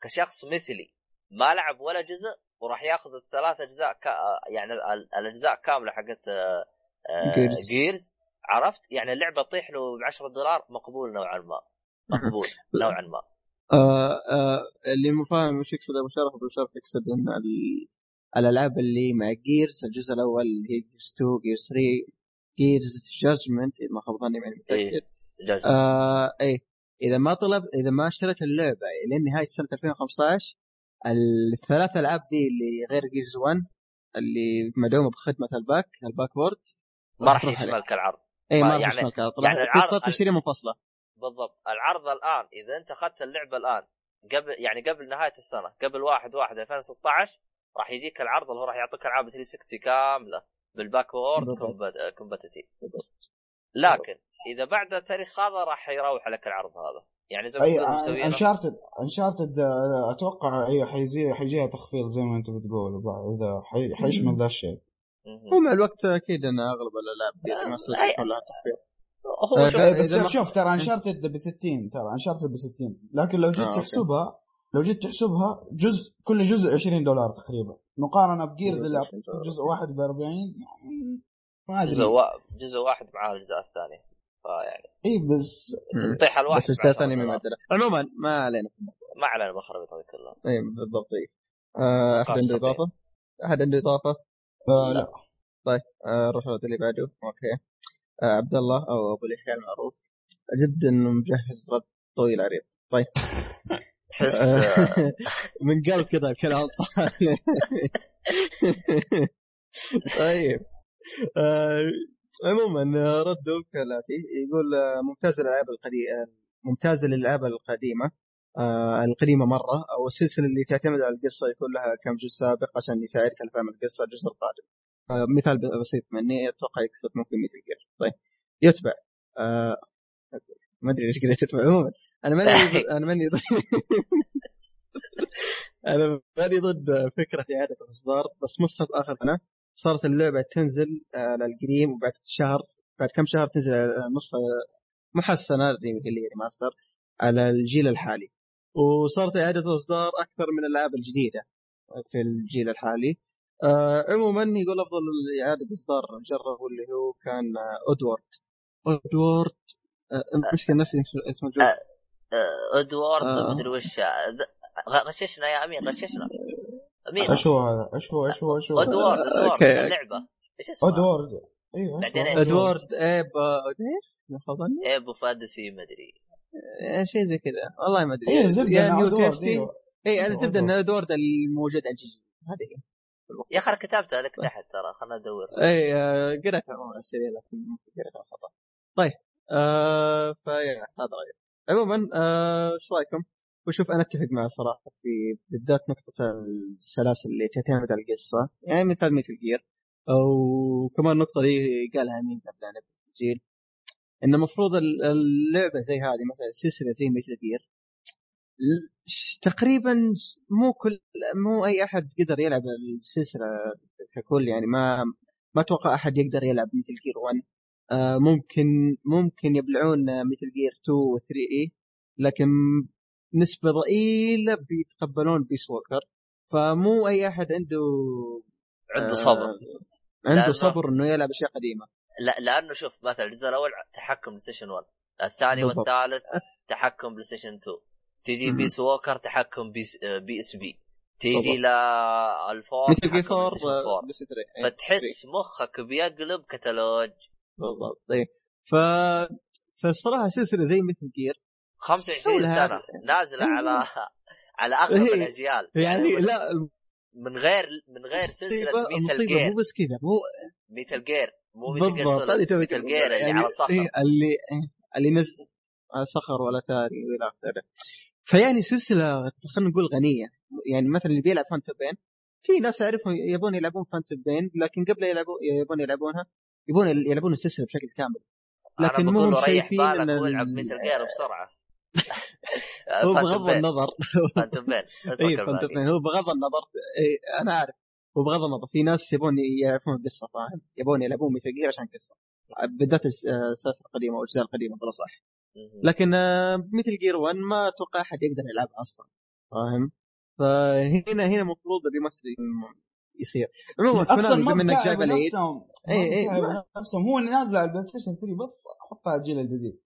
[0.02, 0.90] كشخص مثلي
[1.30, 4.10] ما لعب ولا جزء وراح ياخذ الثلاث أجزاء كا
[4.50, 6.64] يعني ال- الأجزاء كاملة حقت آه،
[7.10, 7.48] آه،.
[7.70, 8.12] جيرز
[8.48, 11.60] عرفت يعني اللعبة تطيح له ب 10 دولار مقبول نوعا ما
[12.08, 12.46] مقبول
[12.82, 13.22] نوعا ما
[13.72, 17.88] آه آه اللي مو فاهم وش يقصد أبو شرف أبو شرف يقصد إن ال-
[18.36, 21.80] الألعاب اللي مع Gears الجزء الأول اللي هي Gears 2 Gears 3
[22.58, 24.86] Gears Judgment اذا ما خاب ظني ماني إيه.
[24.88, 25.06] متاكد
[25.64, 26.58] آه إيه.
[27.02, 30.56] إذا ما طلب إذا ما اشتريت اللعبة لين نهايه سنة 2015
[31.52, 33.56] الثلاث العاب دي اللي غير Gears 1
[34.16, 36.56] اللي مدعومة بخدمة ال back ال backward
[37.20, 37.44] ما راح.
[37.44, 38.18] يشملك العرض.
[38.52, 40.74] اي ما- راح يعني- يشملك طول يعني العرض- تشتري منفصلة.
[41.16, 41.60] بالضبط.
[41.68, 43.82] العرض الآن إذا أنت أخذت اللعبة الآن
[44.32, 47.40] قبل يعني قبل نهاية السنة قبل 1 1 2016
[47.76, 50.42] راح يجيك العرض اللي هو راح يعطيك ألعاب 360 كاملة
[50.74, 51.46] بال backward.
[52.18, 52.66] compatibility.
[53.74, 54.14] لكن
[54.46, 57.04] إذا بعد التاريخ هذا راح يروح لك العرض هذا.
[57.30, 59.58] يعني زي ما أي تقول مسوينه Uncharted Uncharted
[60.10, 63.02] أتوقع اي حيزي حيجيها تخفيض زي ما أنت بتقول
[63.36, 64.78] إذا حي- حيشمل ذا الشيء.
[65.26, 68.78] ومع الوقت أكيد إن أغلب الألعاب دي ما أي- يكون لها تخفيض.
[69.26, 73.38] هو آه، شوف بس ما- شوف ترى Uncharted ب 60 ترى Uncharted ب 60 لكن
[73.38, 73.74] لو جيت آه،.
[73.74, 74.38] تحسبها
[74.74, 77.76] لو جيت تحسبها جزء كل جزء 20 دولار تقريبا.
[77.98, 78.98] مقارنة ب Gears اللي
[79.46, 81.20] جزء واحد ب 40 يعني
[81.68, 82.06] ما جزء أدري.
[82.06, 82.22] وا...
[82.60, 84.13] جزء واحد مع الاجزاء الثانية
[84.44, 85.76] فيعني إي بس.
[86.16, 87.30] تطيح الواحد بس ما دولار.
[87.30, 88.68] عندنا عموما ما علينا
[89.20, 91.28] ما علينا بالخرابيط هذه كلها إي بالضبط إي.
[91.78, 92.90] آه، أحد عنده إضافة؟
[93.44, 94.14] أحد عنده إضافة؟
[94.68, 95.12] آه لا.
[96.06, 97.02] آه، نروح للوقت اللي بعده.
[97.24, 97.52] okay.
[98.22, 99.94] آه، عبد الله أو أبو اليحيى المعروف
[100.62, 101.82] جد إنه مجهز رد
[102.16, 102.62] طويل عريض.
[102.90, 103.06] طيب.
[104.10, 105.12] تحس آه،
[105.66, 107.10] من قلب كذا الكلام طالع.
[110.18, 110.60] طيب.
[111.36, 111.84] آه،
[112.44, 112.82] عموما
[113.22, 114.12] رده كالاتي
[114.46, 114.64] يقول
[115.04, 116.26] ممتاز الالعاب القديمة
[116.64, 118.10] ممتازه للألعاب القديمة
[118.58, 123.02] آه القديمة مرة أو السلسلة اللي تعتمد على القصة يكون لها كم جزء سابق عشان
[123.02, 124.62] يساعدك على فهم القصة الجزء القادم.
[125.10, 127.88] آه مثال بسيط مني أتوقع يكسب ممكن مثل جير.
[127.98, 128.12] طيب
[128.62, 128.92] يتبع.
[129.38, 129.76] آه
[130.82, 131.60] ما أدري ليش قلت يتبع.
[131.66, 131.92] عموما
[132.24, 132.50] أنا ماني
[132.96, 133.28] أنا ماني
[135.86, 139.38] أنا ماني ضد فكرة إعادة الإصدار بس مسقط اخر سنه
[139.74, 142.62] صارت اللعبة تنزل على القديم وبعد شهر
[142.98, 143.70] بعد كم شهر تنزل
[144.16, 144.38] نسخه
[145.14, 146.70] محسنه remake اللي هي remaster
[147.20, 148.30] على الجيل الحالي.
[148.74, 151.40] وصارت إعادة الاصدار أكثر من الألعاب الجديدة
[152.10, 153.18] في الجيل الحالي.
[153.62, 155.02] آه عموما يقول أفضل
[155.46, 158.30] إعادة إصدار جربوا اللي هو كان آه، Oddworld
[158.86, 159.56] Oddworld
[160.12, 160.98] آه المشكلة نفسي
[161.30, 161.86] اسم الجزء
[162.32, 163.54] آه، Oddworld آه.
[163.54, 164.00] مدري وش
[164.88, 166.28] غششنا يا امين غششنا.
[167.10, 169.62] امين إيش هو هذا؟ إيش هو إيش هو إيش هو؟ أدوارد أدوارد.
[169.62, 170.26] اللعبة
[170.60, 171.28] إيش اسمها؟ أدوارد
[171.76, 172.00] أيوه؟
[172.42, 173.26] أدوارد ايب
[173.66, 176.24] إيش؟ ما ظني؟ ايبو فانتسي مدري
[176.80, 179.74] آه، شيء زي كذا والله ما أدري أيوه زبدة نيو أدوارد إيوه
[180.06, 180.70] اي أنا أيوة، زبدة إن.
[180.70, 182.82] أدوارد الموجود على الجي جي هذه هي.
[183.50, 185.92] يا أخي كتبتها لك تحت ترى خلنا ندور اي
[186.38, 187.58] قريتها عموما السريع لكن
[187.96, 188.48] قريتها خطأ
[188.96, 189.12] طيب
[189.50, 191.32] آه فيا هذا رأيي
[191.68, 193.24] عموما آه، إيش رأيكم؟
[193.66, 195.08] وشوف أنا أتفق معه صراحة في
[195.48, 196.12] بالذات نقطة
[196.80, 198.48] السلاسل اللي تعتمد على القصة.
[198.62, 199.64] يعني مثل مثل جير
[200.08, 201.58] وكمان النقطة دي
[201.94, 202.78] قالها مين قبل ان نبدا
[203.08, 203.40] التسجيل
[204.24, 207.68] إن المفروض ال- اللعبة زي هذه مثلا سلسلة زي مثل جير
[209.42, 209.94] تقريبا
[210.50, 211.00] مو كل
[211.36, 212.62] مو أي أحد قدر يلعب
[213.00, 213.46] السلسلة
[214.14, 214.48] ككل.
[214.48, 215.04] يعني ما
[215.54, 217.42] ما أتوقع أحد يقدر يلعب Metal Gear 1
[217.90, 221.72] آه ممكن ممكن يلعبون Metal Gear 2 و 3 إي
[222.18, 222.46] لكن
[223.34, 226.00] نسبة ضئيلة بيتقبلون Peace Walker
[226.52, 227.80] فمو أي أحد عنده
[228.94, 229.58] عنده آه، صبر.
[230.26, 231.86] عنده صبر إنه يلعب أشياء قديمة.
[232.20, 234.84] لا لأنه شوف مثلا الجزء الأول تحكم PlayStation 1
[235.22, 235.78] الثاني بالضبط.
[235.88, 236.22] والثالث
[236.70, 237.60] تحكم PlayStation 2
[238.24, 238.52] تجي.
[238.52, 240.78] Peace Walker تحكم بيس PSP
[241.20, 241.56] تيجي.
[241.56, 247.10] للفور مثل تحكم 4 بلاي ستيشن 4 بس 3 إيه، فتحس مخك بيقلب كتالوج.
[247.58, 248.02] بالضبط.
[248.10, 248.26] إيه.
[248.70, 248.74] ف
[249.82, 251.40] فالصراحة سلسلة زي مثل جير
[251.84, 252.80] 25 سوي سنة.
[253.04, 253.56] نازلة أيوة.
[253.58, 253.86] على
[254.58, 255.14] على أغلب إيه.
[255.14, 255.68] الأجيال.
[255.74, 256.48] يعني من- لا
[257.14, 260.20] من غير من غير سلسلة ميتال جير مو بس كذا مو
[260.68, 265.10] ميتال جير مو ميتال جير ميتال جير اللي يعني على صخر إيه اللي إيه اللي
[265.10, 265.46] نزل
[265.94, 267.62] على صخر ولا تاري وإلى آخره.
[268.24, 269.14] فيعني سلسلة
[269.54, 270.26] خلينا نقول غنية.
[270.72, 271.92] يعني مثلا اللي بيلعب Phantom Pain
[272.42, 276.26] في ناس أعرفهم يبون يلعبون Phantom Pain لكن قبل يلعبون يبون يلعبونها
[276.68, 278.20] يبون يلعبون السلسلة بشكل كامل.
[278.80, 281.48] لكن مو ريح بالك وإلعب ال- Metal Gear بسرعة.
[283.04, 283.86] هو بغض النظر.
[284.36, 284.74] Phantom Pain.
[284.74, 285.74] اي فكر Phantom باقي.
[285.74, 285.88] Pain.
[285.88, 286.62] هو بغض النظر
[286.98, 287.74] إيه أنا عارف
[288.14, 288.66] وبغض النظر.
[288.66, 292.14] في ناس يبون يعرفون القصة فاهم؟ يبون يلعبون Metal Gear عشان قصة.
[292.78, 295.22] بالذات الس- السلاسل القديمة والاجزاء القديمة بالاصح.
[295.82, 299.06] لكن آه، Metal Gear 1 ما أتوقع أحد يقدر يلعبها أصلا
[299.50, 299.90] فاهم؟
[300.38, 302.28] فهنا هنا المفروض ال remaster
[303.20, 303.48] يصير.
[303.80, 305.24] عموما أصلا بما إنك جايب العيد.
[305.24, 306.28] نفسهم إيه، إيه،
[306.76, 307.02] نفسهم.
[307.08, 309.80] هو نازل على ال PlayStation 3 بس حطها على الجيل الجديد.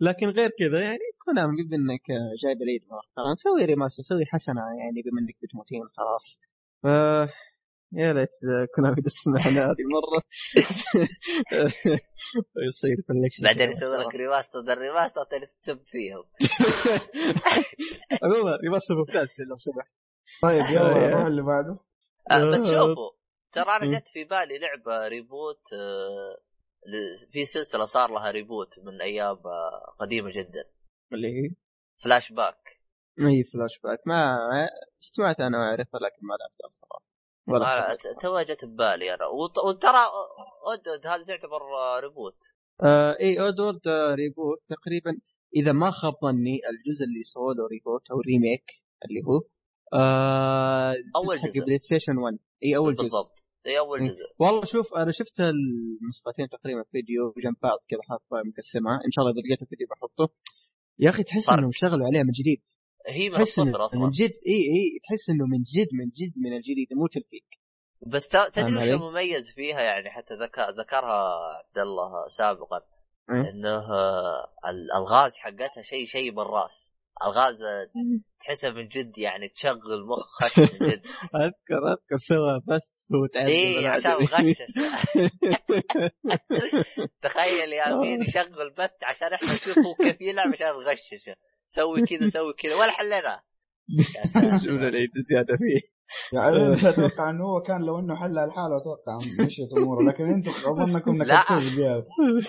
[0.00, 2.02] لكن غير كذا يعني Konami بما إنك
[2.42, 6.40] جايب العيد مؤخرا سوي remaster سوي حسنة يعني بما انك بتموتين خلاص
[6.82, 6.86] ف
[7.92, 8.30] يا ليت
[8.74, 10.22] Konami تسمعنا هذه المرة
[12.68, 15.24] يصير collection بعدين يسوي لك remaster ذا ال remaster
[15.62, 16.24] تسب فيهم
[18.22, 19.90] عموما remaster ممتاز لو سمحت
[20.42, 21.08] طيب يلا.
[21.08, 21.78] نروح اللي بعده
[22.30, 22.66] آه، بس آه.
[22.66, 23.10] شوفوا
[23.52, 23.76] ترى.
[23.76, 26.38] أنا جت في بالي لعبة reboot آه،
[27.32, 30.64] في سلسلة صار لها reboot من أيام آه، قديمة جدا.
[31.12, 31.50] اللي هي؟
[32.04, 32.78] فلاش باك
[33.20, 34.38] إي فلاش باك ما
[35.00, 37.04] سمعت أنا واعرفها لكن ما لعبتها صراحة
[37.48, 39.26] ولا آه، ت- توها جت ببالي أنا.
[39.26, 40.04] وترى
[40.66, 42.36] اودود هذه تعتبر آه، reboot
[42.84, 45.18] آه إي Oddworld آه reboot تقريبا
[45.56, 48.64] إذا ما خاب ظني الجزء اللي سووا له reboot أو remake
[49.04, 49.40] اللي هو
[49.92, 50.92] آه
[51.42, 51.64] حق جزء.
[51.64, 53.02] PlayStation 1 إي أول جزء.
[53.02, 53.32] بالضبط.
[53.68, 54.08] اي أول مم.
[54.08, 54.16] جزء.
[54.38, 58.94] والله شوف أنا شفت النسختين تقريبا فيديو جنب بعض كذا حاطه مقسمها.
[59.06, 60.34] إن شاء الله إذا لقيت الفيديو بحطه.
[60.98, 61.50] يا أخي تحس.
[61.50, 62.62] إنهم اشتغلوا عليها من جديد.
[63.06, 64.10] هي من الصفر من أصلا.
[64.10, 67.44] جد اي اي تحس إنه من جد من جد من الجديد مو تلفيق.
[68.06, 71.20] بس تدري وش؟ المميز فيها؟ يعني حتى ذكر ذكرها
[71.58, 72.80] عبد الله سابقا.
[73.30, 76.88] إيه؟ إنه آه، الالغاز حقتها شيء شيء بالراس.
[77.26, 77.90] الغاز آه،
[78.40, 81.02] تحسها من جد يعني تشغل مخك من جد.
[81.44, 82.16] أذكر أذكر.
[82.16, 84.10] سوى بث وتعذب إيه عشان.
[84.12, 84.62] الغشش
[87.22, 91.34] تخيل يا امين يشغل بث عشان إحنا نشوف هو كيف يلعب عشان نغششه.
[91.68, 92.74] سوي كذا سوي كذا.
[92.74, 93.40] ولا حلينا.
[94.16, 94.50] يا ساتر.
[94.58, 95.98] شوف العيد زيادة فيه.
[96.32, 99.16] يعني انت أتوقع إنه هو كان لو إنه حلها لحاله أتوقع
[99.46, 100.04] مشيت أموره.
[100.08, 101.34] لكن أنتم اظنكم لا.
[101.34, 102.06] نكبتوه بزياده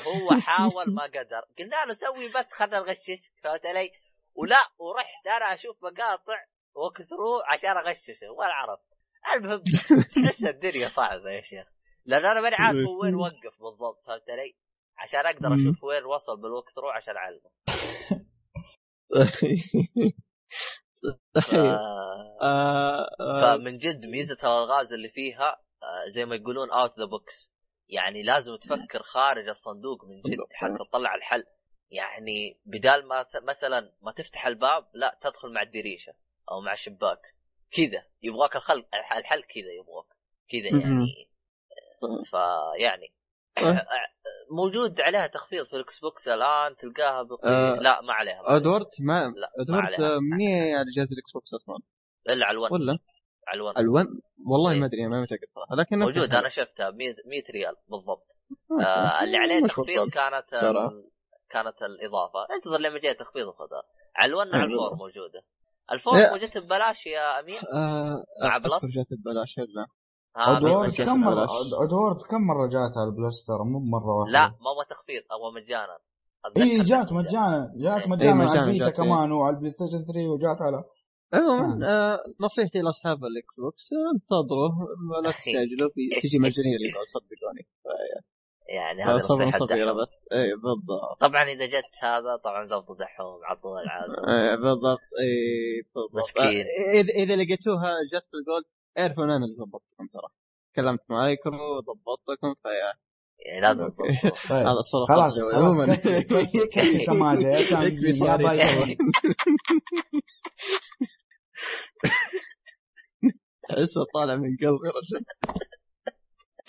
[0.08, 1.42] هو حاول ما قدر.
[1.60, 3.32] قلنا له سوي بث خلنا نغشش.
[3.44, 3.92] فهمت علي؟
[4.36, 6.40] ولا ورحت أنا أشوف مقاطع
[6.76, 8.32] وكثروا عشان أغششه.
[8.38, 8.84] ولا عرفت.
[9.36, 9.64] المهم
[10.16, 11.68] تحس الدنيا صعبة يا شيخ.
[12.06, 14.56] لأن أنا ماني عارف هو وين وقف بالضبط فهمت علي؟
[14.98, 15.48] عشان أقدر.
[15.48, 17.50] أشوف وين وصل بالوقت رو عشان أعلمه.
[21.34, 21.56] ف...
[22.42, 27.52] آه، آه، فمن جد ميزة الألغاز اللي فيها آه، زي ما يقولون out the box
[27.90, 31.44] يعني لازم تفكر خارج الصندوق من جد حتى تطلع الحل.
[31.92, 36.14] يعني بدال ما مثلا ما تفتح الباب لا تدخل مع الدريشه
[36.52, 37.36] أو مع الشباك.
[37.72, 38.86] كذا يبغاك الخل
[39.20, 40.06] الحل كذا يبغاك
[40.50, 40.80] كذا.
[40.82, 41.30] يعني
[42.32, 43.14] فيعني
[43.62, 43.80] طيب.
[44.58, 47.50] موجود عليها تخفيض في ال Xbox الآن تلقاها بقي...
[47.50, 48.58] آه، لا ما عليها.
[48.58, 51.78] Oddworld ما آه، مني على جهاز ال Xbox أصلا
[52.30, 52.98] إلا على ال One ولا
[53.48, 54.80] على ال One ال One والله إيه.
[54.80, 58.28] ما ادري ما متأكد صراحة لكن موجود أنا شفتها 100 100 ريال بالضبط
[58.82, 60.10] آه اللي عليه تخفيض.
[60.10, 60.54] كانت.
[60.54, 61.12] ال...
[61.50, 63.84] كانت الإضافة انتظر لما جاء تخفيض وخذها
[64.16, 65.02] على ال One إيه، على ال four بالضبط.
[65.02, 65.44] موجودة
[65.92, 66.30] ال four إيه.
[66.32, 69.86] موجودة ببلاش يا امين آه مع Plus؟ جات ببلاش لا
[70.38, 71.44] Oddworld جات كم مره.
[71.84, 75.24] Oddworld كم مرة جات على ال Plus ترى مو بمرة واحدة لا ما هو تخفيض
[75.32, 75.98] هو مجانا
[76.58, 78.08] اي جات مجانا جات إيه.
[78.08, 78.92] مجانا إيه، على ال Vita إيه.
[78.92, 80.84] كمان وعلى ال PlayStation 3 وجات على
[81.34, 85.90] عموما آه نصيحتي لأصحاب ال Xbox آه، انتظروا لا تستعجلوا
[86.24, 87.68] تجي مجانية اللي صدقوني
[88.76, 89.94] يعني هذا نصيحة صغيره.
[89.94, 91.20] بس اي بالضبط.
[91.20, 94.34] طبعا إذا جت هذا طبعا زبط دحوم عطوه العافية.
[94.34, 95.00] إيه، بالضبط.
[95.20, 96.16] اي بالضبط.
[96.16, 96.64] مسكين.
[96.64, 98.66] آه، إذا إذا لقيتوها جت في الجولد
[98.98, 100.30] اعرفوا ان أنا اللي ظبطتكم ترى.
[100.76, 102.94] كلمت معاكم ضبطتكم فيا.
[103.46, 103.90] يعني لازم.
[104.50, 104.68] طيب.
[104.68, 105.40] هذا الصراحه خلاص.
[105.40, 105.56] خلاص.
[105.56, 105.96] عموما.
[105.96, 108.98] كفي كفي كفي سماجه يا سامي يكفي
[113.72, 115.26] احسه طالع من قلبي رجل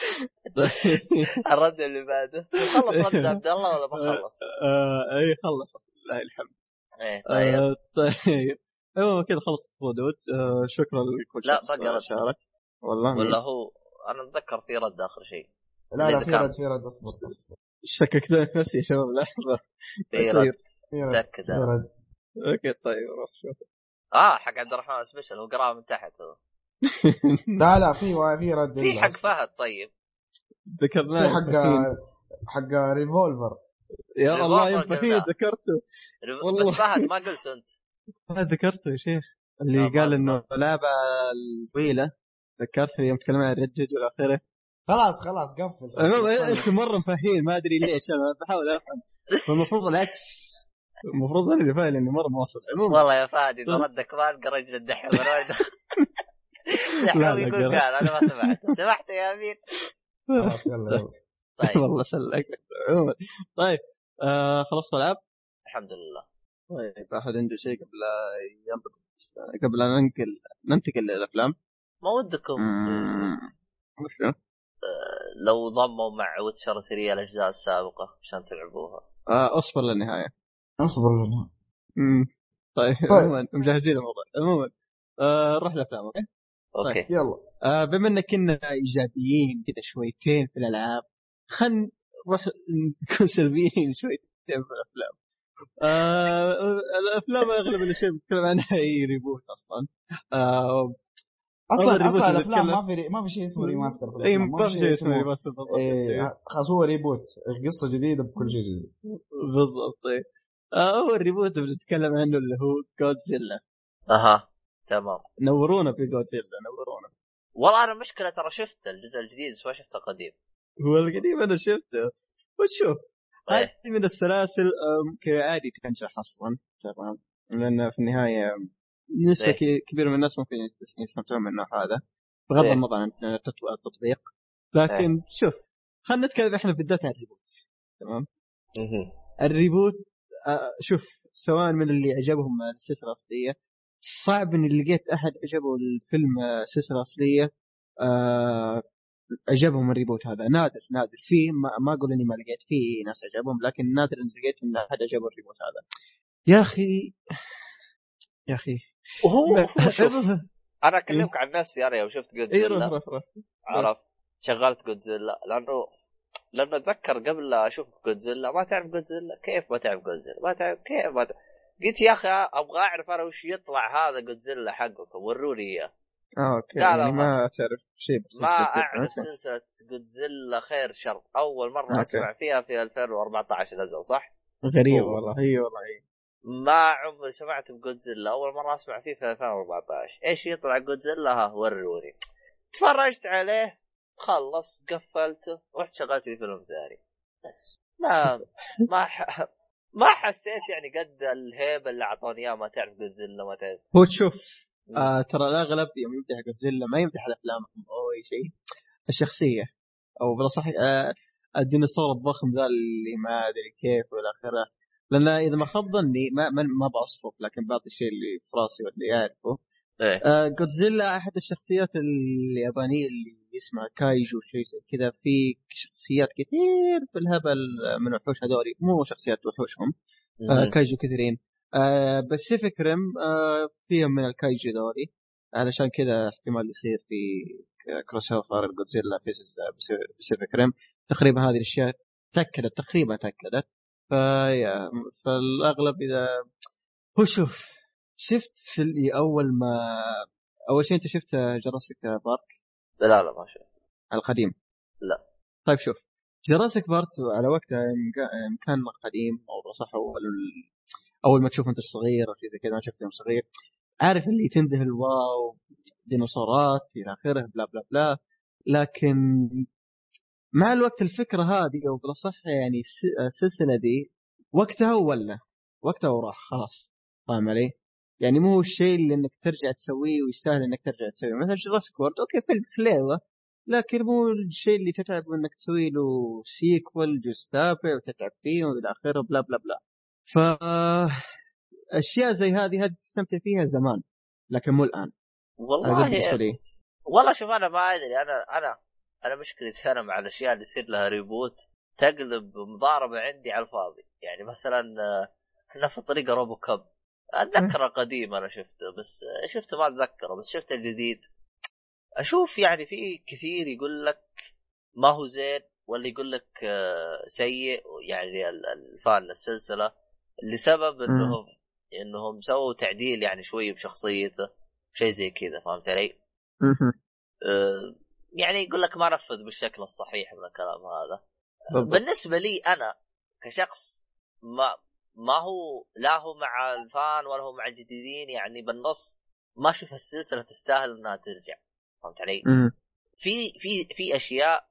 [1.53, 2.49] الرد اللي بعده.
[2.75, 4.33] خلص رد عبد الله ولا ما خلص؟
[4.63, 5.73] آه، اي خلص.
[6.07, 6.49] لله الحمد.
[7.01, 8.59] إيه طيب آه، طيب.
[8.97, 12.01] عموما كذا خلص ردود آه، شكرا لكل لا، بقى.
[12.09, 12.37] شارك.
[12.83, 13.17] والله.
[13.19, 13.71] ولا هو
[14.09, 15.49] أنا أتذكر في رد آخر شيء.
[15.93, 16.31] لا لا في.
[16.31, 17.11] رد في رد أصبر.
[17.85, 19.59] شككت في نفسي يا شباب لحظه
[20.11, 20.55] في رد.
[21.51, 21.89] رد
[22.47, 23.69] okay طيب روح شوف.
[24.15, 26.13] آه حق عبد الرحمن special هو قراها من تحت.
[26.21, 26.37] هو
[27.49, 29.09] لا لا في في رد في حق.
[29.11, 29.91] فهد طيب.
[30.83, 31.63] ذكرناه في حق
[32.49, 33.57] حق ريفولفر.
[34.19, 34.95] يا الله ينفع.
[35.29, 35.75] ذكرته.
[36.23, 36.71] بس والله.
[36.71, 37.65] فهد ما قلت انت.
[38.31, 39.25] ما ذكرته يا شيخ.
[39.63, 40.89] اللي آه، قال ما- انه لعبة
[41.67, 42.11] الطويله
[42.63, 44.41] ذكرت يوم تكلمنا عن ريد والى اخره
[44.89, 46.01] خلاص خلاص قفل.
[46.05, 49.03] المهم انت مرة مفاهيم ما أدري ليش أنا بحاول أفهم.
[49.47, 50.19] فالمفروض العكس.
[51.15, 54.51] المفروض أنا اللي فاهم إني مرة موصل عموما والله يا فهد اذا ردك ما ألقى
[54.51, 55.11] رجل الدحيم
[57.15, 57.63] لا، يقول.
[57.63, 58.59] قال أنا ما سمعت.
[58.77, 59.55] سمعت يا أمين.
[60.29, 61.09] خلاص يلا.
[61.61, 61.83] طيب.
[61.83, 62.47] والله سلك.
[62.89, 63.15] عموما
[63.57, 63.79] طيب
[64.23, 65.17] آه خلصت العاب
[65.67, 66.23] الحمد لله.
[66.71, 68.01] طيب أحد عنده شيء قبل
[69.63, 71.55] قبل ان ننقل ننتقل للأفلام؟
[72.03, 72.61] ما ودكم.
[74.05, 74.39] وشو؟
[75.47, 79.01] لو ضموا مع ويتشر 3 الأجزاء السابقة عشان تلعبوها.
[79.29, 80.27] آه أصبر للنهاية.
[80.81, 81.09] أصبر
[81.97, 82.27] مم.
[82.75, 83.13] طيب طيب.
[83.13, 84.25] عموما مجهزين الموضوع.
[84.37, 84.71] عموما
[85.21, 86.21] آه نروح للافلام okay؟
[86.77, 87.07] okay.
[87.11, 87.37] يلا.
[87.65, 91.03] آه بما إن كنا إيجابيين كذا شويتين في الألعاب
[91.49, 91.89] خلينا
[92.27, 92.41] نروح
[93.13, 95.13] نكون سلبيين شويتين في الأفلام.
[95.83, 96.53] آه
[97.01, 99.87] الأفلام أغلب الاشياء بنتكلم عنها هي reboot أصلا.
[100.33, 100.95] آه
[101.73, 105.11] أصلا أصلا الأفلام ما في ما في شيء اسمه remaster اي ما في شيء اسمه
[105.19, 107.25] remaster بالضبط إيه خلاص هو reboot
[107.67, 108.93] قصة جديدة بكل شيء جديد.
[109.33, 110.23] بالضبط إيه.
[110.81, 113.61] آه هو الريبوت اللي بنتكلم عنه اللي هو جودزيلا
[114.11, 114.50] أها.
[114.91, 115.19] تمام.
[115.43, 117.09] نورونا في جودزيلا نورونا.
[117.55, 120.33] والله أنا المشكلة ترى شفت الجزء الجديد بس ما شفته قديم
[120.87, 122.05] هو القديم أنا شفته.
[122.59, 122.99] وشوف
[123.51, 123.57] إيه.
[123.57, 126.59] هذه من السلاسل آه، ممكن عادي تنجح أصلا.
[126.83, 127.19] تمام.
[127.51, 128.51] لأن في النهاية
[129.31, 129.81] نسبة إيه.
[129.89, 132.01] كبيرة من الناس ممكن يست- يستمتعون من النوع هذا
[132.51, 132.73] بغض إيه.
[132.73, 134.21] النظر عن التط- التطبيق.
[134.75, 135.55] لكن شوف
[136.03, 137.67] خلينا نتكلم إحنا بالذات عن ال reboot
[138.01, 138.27] تمام.
[139.43, 139.95] ال reboot
[140.47, 141.03] آه، شوف
[141.33, 143.55] سواء من اللي عجبهم السلسلة الأصلية
[144.01, 147.51] صعب إني لقيت أحد عجبه الفيلم آه، السلسله الاصليه
[148.01, 148.83] آه،
[149.49, 150.49] عجبهم ال reboot هذا.
[150.49, 151.19] نادر نادر.
[151.23, 154.77] في ما, ما أقول إني ما لقيت في ناس عجبهم لكن نادر إني لقيت إن
[154.77, 155.87] أحد عجبه ال reboot هذا.
[156.47, 157.15] يا أخي
[158.49, 158.79] يا أخي.
[159.25, 159.69] وهو إيه،
[160.85, 163.03] أنا أكلمك عن نفسي أنا يوم شفت جودزيلا روح
[163.67, 164.01] عرفت؟
[164.41, 165.87] شغلت جودزيلا لأنه
[166.53, 170.79] لأنه أتذكر قبل لا أشوف جودزيلا ما تعرف جودزيلا كيف ما تعرف جودزيلا ما تعرف
[170.79, 171.41] كيف ما تعرف؟
[171.85, 175.93] قلت يا أخي أبغى أعرف أنا وش يطلع هذا جودزيلا حقكم وروني إياه.
[176.39, 178.49] آه okay يعني ما- تعرف شيء ما.
[178.49, 179.13] أعرف.
[179.13, 181.23] سلسلة جودزيلا خير شر.
[181.37, 182.01] أول مرة okay.
[182.03, 184.33] أسمع فيها في 2014 نزل صح؟
[184.65, 185.15] غريب هو.
[185.15, 185.39] والله.
[185.39, 186.05] إي والله إي.
[186.45, 192.17] ما عمري سمعت بجودزيلا أول مرة أسمع فيه في 2014 إيش يطلع جودزيلا ها وروني.
[192.73, 193.79] تفرجت عليه
[194.17, 197.01] خلص قفلته رحت شغلت لي فيلم ثاني.
[197.45, 197.79] بس.
[198.01, 198.41] ما
[198.91, 199.41] ما ح...
[199.95, 203.81] ما حسيت يعني قد الهيبة اللي اعطوني اياه ما تعرف جودزيلا ما تعرف.
[203.97, 204.35] هو تشوف
[204.97, 208.53] آه ترى الاغلب يوم يمدح جودزيلا ما يمدح الافلام أو أي شيء
[209.09, 209.65] الشخصية.
[210.23, 211.15] أو بالأصح آه
[211.57, 214.67] الديناصور الضخم ذا اللي ما أدري كيف وإلى آخره.
[215.11, 218.85] لأن إذا ما خاب ظني ما ما, ما بصرف لكن بعطي الشيء اللي في راسي
[218.85, 219.59] واللي أعرفه
[220.01, 220.21] إيه.
[220.25, 225.11] آه جودزيلا أحد الشخصيات اليابانية اللي اسمها كايجو شيء زي كذا.
[225.23, 227.59] في شخصيات كثير في الهبل
[228.01, 228.75] من الوحوش هذولي.
[228.81, 229.95] مو شخصيات وحوشهم.
[230.51, 231.39] آه كايجو كثيرين.
[231.75, 235.07] آه باسيفيك ريم آه فيهم من الكايجو ذولي
[235.55, 237.15] علشان كذا احتمال يصير في
[238.11, 239.31] crossover جودزيلا في
[240.17, 240.73] باسيفيك ريم
[241.09, 241.97] تقريبا هذه الأشياء
[242.33, 243.67] تأكدت تقريبا تأكدت.
[244.09, 244.91] فيا
[245.25, 246.29] فالأغلب اذا
[247.19, 247.80] هو شوف
[248.23, 249.79] شفت في اللي أول ما
[250.71, 252.49] أول شيء أنت شفت جراسيك بارك؟
[253.01, 253.83] لا لا ما شفت.
[254.13, 254.55] القديم؟
[255.01, 255.27] لا.
[255.65, 255.97] طيب شوف
[256.49, 257.83] جراسيك بارك على وقتها
[258.67, 260.21] كان قديم أو صح اول
[261.25, 263.43] أول ما تشوف انت صغير أو شيء زي كذا أنا شفته يوم صغير
[264.01, 265.57] عارف اللي تنذهل wow
[266.07, 268.17] ديناصورات إلى آخره بلا بلا بلا.
[268.67, 269.17] لكن
[270.53, 274.11] مع الوقت الفكرة هذه أو بالأصح يعني الس- السلسله دي
[274.53, 275.39] وقتها ولا
[275.83, 276.91] وقتها وراح خلاص.
[277.29, 277.71] فاهم علي؟
[278.21, 281.35] يعني مو الشيء اللي إنك ترجع تسويه ويستاهل إنك ترجع تسويه.
[281.35, 283.21] مثلا جراسيك وورلد okay فيلم حليوة
[283.67, 289.23] لكن مو الشيء اللي تتعب إنك تسوي له sequel جزء تابع وتتعب فيه وإلى آخره
[289.23, 289.79] بلا بلا بلا.
[290.25, 290.39] ف
[291.93, 294.03] أشياء زي هذه هذه تستمتع فيها زمان
[294.51, 295.11] لكن مو الآن.
[295.57, 296.59] والله لي
[297.05, 298.77] والله شوف أنا ما أدري أنا أنا
[299.25, 301.57] أنا مشكلتي أنا مع الأشياء اللي يصير لها ريبوت
[301.99, 304.03] تقلب مضاربة عندي على الفاضي.
[304.23, 305.29] يعني مثلا آه،
[305.85, 306.85] نفس الطريقة روبو كاب
[307.35, 309.25] أتذكره قديم أنا شفته بس
[309.55, 311.21] شفته ما أتذكره بس شفته الجديد.
[312.17, 314.21] أشوف يعني في كثير يقول لك
[314.95, 319.93] ما هو زين ولا يقول لك آه، سيء يعني ال- الفان للسلسله
[320.43, 321.47] لسبب إنهم
[322.03, 324.49] إنهم سووا تعديل يعني شوي بشخصيته
[324.95, 326.19] شيء زي كذا فهمت علي؟
[327.47, 327.95] آه،
[328.33, 331.25] يعني يقول لك ما نفذ بالشكل الصحيح من الكلام هذا.
[331.73, 331.93] بالضبط.
[331.93, 332.95] بالنسبة لي أنا
[333.43, 334.05] كشخص
[334.43, 334.77] ما
[335.27, 339.21] ما هو لا هو مع الفان ولا هو مع الجديدين يعني بالنص
[339.57, 341.59] ما أشوف السلسلة تستاهل إنها ترجع.
[342.03, 342.43] فهمت علي؟
[343.19, 344.69] في في في أشياء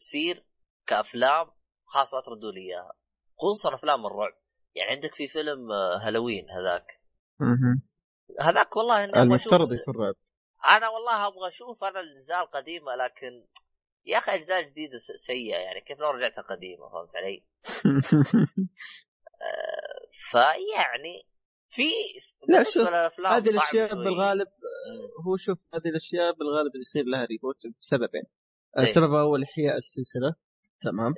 [0.00, 0.44] تصير
[0.86, 1.50] كأفلام
[1.84, 2.92] خاصة لا تردوا لي إياها.
[3.38, 4.32] خصوصا أفلام الرعب.
[4.74, 7.00] يعني عندك في فيلم آه، هالوين هذاك.
[8.40, 10.14] هذاك والله إني أبغى المفترض يكون رعب.
[10.66, 13.46] أنا والله أبغى أشوف أنا الأجزاء القديمة لكن
[14.04, 15.56] يا أخي أجزاء جديدة سيئة.
[15.56, 17.44] يعني كيف لو رجعتها قديمة؟ فهمت علي؟
[20.32, 21.16] فيعني
[21.74, 21.88] في
[22.48, 22.88] لا، شوف،
[23.26, 23.94] هذه الأشياء.
[23.94, 25.26] بالغالب مم.
[25.26, 28.22] هو شوف هذه الأشياء بالغالب اللي يصير لها ريبوت بسببين
[28.78, 28.82] إيه.
[28.82, 30.34] السبب الأول احياء السلسلة
[30.82, 31.14] تمام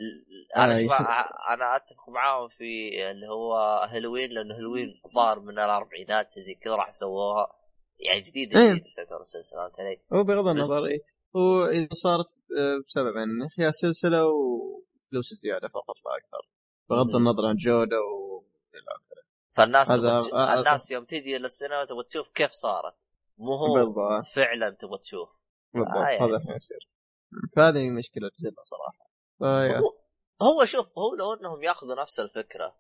[0.57, 2.65] أنا آه، أنا أتفق معاهم في
[3.11, 3.55] اللي هو
[3.91, 7.47] هالوين لأنه هالوين ظهر من الأربعينات زي كذا راح سووها
[8.01, 8.71] يعني جديده إيه.
[8.71, 11.01] جديده تعتبر السلسله فهمت علي؟ هو بغض النظر إيه
[11.37, 12.27] هو إذا صارت
[12.59, 16.49] آه، بسببين احياء السلسله وفلوس زيادة فقط لا أكثر
[16.91, 17.17] بغض.
[17.17, 18.24] النظر عن جودة و
[18.75, 19.25] إلى اخره
[19.57, 22.95] فالناس هذا- تبغى تش- هذا- الناس يوم تجي للسينما تبغى تشوف كيف صارت.
[23.39, 24.27] مو هو بالضبط.
[24.35, 25.29] فعلا تبغى تشوف.
[25.75, 25.97] بالضبط.
[25.97, 26.17] آه، يعني.
[26.19, 26.89] هذا اللي يصير
[27.57, 29.11] فهذه مشكلة زلة صراحة.
[29.39, 29.79] فيا.
[29.79, 29.95] هو,
[30.43, 32.77] هو شوف هو لو انهم ياخذوا نفس الفكرة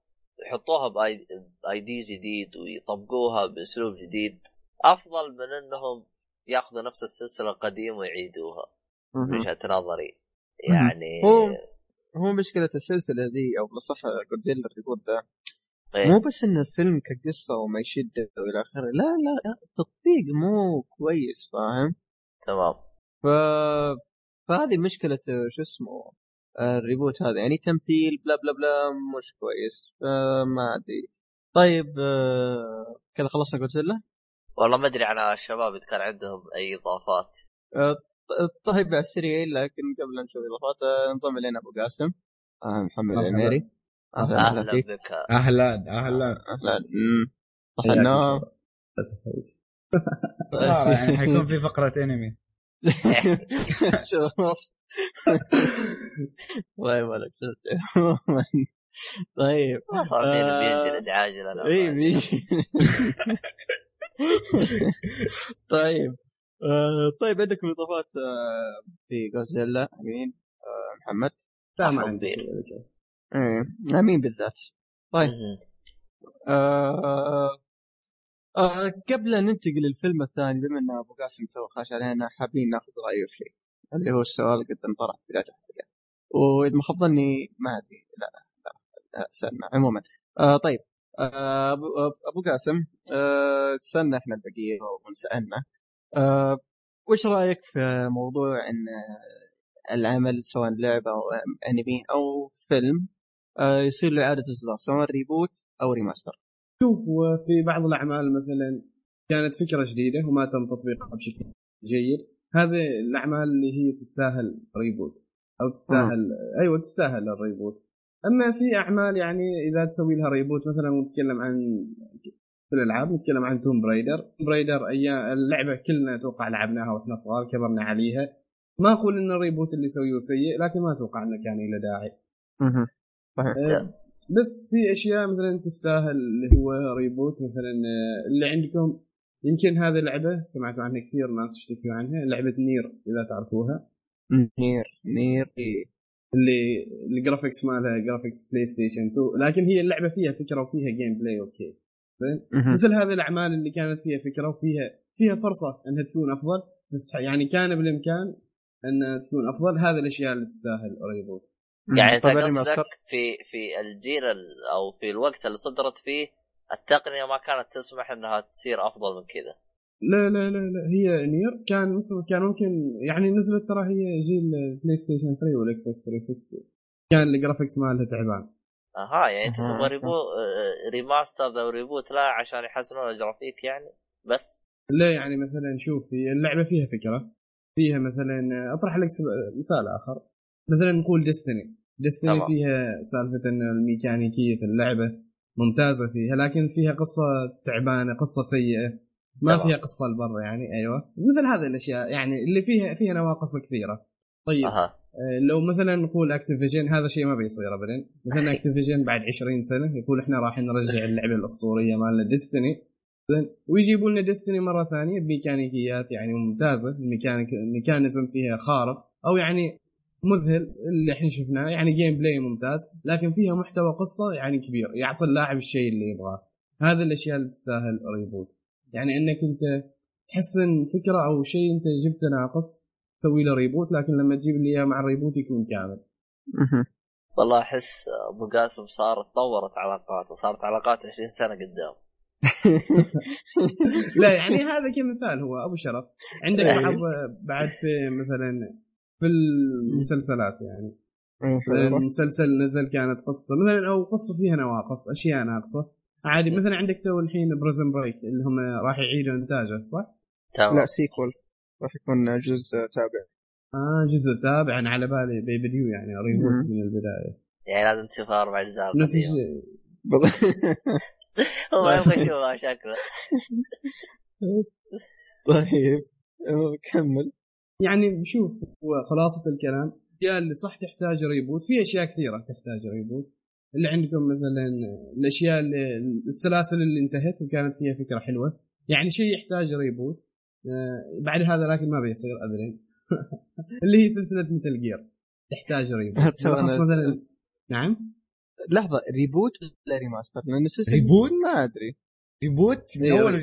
[0.46, 1.26] يحطوها باي
[1.62, 4.40] بأي دي جديد ويطبقوها بأسلوب جديد
[4.84, 6.06] أفضل من إنهم
[6.46, 8.66] ياخذوا نفس السلسلة القديمة ويعيدوها.
[9.14, 9.38] من.
[9.40, 10.18] وجهة نظري.
[10.70, 11.48] يعني هو
[12.16, 14.00] هو مشكلة السلسلة ذي أو بالأصح
[14.30, 15.22] جودزيلا ال reboot ذا
[15.96, 16.06] إيه.
[16.08, 21.48] مو بس إن الفيلم كقصة وما يشد والى اخره لا لا لا، التطبيق مو كويس
[21.52, 21.94] فاهم؟
[22.46, 22.74] تمام.
[23.22, 23.26] ف
[24.48, 25.18] فهذه مشكلة
[25.50, 26.12] شو اسمه
[26.60, 31.08] ال reboot هذا يعني تمثيل بلا بلا بلا مش كويس فما أدري.
[31.54, 34.00] طيب آه، كذا خلصنا جودزيلا
[34.56, 37.30] والله ما أدري عن الشباب إذا كان عندهم أي إضافات.
[37.76, 37.92] آه،
[38.28, 42.12] ط- طيب على السريع لكن قبل لا نشوف الاضافات آه، انضم إلينا أبو قاسم.
[42.64, 43.18] آه، محمد.
[43.18, 43.68] العميري
[44.16, 45.12] أهلا أهلا أهلا فيك بك.
[45.30, 46.44] أهلا أهلا.
[46.48, 46.84] أهلا.
[47.86, 48.40] النوم
[50.54, 52.36] صار يعني حيكون في فقرة أنمي.
[56.78, 57.32] الله يبارك.
[59.36, 62.46] طيب ما صار فينا آه، بينزل عاجل أنا إي بيجي
[65.70, 66.16] طيب
[66.62, 71.30] آه، طيب عندكم إضافات آه، في جوزيلا أمين آه، محمد؟
[71.78, 72.36] لا ما عندي.
[73.34, 74.60] إيه امين بالذات.
[75.12, 75.30] طيب.
[76.48, 77.58] آه
[78.56, 82.92] آه قبل أن ننتقل للفيلم الثاني بما أن أبو قاسم تو خاش علينا حابين ناخذ
[83.06, 83.54] رأيه في شيء
[83.94, 85.88] اللي هو السؤال قد انطرح في بدايه الحلقة
[86.30, 88.04] وإذا ما خاب ظني ما أدري.
[88.18, 88.72] لا لا,
[89.20, 89.68] لا سألنا.
[89.72, 90.02] عموما.
[90.40, 90.78] آه طيب.
[91.18, 91.72] آه
[92.28, 95.64] أبو قاسم آه سألنا إحنا البقية ونسالنا
[96.16, 96.58] آه
[97.08, 98.86] وش رأيك في موضوع إن
[99.90, 101.30] العمل سواء لعبة أو
[101.68, 103.08] أنمي أو فيلم
[103.60, 105.48] يصير له اعاده إصدار سواء reboot
[105.82, 106.40] أو remaster
[106.82, 106.98] شوف
[107.46, 108.82] في بعض الأعمال مثلا
[109.28, 111.44] كانت فكرة جديدة وما تم تطبيقها بشكل
[111.84, 115.22] جيد هذه الأعمال اللي هي تستاهل reboot
[115.60, 117.84] أو تستاهل أيوه تستاهل ال reboot
[118.26, 121.86] أما في أعمال يعني إذا تسوي لها reboot مثلا نتكلم عن
[122.70, 127.44] في الألعاب نتكلم عن تومب رايدر تومب رايدر أيام اللعبة كلنا أتوقع لعبناها وإحنا صغار
[127.44, 128.32] كبرنا عليها.
[128.78, 132.12] ما أقول إن ال reboot اللي سويه سيء لكن ما أتوقع إنه كان له داعي.
[133.36, 133.56] صحيح.
[133.56, 133.94] آه،
[134.30, 139.00] بس في أشياء مثلا تستاهل اللي هو reboot مثلا آه، اللي عندكم.
[139.44, 143.88] يمكن هذه اللعبة سمعتوا عنها كثير ناس يشتكوا عنها لعبة نير إذا تعرفوها.
[144.58, 145.50] نير نير.
[146.34, 151.40] اللي ال graphics مالها graphics بلاي ستيشن 2 لكن هي اللعبة فيها فكرة وفيها gameplay
[151.40, 151.74] okay
[152.20, 152.40] زين.
[152.74, 157.20] مثل هذه الأعمال اللي كانت فيها فكرة وفيها فيها فرصة إنها تكون أفضل تستح...
[157.20, 158.34] يعني كان بالامكان
[158.84, 159.78] إنها تكون أفضل.
[159.78, 161.53] هذه الأشياء اللي تستاهل reboot
[161.98, 166.28] يعني انت قصدك؟ في في الجيل ال- أو في الوقت اللي صدرت فيه
[166.72, 169.54] التقنية ما كانت تسمح إنها تصير أفضل من كذا.
[170.02, 170.82] لا لا لا لا.
[170.88, 172.00] هي نير كان
[172.30, 174.50] كان ممكن يعني نزلت ترى هي جيل
[174.84, 176.60] بلاي ستيشن 3 والاكس بوكس 360
[177.12, 178.48] كان ال graphics مالها تعبان.
[178.96, 179.56] أها يعني أنت.
[179.56, 180.12] تبغى rebo-
[180.92, 183.90] remaster أو reboot لا عشان يحسنون الجرافيك يعني
[184.24, 184.64] بس.
[184.90, 187.30] لا يعني مثلا شوف هي اللعبة فيها فكرة.
[187.78, 188.40] فيها مثلا
[188.74, 190.20] أطرح لك سب- مثال آخر.
[190.68, 192.46] مثلا نقول ديستني ديستني تمام.
[192.46, 195.12] فيها سالفة إن الميكانيكية في اللعبة
[195.56, 197.22] ممتازة فيها لكن فيها قصة
[197.66, 198.88] تعبانة قصة سيئة.
[199.42, 199.66] ما تمام.
[199.66, 200.98] فيها قصة لبرا يعني أيوه.
[201.16, 204.06] مثل هذه الأشياء يعني اللي فيها فيها نواقص كثيرة.
[204.46, 204.92] طيب آه،
[205.48, 208.06] لو مثلا نقول اكتيفيجن هذا شيء ما بيصير ابدا.
[208.26, 212.82] مثلا اكتيفيجن بعد 20 سنة يقول إحنا راح نرجع اللعبة الأسطورية مالنا ديستني
[213.66, 219.78] ويجيبوا لنا ديستني مرة ثانية بميكانيكيات يعني ممتازة الميكانيك ال mechanism فيها خارق أو يعني
[220.24, 225.56] مذهل اللي إحنا شفناه يعني gameplay ممتاز لكن فيها محتوى قصة يعني كبير يعطي اللاعب
[225.56, 226.42] الشيء اللي يبغاه.
[226.80, 228.48] هذه الأشياء اللي تستاهل reboot
[228.92, 229.84] يعني إنك أنت
[230.28, 232.84] تحسن فكرة أو شيء أنت جبته ناقص
[233.20, 236.00] تسوي له reboot لكن لما تجيب لي إياه مع ال reboot يكون كامل.
[237.38, 241.94] والله أحس أبو قاسم صار تطورت علاقاته صارت علاقات 20 سنة قدام.
[244.22, 246.04] لا يعني هذا كمثال هو أبو شرف.
[246.44, 246.82] عندك أيوة.
[246.82, 246.94] بعض
[247.42, 248.74] بعد في مثلا
[249.24, 249.30] في
[249.92, 250.90] المسلسلات يعني
[251.44, 251.98] إيه، مثلا حلو.
[251.98, 255.90] مسلسل نزل كانت قصته مثلا أو قصته فيها نواقص أشياء ناقصة
[256.24, 260.06] عادي مثلا عندك تو الحين Prison Break اللي هم راح يعيدوا إنتاجه صح؟
[260.54, 261.32] تمام لا sequel
[261.82, 263.22] راح يكون جزء تابع
[263.74, 266.70] آه جزء تابع أنا على بالي بيبتديو يعني reboot.
[266.70, 267.32] من البداية
[267.66, 269.14] يعني لازم تشوف أربع أجزاء نفس.
[269.16, 269.62] الشيء.
[271.74, 272.94] هو يبغى يشوفها شكله
[275.48, 276.04] طيب
[276.92, 277.32] كمل
[277.80, 279.92] يعني شوف هو خلاصة الكلام
[280.24, 283.32] الاشياء اللي صح تحتاج reboot في أشياء كثيرة تحتاج reboot
[283.74, 284.66] اللي عندكم مثلا
[285.16, 285.96] الأشياء اللي
[286.28, 288.60] السلاسل اللي انتهت وكانت فيها فكرة حلوة.
[288.88, 290.24] يعني شيء يحتاج reboot
[290.66, 292.78] آه، بعد هذا لكن ما بيصير ابدا.
[293.84, 295.10] اللي هي سلسلة Metal Gear
[295.50, 297.22] تحتاج reboot مثلا
[297.70, 298.14] نعم؟
[298.70, 301.96] لحظة reboot ولا remaster؟ لأن reboot؟ ما أدري.
[302.42, 303.38] reboot من اول.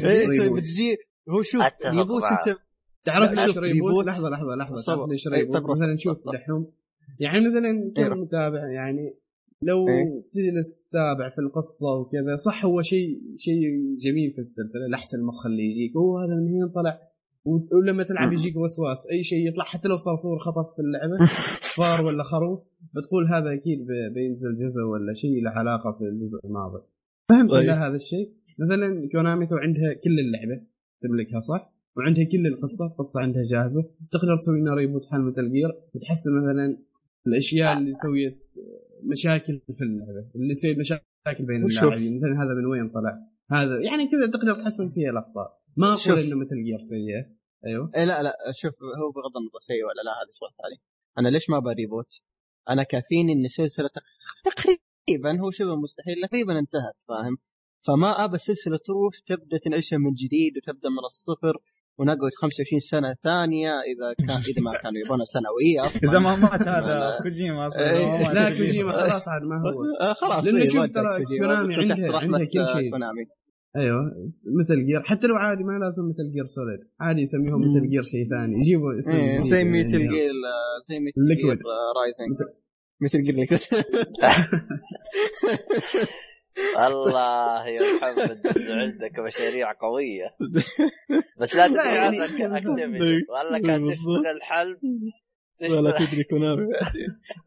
[0.57, 0.97] بتجي
[1.29, 2.23] هو شوف reboot.
[2.23, 2.57] أنت
[3.05, 4.95] تعرف ليش reboot لحظة لحظة لحظة صبر.
[4.95, 5.49] تعرف ليش إيه،.
[5.49, 6.17] مثلا شوف.
[6.33, 6.71] دحوم
[7.19, 8.07] يعني مثلا إيه.
[8.07, 9.13] كمتابع يعني
[9.63, 10.23] لو إيه.
[10.33, 13.61] تجلس تتابع في القصة وكذا صح هو شيء شيء
[13.99, 16.99] جميل في السلسلة الاحسن المخ اللي يجيك هو هذا من هنا طلع
[17.45, 21.17] ولما تلعب يجيك وسواس أي شيء يطلع حتى لو صرصور خطف في اللعبة
[21.77, 22.59] صار ولا خروف
[22.95, 26.83] بتقول هذا أكيد بينزل جزء ولا شيء له علاقة في الجزء الماضي
[27.29, 27.51] فهمت.
[27.51, 27.69] طيب.
[27.69, 30.61] هذا الشيء مثلا كونامي تو عندها كل اللعبة
[31.01, 33.81] تملكها صح وعندها كل القصة القصة عندها جاهزة.
[34.11, 36.77] تقدر تسوي لنا reboot حال Metal Gear وتحسن مثلا
[37.27, 38.37] الأشياء اللي سويت
[39.03, 41.03] مشاكل في اللعبة اللي سويت مشاكل
[41.39, 41.65] بين.
[41.65, 42.17] اللاعبين.
[42.17, 43.17] مثلا هذا من وين طلع؟
[43.51, 45.61] هذا يعني كذا تقدر تحسن فيها الأخطاء.
[45.77, 45.93] ما.
[45.93, 47.25] أقول إنه Metal Gear سيئة.
[47.65, 47.91] أيوه.
[47.95, 48.33] إيه لا لا.
[48.61, 50.81] شوف هو بغض النظر سيء ولا لا هذا سؤال ثاني
[51.19, 52.11] أنا ليش ما بي reboot؟
[52.69, 54.03] أنا كافيني ان السلسله تق-
[54.51, 57.37] تقريبا هو شبه مستحيل تقريبا انتهت فاهم؟
[57.87, 61.57] فما ابى السلسله تروح تبدأ تنعشها من جديد وتبدأ من الصفر.
[62.01, 66.61] ونقعد 25 سنة ثانية إذا كان إذا ما كانوا يبغون سنوية أصلا إذا ما مات.
[66.67, 68.33] هذا كوجيما أصلا إيه.
[68.33, 69.69] لا كوجيما خلاص عاد ما هو
[70.09, 72.91] آه خلاص لأن إيه، شوف ترى كوجيما، كونامي عندها- عندها كل آه، شيء.
[72.91, 73.25] كونامي
[73.75, 73.99] أيوه
[74.61, 77.59] Metal Gear حتى لو عادي ما لازم Metal Gear Solid عادي يسميهم.
[77.61, 79.69] Metal Gear شيء ثاني يجيبوا اسم إيه، زي يعني.
[79.69, 80.31] Metal Gear
[80.89, 81.41] زي Metal Liquid.
[81.45, 81.57] Gear
[81.99, 82.37] Rising
[83.01, 83.59] Metal Gear Liquid
[86.87, 90.35] الله يا محمد عندك مشاريع قوية.
[91.39, 94.77] بس لا تدري لا يعني- عنك اكتيفيتي والله كانت تشتغل الحلب
[95.61, 96.67] ولا تدري كونامي.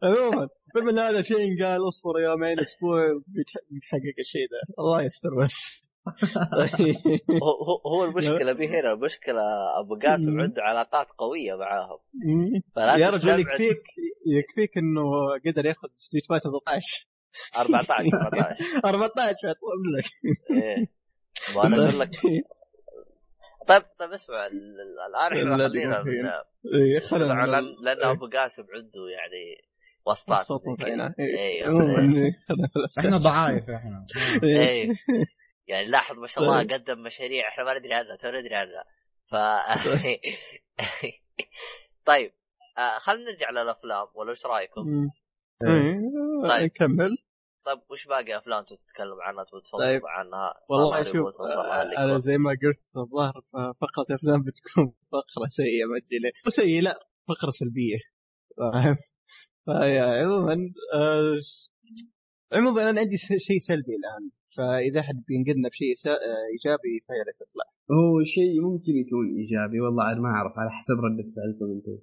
[0.03, 4.73] عموما بما ان هذا شيء قال اصبر يومين أسبوع بيتح- بيتحقق الشيء ده.
[4.79, 5.85] الله يستر بس.
[7.43, 9.41] هو- هو- هو المشكلة بي هنا المشكلة
[9.79, 11.97] أبو قاسم عنده علاقات قوية معاهم.
[12.75, 13.83] فلا يا رجل يكفيك
[14.27, 15.03] يكفيك إنه
[15.45, 17.07] قدر ياخذ ستريت فايتر 13
[17.57, 18.55] 14 14
[18.85, 20.05] 14 أقول لك.
[20.63, 20.87] إيه.
[21.55, 22.09] ما أنا أقول لك.
[23.67, 24.51] طيب طيب اسمع ال-
[24.81, 25.29] ال- الآن
[26.03, 26.43] خلينا
[26.73, 27.33] إيه، خلينا
[27.81, 29.61] لأن أبو قاسم عنده يعني
[30.07, 30.45] وسطات.
[31.19, 31.19] إيه.
[31.19, 31.63] إيه.
[32.99, 34.05] إحنا ضعايف إحنا.
[35.67, 36.71] يعني لاحظ ما شاء الله طيب.
[36.71, 38.83] قدم مشاريع إحنا ما ندري عنها تو ندري عنها
[39.31, 39.35] ف
[42.05, 42.31] طيب.
[42.77, 45.09] آه خلينا نرجع للأفلام ولا إيش رأيكم؟
[46.49, 46.63] طيب.
[46.63, 47.17] نكمل.
[47.65, 50.01] طيب وش باقي أفلام تتكلم عنها تبغى تفضل طيب.
[50.05, 51.41] عنها؟ والله شوف
[51.97, 52.19] أنا.
[52.19, 56.99] زي ما قلت الظاهر فقره أفلام بتكون فقرة سيئة ما أدري ليه مو سيئة لا
[57.27, 57.97] فقرة سلبية
[58.57, 58.97] فاهم
[59.65, 60.53] فيا عموما
[60.93, 61.39] آه،
[62.53, 67.65] عموما أنا عندي شيء سلبي الآن فإذا أحد بينقذنا بشيء آه، إيجابي فيا ليت يطلع
[67.91, 71.97] هو شيء ممكن يكون إيجابي والله ما أعرف على حسب ردة فعلكم أنتم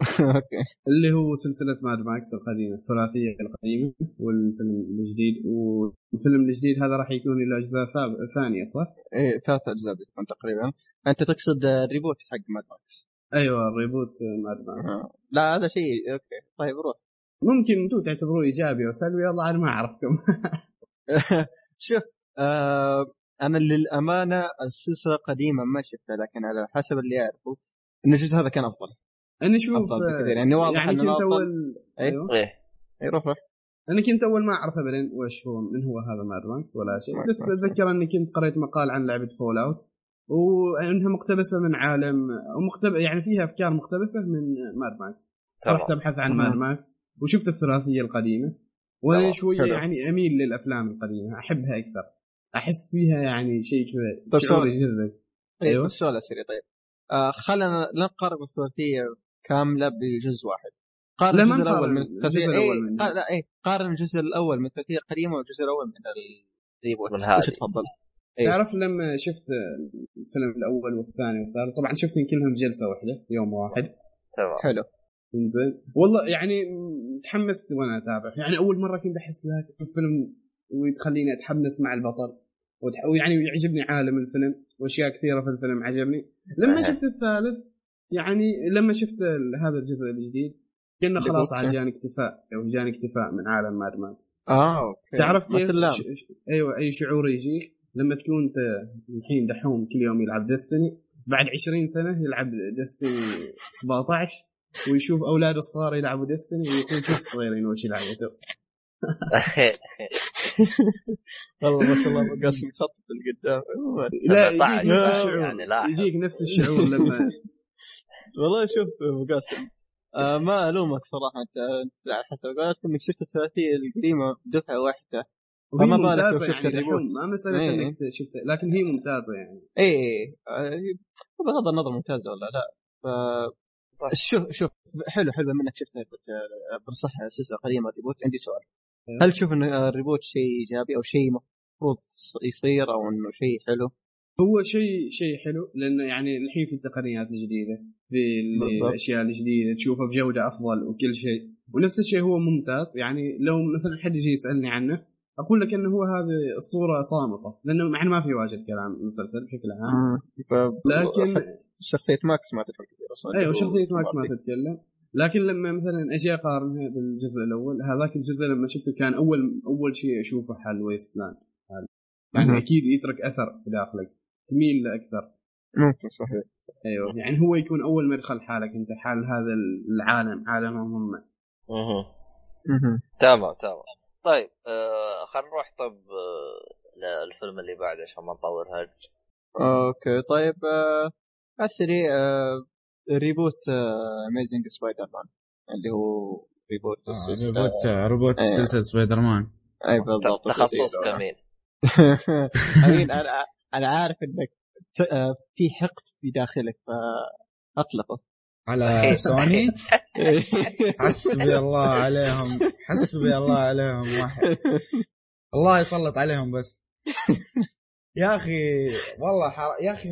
[0.36, 0.62] okay.
[0.88, 5.46] اللي هو سلسلة Mad Max القديمة الثلاثية القديمة والفيلم الجديد.
[5.46, 7.86] والفيلم الجديد هذا راح يكون له أجزاء
[8.34, 10.72] ثانية صح؟ إيه ثلاث أجزاء بتكون تقريبا.
[11.06, 14.12] أنت تقصد ال reboot حق Mad Max أيوه ال reboot
[14.44, 15.10] Mad Max آه.
[15.30, 16.40] لا هذا شيء okay.
[16.58, 16.96] طيب روح.
[17.42, 20.18] ممكن أنتم تعتبروه إيجابي أو سلبي والله أنا ما أعرفكم.
[21.86, 22.02] شوف
[22.38, 23.12] آه
[23.42, 27.56] أنا للأمانة السلسلة قديمة ما شفتها لكن على حسب اللي أعرفه
[28.06, 28.94] إن الجزء هذا كان أفضل.
[29.42, 31.08] أنا شوف أفضل بكثير، يعني واضح يعني كنت.
[31.08, 31.74] أول.
[32.00, 32.52] أيوه إيه
[33.02, 33.36] اي روح روح
[33.90, 37.14] أنا كنت أول ما أعرف ابدا وش هو من هو هذا Mad Max ولا شيء
[37.28, 37.36] بس.
[37.50, 39.76] أتذكر إني كنت قريت مقال عن لعبة Fallout
[40.28, 42.94] وأنها مقتبسة من عالم ومقتب...
[42.94, 45.20] يعني فيها أفكار مقتبسة من ماد ماكس
[45.66, 46.32] رحت ابحث عن.
[46.32, 48.54] Mad Max وشفت الثلاثية القديمة
[49.02, 49.32] وأنا.
[49.32, 49.62] شوية.
[49.62, 52.02] يعني أميل للأفلام القديمة أحبها أكثر
[52.56, 54.66] أحس فيها يعني شيء كذا طيب شعور.
[54.66, 55.14] يجذبك
[55.60, 55.84] طيب أيوة.
[55.84, 56.62] بس سؤال اسري طيب
[57.12, 59.02] آه خلنا لا نقارن الثلاثية
[59.48, 60.70] كاملة بجزء واحد.
[61.18, 64.60] قارن الجزء الأول من الجزء الثلاثيه الأول اي من- قا- لا اي قارن الجزء الأول
[64.60, 65.92] من الثلاثيه القديمه والجزء الأول من
[66.84, 67.12] ال reboot.
[67.12, 67.20] من
[67.56, 67.82] تفضل؟
[68.38, 68.46] إيه.
[68.46, 69.46] تعرف لما شفت
[70.16, 73.82] الفيلم الأول والثاني والثالث؟ طبعا شفتهم كلهم جلسة واحدة يوم واحد.
[74.36, 74.58] تمام.
[74.62, 74.82] حلو.
[75.34, 75.82] إنزين.
[75.94, 76.54] والله يعني
[77.24, 78.32] تحمست وأنا أتابع.
[78.36, 80.34] يعني أول مرة كنت أحس ذاك الفيلم
[80.70, 82.30] وتخليني أتحمس مع البطل.
[83.12, 86.30] ويعني يعجبني عالم الفيلم وأشياء كثيرة في الفيلم عجبني.
[86.58, 86.82] لما أها.
[86.82, 87.58] شفت الثالث
[88.10, 89.22] يعني لما شفت
[89.62, 90.54] هذا الجزء الجديد
[91.02, 95.42] اللي خلاص عاد جاني اكتفاء أو جاني اكتفاء من عالم Mad Max آه okay تعرف
[95.44, 95.70] كيف.
[95.70, 96.02] ش...
[96.50, 98.56] أيوه أي شعور يجيك لما تكون انت
[99.08, 103.08] الحين دحوم كل يوم يلعب Destiny بعد 20 سنة يلعب ديستني
[103.72, 104.30] 17
[104.92, 108.36] ويشوف اولاده الصغار يلعبوا ديستني ويكون كيف صغيرين وش يلعبوا
[111.62, 113.62] والله ما شاء الله قاسم يخطط لقدام.
[114.28, 115.90] لا 17 يجيك نفس الشعور يعني لاحظ.
[115.90, 117.18] يجيك نفس الشعور لما
[118.38, 119.68] والله شوف أبو قاسم
[120.14, 121.58] آه ما ألومك صراحة أنت
[122.14, 125.24] على حسب قولتك إنك شفت الثلاثية القديمة دفعة واحدة
[125.72, 127.88] وهي فما بالك لو شفت يعني ما مسألة إيه.
[127.88, 130.80] إنك شفت لكن هي ممتازة يعني اي آه،
[131.46, 132.70] بغض النظر ممتازة ولا لا
[133.02, 133.06] ف.
[134.12, 134.70] شوف شوف
[135.08, 138.60] حلو حلو منك شفت reboot آه، بنصح سلسله قديمه reboot عندي سؤال.
[139.22, 141.96] هل تشوف إن ال reboot شيء إيجابي أو شيء مفروض
[142.42, 143.90] يصير أو إنه شيء حلو؟
[144.40, 148.40] هو شيء شيء حلو لأنه يعني الحين في التقنيات الجديدة في.
[148.88, 151.50] الأشياء الجديدة تشوفها بجودة أفضل وكل شيء.
[151.74, 155.02] ونفس الشيء هو ممتاز يعني لو مثلا حد يجي يسألني عنه
[155.38, 159.68] أقول لك إنه هو هذه أسطورة صامتة لأنه مع ما في واجد كلام المسلسل بشكل
[159.72, 160.18] عام.
[160.86, 161.34] لكن
[161.80, 164.78] شخصية ماكس ما تفهم كثير أصلا أيوه شخصية ماكس ما تتكلم.
[165.14, 170.20] لكن لما مثلا أجي أقارنها بالجزء الأول هذاك الجزء لما شفته كان اول أول شيء
[170.20, 171.36] أشوفه حال wasteland
[172.34, 172.58] يعني.
[172.58, 174.17] أكيد يترك أثر في داخلك.
[174.48, 175.30] تميل أكثر
[175.76, 176.42] ممكن صحيح.
[176.86, 177.12] أيوه.
[177.16, 179.54] يعني هو يكون أول مدخل حالك أنت حال هذا
[179.88, 181.14] العالم عالمهم
[181.70, 182.04] هم.
[182.68, 183.00] مهم.
[183.20, 183.82] تمام تمام.
[184.24, 186.74] طيب آه خلينا نروح طب آه
[187.26, 188.88] للفيلم اللي بعده عشان ما نطول هج
[189.60, 191.10] okay طيب آه،
[191.64, 192.66] السريع آه،
[193.12, 193.68] reboot
[194.28, 195.24] Amazing Spider-Man
[195.74, 196.36] اللي هو
[196.72, 197.60] reboot آه، السلسلة.
[197.60, 198.56] reboot reboot أيوه.
[198.56, 199.46] سلسلة سبايدر مان
[199.88, 200.44] أي بالضبط.
[200.44, 201.34] تخصص كمين
[202.86, 204.50] امين أنا أنا عارف إنك
[204.94, 208.20] ت- آه، في حقد في داخلك فأطلقه.
[208.68, 209.68] على سوني؟
[211.00, 212.58] حسبي الله عليهم.
[212.88, 214.58] حسبي الله عليهم واحد.
[215.54, 216.80] الله يسلط عليهم بس.
[218.16, 218.88] يا أخي
[219.18, 219.76] والله حر...
[219.82, 220.08] يا أخي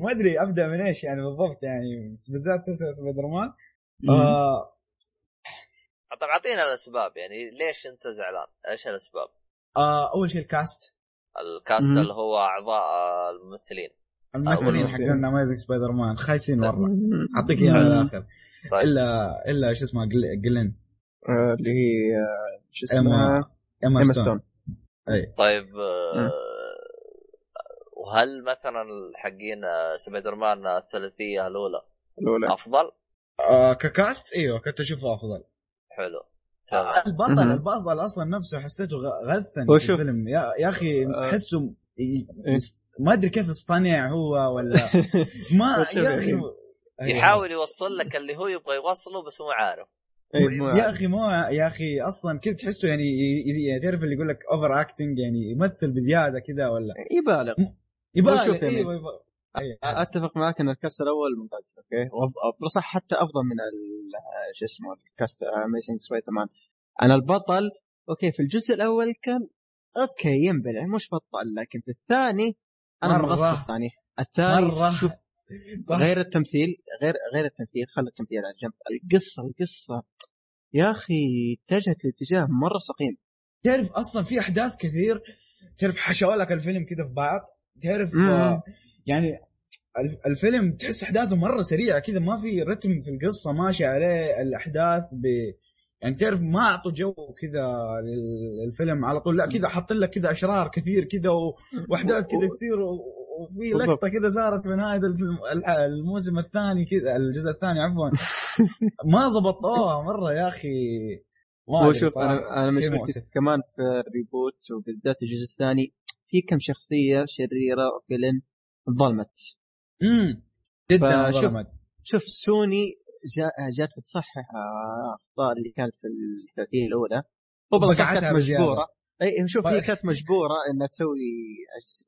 [0.00, 2.08] ما أدري أبدأ من إيش يعني بالضبط يعني.
[2.28, 3.52] بالذات سلسلة سبايدر مان
[4.10, 4.72] آه
[6.20, 9.28] طب أعطينا الأسباب يعني ليش أنت زعلان؟ إيش الأسباب؟
[9.76, 10.94] آه أول شيء ال cast.
[11.40, 11.84] ال cast.
[11.84, 12.82] اللي هو أعضاء
[13.30, 13.90] الممثلين.
[14.34, 16.88] الممثلين حقون Amazing Spider-Man خايسين مره
[17.36, 18.24] أعطيك إياها من الآخر.
[18.70, 18.80] طيب.
[18.80, 20.76] الا إلا شو اسمه جل- جلين
[21.28, 23.50] آه، اللي هي آه، شو اسمها؟
[23.84, 24.24] ايما إيما ستون.
[24.24, 24.40] ستون.
[25.08, 25.34] أي.
[25.38, 26.30] طيب آه، مم.
[27.96, 28.84] وهل مثلا
[29.14, 29.62] حقين
[29.96, 31.82] سبايدر مان الثلاثية الأولى
[32.18, 32.54] الأولى.
[32.54, 32.90] أفضل؟
[33.50, 35.44] آه ك cast؟ إيوه كنت أشوفه أفضل.
[35.90, 36.18] حلو.
[36.18, 36.31] آه،
[37.06, 37.50] البطل مهم.
[37.50, 41.24] البطل أصلا نفسه حسيته غ- غثا في الفيلم يا, يا أخي آه.
[41.24, 41.58] احسه
[41.98, 42.02] ي-
[42.46, 42.56] إيه.
[43.00, 44.76] ما أدري كيف اصطنع هو ولا
[45.58, 46.32] ما يا أخي.
[47.16, 49.88] يحاول يوصل لك اللي هو يبغى يوصله بس هو ما عارف
[50.34, 50.90] إيه، يا.
[50.90, 51.18] أخي مو
[51.50, 53.04] يا أخي أصلا كذا تحسه يعني
[53.68, 57.54] يعني تعرف اللي يقول لك overacting يعني يمثل بزيادة كذا ولا يبالغ
[58.14, 58.76] يبالغ يعني.
[58.76, 59.08] أيوه يبالغ
[59.58, 59.78] أيوة.
[59.82, 64.64] أتفق معك إن ال cast الأول ممتاز okay وأف- بصح حتى أفضل من ال- شو
[64.64, 66.46] اسمه ال cast Amazing Spider-Man
[67.02, 67.70] أنا البطل
[68.08, 69.48] okay في الجزء الأول كان
[69.96, 72.56] okay ينبلع مش بطل لكن في الثاني
[73.02, 73.26] أنا مرة.
[73.26, 73.88] مغصب الثاني
[74.18, 75.10] الثاني مرة شوف
[75.88, 75.96] صح.
[75.96, 80.02] غير التمثيل غير غير التمثيل خلى التمثيل على جنب القصة القصة
[80.74, 81.14] يا أخي
[81.68, 83.16] اتجهت لاتجاه مرة سقيم
[83.62, 85.20] تعرف أصلا في أحداث كثير
[85.78, 87.40] تعرف حشوا لك الفيلم كذا في بعض
[87.82, 88.14] تعرف.
[88.14, 88.62] آه،
[89.06, 89.38] يعني
[89.98, 95.02] الف- الفيلم تحس أحداثه مرة سريعة كذا ما في rhythm في القصة ماشي عليه الأحداث
[95.12, 95.24] ب
[96.02, 97.72] يعني تعرف ما أعطوا جو كذا
[98.66, 101.30] للفيلم على طول لا كذا حاطين لك كذا أشرار كثير كذا
[101.90, 103.70] وأحداث كذا تصير وفي.
[103.70, 108.10] لقطة كذا صارت الفيلم- الح- الموسم الثاني كذا الجزء الثاني عفوا
[109.14, 110.68] ما زبطوها مرة يا أخي
[111.70, 112.18] هو شوف.
[112.18, 113.20] أنا أنا مشكلتي.
[113.34, 115.92] كمان في الريبوت وبالذات الجزء الثاني
[116.28, 118.40] في كم شخصية شريرة وفيلن
[118.90, 119.30] ظلمت.
[120.02, 120.42] امم
[120.90, 121.66] جدا فشوف- ظلمت.
[122.04, 122.84] شوف سوني
[123.36, 126.06] جاء جات بتصحح آه، أخطاء اللي كانت في
[126.50, 127.22] الثلاثيه الأولى.
[128.20, 128.62] كانت بزيادة.
[128.64, 128.86] مجبورة.
[129.22, 131.30] أي شوف هي ف- كانت مجبورة إنها تسوي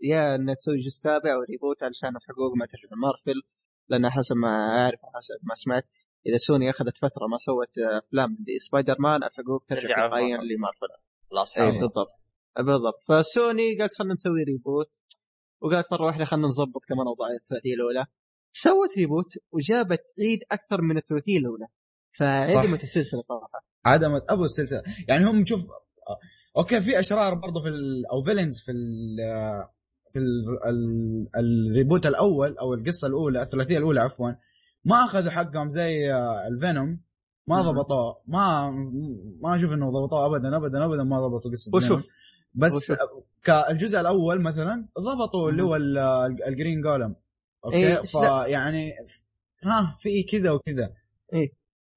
[0.02, 3.40] يا إنها تسوي جزء تابع أو reboot علشان الحقوق ما ترجع لمارفل
[3.88, 4.48] لأن حسب ما
[4.78, 5.84] أعرف حسب ما سمعت
[6.26, 10.55] إذا سوني أخذت فترة ما سوت أفلام لسبايدر مان الحقوق ترجع تلقائيا لمارفل.
[10.55, 12.09] لمارفل اي الاصحاب بالضبط.
[12.56, 12.94] بالضبط.
[13.09, 14.90] فسوني قالت خلينا نسوي reboot.
[15.65, 18.07] وقالت مرة واحدة خلينا نظبط كمان أوضاع الثلاثية الأولى.
[18.53, 21.66] سوت reboot وجابت عيد أكثر من الثلاثية الأولى.
[22.19, 23.65] فعدمت السلسلة صراحة.
[23.85, 24.82] عدمت أبو السلسلة.
[25.09, 25.61] يعني هم شوف
[26.56, 28.07] okay في أشرار برضو في ال...
[28.12, 29.16] أو villains في ال...
[30.12, 30.45] في ال...
[30.66, 31.28] ال...
[31.36, 34.31] ال reboot الأول أو القصة الأولى الثلاثية الأولى عفوا.
[34.85, 37.01] ما أخذوا حقهم زي آه، ال Venom
[37.47, 37.62] ما.
[37.62, 38.23] ضبطوه.
[38.27, 38.70] ما
[39.41, 42.07] ما أشوف إنه ضبطوه ابدا ابدا ابدا ما ضبطوا قصة وشوف.
[42.55, 42.93] بس.
[43.44, 45.98] كالجزء الأول مثلا ضبطوا اللي هو ال-
[46.47, 47.16] ال Green Goblin
[47.65, 48.02] okay إيه،.
[48.02, 48.93] فيعني
[49.64, 50.94] ها في كذا وكذا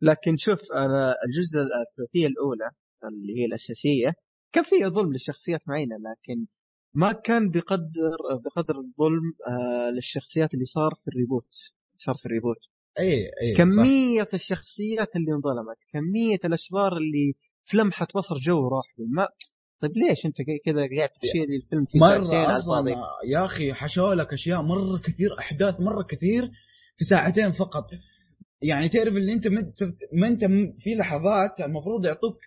[0.02, 2.70] لكن شوف أنا الجزء الثلاثية الأولى
[3.04, 4.14] اللي هي الأساسية
[4.52, 6.46] كان فيها ظلم للشخصيات معينة لكن
[6.94, 11.50] ما كان بقدر بقدر الظلم آه للشخصيات اللي صار في ال reboot
[11.98, 12.58] صار في ال reboot
[13.00, 13.64] اي اي صح.
[13.64, 17.34] كمية الشخصيات اللي انظلمت كمية الأشرار اللي
[17.66, 19.28] في لمحه بصر جو راح ما
[19.82, 20.36] طيب ليش انت
[20.66, 22.90] كذا قاعد تشيل الفيلم في على أصلا
[23.34, 26.52] يا أخي حشوا لك أشياء مرة كثير أحداث مرة كثير
[26.98, 27.88] في ساعتين فقط.
[28.62, 29.48] يعني تعرف اللي أنت
[30.14, 30.46] ما أنت
[30.80, 32.40] في لحظات المفروض يعطوك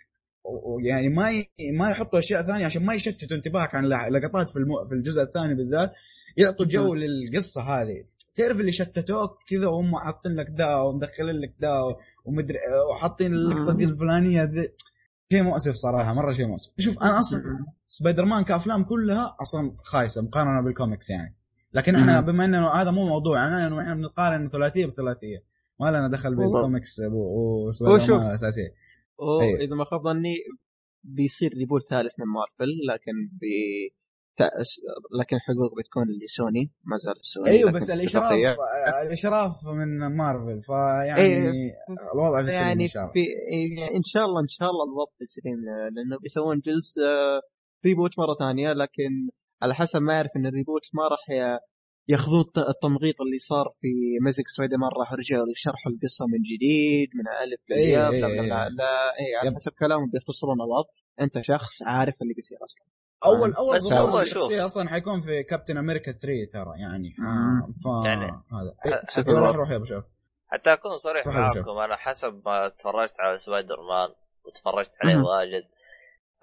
[0.85, 1.48] يعني ما ي...
[1.73, 4.89] ما يحطوا أشياء ثانية عشان ما يشتتوا انتباهك عن لقطات في الم...
[4.89, 5.93] في الجزء الثاني بالذات
[6.36, 8.05] يعطوا جو للقصة هذه.
[8.35, 11.81] تعرف اللي شتتوك كذا وهم حاطين لك دا ومدخلين لك دا
[12.24, 12.59] ومدري
[12.93, 14.69] وحاطين اللقطة دي الفلانية ذي
[15.32, 17.43] شيء مؤسف صراحة مرة شيء مؤسف شوف أنا أصلا
[17.89, 21.36] سبايدر مان كأفلام كلها أصلا خايسة مقارنة بالكوميكس يعني
[21.74, 22.20] لكن إحنا.
[22.20, 25.44] بما إنه هذا مو موضوعنا لأنه إحنا بنقارن ثلاثية بثلاثية
[25.81, 26.36] ما لنا دخل.
[26.37, 28.74] بال comics و Spider-Man الأساسية
[29.43, 29.61] أيوه.
[29.61, 30.35] واذا ما خاب ظني
[31.05, 34.00] بيصير reboot ثالث من مارفل لكن ب تأس...
[35.21, 38.33] لكن الحقوق بتكون لسوني ما زال سوني أيوه بس الاشراف.
[39.07, 41.73] الإشراف من مارفل فيعني إيه.
[42.15, 43.25] الوضع السليم يعني إن شاء الله في
[43.79, 45.55] يعني إن شاء الله إن شاء الله الوضع في السليم
[45.95, 47.41] لأنه بيسوون جزء آه،
[47.87, 49.29] reboot مرة ثانية لكن
[49.62, 51.55] على حسب ما اعرف إن الريبوت ما راح
[52.09, 53.89] يأخذون الت- التمغيط اللي صار في
[54.25, 58.69] Amazing Spider-Man راح يرجعوا يشرحوا القصة من جديد من ألف للياء إيه، لا لا إيه.
[58.69, 59.55] لا, إيه على.
[59.57, 60.89] حسب كلامهم بيختصرون الوضع
[61.21, 62.85] أنت شخص عارف اللي بيصير أصلا
[63.25, 64.37] أول أول بس ظهور هو شوف.
[64.37, 67.15] الشخصيه أصلا حيكون في كابتن أمريكا 3 ترى يعني.
[67.19, 69.57] آه، ف يعني هذا إيه، روح.
[69.57, 70.05] روح يا أبو شوف
[70.49, 74.09] حتى أكون صريح معاكم أنا حسب ما تفرجت على سبايدر مان
[74.45, 75.17] وتفرجت عليه.
[75.17, 75.65] واجد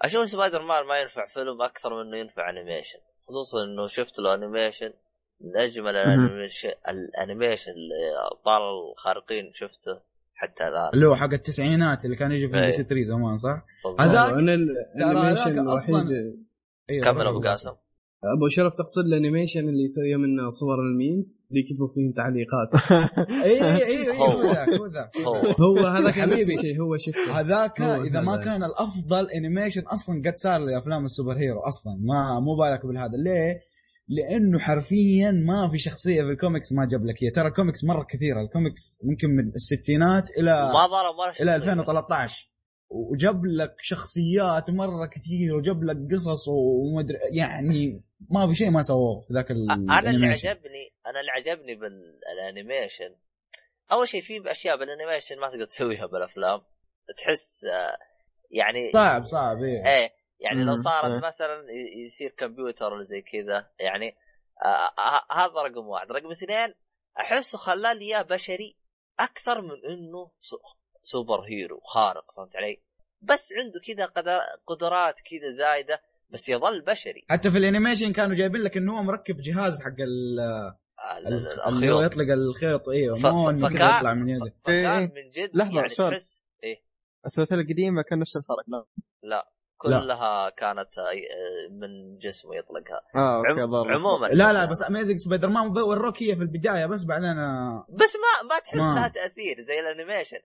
[0.02, 2.98] أشوف سبايدر مان ما ينفع فيلم أكثر من إنه ينفع animation
[3.28, 4.92] خصوصا إنه شفت له animation
[5.40, 10.00] من أجمل ال animation ال animation الابطال الخارقين شفته
[10.34, 12.52] حتى الآن اللي هو حق التسعينات اللي كان يجي في.
[12.52, 13.62] MBC 3 زمان صح؟
[14.00, 14.54] أنا ترى
[14.96, 16.47] ال animation الوحيد
[16.90, 17.70] أيوه كمل ابو قاسم
[18.36, 22.70] أبو شرف تقصد ال animation اللي يسوي منه صور ال memes؟ اللي يكتبوا فيهم تعليقات.
[23.44, 24.42] اي اي اي هو.
[24.42, 25.10] ذاك هو ذاك.
[25.60, 25.86] هو.
[25.86, 26.40] هذاك حبيبي.
[26.40, 27.40] نفس الشيء هو شفته.
[27.40, 28.36] هذاك إذا ما.
[28.36, 31.92] كان الأفضل animation أصلا قد صار لأفلام ال superhero أصلا.
[32.00, 33.16] ما مو بالك بالهذا.
[33.24, 33.60] ليه؟
[34.08, 38.40] لأنه حرفيا ما في شخصية في الكوميكس ما جاب لك هي ترى الكوميكس مرة كثيرة.
[38.40, 41.72] الكوميكس ممكن من الستينات إلى ما ولا إلى شخصية.
[41.72, 42.48] 2013
[42.90, 49.20] وجاب لك شخصيات مرة كثير وجاب لك قصص ومدري يعني ما في شيء ما سووه
[49.20, 53.14] في ذاك أنا اللي عجبني أنا اللي عجبني بال animation.
[53.92, 56.60] أول شيء في أشياء بال animation ما تقدر تسويها بالأفلام.
[57.16, 57.98] تحس آه،
[58.50, 59.86] يعني صعب صعب إيه.
[59.86, 60.10] إيه
[60.40, 61.28] يعني لو صارت إيه.
[61.28, 61.64] مثلا
[62.06, 64.16] يصير كمبيوتر ولا زي كذا يعني
[64.64, 66.12] آه ه- هذا رقم واحد.
[66.12, 66.74] رقم اثنين
[67.20, 68.76] أحسه خلى لي إياه بشري
[69.20, 70.30] أكثر من إنه
[71.10, 72.80] superhero خارق فهمت علي؟
[73.22, 77.24] بس عنده كذا قدر- قدرات كذا زايدة بس يظل بشري.
[77.30, 81.46] حتى في ال animation كانوا جايبين لك إنه هو مركب جهاز حق ال- ال- ال-
[81.46, 84.52] ال- اللي هو يطلق الخيط إيوه ف- مو انه كذا يطلع من يده.
[84.64, 85.06] فكان إيه.
[85.14, 86.10] من جد لحظة، يعني سؤال.
[86.12, 86.82] تحس إيه.
[87.26, 88.86] الثلاثية القديمة كان نفس الفرق
[89.22, 93.00] لا؟ كلها كانت آه، من جسمه يطلقها.
[93.16, 93.70] آه أوكي عم...
[93.70, 93.86] ضرب.
[93.90, 94.26] عموما.
[94.26, 98.48] لا لا بس اميزنج سبايدر مان وروك هي في البداية بس بعدين آه، بس ما
[98.48, 98.94] ما تحس ما.
[98.94, 100.38] لها تأثير زي ال animation.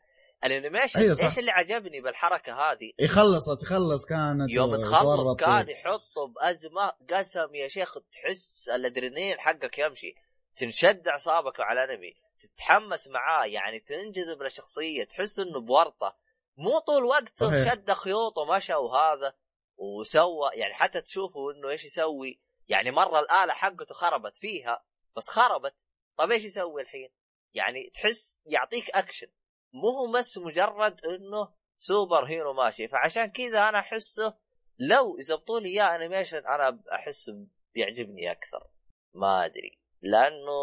[0.46, 1.26] الانيميشن أيوة صح.
[1.26, 5.36] إيش اللي عجبني بالحركة هذه يخلص تخلص كانت يوم آه، تخلص.
[5.36, 10.16] كان يحطه بأزمة قسم يا شيخ تحس الأدرينالين حقك يمشي
[10.58, 16.18] تنشد أعصابك على الأنمي تتحمس معاه يعني تنجذب للشخصيه تحس إنه بورطة
[16.58, 17.74] مو طول وقته صحيح.
[17.74, 19.34] شد خيوط ومشى وهذا
[19.78, 24.84] وسوى يعني حتى تشوفه إنه إيش يسوي يعني مرة الآلة حقته خربت فيها
[25.18, 25.76] بس خربت
[26.18, 27.10] طب إيش يسوي الحين؟
[27.54, 29.28] يعني تحس يعطيك أكشن
[29.74, 31.48] مو بس مجرد إنه
[31.80, 34.34] superhero ماشي فعشان كذا أنا أحسه
[34.80, 37.46] لو يزبطوا لي إياه animation أنا أحسه
[37.76, 38.68] بيعجبني أكثر
[39.16, 40.60] ما أدري لأنه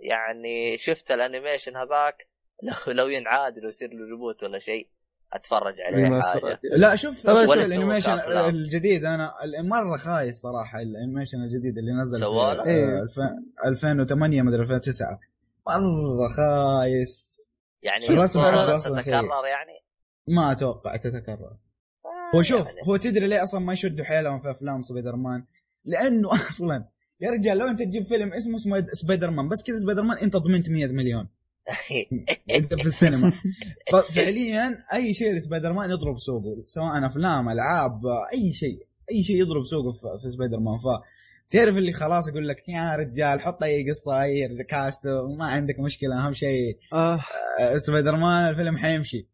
[0.00, 2.28] يعني شفت ال animation هذاك
[2.62, 4.88] لو لو ينعاد لو يصير له reboot ولا شيء
[5.32, 6.60] أتفرج عليه ما حاجة.
[6.76, 8.54] لا شوف ال animation كأفلام.
[8.54, 12.98] الجديد أنا مرة خايس صراحة ال animation الجديد اللي نزل سواه له؟ في إيه.
[12.98, 15.20] آه، الف- 2008 مدري 2009
[15.66, 17.37] مرة خايس
[17.82, 18.06] يعني.
[18.06, 19.78] تتكرر يعني
[20.28, 21.56] ما أتوقع تتكرر
[22.06, 22.78] آه، هو شوف يعني.
[22.88, 25.44] هو تدري ليه أصلا ما يشدوا حيلهم في أفلام سبايدر مان؟
[25.84, 26.88] لأنه أصلا
[27.20, 28.56] يا رجال لو أنت تجيب فيلم اسمه
[28.92, 31.28] سبايدر مان بس كذا سبايدر مان انت ضمنت 100 مليون
[32.56, 33.32] أنت في السينما
[33.92, 38.00] ففعليا أي شيء لسبايدر مان يضرب سوقه سواء أفلام ألعاب
[38.32, 39.92] أي شيء أي شيء يضرب سوقه
[40.22, 40.86] في سبايدر مان ف
[41.50, 45.06] تعرف اللي خلاص يقول لك يا رجال حط أي قصة أي cast
[45.38, 47.20] ما عندك مشكلة أهم شيء آه
[47.60, 49.28] آه، سبايدر مان الفيلم حيمشي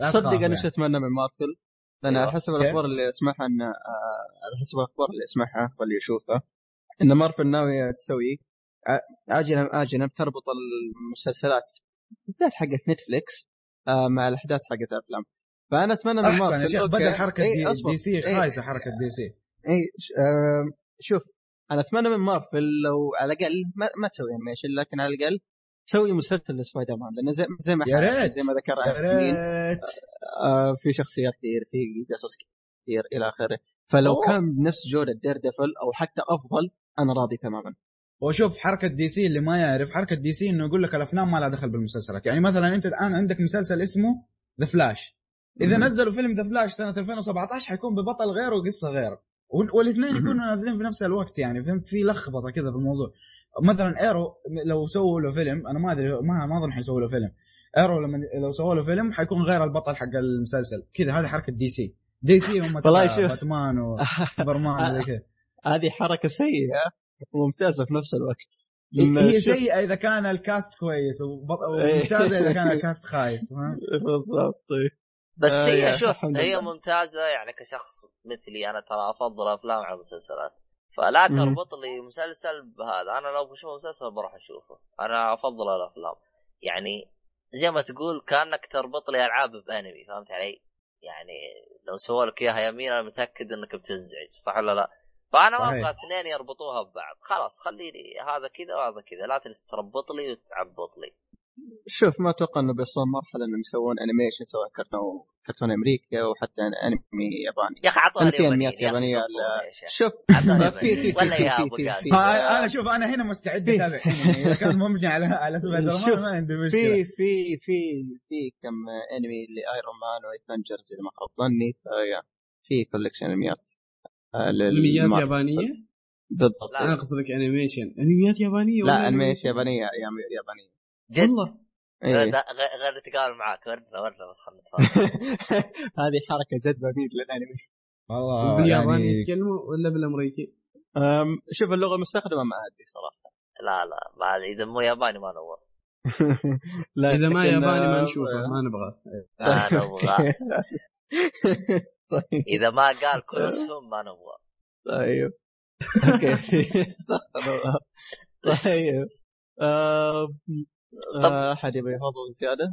[0.00, 0.50] تصدق أنا.
[0.56, 1.56] إيش اتمنى من مارفل؟
[2.02, 2.28] لأن أيوة.
[2.28, 3.72] على حسب؟ الأخبار اللي أسمعها إن آه،
[4.44, 6.42] على حسب الأخبار اللي أسمعها واللي أشوفها
[7.02, 8.40] إن مارفل ناوية تسوي
[9.28, 11.78] اجلا اجلا بتربط المسلسلات
[12.26, 13.48] بالذات حقت نتفليكس
[13.88, 15.22] آه، مع الأحداث حقت الافلام
[15.70, 16.96] فأنا أتمنى من أحسن مارفل يا شيخ أوكي.
[16.96, 17.82] بدل حركة إيه، دي.
[17.90, 18.38] دي سي إيه.
[18.38, 19.22] خايسة حركة دي سي
[19.68, 19.80] اي
[20.18, 20.70] آه،
[21.00, 21.22] شوف
[21.70, 25.38] أنا اتمنى من مارفل لو على الأقل ما, ما تسوي animation لكن على الأقل
[25.86, 28.32] سوي مسلسل لسبايدر مان لأنه زي, زي ما يا ريت.
[28.32, 28.72] زي ما ذكر
[30.42, 31.78] آه في شخصيات كثير في
[32.14, 32.36] قصص
[32.82, 34.26] كثير إلى آخره فلو أوه.
[34.26, 37.74] كان بنفس جودة دير ديفل أو حتى أفضل أنا راضي تماما
[38.20, 41.38] وشوف حركة دي سي اللي ما يعرف حركة دي سي إنه يقول لك الأفلام ما
[41.38, 44.24] لها دخل بالمسلسلات يعني مثلا أنت الآن عندك مسلسل اسمه
[44.60, 45.16] ذا فلاش
[45.60, 45.76] إذا.
[45.78, 49.18] نزلوا فيلم ذا فلاش سنة 2017 حيكون ببطل غير وقصة غير وال-
[49.74, 50.16] والاثنين.
[50.16, 53.12] يكونوا نازلين في نفس الوقت يعني فهمت في لخبطة كذا في الموضوع
[53.62, 54.34] مثلا ايرو
[54.66, 57.32] لو سووا له فيلم أنا ما أدري ما ما أظن حيسووا له فيلم
[57.78, 61.68] ايرو لما لو سووا له فيلم حيكون غير البطل حق المسلسل كذا هذه حركة دي
[61.68, 62.80] سي دي سي هم.
[63.28, 65.22] باتمان وسوبرمان وزي كذا
[65.64, 66.90] هذه حركة سيئة
[67.32, 68.70] وممتازه في نفس الوقت
[69.18, 71.96] هي سيئة إذا كان ال cast كويس إيه.
[71.96, 73.52] وممتازة إذا كان ال cast خايس؟
[73.92, 74.66] بالضبط.
[75.40, 76.60] بس آه، هي شوف هي لله.
[76.60, 80.52] ممتازة يعني كشخص مثلي أنا ترى أفضل أفلام على المسلسلات
[80.96, 81.26] فلا.
[81.28, 86.14] تربط لي مسلسل بهذا أنا لو بشوف مسلسل بروح أشوفه أنا أفضل الأفلام
[86.62, 87.10] يعني
[87.54, 90.62] زي ما تقول كأنك تربط لي ألعاب بأنمي فهمت علي؟
[91.02, 91.38] يعني
[91.86, 94.90] لو سووا لك إياها يمين أنا متأكد إنك بتنزعج صح ولا لا؟
[95.32, 95.64] فأنا ما.
[95.64, 100.98] أبغى اثنين يربطوها ببعض خلاص خليني هذا كذا وهذا كذا لا تجلس تربط لي وتعبط
[100.98, 101.12] لي
[101.86, 106.62] شوف ما أتوقع إنه بيوصل مرحلة إنهم يسوون animation سواء كرتون كرتون امريكي أو حتى
[106.62, 107.80] أنمي ياباني.
[107.84, 109.88] يا أخي اعطوني أنا في يابانيين أنميات يا أخي، يابانية زبطوني يا شيخ.
[109.98, 110.12] شوف.
[110.80, 111.68] في في ولا يا قاسم.
[112.10, 114.00] في آه، أنا شوف أنا هنا مستعد أتابع
[114.46, 116.80] إذا كان مبني على على سبايدر مان ما عندي مشكلة.
[116.80, 117.80] في في في
[118.28, 118.76] في كم
[119.16, 121.72] أنمي لآيرون مان وافنجرز إذا ما خاب ظني.
[122.62, 123.68] في collection أنميات.
[124.34, 125.20] آه، أنميات.
[125.22, 125.68] يابانية؟
[126.30, 126.72] بالضبط.
[126.72, 126.84] لا.
[126.84, 130.70] أنا قصدك animation أنميات يابانية ولا لا animation يابانية يا- يابانية.
[131.10, 131.20] جد.
[131.30, 131.54] والله.
[132.04, 132.14] إيه.
[132.14, 132.32] غير
[132.82, 133.66] غير نتقابل معاك.
[133.66, 134.60] ورنا ورنا بس خلنا
[136.00, 137.56] هذه حركة جد بميل للأنمي.
[138.10, 140.52] والله بالياباني يعني يتكلموا ولا بالأمريكي؟
[140.96, 143.34] أم، شوف اللغة المستخدمة ما أدري صراحة.
[143.66, 145.58] لا لا ما إذا مو ياباني ما نور.
[146.96, 149.00] لا إذا ما ياباني ما آه، نشوفه ما نبغاه
[149.40, 150.32] ما نبغى
[152.10, 152.44] طيب.
[152.48, 154.36] إذا ما قال كلهم ما نبغى.
[154.88, 155.32] طيب.
[156.04, 156.32] أوكي.
[156.88, 157.78] استغفر الله.
[158.64, 159.08] طيب.
[161.52, 162.64] أحد يبي يفضل زيادة؟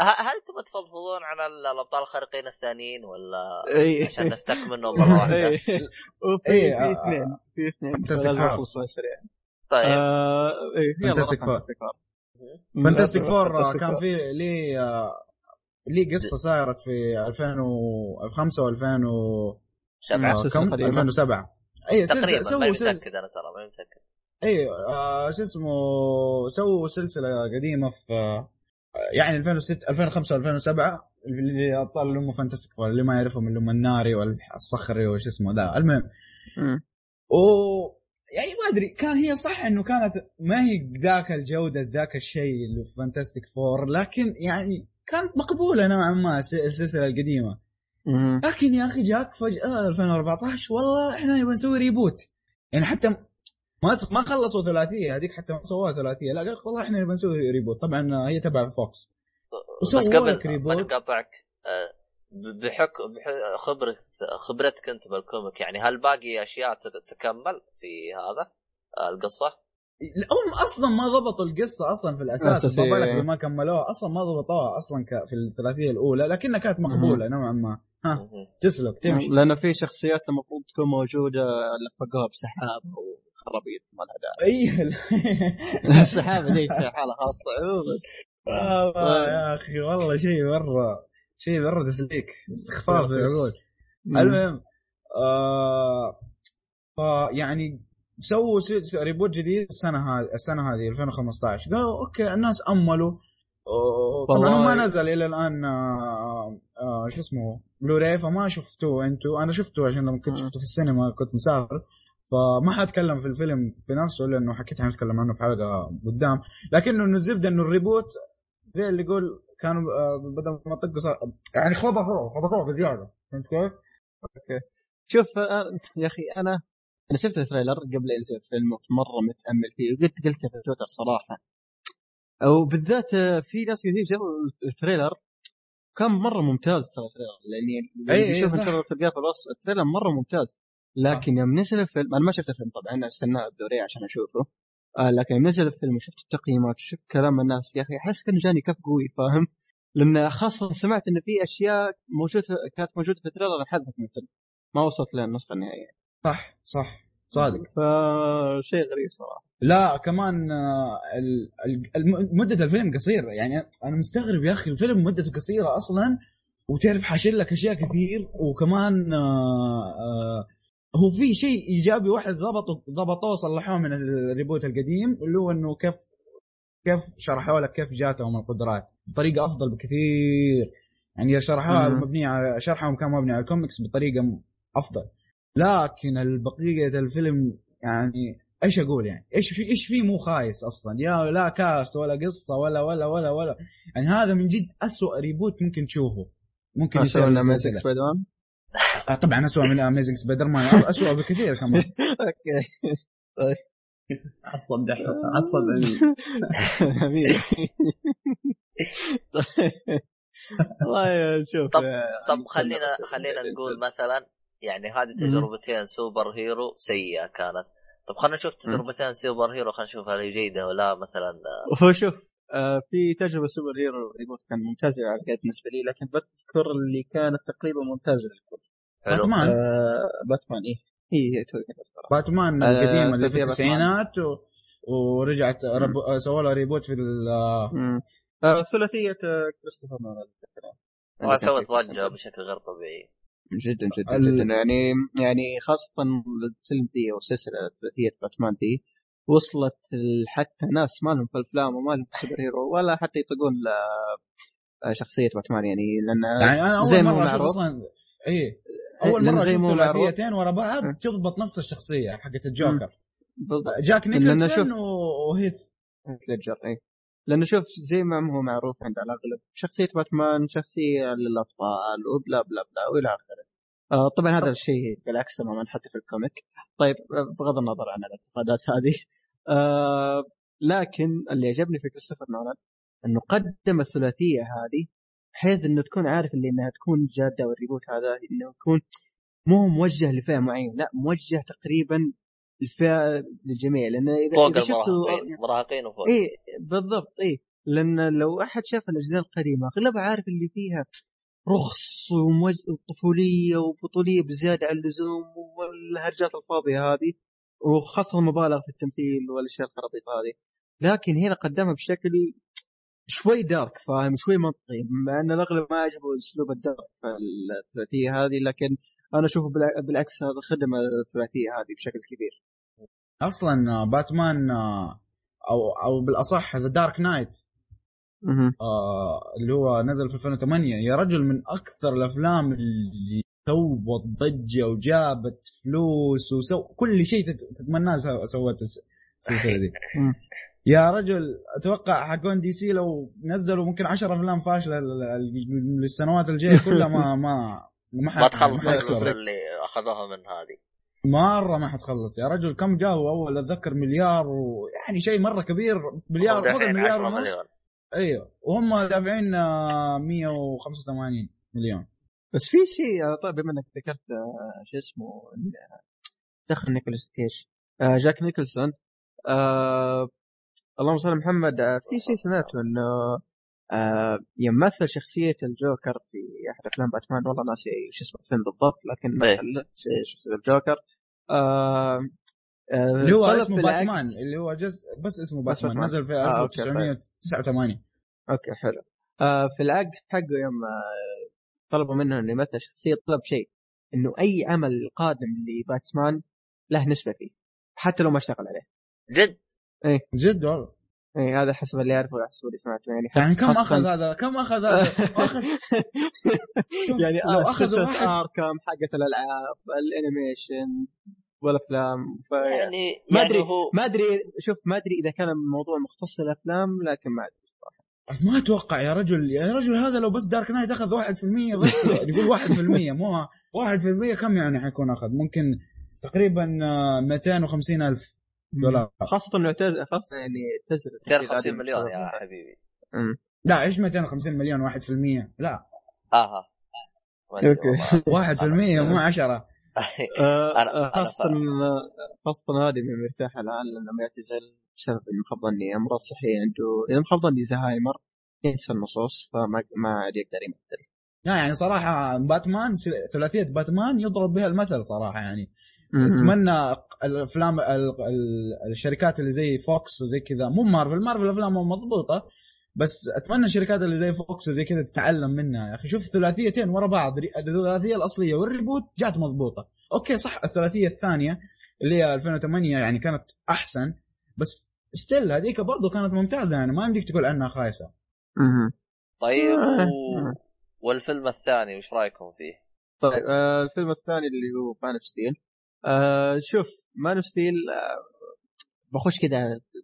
[0.00, 4.04] ه- هل تبغى تفضفضون عن ال- الأبطال الخارقين الثانيين ولا إي.
[4.04, 5.58] عشان نفتك منهم مرة واحدة؟ إي،
[6.44, 7.92] في آه، اثنين في اثنين.
[8.02, 9.16] بسرعة سريع
[9.70, 9.84] طيب.
[9.92, 10.52] آه،
[11.04, 11.62] روح Four.
[11.62, 12.84] Fantastic Four.
[12.84, 13.48] فانتستيك فور.
[13.80, 13.98] كان.
[14.00, 15.12] في لي آه،
[15.86, 19.56] لي قصة صارت في 2005 و2000 و
[20.00, 20.42] سبعة.
[20.42, 20.88] سلسلة كم قديمة.
[20.88, 21.54] 2007
[21.92, 22.90] إي سلسلة تقريبا سووا ماني سلسلة.
[22.92, 24.00] متاكد أنا ترى ماني متاكد
[24.44, 25.70] اي آه شو اسمه
[26.48, 27.28] سووا سلسلة
[27.58, 28.48] قديمة في آه،
[29.12, 33.70] يعني 2006 2005 2007 اللي أبطال اللي هم فانتستيك فور اللي ما يعرفهم اللي هم
[33.70, 36.02] الناري والصخري وش اسمه ذا المهم.
[37.30, 37.36] و
[38.36, 42.84] يعني ما أدري كان هي صح إنه كانت ما هي ذاك الجودة ذاك الشيء اللي
[42.84, 47.58] في فانتستيك فور لكن يعني كانت مقبولة نوعا ما الس- السلسلة القديمة.
[48.44, 52.16] لكن يا أخي جاك فجأة 2014 والله إحنا نبغى نسوي reboot
[52.72, 53.16] يعني حتى
[53.84, 56.32] ما ما خلصوا ثلاثية هذيك حتى ما سووها ثلاثية.
[56.32, 59.10] لا قال لك والله إحنا نبغى نسوي reboot طبعا هي تبع فوكس
[59.96, 60.58] بس قبل.
[60.64, 61.30] ما نقاطعك
[61.66, 61.90] آه،
[62.62, 63.96] بحكم بح- خبرة
[64.48, 66.74] خبرتك أنت بال comic يعني هل باقي أشياء
[67.08, 68.50] تكمل في هذا؟
[68.98, 69.46] آه، القصة؟
[70.36, 72.64] هم أصلا ما ضبطوا القصة أصلا في الأساس.
[72.78, 73.90] ما بالك لما كملوها.
[73.90, 77.78] أصلا ما ضبطوها أصلا ك- في الثلاثية الأولى لكنها كانت مقبولة نوعا ما.
[78.04, 78.28] ها.
[78.60, 79.28] تسلك تمشي.
[79.28, 81.44] لأن في شخصيات المفروض تكون موجودة
[81.84, 83.02] لفقوها بسحاب أو
[83.46, 84.52] خرابيط ما لها داعي.
[84.52, 87.98] أي السحابه دي في حالة خاصة عموما.
[88.46, 91.06] والله يا أخي والله شيء مرة
[91.38, 92.26] شيء مرة تسليك.
[92.52, 93.52] استخفاف في العقول
[94.04, 94.18] مم.
[94.18, 94.60] المهم
[95.16, 96.20] آه
[96.96, 97.80] فيعني
[98.20, 103.12] سووا س- reboot جديد السنة هذه السنة هذه 2015 قالوا أوكي الناس أملوا.
[104.28, 104.62] طبعا هو.
[104.64, 109.42] ما نزل إلى الآن آه آه شو اسمه بلوراي فما شفتوه أنتوا.
[109.42, 110.38] أنا شفته عشان لما كنت.
[110.38, 111.82] شفته في السينما كنت مسافر.
[112.34, 116.40] فما حأتكلم في الفيلم بنفسه لأنه حكيت حنتكلم عنه في حلقة قدام.
[116.72, 118.12] لكنه إنه الزبدة إنه ال reboot
[118.74, 123.10] زي اللي يقول كانوا آه، بدل ما طق صار يعني خبطوه خبطوه بزيادة.
[123.32, 123.72] فهمت كيف؟
[125.06, 126.60] شوف آه، يا أخي أنا
[127.10, 131.42] أنا شفت ال trailer قبل ينزل الفيلم مرة متأمل فيه وقلت قلت في تويتر صراحة.
[132.42, 134.26] وبالذات آه، في ناس كثير شافوا
[134.64, 135.14] ال trailer.
[135.96, 138.54] كان مرة ممتاز ترى ال trailer لأني صح.
[138.54, 140.56] ال trailer تلقاه في الوصف ال trailer مرة ممتاز.
[140.96, 144.50] لكن يوم نزل الفيلم أنا ما شفت الفيلم طبعا أنا استناه بدوري عشان أشوفه.
[144.98, 148.60] آه لكن يوم نزل الفيلم وشفت التقييمات وشفت كلام الناس يا أخي أحس كان جاني
[148.60, 149.46] كف قوي فاهم؟
[149.94, 152.46] لأن خاصة سمعت إن في أشياء موجودة
[152.76, 154.28] كانت موجودة في ال trailer انحذفت من الفيلم.
[154.74, 155.88] ما وصلت للنسخه النهائيه
[156.24, 157.04] صح صح.
[157.30, 157.62] صادق.
[157.62, 159.44] فشيء غريب صراحة.
[159.60, 161.00] لا كمان آه،
[162.32, 163.30] مدة الفيلم قصيرة.
[163.30, 166.18] يعني أنا مستغرب يا أخي الفيلم مدته قصيرة أصلا
[166.70, 170.46] وتعرف حاشر لك أشياء كثير وكمان آه، آه،
[170.96, 175.74] هو في شيء إيجابي واحد ضبطوا ضبطوه صلحوه من ال reboot القديم اللي هو إنه
[175.74, 175.94] كيف
[176.84, 178.88] كيف شرحوا لك كيف جاتهم القدرات.
[179.06, 180.70] بطريقة أفضل بكثير.
[181.16, 181.88] يعني شرحوها.
[181.88, 184.40] مبنية على شرحهم كان مبني على الكوميكس بطريقة
[184.76, 185.04] أفضل.
[185.56, 191.30] لكن البقيه الفيلم يعني إيش أقول يعني؟ إيش في إيش في مو خايس أصلا؟ يا
[191.30, 193.56] لا cast ولا قصة ولا ولا ولا ولا.
[193.96, 196.26] يعني هذا من جد أسوأ reboot ممكن تشوفه.
[196.76, 198.24] ممكن يصير لنا سبايدر مان؟
[199.22, 201.84] طبعا اسوء من Amazing Spider-Man اسوء بكثير كمان.
[202.20, 202.68] أوكي.
[204.44, 205.64] عصب دحين عصب
[207.00, 207.38] حبيبي
[210.80, 211.70] والله شوف.
[211.72, 214.26] طب- آه، طب خلينا خلينا نقول مثلا
[214.62, 215.12] يعني هذه.
[215.20, 217.66] تجربتين superhero سيئة كانت.
[218.08, 221.32] طب خلينا نشوف تجربتين superhero خلينا نشوف هل هي جيدة ولا مثلا
[221.82, 222.14] هو شوف
[222.54, 227.80] آه، في تجربة superhero reboot كان ممتازة على بالنسبة لي لكن بذكر اللي كانت تقريبا
[227.80, 228.63] ممتازة للكل.
[229.06, 229.48] باتمان.
[229.48, 230.74] آه، باتمان إيه.
[231.12, 231.64] هي هي توي
[232.10, 233.42] باتمان آه، القديمه اللي في.
[233.42, 234.36] التسعينات و...
[234.88, 235.96] ورجعت رب...
[235.96, 237.28] آه، سووا لها reboot في ال...
[237.28, 238.00] آه،.
[238.44, 240.26] آه، ثلاثية آه، كريستوفر نولان.
[241.20, 243.10] ما سوت ضجة بشكل غير طبيعي.
[243.66, 244.54] جدا جدا ال- جدا.
[244.54, 248.82] يعني يعني خاصة الفيلم ذي أو السلسلة ثلاثية باتمان ذي
[249.28, 249.76] وصلت
[250.26, 254.94] حتى ناس ما لهم في الأفلام وما لهم في ال superhero ولا حتى يطقون ل-
[254.94, 257.42] شخصية باتمان يعني لأن يعني أنا زي اول ما هو مره أشوف.
[257.42, 257.82] أصلا
[258.26, 258.60] إيه.
[259.04, 260.02] أول لأن مره معروف.
[260.02, 260.96] ثلاثيتين ورا بعض أه.
[261.00, 262.90] تضبط نفس الشخصية حقت الجوكر.
[263.36, 263.74] بالضبط.
[263.82, 265.62] جاك نيكلسون وهيث.
[266.28, 266.80] ليدجر اي
[267.26, 272.88] لأنه شوف زي ما هو معروف عند الأغلب شخصية باتمان شخصية للاطفال وبلا بلا بلا
[272.92, 273.44] وإلى آخره.
[273.92, 276.44] آه طبعا هذا الشيء بالعكس تماما حتى في ال comic.
[276.78, 278.94] طيب آه، بغض النظر عن الانتقادات هذه.
[279.48, 280.24] آه
[280.60, 282.54] لكن اللي عجبني في كريستوفر نولان
[283.06, 284.86] إنه قدم الثلاثية هذه
[285.34, 288.80] بحيث إنه تكون عارف اللي إنها تكون جادة وال reboot هذا إنه يكون
[289.46, 292.12] مو موجه لفئة معينة لا موجه تقريبا
[292.62, 293.88] الفئه للجميع.
[293.88, 296.08] لأن اذا فوق شفتوا المراهقين مراهقين وفوق.
[296.08, 296.28] إيه
[296.60, 297.38] بالضبط إيه.
[297.66, 300.86] لأن لو أحد شاف الأجزاء القديمة أغلبها عارف اللي فيها
[301.48, 302.08] رخص.
[302.68, 305.24] وطفولية وبطولية بزيادة عن اللزوم
[305.58, 307.12] والهرجات الفاضية هذه
[307.60, 310.32] وخاصة المبالغ في التمثيل والأشياء الخرابيط هذه.
[310.80, 312.10] لكن هنا قدمها بشكل
[313.06, 317.06] شوي دارك فاهم شوي منطقي مع إن الأغلب ما يعجبه اسلوب الدارك في
[317.68, 318.76] الثلاثية هذه لكن
[319.14, 322.42] أنا أشوفه بالع- بالعكس هذا خدم الثلاثية هذه بشكل كبير.
[323.22, 324.50] أصلا باتمان
[325.50, 327.38] أو أو بالأصح The Dark Knight
[329.40, 336.32] اللي هو نزل في 2008 يا رجل من أكثر الأفلام اللي سوت ضجة وجابت فلوس
[336.32, 338.80] وسو كل شيء تت- تتمناه سو- سوت الس-
[339.20, 339.72] السلسلة دي.
[340.66, 341.22] يا رجل
[341.56, 344.78] أتوقع حقون DC لو نزلوا ممكن 10 أفلام فاشلة
[345.82, 347.62] للسنوات الجاية كلها ما ما
[347.92, 349.32] ما, ما تخلص اللي
[349.64, 350.56] أخذوها من هذه.
[351.04, 355.74] مرة ما حتخلص يا رجل كم جاءوا أول أتذكر مليار ويعني شيء مرة كبير.
[356.10, 357.28] مليار فوق المليار 10 ونص.
[357.94, 358.30] أيوه.
[358.42, 361.86] وهم دافعين آه، 185 مليون.
[362.32, 365.80] بس في شيء آه، طيب بما إنك ذكرت آه، شو اسمه آه،
[366.50, 367.48] دخل نيكولاس كيش
[367.80, 368.72] آه، جاك نيكلسون.
[369.28, 370.08] آه
[370.80, 371.60] اللهم صل على محمد.
[371.60, 373.18] آه في شيء سمعته إنه
[373.72, 376.18] آه يمثل شخصية الجوكر في
[376.50, 377.22] أحد أفلام باتمان.
[377.26, 379.18] والله ناسي شو اسمه الفيلم بالضبط لكن.
[379.18, 379.66] مثل
[380.06, 380.76] شخصية الجوكر.
[381.30, 382.00] آه
[382.72, 385.84] آه اللي هو اسمه باتمان اللي هو جزء بس اسمه بس باتمان باتمان.
[385.84, 387.82] نزل في آه، أوكي، 1989
[388.30, 388.82] أوكي حلو.
[389.20, 391.30] آه في العقد حقه يوم آه
[391.70, 393.48] طلبوا منه إنه يمثل شخصية طلب شيء
[393.94, 396.22] إنه أي عمل قادم لباتمان
[396.70, 397.30] له نسبة فيه
[397.74, 398.66] حتى لو ما اشتغل عليه.
[399.10, 399.38] جد؟
[400.14, 400.74] جد والله.
[401.16, 403.08] اي هذا حسب اللي اعرفه حسب اللي سمعته يعني.
[403.16, 404.82] يعني كم أخذ هذا كم أخذ هذا؟
[405.24, 405.42] اخذ
[407.00, 410.86] يعني لو آه أخذ Arkham حقت الألعاب ال animation
[411.40, 411.98] والأفلام
[412.30, 412.32] ف...
[412.32, 414.04] يعني ما يعني ادري هو ما أدري
[414.38, 418.24] شوف ما أدري إذا كان الموضوع مختص للأفلام لكن ما أدري صراحة.
[418.24, 421.84] ما أتوقع يا رجل يا رجل هذا لو بس Dark Knight أخذ 1% بس.
[422.08, 422.50] يقول 1%
[422.92, 423.24] مو
[424.14, 425.58] 1% كم يعني حيكون أخذ؟ ممكن
[426.02, 428.14] تقريبا آه، 250 ألف.
[428.62, 430.40] دولار خاصة إنه اعتزل خاصة يعني
[430.70, 432.58] اعتزل 250 مليون يا حبيبي.
[432.94, 433.16] أمم.
[433.44, 435.66] لا إيش 250 مليون؟ 1% لا.
[436.12, 436.48] أها
[437.32, 437.68] ما أوكي.
[438.08, 438.34] والله.
[438.34, 441.24] 1% مو 10 آه، آه، خاصة.
[442.24, 447.44] خاصة هذه من مرتاح الآن لأنه يعتزل بسبب إنه مخبطني أمراض صحية عنده إذا مخبطني
[447.44, 447.96] زهايمر
[448.44, 450.88] ينسى النصوص فما ما عاد يقدر يمثل.
[451.24, 452.74] لا يعني صراحة باتمان
[453.12, 455.50] ثلاثية باتمان يضرب بها المثل صراحة يعني.
[455.96, 460.48] أتمنى الافلام ال- ال- الشركات اللي زي فوكس وزي كذا.
[460.48, 461.00] مو مارفل.
[461.04, 462.28] مارفل افلامهم مضبوطة
[462.76, 465.70] بس أتمنى الشركات اللي زي فوكس وزي كذا تتعلم منها.
[465.70, 467.14] يا أخي شوف ثلاثيتين ورا بعض.
[467.18, 469.68] الثلاثية الأصلية وال reboot جات مضبوطة.
[469.92, 471.38] أوكي صح الثلاثية الثانية
[471.82, 473.94] اللي هي 2008 يعني كانت أحسن
[474.36, 476.56] بس still هذيك برضو كانت ممتازة.
[476.56, 477.90] يعني ما يمديك تقول عنها خايسة.
[478.36, 478.70] مهم.
[479.20, 479.86] طيب آه.
[479.86, 480.88] و...
[480.88, 482.52] والفيلم الثاني وش رأيكم فيه؟
[483.00, 485.34] طيب آه الفيلم الثاني اللي هو Man of Steel
[485.84, 487.96] آه شوف Man of Steel آه
[488.92, 489.38] بخش كذا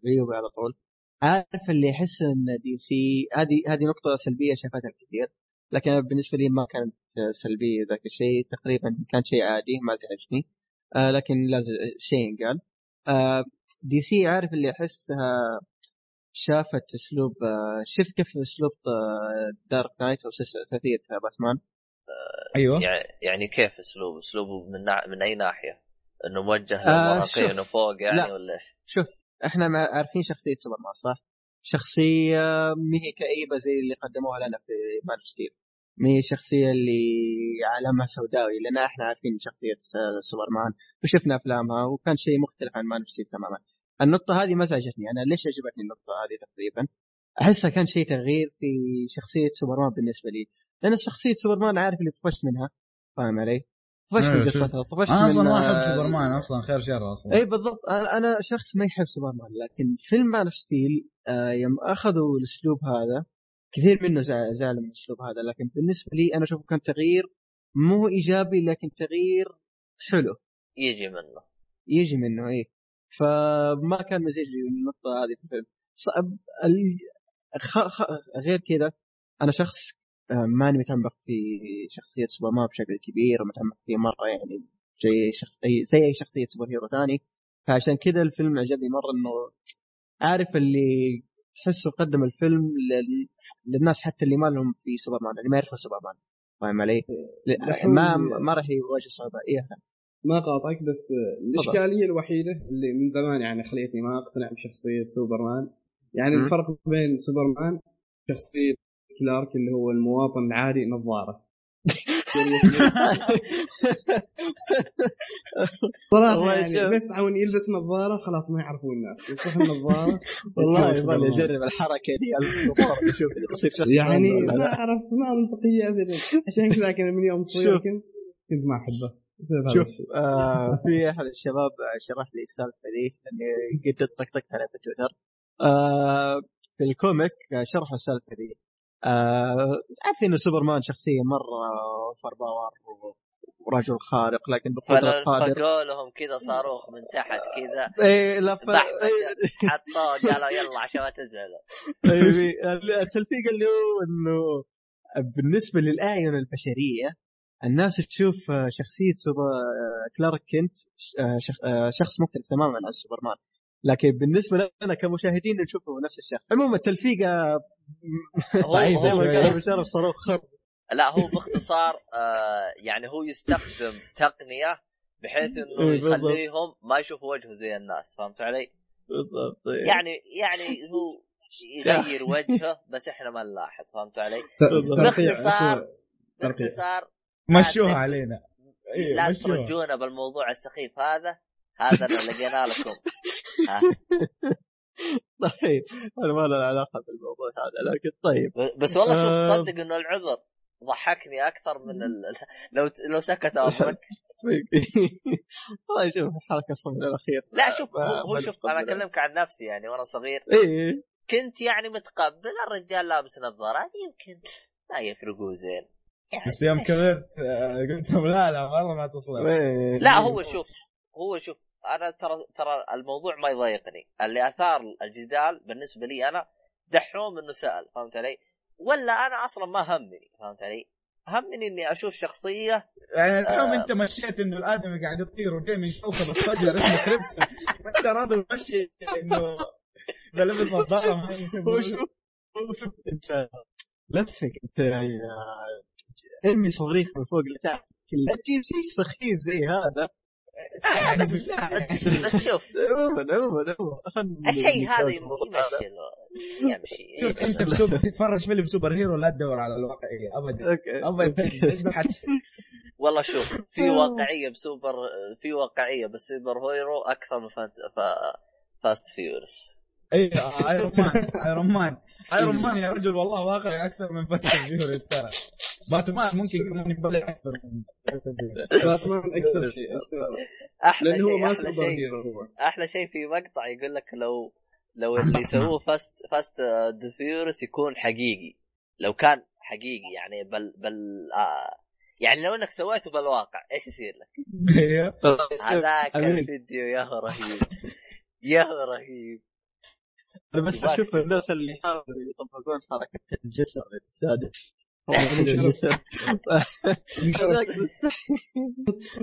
[0.07, 0.75] عيوبه على طول.
[1.23, 5.29] عارف اللي يحس إن DC هذه هذه نقطة سلبية شافتها الكثير
[5.73, 8.47] لكن أنا بالنسبة لي ما كانت آه، سلبية ذاك الشيء.
[8.51, 10.47] تقريبا كان شيء عادي ما زعجني
[10.97, 12.61] آه لكن لازم شيء ينقال.
[13.09, 13.45] آه
[13.83, 15.61] DC عارف اللي احسها
[16.33, 21.59] شافت أسلوب آه شفت كيف أسلوب آه Dark Knight أو سلسلة ثلاثية باتمان
[22.57, 22.83] أيوه.
[22.83, 25.07] يعني يعني كيف أسلوب؟ أسلوبه من نا...
[25.09, 25.90] من أي ناحية؟
[26.27, 27.61] إنه موجه آه، للمراهقين شوف.
[27.61, 28.33] وفوق يعني لا.
[28.33, 29.07] ولا إيش؟ شوف
[29.45, 31.25] إحنا ما عارفين شخصية سوبرمان صح؟
[31.63, 32.39] شخصية
[32.91, 34.73] ما هي كئيبة زي اللي قدموها لنا في
[35.05, 35.51] Man Steel
[35.97, 37.03] ما هي الشخصيه اللي
[37.73, 39.79] عالمها سوداوي لأن إحنا عارفين شخصية
[40.21, 40.73] سوبرمان
[41.05, 43.59] وشفنا أفلامها وكان شيء مختلف عن Man Steel تماما
[44.03, 46.89] النقطة هذه ما زعجتني أنا ليش عجبتني النقطة هذه تقريبا
[47.41, 48.67] أحسها كان شيء تغيير في
[49.09, 50.49] شخصية سوبرمان بالنسبة لي
[50.83, 52.71] لأن شخصية سوبرمان عارف اللي طفشت منها
[53.17, 53.65] فاهم علي؟
[54.11, 54.47] طفشت أيوة، من.
[54.47, 57.32] قصتها طفشت أنا أصلا من ما أحب سوبرمان أصلا خير شر أصلا.
[57.35, 57.81] اي بالضبط.
[57.91, 62.78] أنا أنا شخص ما يحب سوبرمان لكن فيلم Man of Steel آه يوم أخذوا الأسلوب
[62.85, 63.24] هذا
[63.73, 67.23] كثير منه زع- زعل من الأسلوب هذا لكن بالنسبة لي أنا أشوفه كان تغيير
[67.74, 69.47] مو إيجابي لكن تغيير
[70.11, 70.35] حلو.
[70.77, 71.43] يجي منه.
[71.87, 72.65] يجي منه إيه.
[73.19, 75.66] فما كان مزعج لي النقطة هذه في الفيلم.
[75.97, 76.24] صعب
[76.65, 76.99] ال...
[77.61, 77.78] خ...
[77.78, 78.03] خ...
[78.47, 78.93] غير كذا
[79.43, 79.77] أنا شخص
[80.59, 81.32] ماني متعمق في
[81.90, 84.65] شخصية سوبرمان بشكل كبير ومتعمق فيه مرة يعني
[85.05, 87.20] زي شخص اي زي أي شخصية super hero ثاني.
[87.66, 89.31] فعشان كذا الفيلم عجبني مرة إنه
[90.20, 91.23] عارف اللي
[91.57, 93.28] تحسه قدم الفيلم لل...
[93.66, 96.15] للناس حتى اللي ما لهم في سوبرمان اللي ما يعرفوا سوبرمان.
[96.61, 97.02] فاهم علي؟
[97.69, 99.39] دحين- ما ما راح يواجه صعوبة.
[99.48, 99.69] إيه
[100.24, 101.09] ما قاطعك بس
[101.40, 105.70] الإشكالية الوحيدة اللي من زمان يعني خليتني ما أقتنع بشخصية سوبرمان
[106.15, 106.35] يعني.
[106.35, 107.81] الفرق بين سوبرمان
[108.31, 108.74] شخصية
[109.21, 111.45] كلارك اللي هو المواطن العادي نظارة
[116.13, 116.91] صراحة يعني.
[116.97, 120.21] بس عون يلبس نظارة خلاص ما يعرفون الناس يفتح النظارة
[120.57, 121.29] والله يبغى.
[121.29, 124.67] اجرب الحركة دي البس نظاره أشوف إذا بصير شخص يعني ما.
[124.67, 126.17] أعرف ما منطقيه ابدا
[126.47, 127.79] عشان كذا كان من يوم صغير.
[127.79, 128.05] كنت
[128.51, 129.21] كنت ما أحبه
[129.75, 129.89] شوف.
[130.15, 131.71] آه في أحد الشباب
[132.09, 133.47] شرح لي السالفة دي لاني
[133.87, 135.15] قد طقطقت عليها في تويتر
[135.61, 136.41] آه
[136.79, 137.33] في ال comic
[137.73, 138.57] شرحوا السالفة دي
[139.05, 141.69] آه عارفين انه سوبرمان شخصية مرة
[142.09, 142.71] over power
[143.67, 145.55] ورجل خارق لكن بقدرة قادر.
[145.55, 148.07] فلقوا لهم كذا صاروخ من تحت كذا.
[148.09, 148.61] إيه لا ف...
[148.67, 151.61] ضحك إيه، حطوه قالوا يلا عشان ما تزعلوا.
[152.15, 154.65] إيه، التلفيق اللي هو إنه
[155.37, 157.11] بالنسبة للأعين البشرية
[157.65, 158.35] الناس تشوف
[158.69, 159.43] شخصية سوبر
[160.17, 160.77] كلارك كنت
[161.39, 163.37] شخ- شخص مختلف تماما عن سوبرمان.
[163.85, 167.61] لكن بالنسبة لنا كمشاهدين نشوفه نفس الشخص عموما التلفيقه
[168.62, 168.98] شوية.
[168.98, 170.40] قال بشار صاروخ خرب
[170.93, 174.81] لا هو باختصار آه يعني هو يستخدم تقنية
[175.23, 175.98] بحيث إنه إيه،.
[175.98, 178.73] يخليهم ما يشوفوا وجهه زي الناس فهمت علي؟
[179.09, 179.86] بالضبط إيه.
[179.86, 181.23] يعني يعني هو
[181.77, 184.43] يغير وجهه بس إحنا ما نلاحظ فهمت علي؟
[184.97, 185.89] ترقيع باختصار.
[186.40, 187.11] باختصار
[187.48, 188.40] مشوها علينا
[188.97, 189.32] إيه، لا.
[189.32, 191.39] ترجونا بالموضوع السخيف هذا
[191.81, 192.94] هذا اللي لقينا لكم.
[195.62, 195.85] طيب
[196.24, 198.78] أنا ما له علاقة بالموضوع هذا لكن طيب.
[198.78, 199.48] بس والله آه.
[199.48, 200.39] شوف تصدق إنه العذر
[200.85, 202.23] ضحكني أكثر من ال...
[202.73, 203.98] لو لو سكت امرك
[205.89, 207.43] والله شوف الحركة الصمت الأخير.
[207.52, 208.81] لا شوف هو, شوف أنا.
[208.81, 210.40] أكلمك عن نفسي يعني وأنا صغير.
[210.52, 211.02] إيه.
[211.31, 214.40] كنت يعني متقبل الرجال لابس نظارات يمكن
[214.90, 215.89] ما يفرقوا زين.
[216.32, 219.40] يعني بس يوم كبرت آه، قلت لهم لا لا والله ما تصلح.
[219.47, 219.98] إيه.
[219.98, 220.66] لا هو شوف
[221.16, 226.47] هو شوف أنا ترى ترى الموضوع ما يضايقني اللي أثار الجدال بالنسبة لي أنا
[226.89, 228.39] دحوم إنه سأل فهمت علي؟
[228.78, 230.86] ولا أنا أصلا ما همني فهمت علي؟
[231.28, 233.77] همني إني أشوف شخصية يعني اليوم آه.
[233.77, 238.93] أنت مشيت إنه الآدمي قاعد يطير وجاي من كوكب الفجر اسمه كريبتون وانت راضي ماشي
[239.23, 239.57] إنه
[240.35, 241.28] اذا لبس نظاره
[241.81, 242.09] شوف
[243.12, 243.48] أنت
[244.11, 245.19] لفك أنت يعني
[246.44, 250.09] ارمي صواريخ من فوق لتحت لا تجيب شيء سخيف زي هذا
[251.20, 252.62] بس بس, بس شوف.
[252.91, 255.11] عموما عموما عموما الشيء هذا.
[256.62, 260.78] يمشي أنت بسوبر تتفرج فيلم super hero لا تدور على الواقعية ابدا.
[261.09, 261.49] ابدا.
[261.97, 262.20] حتى
[262.99, 264.95] والله شوف في واقعية بسوبر
[265.43, 267.49] في واقعية بسوبر هيرو أكثر من.
[268.83, 269.80] Fast Furious
[270.12, 270.31] اي
[270.71, 271.97] Iron Man Iron Man
[272.33, 275.31] Iron Man يا رجل والله واقعي أكثر من Fast Furious ترى.
[275.91, 277.82] باتمان ممكن كمان يبلع أكثر من.
[278.70, 279.89] باتمان أكثر شيء
[280.85, 281.99] أحلى لأنه هو شيء ما أحلى سوبر شيء.
[281.99, 282.49] hero هو.
[282.61, 284.55] أحلى شيء في مقطع يقول لك لو
[284.97, 286.61] لو اللي سووه Fast Fast
[287.03, 288.57] the Furious يكون حقيقي.
[289.01, 290.95] لو كان حقيقي يعني بل بل
[291.37, 291.81] آه
[292.20, 294.28] يعني لو إنك سويته بالواقع إيش يصير لك؟
[294.78, 295.15] أيوه
[295.62, 296.16] هذاك.
[296.16, 297.59] الفيديو يا هو رهيب.
[298.43, 299.43] يا هو رهيب.
[300.55, 300.85] أنا بس.
[300.85, 304.75] أشوف الناس اللي يحاولوا يطبقون حركة الجسر السادس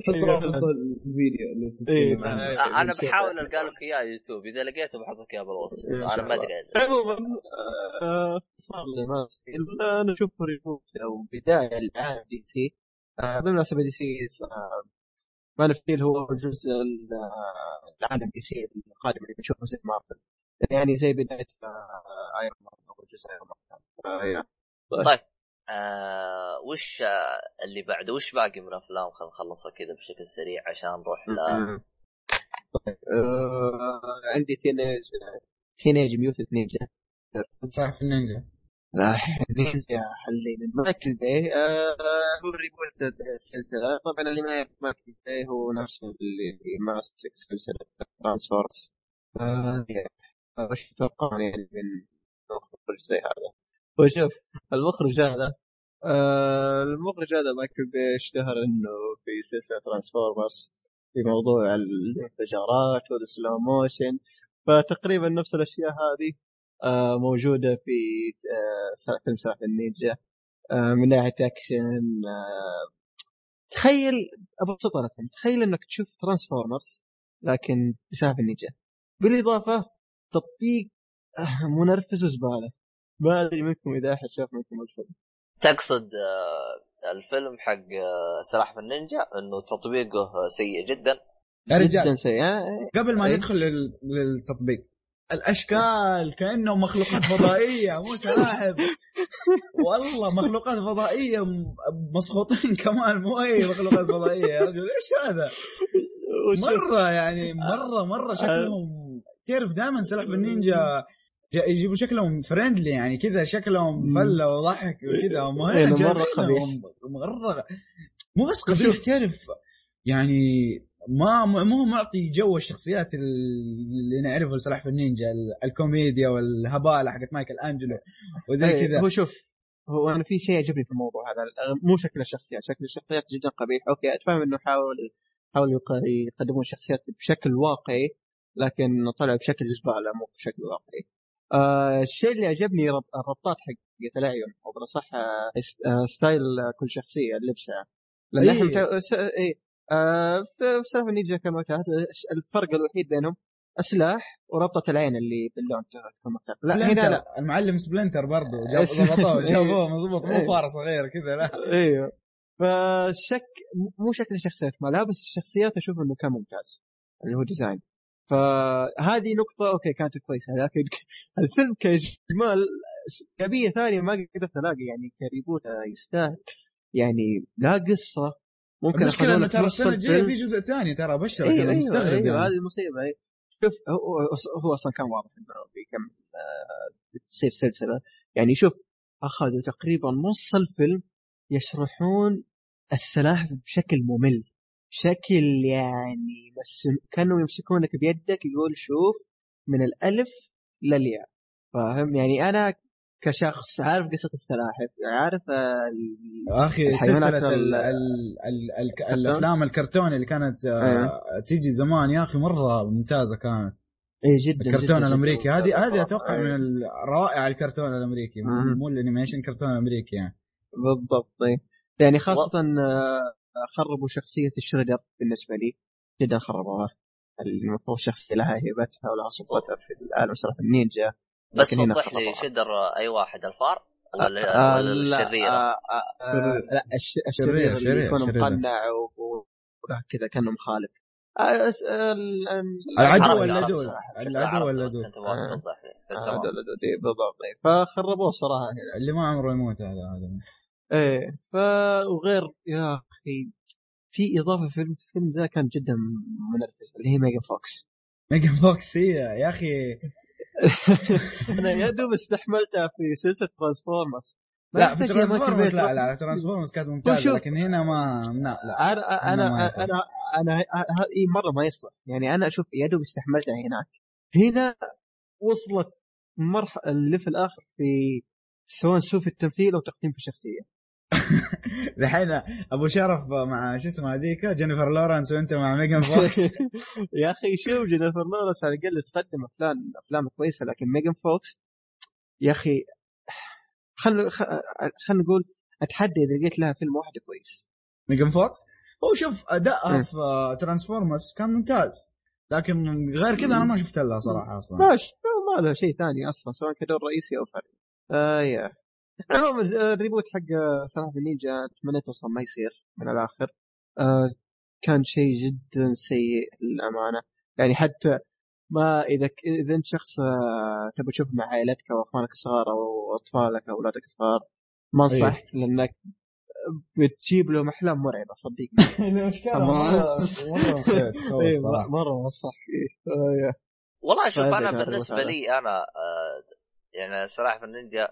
[0.07, 2.55] الفيديو اللي تتكلم عنه.
[2.55, 6.27] أنا- آه، أنا بحاول ألقى لك إياه يوتيوب إذا لقيته بحط لك إياه بالوصف أنا
[6.27, 6.35] ما.
[6.35, 6.53] أدري.
[6.75, 7.17] عموما
[8.01, 9.27] آه، صار لي ما.
[10.01, 12.73] أنا أشوف reboot أو بداية العام DC
[13.19, 14.27] آه، بالمناسبة DC
[15.59, 20.15] Man of Steel هو الجزء ال- آه، العالم DC القادم اللي بنشوفه زي مارفل
[20.71, 21.47] يعني زي بداية
[22.41, 24.43] Iron Man أو جزء Iron Man آه، يا.
[25.69, 30.89] آه وش آه، اللي بعده وش باقي من افلام خلينا نخلصها كذا بشكل سريع عشان
[30.89, 31.35] نروح ل
[32.85, 34.01] طيب آه،
[34.35, 35.03] عندي تينيج
[35.77, 36.87] تينيج ميوتد نينجا
[37.69, 38.43] صح في النينجا.
[38.93, 39.15] لا
[39.57, 41.53] نينجا حلي من مايكل باي.
[41.53, 41.95] آه
[42.43, 43.97] هو ريبوت السلسلة.
[44.05, 47.79] طبعا اللي ما يعرف مايكل باي هو نفس اللي ماسك سلسلة
[48.23, 48.93] ترانسفورس
[49.39, 49.85] آه،
[50.59, 52.05] وش تتوقعون يعني من
[52.51, 53.49] مخرج زي هذا؟
[53.99, 54.31] وشوف
[54.73, 55.53] المخرج هذا
[56.05, 58.93] آه المخرج هذا مايكل باي اشتهر إنه
[59.25, 60.73] في سلسلة Transformers
[61.13, 64.19] في موضوع الانفجارات وال slow motion
[64.67, 66.31] فتقريبا نفس الأشياء هذه
[66.83, 67.91] آه، موجودة في
[68.53, 70.15] آه، فيلم سلاحف النينجا
[70.71, 72.21] من ناحية اكشن
[73.71, 74.13] تخيل
[74.61, 77.03] ابسطها لكم تخيل إنك تشوف Transformers
[77.41, 78.67] لكن بسلاحف النينجا.
[79.21, 79.85] بالإضافة
[80.31, 80.87] تطبيق
[81.39, 82.69] آه، منرفز وزباله
[83.19, 85.09] ما أدري منكم إذا أحد شاف منكم الفيلم.
[85.61, 91.19] تقصد آه الفيلم حق آه سلاحف النينجا إنه تطبيقه سيء جدا؟
[91.67, 93.35] يا جدا رجال سيء آه، قبل ما إيه.
[93.35, 94.87] ندخل لل- للتطبيق
[95.31, 98.75] الأشكال كانهم مخلوقات فضائية مو سلاحف.
[99.85, 101.39] والله مخلوقات فضائية
[102.15, 104.45] مسخوطين كمان مو أي مخلوقات فضائية.
[104.53, 105.49] يا رجل إيش هذا؟
[106.63, 109.06] مرة يعني مرة مرة شكلهم
[109.47, 110.77] تعرف دائما سلاحف النينجا
[111.67, 114.13] يجيبوا شكلهم friendly يعني كذا شكلهم.
[114.15, 115.41] فلة وضحك وكذا
[115.75, 115.85] إيه،
[117.09, 117.65] مرة
[118.35, 119.35] مو بس قبيح تعرف
[120.05, 120.39] يعني
[121.09, 127.97] ما مو معطي جو الشخصيات اللي نعرفه لسلاحف النينجا ال- الكوميديا والهبالة حقت مايكل أنجلو
[128.49, 129.01] وزي إيه، كذا.
[129.01, 129.31] هو شوف
[129.89, 133.81] هو أنا في شيء يعجبني في الموضوع هذا مو شكل الشخصيات شكل الشخصيات جدا قبيح.
[133.89, 134.95] okay أتفهم إنه حاول
[135.55, 138.09] حاولوا يق- يقدمون الشخصيات بشكل واقعي
[138.57, 141.05] لكن طلع بشكل زباله مو بشكل واقعي
[141.53, 143.03] آه الشيء اللي عجبني رب...
[143.15, 145.51] الربطات حقت الاعين أو بالأصح آه
[145.85, 146.41] آه style
[146.79, 147.85] كل شخصية لبسها
[148.31, 148.51] لأن إيه.
[148.51, 148.99] إحنا متع...
[148.99, 149.13] س...
[149.13, 149.59] اي
[149.91, 151.39] آه في سالفه نينجا
[152.31, 153.35] الفرق الوحيد بينهم
[153.79, 155.83] السلاح وربطة العين اللي باللون
[156.25, 159.53] مختلفه لا هنا لا المعلم سبلنتر؟ ضبطوه إيه.
[159.53, 160.47] جابوه مضبوط مو إيه.
[160.47, 162.11] فار صغير كذا لا أيوه
[162.59, 163.47] فشك
[163.99, 166.81] مو شكل الشخصيات ملابس الشخصيات أشوف إنه كان ممتاز
[167.23, 167.81] اللي هو design
[168.29, 170.83] فهذه نقطة okay كانت كويسة لكن
[171.39, 172.65] الفيلم كإجمال
[173.39, 176.37] إيجابية ثانية ما قدرت ألاقي يعني ك reboot يستاهل
[176.93, 178.33] يعني لا قصة
[178.81, 180.25] ممكن المشكلة إنه ترى الجاية للفيلم.
[180.25, 182.47] في جزء ثاني ترى أبشرك أنا أيوه, مستغرب أيوة يعني.
[182.47, 183.15] هذه المصيبة أيوة.
[183.63, 184.19] شوف هو,
[184.63, 188.01] هو أصلا كان واضح إنه بيكمل آه، بتصير سلسلة
[188.35, 188.73] يعني شوف
[189.23, 191.03] أخذوا تقريبا نص الفيلم
[191.51, 192.43] يشرحون
[192.93, 194.43] السلاحف بشكل ممل
[194.91, 199.15] بشكل يعني بس كانوا يمسكونك بيدك يقول شوف
[199.67, 200.29] من الألف
[200.81, 201.29] للياء
[201.73, 202.73] فاهم يعني أنا
[203.21, 204.91] كشخص عارف قصة السلاحف
[205.21, 207.49] عارف آه، أخي سلسله؟
[209.13, 211.21] الأفلام الكرتون اللي كانت آه، أيوه.
[211.45, 213.75] تيجي زمان يا أخي مرة ممتازة كانت
[214.25, 216.01] اي جدا الكرتون جداً الأمريكي هذه ممتاز هذه صراحة.
[216.01, 216.57] أتوقع أيوة.
[216.57, 218.75] من روائع الكرتون الأمريكي مو-.
[218.75, 220.35] مو ال animation الكرتون الامريكي يعني
[220.73, 221.59] بالضبط طيب
[221.99, 223.33] يعني خاصة آه،
[223.77, 225.73] خربوا شخصية الشريدر بالنسبة لي
[226.21, 226.89] جدا خربوها
[227.41, 231.13] المفروض شخصية لها هيبتها ولها سلطتها في العالم سلاحف النينجا
[231.55, 232.33] بس وضح لي.
[232.49, 233.83] شريدر أي واحد الفار
[234.19, 235.77] ولا آه، ولا لا آه، آه،
[236.21, 238.21] آه، لا الش- الشرير شرير، اللي يكون.
[238.41, 239.45] مقنع و- و-
[239.83, 240.91] وله كذا كأنه مخالف
[243.43, 244.21] العدو صراحة.
[244.21, 245.01] العدو.
[245.55, 246.41] توضح لي آه، تمام.
[246.41, 247.37] دول- دول- دي بالضبط.
[247.63, 250.27] فخربوه صراحة اللي ما عمره يموت هذا هذا
[250.91, 251.55] إيه ف
[252.07, 253.51] وغير يا أخي
[254.11, 255.93] في إضافة في الفيلم ذا كان جدا
[256.53, 257.87] منرفز اللي هي ميجان فوكس.
[258.31, 259.99] ميجان فوكس هي يا أخي.
[261.59, 264.37] أنا يا دوب استحملتها في سلسلة ترانسفورمرز.
[264.73, 269.67] لا في ترانسفورمرز لا لا ترانسفورمرز كانت ممتازة لكن هنا ما لا لا أنا أنا
[270.37, 271.91] أنا أنا اي مرة ما يصلح.
[272.05, 273.87] يعني أنا أشوف يا دوب استحملتها هناك.
[274.35, 274.75] هنا
[275.39, 275.93] وصلت
[276.37, 278.21] مرحله اللي في الآخر في
[278.67, 280.76] سواء سواء في التمثيل أو تقديم في الشخصية.
[281.99, 282.31] الحين
[282.71, 286.39] ابو شرف مع شو اسمه هذيك جينيفر لورنس وانت مع ميجان فوكس.
[287.21, 291.59] يا أخي شوف جينيفر لورنس على الأقل تقدم أفلام أفلام كويسة لكن ميجان فوكس
[292.41, 292.83] يا أخي
[293.95, 295.43] خلينا خلينا نقول
[295.81, 297.69] أتحدى إذا لقيت لها فيلم واحد كويس.
[298.09, 298.59] ميجان فوكس؟
[299.03, 302.09] هو شوف ادائها في ترانسفورمرز كان ممتاز
[302.51, 302.73] لكن
[303.15, 304.77] غير كذا أنا ما شفت لها صراحة أصلا.
[304.77, 304.87] ما
[305.55, 307.73] ما لها شيء ثاني أصلا سواء كدور رئيسي أو فرعي
[308.11, 308.71] آه يا.
[309.31, 309.61] عموما
[309.93, 310.47] ال reboot حق
[310.85, 313.47] سلاحف النينجا تمنيت أصلا ما يصير من الآخر.
[313.99, 314.31] آه
[314.81, 317.21] كان شيء جدا سيء للأمانة.
[317.57, 318.19] يعني حتى
[318.69, 323.69] ما إذا إذا أنت شخص آه تبي تشوف مع عائلتك أو أخوانك الصغار أو أطفالك
[323.69, 324.39] أو أولادك الصغار
[324.93, 325.45] ما انصح أيه.
[325.53, 325.95] لأنك
[326.97, 328.69] بتجيب لهم أحلام مرعبة صدقني.
[329.19, 332.51] المشكلة مرة مرة مرة ما صح.
[332.65, 333.53] فيه
[334.01, 336.43] والله شوف أنا بالنسبة لي أنا آه
[336.93, 338.09] يعني صراحة في النينجا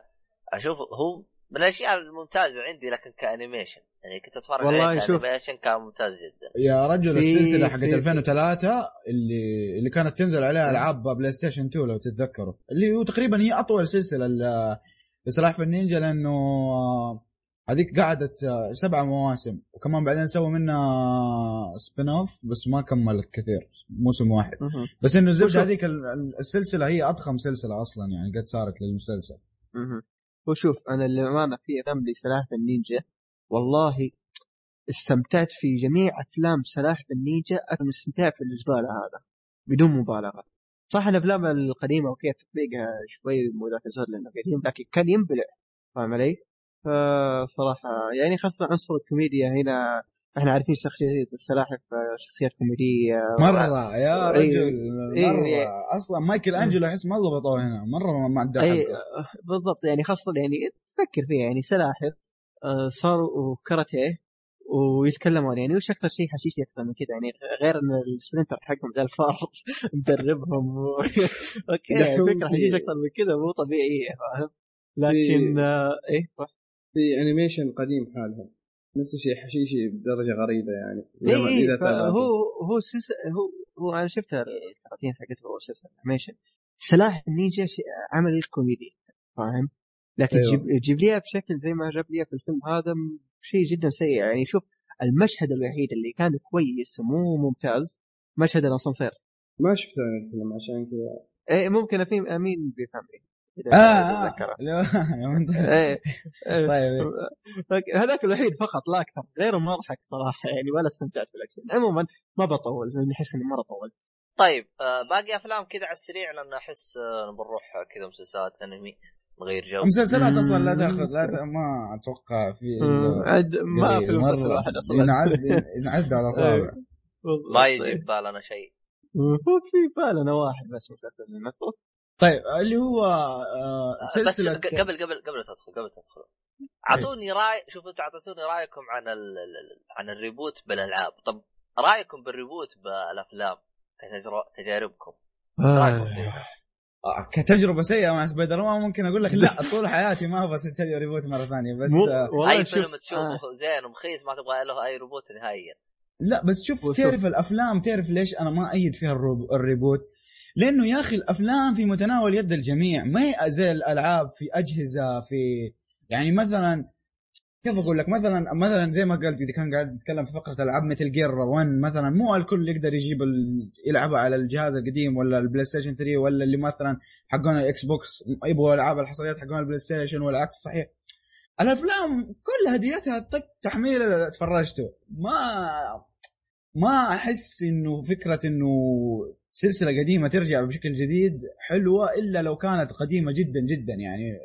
[0.53, 1.17] أشوف هو
[1.51, 3.81] من الأشياء الممتازة عندي لكن ك animation.
[4.03, 6.51] يعني كنت أتفرج والله عليه شوف ك animation كان ممتاز جدا.
[6.65, 11.65] يا رجل في- السلسلة حقت في- 2003 اللي اللي كانت تنزل عليها ألعاب بلاي ستيشن
[11.65, 12.53] 2 لو تتذكروا.
[12.71, 14.27] اللي هو تقريبا هي أطول سلسلة
[15.27, 16.31] لسلاحف النينجا لأنه
[17.69, 18.35] هذيك قعدت
[18.71, 20.77] سبع مواسم وكمان بعدين سووا منها
[21.77, 24.57] spin off بس ما كملت كثير موسم واحد.
[25.01, 29.37] بس إنه الزبده هذيك ال- ال- السلسلة هي أضخم سلسلة أصلا يعني قد صارت للمسلسل.
[30.47, 32.99] وشوف أنا للأمانة في أفلام لسلاحف النينجا
[33.49, 34.11] والله
[34.89, 39.23] استمتعت في جميع أفلام سلاحف النينجا أكثر من استمتاع في الزبالة هذا
[39.67, 40.43] بدون مبالغة
[40.87, 45.43] صح الأفلام القديمة وكيف تطبيقها شوي مو ذاك لأنه قديم لكن كان ينبلع
[45.95, 46.37] فاهم علي؟
[46.83, 50.03] فصراحه يعني خاصة عنصر الكوميديا هنا
[50.37, 51.79] إحنا عارفين شخصية السلاحف
[52.27, 54.71] شخصيات كوميدية مرة يا أي- رجل
[55.15, 55.43] أي- مرة.
[55.45, 59.27] أي- أصلا مايكل أنجلو أحس ما ضبطوه هنا مرة ما عنده اي حقه.
[59.43, 59.85] بالضبط.
[59.85, 60.57] يعني خاصة يعني
[60.97, 62.13] تفكر فيها يعني سلاحف
[62.63, 64.17] آه، صاروا كاراتيه
[65.01, 67.31] ويتكلمون يعني وش أكثر شيء حشيشي أكثر من كذا يعني
[67.63, 69.37] غير إن السبلنتر حقهم ذا الفار
[69.93, 70.95] مدربهم و...
[71.71, 71.95] okay
[72.35, 74.49] فكرة حشيش أكثر من كذا مو طبيعية فاهم؟
[74.97, 76.27] لكن آه إيه.
[76.93, 78.49] في animation قديم حالها
[78.97, 81.01] نفس الشيء حشيشي بدرجة غريبة يعني.
[81.21, 82.09] إذا- اي إذا تابعته.
[82.09, 86.33] هو هو سلسل هو هو أنا شفت الكراتين حقته هو سلسله animation
[86.77, 87.65] سلاحف النينجا
[88.13, 88.95] عمل كوميدي
[89.37, 89.69] فاهم؟
[90.17, 90.51] لكن أيوة.
[90.51, 92.93] جيب جيب ليها بشكل زي ما جاب ليها في الفيلم هذا
[93.41, 94.17] شيء جدا سيء.
[94.17, 94.63] يعني شوف
[95.03, 97.99] المشهد الوحيد اللي كان كويس مو ممتاز
[98.37, 99.11] مشهد الأسانسير.
[99.59, 101.25] ما شفت أنا الفيلم عشان كذا.
[101.57, 103.17] إيه ممكن في أمين بيفهمني.
[103.17, 103.34] اذا
[103.73, 104.35] آه
[105.73, 105.99] إيه.
[107.69, 109.21] طيب هذاك الوحيد فقط لا أكثر.
[109.39, 112.05] غيره ما اضحك صراحة يعني ولا استمتعت بالاكشن عموما
[112.37, 113.93] ما بطول لاني أحس إني مرة طولت.
[114.37, 117.63] طيب آه باقي أفلام كذا على السريع لأن أحس آه بنروح
[117.95, 118.97] كذا مسلسلات أنمي
[119.41, 119.85] نغير جو.
[119.85, 120.75] مسلسلات أصلا لا.
[120.75, 121.45] تأخذ لا.
[121.45, 122.65] ما أتوقع في
[123.31, 124.31] عد ما في يعني مرة.
[124.31, 125.03] مسلسل واحد أصلا.
[125.03, 125.31] ينعد
[125.77, 126.71] ينعد على اصابع
[127.53, 128.73] ما يجي ببالنا شيء.
[129.17, 131.23] هو في بالنا واحد بس مسلسل
[132.17, 136.23] طيب اللي هو آه، بس سلسلة ق- قبل قبل قبل تدخل قبل تدخل
[136.89, 139.35] أعطوني رأي شوفوا أنتوا أعطيتوني رأيكم عن ال...
[139.97, 141.41] عن ال reboot بالألعاب طب
[141.79, 143.57] رأيكم بال reboot بالأفلام.
[144.57, 145.11] تجاربكم
[145.57, 146.45] فيها؟
[147.05, 150.97] آه، كتجربة سيئة مع سبايدر مان ممكن أقول لك لا طول حياتي ما أبغى ستيديو
[150.97, 153.53] reboot مرة ثانية بس مو آه، أي شوف، فيلم تشوفه آه.
[153.53, 155.73] زين ومخيس ما تبغى له أي reboot نهائيا
[156.19, 156.97] لا بس شوف.
[156.97, 159.99] تعرف الأفلام تعرف ليش أنا ما أيد فيها ال reb- ال reboot
[160.55, 163.03] لأنه يا أخي الأفلام في متناول يد الجميع.
[163.03, 165.71] ما هي زي الالعاب في أجهزة في
[166.09, 166.85] يعني مثلا
[167.63, 170.83] كيف أقول لك؟ مثلا مثلا زي ما قلت إذا كان قاعد نتكلم في فقرة ألعاب
[170.83, 173.17] مثل جير 1 مثلا مو الكل يقدر يجيب.
[173.87, 178.73] يلعبها على الجهاز القديم ولا البلاي ستيشن 3 ولا اللي مثلا حقون الاكس بوكس يبغوا
[178.73, 180.87] ألعاب الحصريات حقون البلاي ستيشن والعكس صحيح.
[181.61, 183.29] الأفلام كلها ديتها
[183.61, 184.93] تحميل تفرجته.
[185.09, 186.03] ما
[186.75, 188.67] ما أحس إنه فكرة إنه
[189.57, 194.39] سلسلة قديمة ترجع بشكل جديد حلوة إلا لو كانت قديمة جدا جدا يعني.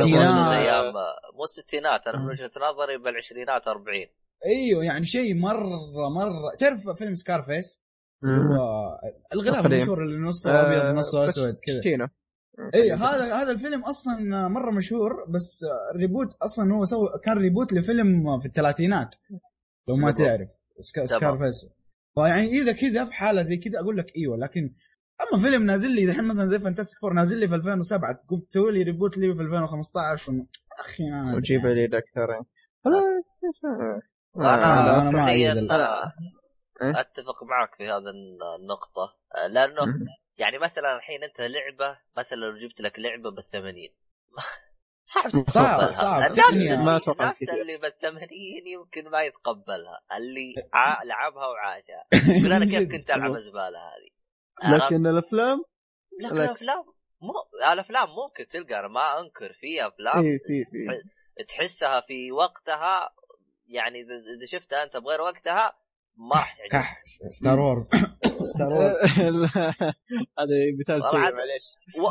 [0.00, 0.94] أيام
[1.36, 4.06] مو الستينات أنا من وجهة نظري بالعشرينات 40
[4.46, 6.56] أيوه يعني شيء مرة مرة.
[6.58, 7.80] تعرف فيلم Scarface.
[8.24, 8.98] هو
[9.32, 9.66] الغلاف.
[9.66, 12.08] المشهور اللي نصه أبيض ونصه بس أسود كذا.
[12.74, 15.64] اي هذا هذا الفيلم أصلا مرة مشهور بس
[15.96, 19.14] reboot أصلا هو سوى كان reboot لفيلم في الثلاثينات
[19.88, 20.12] لو ما.
[20.12, 20.48] تعرف.
[20.80, 21.20] سكا تمام.
[21.20, 21.77] Scarface
[22.24, 24.74] فيعني إذا كذا في حالة زي كذا أقول لك إيوه لكن
[25.20, 28.72] أما فيلم نازل لي دحين مثلا زي Fantastic Four نازل لي في 2007 تقوم تسوي
[28.72, 30.46] لي reboot لي في 2015 ون-
[30.80, 32.42] أخي ما وتجيب لي دكتورين
[32.84, 33.04] خلاص
[34.36, 39.82] أنا أنا ما؟ أتفق معك في هذا النقطة آه، لأنه.
[40.38, 43.74] يعني مثلا الحين أنت لعبة مثلا لو جبت لك لعبة بال 80
[45.14, 46.22] صعب صعب، تتقبلها صعب.
[46.22, 47.60] الناس ما اللي أتوقع الناس.
[47.60, 48.28] اللي بال 80
[48.66, 51.02] يمكن ما يتقبلها اللي ع...
[51.02, 52.04] لعبها وعاشها
[52.38, 54.10] يقول أنا كيف كنت ألعب الزبالة هذه؟
[54.76, 55.64] لكن الأفلام
[56.20, 56.36] لكن.
[56.36, 56.84] الأفلام
[57.20, 57.32] مو
[57.72, 63.10] الأفلام ممكن تلقى أنا ما أنكر في أفلام اي في في تحسها في وقتها
[63.66, 65.72] يعني إذا إذا شفتها أنت بغير وقتها
[66.18, 67.86] ما راح تعجبك كح Star Wars
[68.54, 68.96] Star Wars
[70.38, 71.30] هذا مثال سيء طبعاً.
[71.30, 71.62] معليش.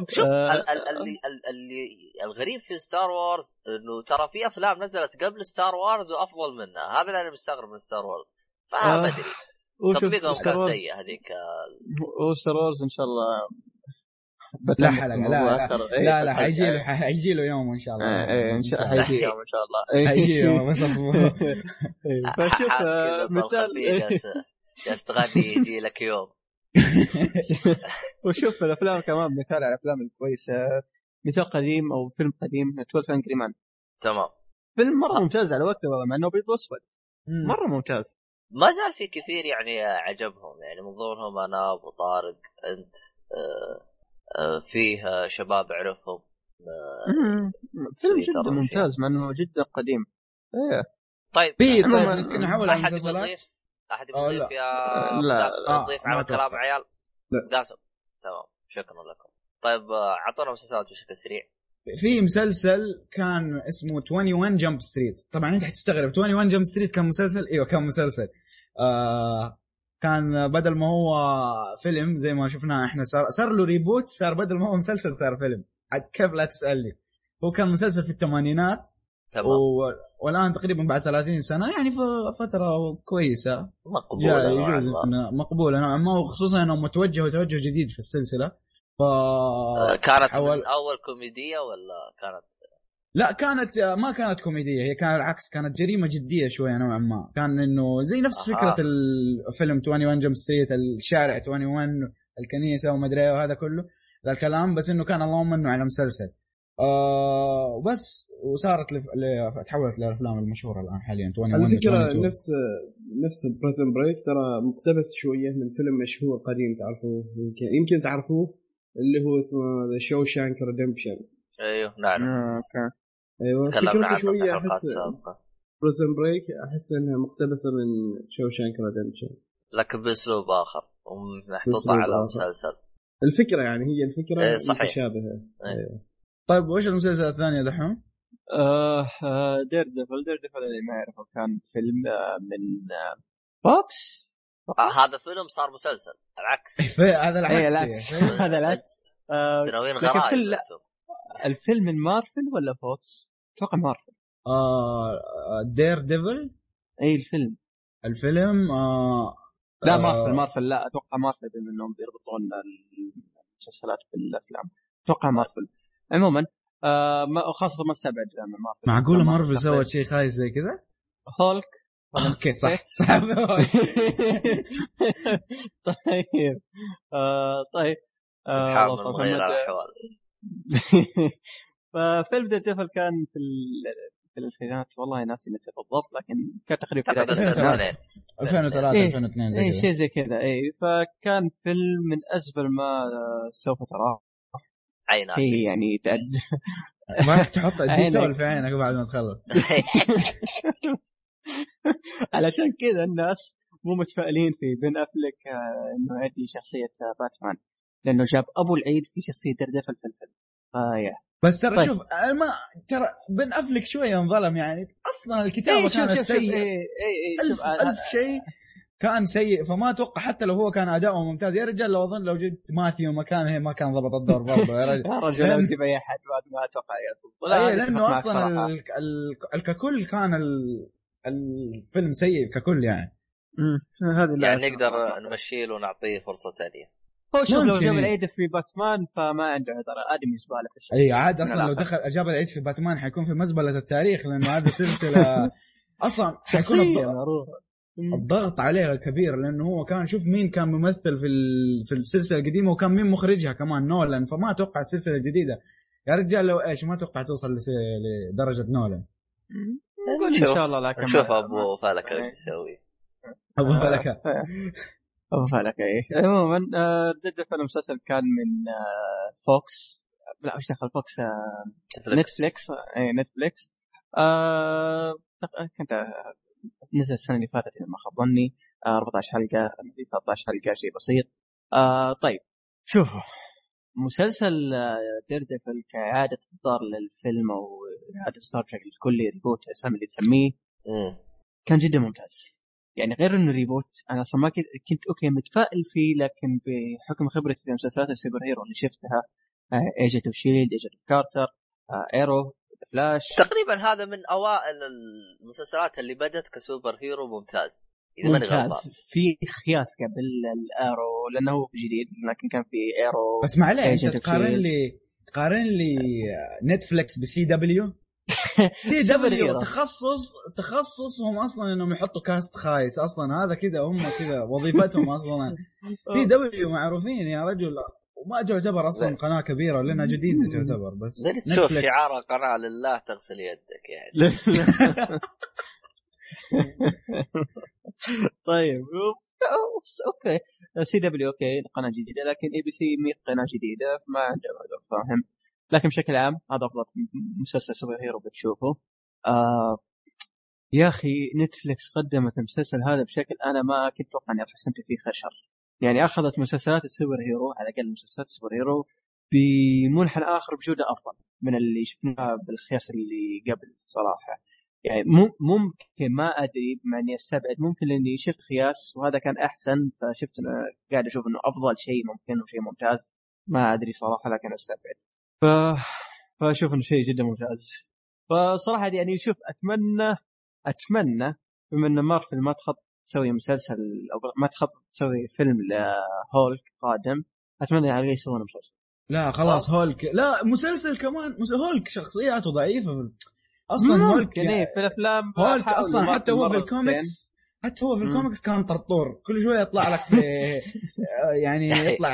[0.16, 0.52] شوف آه.
[0.54, 1.88] ال- ال- اللي ال- اللي
[2.24, 6.84] الغريب في Star Wars إنه ترى في أفلام نزلت قبل Star Wars وأفضل منها.
[7.02, 8.26] هذا اللي أنا مستغرب من Star Wars
[8.74, 8.78] آه.
[8.78, 9.24] فما أدري.
[9.80, 11.28] وشوف تطبيقهم كان سيء هذيك.
[12.22, 13.48] هو Star Wars إن شاء الله
[14.80, 15.94] لا حلقة لا لا.
[15.94, 16.84] إيه، لا لا الحلقة حيجي له.
[16.84, 18.30] حيجي له يوم إن شاء الله.
[18.30, 19.04] إيه إن شاء الله.
[19.04, 20.02] حيجي يوم إن شاء الله.
[20.02, 20.08] إيه.
[20.08, 21.16] حيجي يوم بس اصبر
[22.06, 24.24] إيه، فشوف آه، مثال جالس
[24.88, 26.28] جالس تغني يجي لك يوم.
[28.26, 30.84] وشوف الأفلام كمان مثال على الأفلام الكويسة.
[31.26, 33.54] مثال قديم أو فيلم قديم 12 Angry Men
[34.02, 34.30] تمام.
[34.76, 36.80] فيلم مرة ممتاز على وقته والله مع إنه أبيض وأسود.
[37.28, 38.18] مرة ممتاز.
[38.52, 42.38] ما زال في كثير يعني عجبهم يعني من ضمنهم أنا أبو طارق
[42.72, 43.82] أنت آه، آه،
[44.72, 46.20] فيه آه، شباب اعرفهم
[46.62, 47.52] آه،.
[48.02, 50.06] فيلم في جدا ممتاز مع إنه جدا قديم.
[50.56, 50.84] إيه.
[51.34, 53.48] طيب في طيب يمكن نحول على احد المسلسلات يضيف
[53.92, 54.56] أحد آه، يضيف لا.
[54.56, 55.44] يا لا.
[55.44, 56.24] قاسم؟ آه، تضيف على.
[56.24, 56.84] كلام عيال؟
[57.32, 57.58] لا.
[57.58, 57.76] قاسم.
[58.24, 58.44] تمام.
[58.70, 59.30] شكرا لكم.
[59.62, 61.42] طيب آه، أعطونا مسلسلات بشكل سريع.
[61.96, 66.10] في مسلسل كان اسمه 21 Jump Street طبعا أنت حتستغرب.
[66.18, 68.28] 21 Jump Street كان مسلسل؟ إيوه كان مسلسل.
[68.80, 69.58] آه
[70.02, 71.10] كان بدل ما هو
[71.84, 75.38] فيلم زي ما شفناه إحنا صار صار له ريبوت صار بدل ما هو مسلسل صار
[75.40, 75.64] فيلم.
[75.92, 76.98] عاد كيف لا تسألني.
[77.44, 78.88] هو كان مسلسل في الثمانينات
[79.32, 79.46] تمام.
[79.46, 79.80] و...
[80.24, 81.98] والآن تقريبا بعد 30 سنة يعني في
[82.40, 82.68] فترة
[83.06, 83.56] كويسة.
[83.56, 85.32] جاء مقبولة نوعاً ما.
[85.32, 88.48] مقبولة نوعا ما وخصوصا إنه متوجه وتوجه جديد في السلسلة.
[89.00, 92.44] ف آه، كانت حول- من أول كوميدية ولا كانت
[93.18, 97.32] لا كانت ما كانت كوميدية هي كان العكس كانت جريمة جدية شوية نوعا ما.
[97.36, 98.58] كان إنه زي نفس أها.
[98.58, 98.76] فكرة
[99.50, 103.84] الفيلم 21 Jump Street الشارع 21 الكنيسة وما أدري إيه وهذا كله
[104.26, 106.30] ذا الكلام بس إنه كان اللهم إنه على مسلسل.
[106.80, 109.06] آه وبس وصارت لف...
[109.16, 109.24] ل...
[109.66, 112.26] تحولت للأفلام المشهورة الآن حاليا 21 الفكرة 22.
[112.28, 112.52] نفس
[113.26, 118.54] نفس Prison Break ترى مقتبس شوية من فيلم مشهور قديم تعرفوه يمكن يمكن تعرفوه
[119.00, 121.18] اللي هو اسمه The Shawshank Redemption
[121.62, 122.96] أيوه نعم آه، okay.
[123.42, 125.40] أيوه تكلمنا عنه في شوية حلقات أحس سابقة.
[125.82, 127.88] Prison Break أحس إنها مقتبسة من
[128.30, 129.42] Shawshank Redemption
[129.74, 132.26] لكن بأسلوب آخر ومحطوطة بأسلوب على.
[132.26, 132.74] مسلسل.
[133.24, 134.82] الفكرة يعني هي الفكرة إيه، صحيح.
[134.82, 135.42] متشابهة.
[136.50, 138.04] طيب وش المسلسل الثاني دحوم؟
[138.54, 143.16] آه آه، Daredevil Daredevil اللي ما يعرفه كان فيلم آه، من آه،
[143.64, 144.28] Fox
[144.70, 147.00] آه، هذا فيلم صار مسلسل العكس.
[147.28, 147.54] هذا العكس.
[147.56, 148.14] إيه العكس.
[148.44, 148.98] هذا العكس.
[149.32, 150.60] آه، تناوين لكن غرائب.
[151.46, 151.84] الفيلم.
[151.86, 153.27] من مارفل ولا Fox؟
[153.58, 154.12] أتوقع مارفل
[154.48, 155.22] آه
[155.66, 156.50] Daredevil؟
[157.02, 157.56] إي الفيلم.
[158.06, 159.36] الفيلم آه
[159.84, 162.42] لا آه، Marvel Marvel لا أتوقع مارفل بما إنهم بيربطون
[163.58, 164.64] المسلسلات بالأفلام.
[165.06, 165.68] أتوقع مارفل.
[166.12, 166.46] عموما
[166.84, 168.26] آه ما- خاصة ما استبعد
[168.60, 168.82] مارفل.
[168.88, 170.80] معقولة ما- مارفل ما- سوت شيء خايس زي كذا؟
[171.42, 171.64] Hulk.
[172.28, 172.86] okay صح.
[173.00, 173.20] صح.
[175.84, 176.62] طيب.
[177.14, 177.98] آه طيب.
[178.48, 178.76] آه،
[181.98, 183.84] ففيلم ذا ديفل كان في ال-
[184.34, 186.36] في الألفينات والله ناسي متى بالضبط لكن
[186.68, 187.98] كان تقريبا في اعتقد الألفينات.
[188.42, 189.06] 2002 2003 إيه.
[189.06, 194.20] 2002 زي اي شيء زي كذا اي فكان فيلم من ازبل ما آه، سوف تراه.
[195.10, 196.20] عينك شيء يعني تعد
[197.28, 198.36] ما راح تحط الديتول.
[198.36, 199.40] في عينك بعد ما تخلص.
[202.34, 206.88] علشان كذا الناس مو متفائلين في بن أفلك آه، إنه يؤدي شخصية
[207.20, 207.56] باتمان
[208.06, 210.32] لأنه جاب أبو العيد في شخصية دردفل في الفيلم.
[210.72, 211.27] فيا.
[211.44, 211.86] بس ترى طيب.
[211.86, 211.98] شوف
[212.40, 212.54] ما
[212.88, 214.96] ترى بن أفلك شوية انظلم يعني.
[215.08, 216.56] أصلا الكتابة إيه، كانت سيئة.
[216.56, 218.42] اي اي ألف, شوف آه، ألف شيء
[219.00, 219.64] كان سيء.
[219.66, 221.56] فما أتوقع حتى لو هو كان أداؤه ممتاز.
[221.56, 224.80] يا رجال لو أظن لو جبت ماثيو مكانه ما كان ضبط الدور برضه.
[224.82, 225.06] يا رجل.
[225.12, 226.18] يا رجل لو تجيب أي أحد
[226.52, 227.52] ما أتوقع يضبط.
[227.52, 228.66] أتفق لأنه أصلا صراحة.
[228.66, 230.90] ال- ال- ال- ككل كان ال-
[231.28, 233.14] الفيلم سيء ككل يعني.
[233.60, 235.20] أمم، هذه يعني نقدر.
[235.30, 236.90] نمشيه ونعطيه فرصة ثانية.
[237.36, 238.00] هو شوف لو جاب إيه.
[238.00, 241.74] العيد في باتمان فما عنده عذر ادمي زباله في الشيء اي عاد أصلا لو.
[241.74, 245.52] دخل جاب العيد في باتمان حيكون في مزبلة التاريخ لأنه هذه سلسلة
[246.08, 246.80] أصلا حيكون
[248.14, 252.72] الضغط عليها كبير لأنه هو كان شوف مين كان ممثل في ال- في السلسلة القديمة
[252.72, 255.60] وكان مين مخرجها كمان نولان فما أتوقع السلسلة الجديدة
[256.08, 257.70] يا رجال لو إيش ما أتوقع توصل لس-
[258.34, 259.04] لدرجة نولان
[260.18, 260.56] نقول إن.
[260.56, 262.24] شاء الله لكن نشوف ما- أبو فلك إيه.
[262.30, 262.80] إيش يسوي
[263.58, 264.22] أبو فلكة
[265.34, 266.26] أبو فلك إيه.
[266.26, 270.08] عموما آه، ديد فيلم مسلسل كان من آه، فوكس.
[270.42, 271.14] لا إيش دخل فوكس؟
[272.00, 273.74] نتفليكس اي نتفليكس
[275.78, 276.34] كنت آه،
[276.94, 278.56] نزل السنة اللي فاتت إذا ما خاب ظني.
[278.86, 279.72] آه 14 حلقة
[280.12, 281.26] 13 حلقة شيء بسيط.
[282.22, 282.40] طيب
[282.86, 283.22] شوفوا.
[283.96, 284.70] مسلسل
[285.30, 287.68] Daredevil كإعادة إصدار للفيلم أو
[288.22, 290.52] إعادة إصدار بشكل كلي reboot الاسم اللي تسميه.
[291.66, 292.57] كان جدا ممتاز.
[292.98, 297.64] يعني غير إنه reboot أنا أصلا ما كنت كنت okay متفائل فيه لكن بحكم خبرتي
[297.66, 299.22] في مسلسلات ال superhero اللي شفتها
[300.02, 301.48] Agent of Shield Agent of Carter
[302.14, 302.54] Arrow
[302.92, 304.76] Flash تقريبا هذا من أوائل
[305.42, 307.72] المسلسلات اللي بدت ك superhero ممتاز
[308.18, 308.64] إذا ماني غلطان.
[308.64, 310.26] ممتاز في خياس قبل
[310.58, 314.48] الايرو لأنه هو جديد لكن كان في ايرو بس ما عليه أنت Agent of تقارن
[314.48, 314.62] Shield.
[314.62, 315.96] لي تقارن لي
[316.64, 317.94] نتفلكس بسي دبليو
[318.58, 319.60] سوبر دبليو.
[319.60, 323.00] تخصص تخصصهم أصلا إنهم يحطوا كاست خايس.
[323.00, 325.56] أصلا هذا كذا هم كذا وظيفتهم أصلا.
[326.14, 327.76] سي دبليو معروفين يا رجل.
[328.16, 329.16] وما تعتبر أصلا لا.
[329.16, 331.74] قناة كبيرة لأنها جديدة تعتبر بس تشوف.
[331.74, 334.32] شعار قناة لله تغسل يدك يعني.
[338.46, 338.84] طيب
[340.08, 340.40] أوكي.
[340.84, 345.24] سي دبليو أوكي قناة جديدة لكن ABC مي قناة جديدة ما عنده هذا فاهم؟
[345.72, 346.86] لكن بشكل عام هذا أفضل
[347.42, 348.76] مسلسل superhero بتشوفه.
[349.26, 349.78] آه
[350.74, 354.98] يا أخي Netflix قدمت المسلسل هذا بشكل أنا ما كنت أتوقع إني راح استمتع فيه
[354.98, 355.50] خير شر
[355.82, 358.86] يعني أخذت مسلسلات ال superhero على الأقل مسلسلات ال superhero
[359.32, 364.42] بمنحنى اخر بجودة أفضل من اللي شفناها بالخياس اللي قبل صراحة.
[364.84, 369.92] يعني مم- ممكن ما أدري مع إني أستبعد ممكن لاني شفت خياس وهذا كان أحسن
[370.02, 370.36] فشفت
[370.92, 373.12] قاعد أشوف إنه أفضل شيء ممكن وشيء ممتاز.
[373.48, 374.96] ما أدري صراحة لكن أستبعد.
[375.42, 375.46] ف
[376.40, 377.70] فأشوف إنه شيء جدا ممتاز.
[378.30, 380.16] فصراحة يعني شوف أتمنى
[380.66, 381.38] أتمنى
[381.72, 383.78] بما إن مارفل ما تخط تسوي مسلسل
[384.14, 387.24] أو ما تخط تسوي فيلم لهولك قادم
[387.62, 388.74] أتمنى على الأقل يسوون مسلسل.
[389.10, 390.04] لا خلاص هولك.
[390.14, 393.12] لا مسلسل كمان هولك شخصياته ضعيفة.
[393.72, 397.34] أصلا هولك ممكن إيه في الأفلام هولك أصلا حتى هو في الكوميكس
[397.64, 398.04] حتى هو في.
[398.04, 399.22] الكوميكس كان طرطور.
[399.26, 400.22] كل شوية يطلع لك في
[401.44, 402.12] يعني يطلع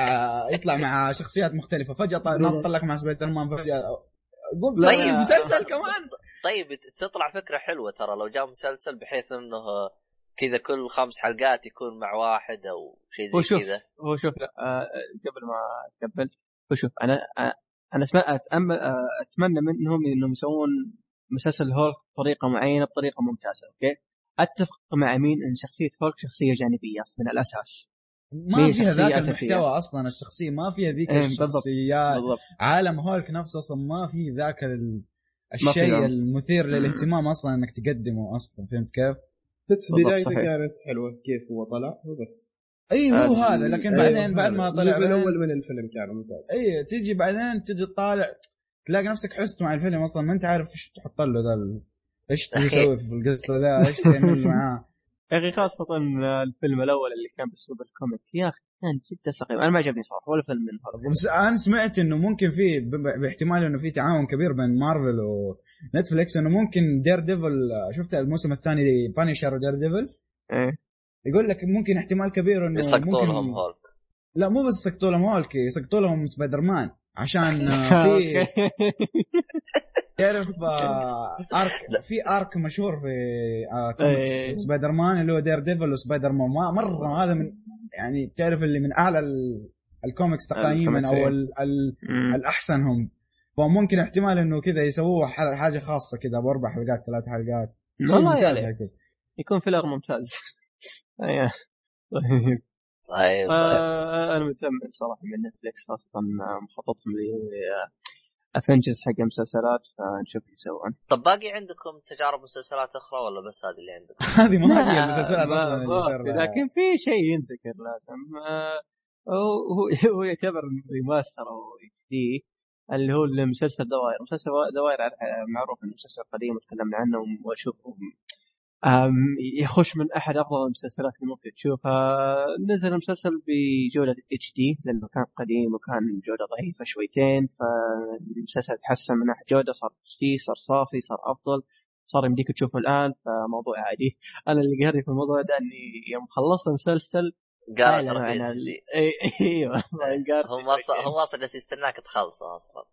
[0.51, 1.93] يطلع مع شخصيات مختلفة.
[1.93, 3.80] فجأة طلع نط لك مع سبايدر مان فجأة
[4.77, 5.13] لا، طيب.
[5.13, 6.09] مسلسل كمان.
[6.43, 8.15] طيب تطلع فكرة حلوة ترى.
[8.15, 9.89] لو جاء مسلسل بحيث إنه
[10.38, 13.81] كذا كل خمس حلقات يكون مع واحد أو شيء زي كذا.
[14.01, 14.88] هو شوف لا آه
[15.25, 15.59] قبل ما
[16.07, 16.30] تكمل.
[16.72, 17.53] هو شوف أنا آه
[17.95, 20.69] أنا أتأمل آه أتمنى منهم إنهم يسوون
[21.31, 23.99] مسلسل هولك بطريقة معينة بطريقة ممتازة أوكي؟
[24.39, 27.89] أتفق مع مين إن شخصية هولك شخصية جانبية أصلاً من الأساس
[28.33, 29.13] ما فيها ذاك.
[29.13, 31.25] المحتوى أصلا الشخصية ما فيها ذيك إيه،.
[31.25, 35.01] الشخصيات بالضبط عالم هولك نفسه أصلا ما في ذاك ال...
[35.53, 36.05] الشيء.
[36.05, 39.17] المثير للاهتمام أصلا إنك تقدمه أصلا فهمت كيف؟
[39.69, 40.33] بس بدايته.
[40.33, 42.53] كانت حلوة كيف هو طلع وبس
[42.91, 44.57] إي هو آه، هذا لكن أيوه، بعدين بعد هذا.
[44.57, 48.25] ما طلع الجزء الأول من الفيلم كان ممتاز إي تيجي بعدين تجي تطالع
[48.85, 51.81] تلاقي نفسك حست مع الفيلم أصلا ما أنت عارف إيش تحط له ذا
[52.31, 52.47] إيش.
[52.47, 54.85] تسوي في القصة ذا؟ إيش تعمل معاه؟
[55.31, 55.85] يا أخي خاصة
[56.43, 60.03] الفيلم الأول اللي كان بأسلوب ال comic يا أخي كان جدا سخيف أنا ما عجبني
[60.03, 62.79] صراحة ولا فيلم من هولك بس أنا سمعت إنه ممكن في
[63.21, 69.53] باحتمال إنه في تعاون كبير بين مارفل ونتفليكس إنه ممكن Daredevil شفت الموسم الثاني Punisher
[69.53, 70.07] و Daredevil
[70.51, 70.71] إيه.
[71.25, 73.83] يقول لك ممكن احتمال كبير إنه يسقطوا لهم هولك
[74.35, 76.89] لا مو بس يسقطوا لهم هولك يسقطوا لهم سبايدر مان.
[77.16, 78.33] عشان في
[80.17, 83.08] تعرف آه، arc في arc مشهور في
[83.72, 84.56] آه، كوميكس إيه.
[84.58, 87.53] سبايدر مان اللي هو Daredevil وسبايدر مان ما- مرة هذا من
[87.98, 89.69] يعني تعرف اللي من أعلى ال-
[90.06, 91.27] الكوميكس تقييما أو إيه.
[91.27, 92.35] ال- ال- مم.
[92.35, 93.09] الاحسن هم
[93.58, 95.27] فممكن احتمال إنه كذا يسووه
[95.58, 97.75] حاجة خاصة كذا بأربع حلقات ثلاث حلقات
[98.16, 98.67] والله يا.
[98.67, 98.77] هيك.
[99.38, 100.30] يكون filler ممتاز.
[102.11, 102.61] طيب
[103.14, 103.50] طيب.
[103.50, 103.51] طيب.
[103.51, 106.09] آه، أنا متأمل صراحة من نتفلكس خاصة
[106.64, 107.19] مخططهم ل
[108.55, 110.92] Avengers حق المسلسلات فنشوف إيش يسوون.
[111.09, 115.48] طب باقي عندكم تجارب مسلسلات أخرى ولا بس هذه اللي عندكم؟ هذه ما هي المسلسلات
[115.48, 118.80] أصلا لكن في شيء ينذكر لازم آه،
[119.30, 120.61] هو هو- هو يعتبر
[120.93, 121.61] remaster أو
[122.11, 122.45] دي
[122.93, 127.17] اللي هو المسلسل The Wire مسلسل The Wire آه، معروف إنه مسلسل قديم وتكلمنا عنه
[127.45, 127.95] وأشوفه.
[129.61, 132.45] يخش من أحد أفضل المسلسلات اللي ممكن تشوفها.
[132.69, 139.43] نزل المسلسل بجودة HD لأنه كان قديم وكان جودة ضعيفة شويتين فالمسلسل تحسن من ناحية
[139.49, 141.63] جودة صار HD صار صافي صار أفضل
[142.05, 144.17] صار يمديك تشوفه الآن فموضوع عادي.
[144.47, 147.31] أنا اللي قهرني في الموضوع ده إني يوم خلصت المسلسل
[147.77, 148.07] قال
[148.95, 149.83] إي- أيوه
[150.45, 152.83] هم أصلا هم أصلا جالس يستناك تخلصه أصلا.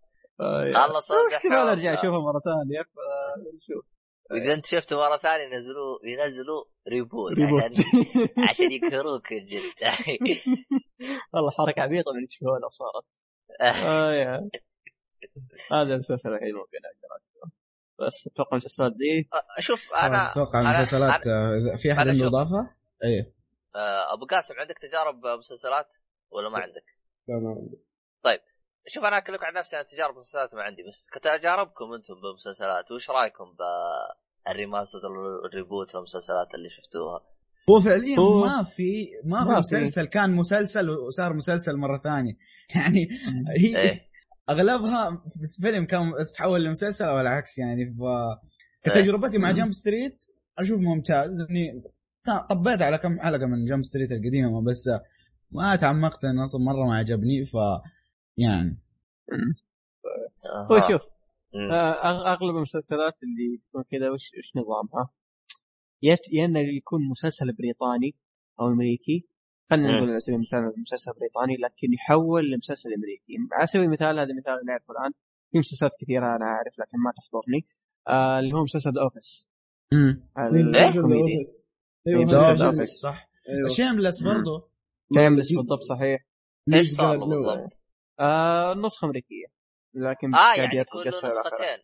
[0.41, 3.85] آه، خلص احتمال ارجع اشوفها مرة ثانية فنشوف
[4.33, 7.63] إذا أنت شفته مرة ثانية ينزلوا ينزلوا reboot, reboot.
[7.63, 7.85] عشان
[8.49, 9.63] عشان يقهروك جد
[11.35, 12.27] والله حركة عبيطة من
[12.63, 13.05] لو صارت
[13.61, 14.51] آه يا.
[15.73, 17.21] هذا المسلسل الوحيد ممكن أقدر.
[18.07, 19.29] بس أتوقع المسلسلات دي
[19.59, 22.27] شوف أنا أتوقع المسلسلات آه، في أحد عنده.
[22.27, 22.71] إضافة؟
[23.05, 23.33] إيه
[23.75, 25.87] آه، أبو قاسم عندك تجارب مسلسلات
[26.31, 26.85] ولا ما عندك؟
[27.29, 27.90] لا ما عندي.
[28.87, 33.11] شوف أنا أكلمك عن نفسي أنا تجارب مسلسلات ما عندي بس كتجاربكم أنتم بالمسلسلات وش
[33.11, 33.45] رأيكم
[34.47, 34.99] بال remaster
[35.45, 37.21] ال reboot والمسلسلات اللي شفتوها؟
[37.71, 39.59] هو فعليا هو- ما في ما في ما في.
[39.59, 42.33] مسلسل كان مسلسل وصار مسلسل مرة ثانية
[42.77, 43.09] يعني
[43.59, 44.01] هي إيه
[44.51, 45.11] أغلبها
[45.57, 48.01] في فيلم كان تتحول لمسلسل أو العكس يعني ف
[48.85, 49.57] كتجربتي مع مم.
[49.57, 50.25] Jump Street
[50.59, 51.83] أشوف ممتاز إني
[52.51, 54.89] طبيت على كم حلقة من Jump Street القديمة بس
[55.51, 57.57] ما تعمقت انه أصلا مرة ما عجبني ف
[58.39, 58.79] يعني
[60.71, 60.89] هو أها.
[60.89, 61.03] شوف
[61.55, 61.73] مم.
[61.73, 65.11] آه، أغلب المسلسلات اللي تكون كذا وش وش نظامها؟
[66.03, 68.15] يا يا انه يكون مسلسل بريطاني
[68.61, 69.29] أو أمريكي
[69.71, 69.97] خلينا.
[69.97, 74.67] نقول على سبيل المثال مسلسل بريطاني لكن يحول لمسلسل أمريكي على سبيل المثال هذا مثال
[74.67, 75.13] نعرفه الآن
[75.53, 77.67] في مسلسلات كثيرة أنا أعرف لكن ما تحضرني
[78.09, 79.51] آه اللي هو مسلسل The Office
[79.93, 81.43] امم؟ الكوميدي.
[82.07, 82.23] أيوه.
[83.03, 84.71] صح أيوه Shameless برضه
[85.15, 86.27] Shameless بالضبط صحيح
[86.75, 87.19] إيش صار.
[87.19, 87.80] بالضبط؟
[88.21, 89.47] آه نسخة أمريكية
[89.95, 91.09] لكن آه يعني آخره.
[91.09, 91.79] نسختين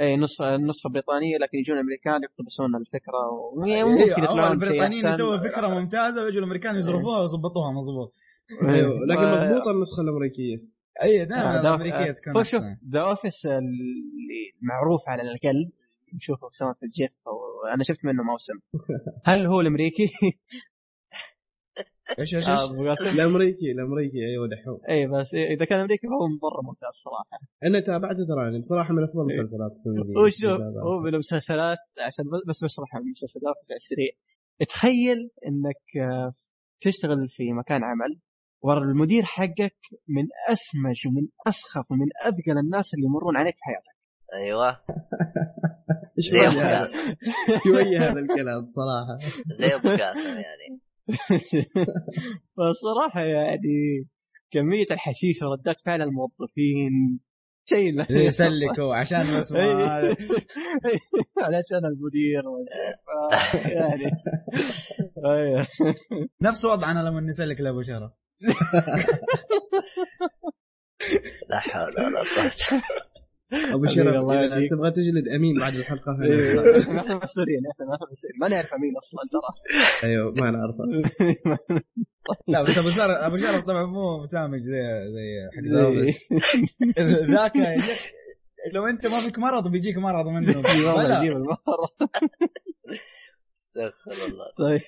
[0.00, 3.64] اي نسخة النسخه بريطانية لكن يجون الامريكان يقتبسون الفكرة و...
[3.64, 5.06] أيوه ممكن أول يطلعون البريطانيين.
[5.06, 8.12] يسووا فكرة ممتازة ويجوا الأمريكان يزرفوها ويظبطوها مظبوط
[8.68, 10.56] أيوه لكن مضبوطة النسخة الأمريكية
[11.02, 12.62] اي آه، دائما ذا- الأمريكية تكون هو شوف.
[12.92, 15.70] The Office اللي معروف على الاقل
[16.14, 17.32] نشوفه سواء في ال GIF أو
[17.74, 18.54] أنا شفت منه موسم
[19.28, 20.08] هل هو الأمريكي؟
[22.18, 24.80] إيش إيش آه، إيش قاسم؟ الأمريكي الأمريكي أيوه دحوم.
[24.88, 27.44] اي بس إذا كان أمريكي فهو مره ممتاز صراحة.
[27.64, 30.20] أنا تابعته ترى يعني بصراحة من أفضل المسلسلات الكوميدية.
[30.20, 34.10] هو شوف هو من المسلسلات عشان بس- بشرح المسلسلات على السريع
[34.68, 36.34] تخيل إنك آه،
[36.82, 38.18] تشتغل في مكان عمل
[38.62, 39.76] ورا المدير حقك
[40.08, 43.96] من أسمج ومن أسخف ومن اثقل الناس اللي يمرون عليك في حياتك.
[44.34, 44.70] أيوه.
[46.18, 46.98] إيش زي أبو قاسم.
[47.64, 49.18] شوية هذا الكلام صراحة.
[49.58, 50.80] زي أبو قاسم يعني.
[52.56, 54.06] فصراحة يعني
[54.52, 57.20] كمية الحشيش وردات فعل الموظفين
[57.68, 59.64] شيء لا يسلكوا عشان بس إيه.
[61.44, 62.42] علشان المدير
[63.54, 64.10] يعني.
[66.42, 68.12] نفس وضعنا لما نسلك لأبو شرف.
[71.48, 72.82] لا حول ولا قوة.
[73.74, 74.68] أبو شرف الله.
[74.68, 76.60] تبغى تجلد أمين بعد الحلقة؟ إيه.
[76.80, 79.50] إحنا مسؤولين إحنا ما مسؤولين ما نعرف مين أصلا ترى.
[80.10, 80.84] أيوه ما نعرفه
[82.48, 84.82] لا بس أبو شرف أبو شرف طبعا مو سامج زي
[85.14, 85.62] زي حق
[87.30, 87.52] ذاك
[88.74, 90.56] لو أنت ما فيك مرض بيجيك مرض منه.
[90.86, 91.18] والله.
[91.22, 91.58] يجيب المهر
[93.58, 94.46] استغفر الله.
[94.58, 94.80] طيب.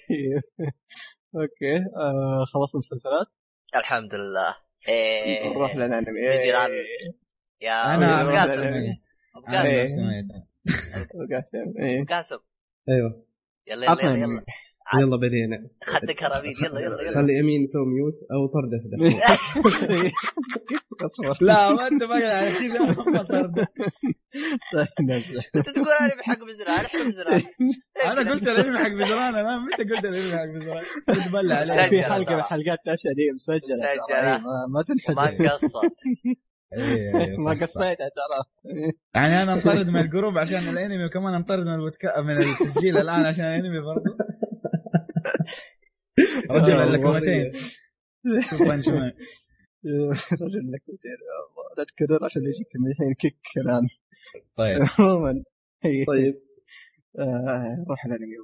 [1.36, 3.26] أوكي آه خلصنا المسلسلات؟
[3.76, 4.56] الحمد لله.
[4.88, 5.48] إيه.
[5.54, 6.20] نروح للانمي.
[7.64, 8.62] يا أنا عن قاسم.
[9.34, 9.66] عن قاسم.
[9.66, 9.88] إيه.
[9.88, 10.26] سميت.
[11.30, 12.00] قاسم إيه.
[12.02, 12.38] أبو قاسم.
[12.88, 13.24] أيوه.
[13.66, 14.44] يلا يلا يلا, يلا.
[15.00, 15.68] يلا بدينا.
[15.84, 17.14] خدك كراميل يلا يلا يلا.
[17.14, 18.80] خلي أمين يسوي mute أو طردة.
[21.04, 21.38] أصبر.
[21.46, 22.80] لا ما أنت كذا
[23.12, 23.66] ما طرد.
[25.00, 25.40] نزل.
[25.56, 27.42] أنت تقول أنا بحق بزران إحنا بزران
[28.18, 30.82] أنا قلت الانمي حق بزران أنا متى قلت الانمي حق بزران
[31.28, 31.88] تبلع عليه.
[31.88, 33.88] في حلقة من حلقات تاشا دي مسجلة.
[33.90, 34.84] إيه، ما- ما
[35.14, 35.74] ما قصرت.
[36.06, 36.53] إيه، إيه،
[37.44, 37.62] ما صح، صح.
[37.62, 38.44] قصيتها ترى.
[39.14, 42.20] يعني أنا انطرد من الجروب عشان الأنمي وكمان انطرد من البودكا...
[42.20, 44.16] من التسجيل الآن عشان الأنمي برضه
[46.50, 47.50] رجل آه، اللكمتين
[48.50, 48.62] شوف.
[50.42, 53.88] رجل لك مدير يا الله لا تكرر عشان يجيك كلمتين كيك الآن.
[54.56, 54.78] طيب.
[54.98, 55.44] عموما.
[55.82, 56.40] طيب.
[57.18, 58.36] آه، روح الأنمي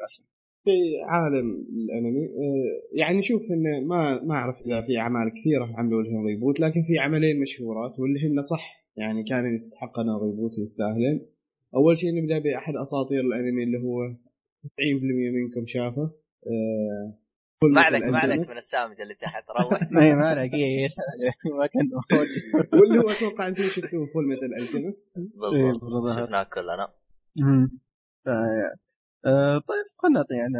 [0.00, 0.24] قاسم.
[0.68, 6.02] في عالم الانمي آه، يعني شوف إنه ما ما أعرف إذا في أعمال كثيرة عملوا
[6.02, 11.20] لهم reboot لكن في عملين مشهورات واللي هن صح يعني كانوا يستحقون reboot ويستاهلن
[11.74, 14.14] أول شيء نبدأ بأحد أساطير الأنمي اللي هو 90%
[15.34, 16.10] منكم شافه
[16.46, 17.18] آه،
[17.64, 18.50] ما عليك ما عليك.
[18.50, 21.32] من السامج اللي تحت روح ما عليك إيه، يسأل عليه.
[21.58, 21.90] ما كان.
[22.80, 26.24] واللي هو أتوقع أنتم شفتوه Fullmetal Alchemist إيه، بالضبط بالضبط.
[26.24, 26.88] شفناه كلنا
[29.26, 30.54] آه طيب خلنا نعطي يعني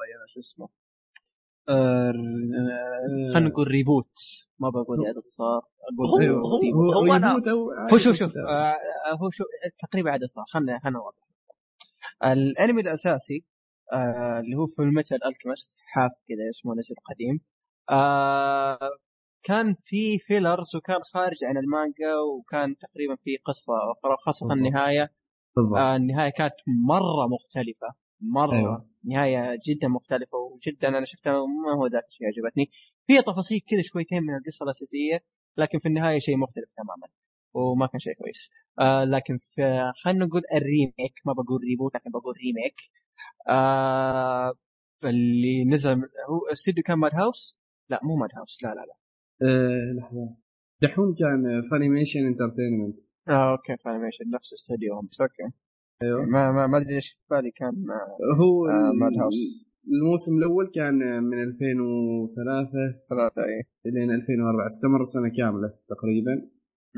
[0.00, 0.68] راينا شو اسمه؟
[1.68, 2.12] آه
[3.34, 4.12] خلينا نقول reboot
[4.58, 5.60] ما بقول اعادة إصدار
[6.00, 6.94] هو- أقول هو- reboot.
[6.94, 7.48] هو أنا- reboot
[7.92, 8.76] هو شوف شوف آه
[9.22, 9.46] هو شوف
[9.88, 10.44] تقريبا اعادة إصدار.
[10.48, 11.26] خلنا خلنا نوضح
[12.24, 13.44] الأنمي الأساسي
[13.92, 17.40] آه اللي هو Fullmetal Alchemist حاف كذا اسمه نزل قديم.
[17.90, 18.78] آه
[19.42, 24.52] كان في fillers وكان خارج عن المانجا وكان تقريبا في قصة أخرى خاصة.
[24.52, 25.12] النهاية.
[25.56, 25.76] بالضبط.
[25.78, 26.54] آه النهاية كانت
[26.88, 27.86] مرة مختلفة
[28.20, 28.52] مرة.
[28.52, 28.86] أيوة.
[29.04, 32.70] نهاية جدا مختلفة وجدا أنا شفتها ما هو ذاك الشيء عجبتني.
[33.06, 35.24] فيها تفاصيل كذا شويتين من القصة الأساسية
[35.56, 37.08] لكن في النهاية شيء مختلف تماما
[37.54, 38.50] وما كان شيء كويس.
[38.80, 42.74] آه لكن في خلينا نقول ال remake ما بقول reboot لكن بقول remake
[43.48, 44.52] آه
[45.04, 45.90] اللي نزل
[46.28, 48.94] هو استوديو كان Madhouse؟ لا مو Madhouse لا لا لا.
[49.42, 50.36] آه، لحظة.
[50.82, 52.96] دحين كان Funimation Entertainment
[53.28, 55.54] آه أوكي Funimation نفس استوديو بس أوكي.
[56.02, 56.24] أيوه.
[56.24, 59.34] ما ما ما أدري إيش في بالي كان آه، هو آه، ال- Madhouse.
[59.88, 62.70] الموسم الأول كان من 2003
[63.10, 66.48] ثلاثة اي لين 2004 استمر سنه كاملة تقريبا.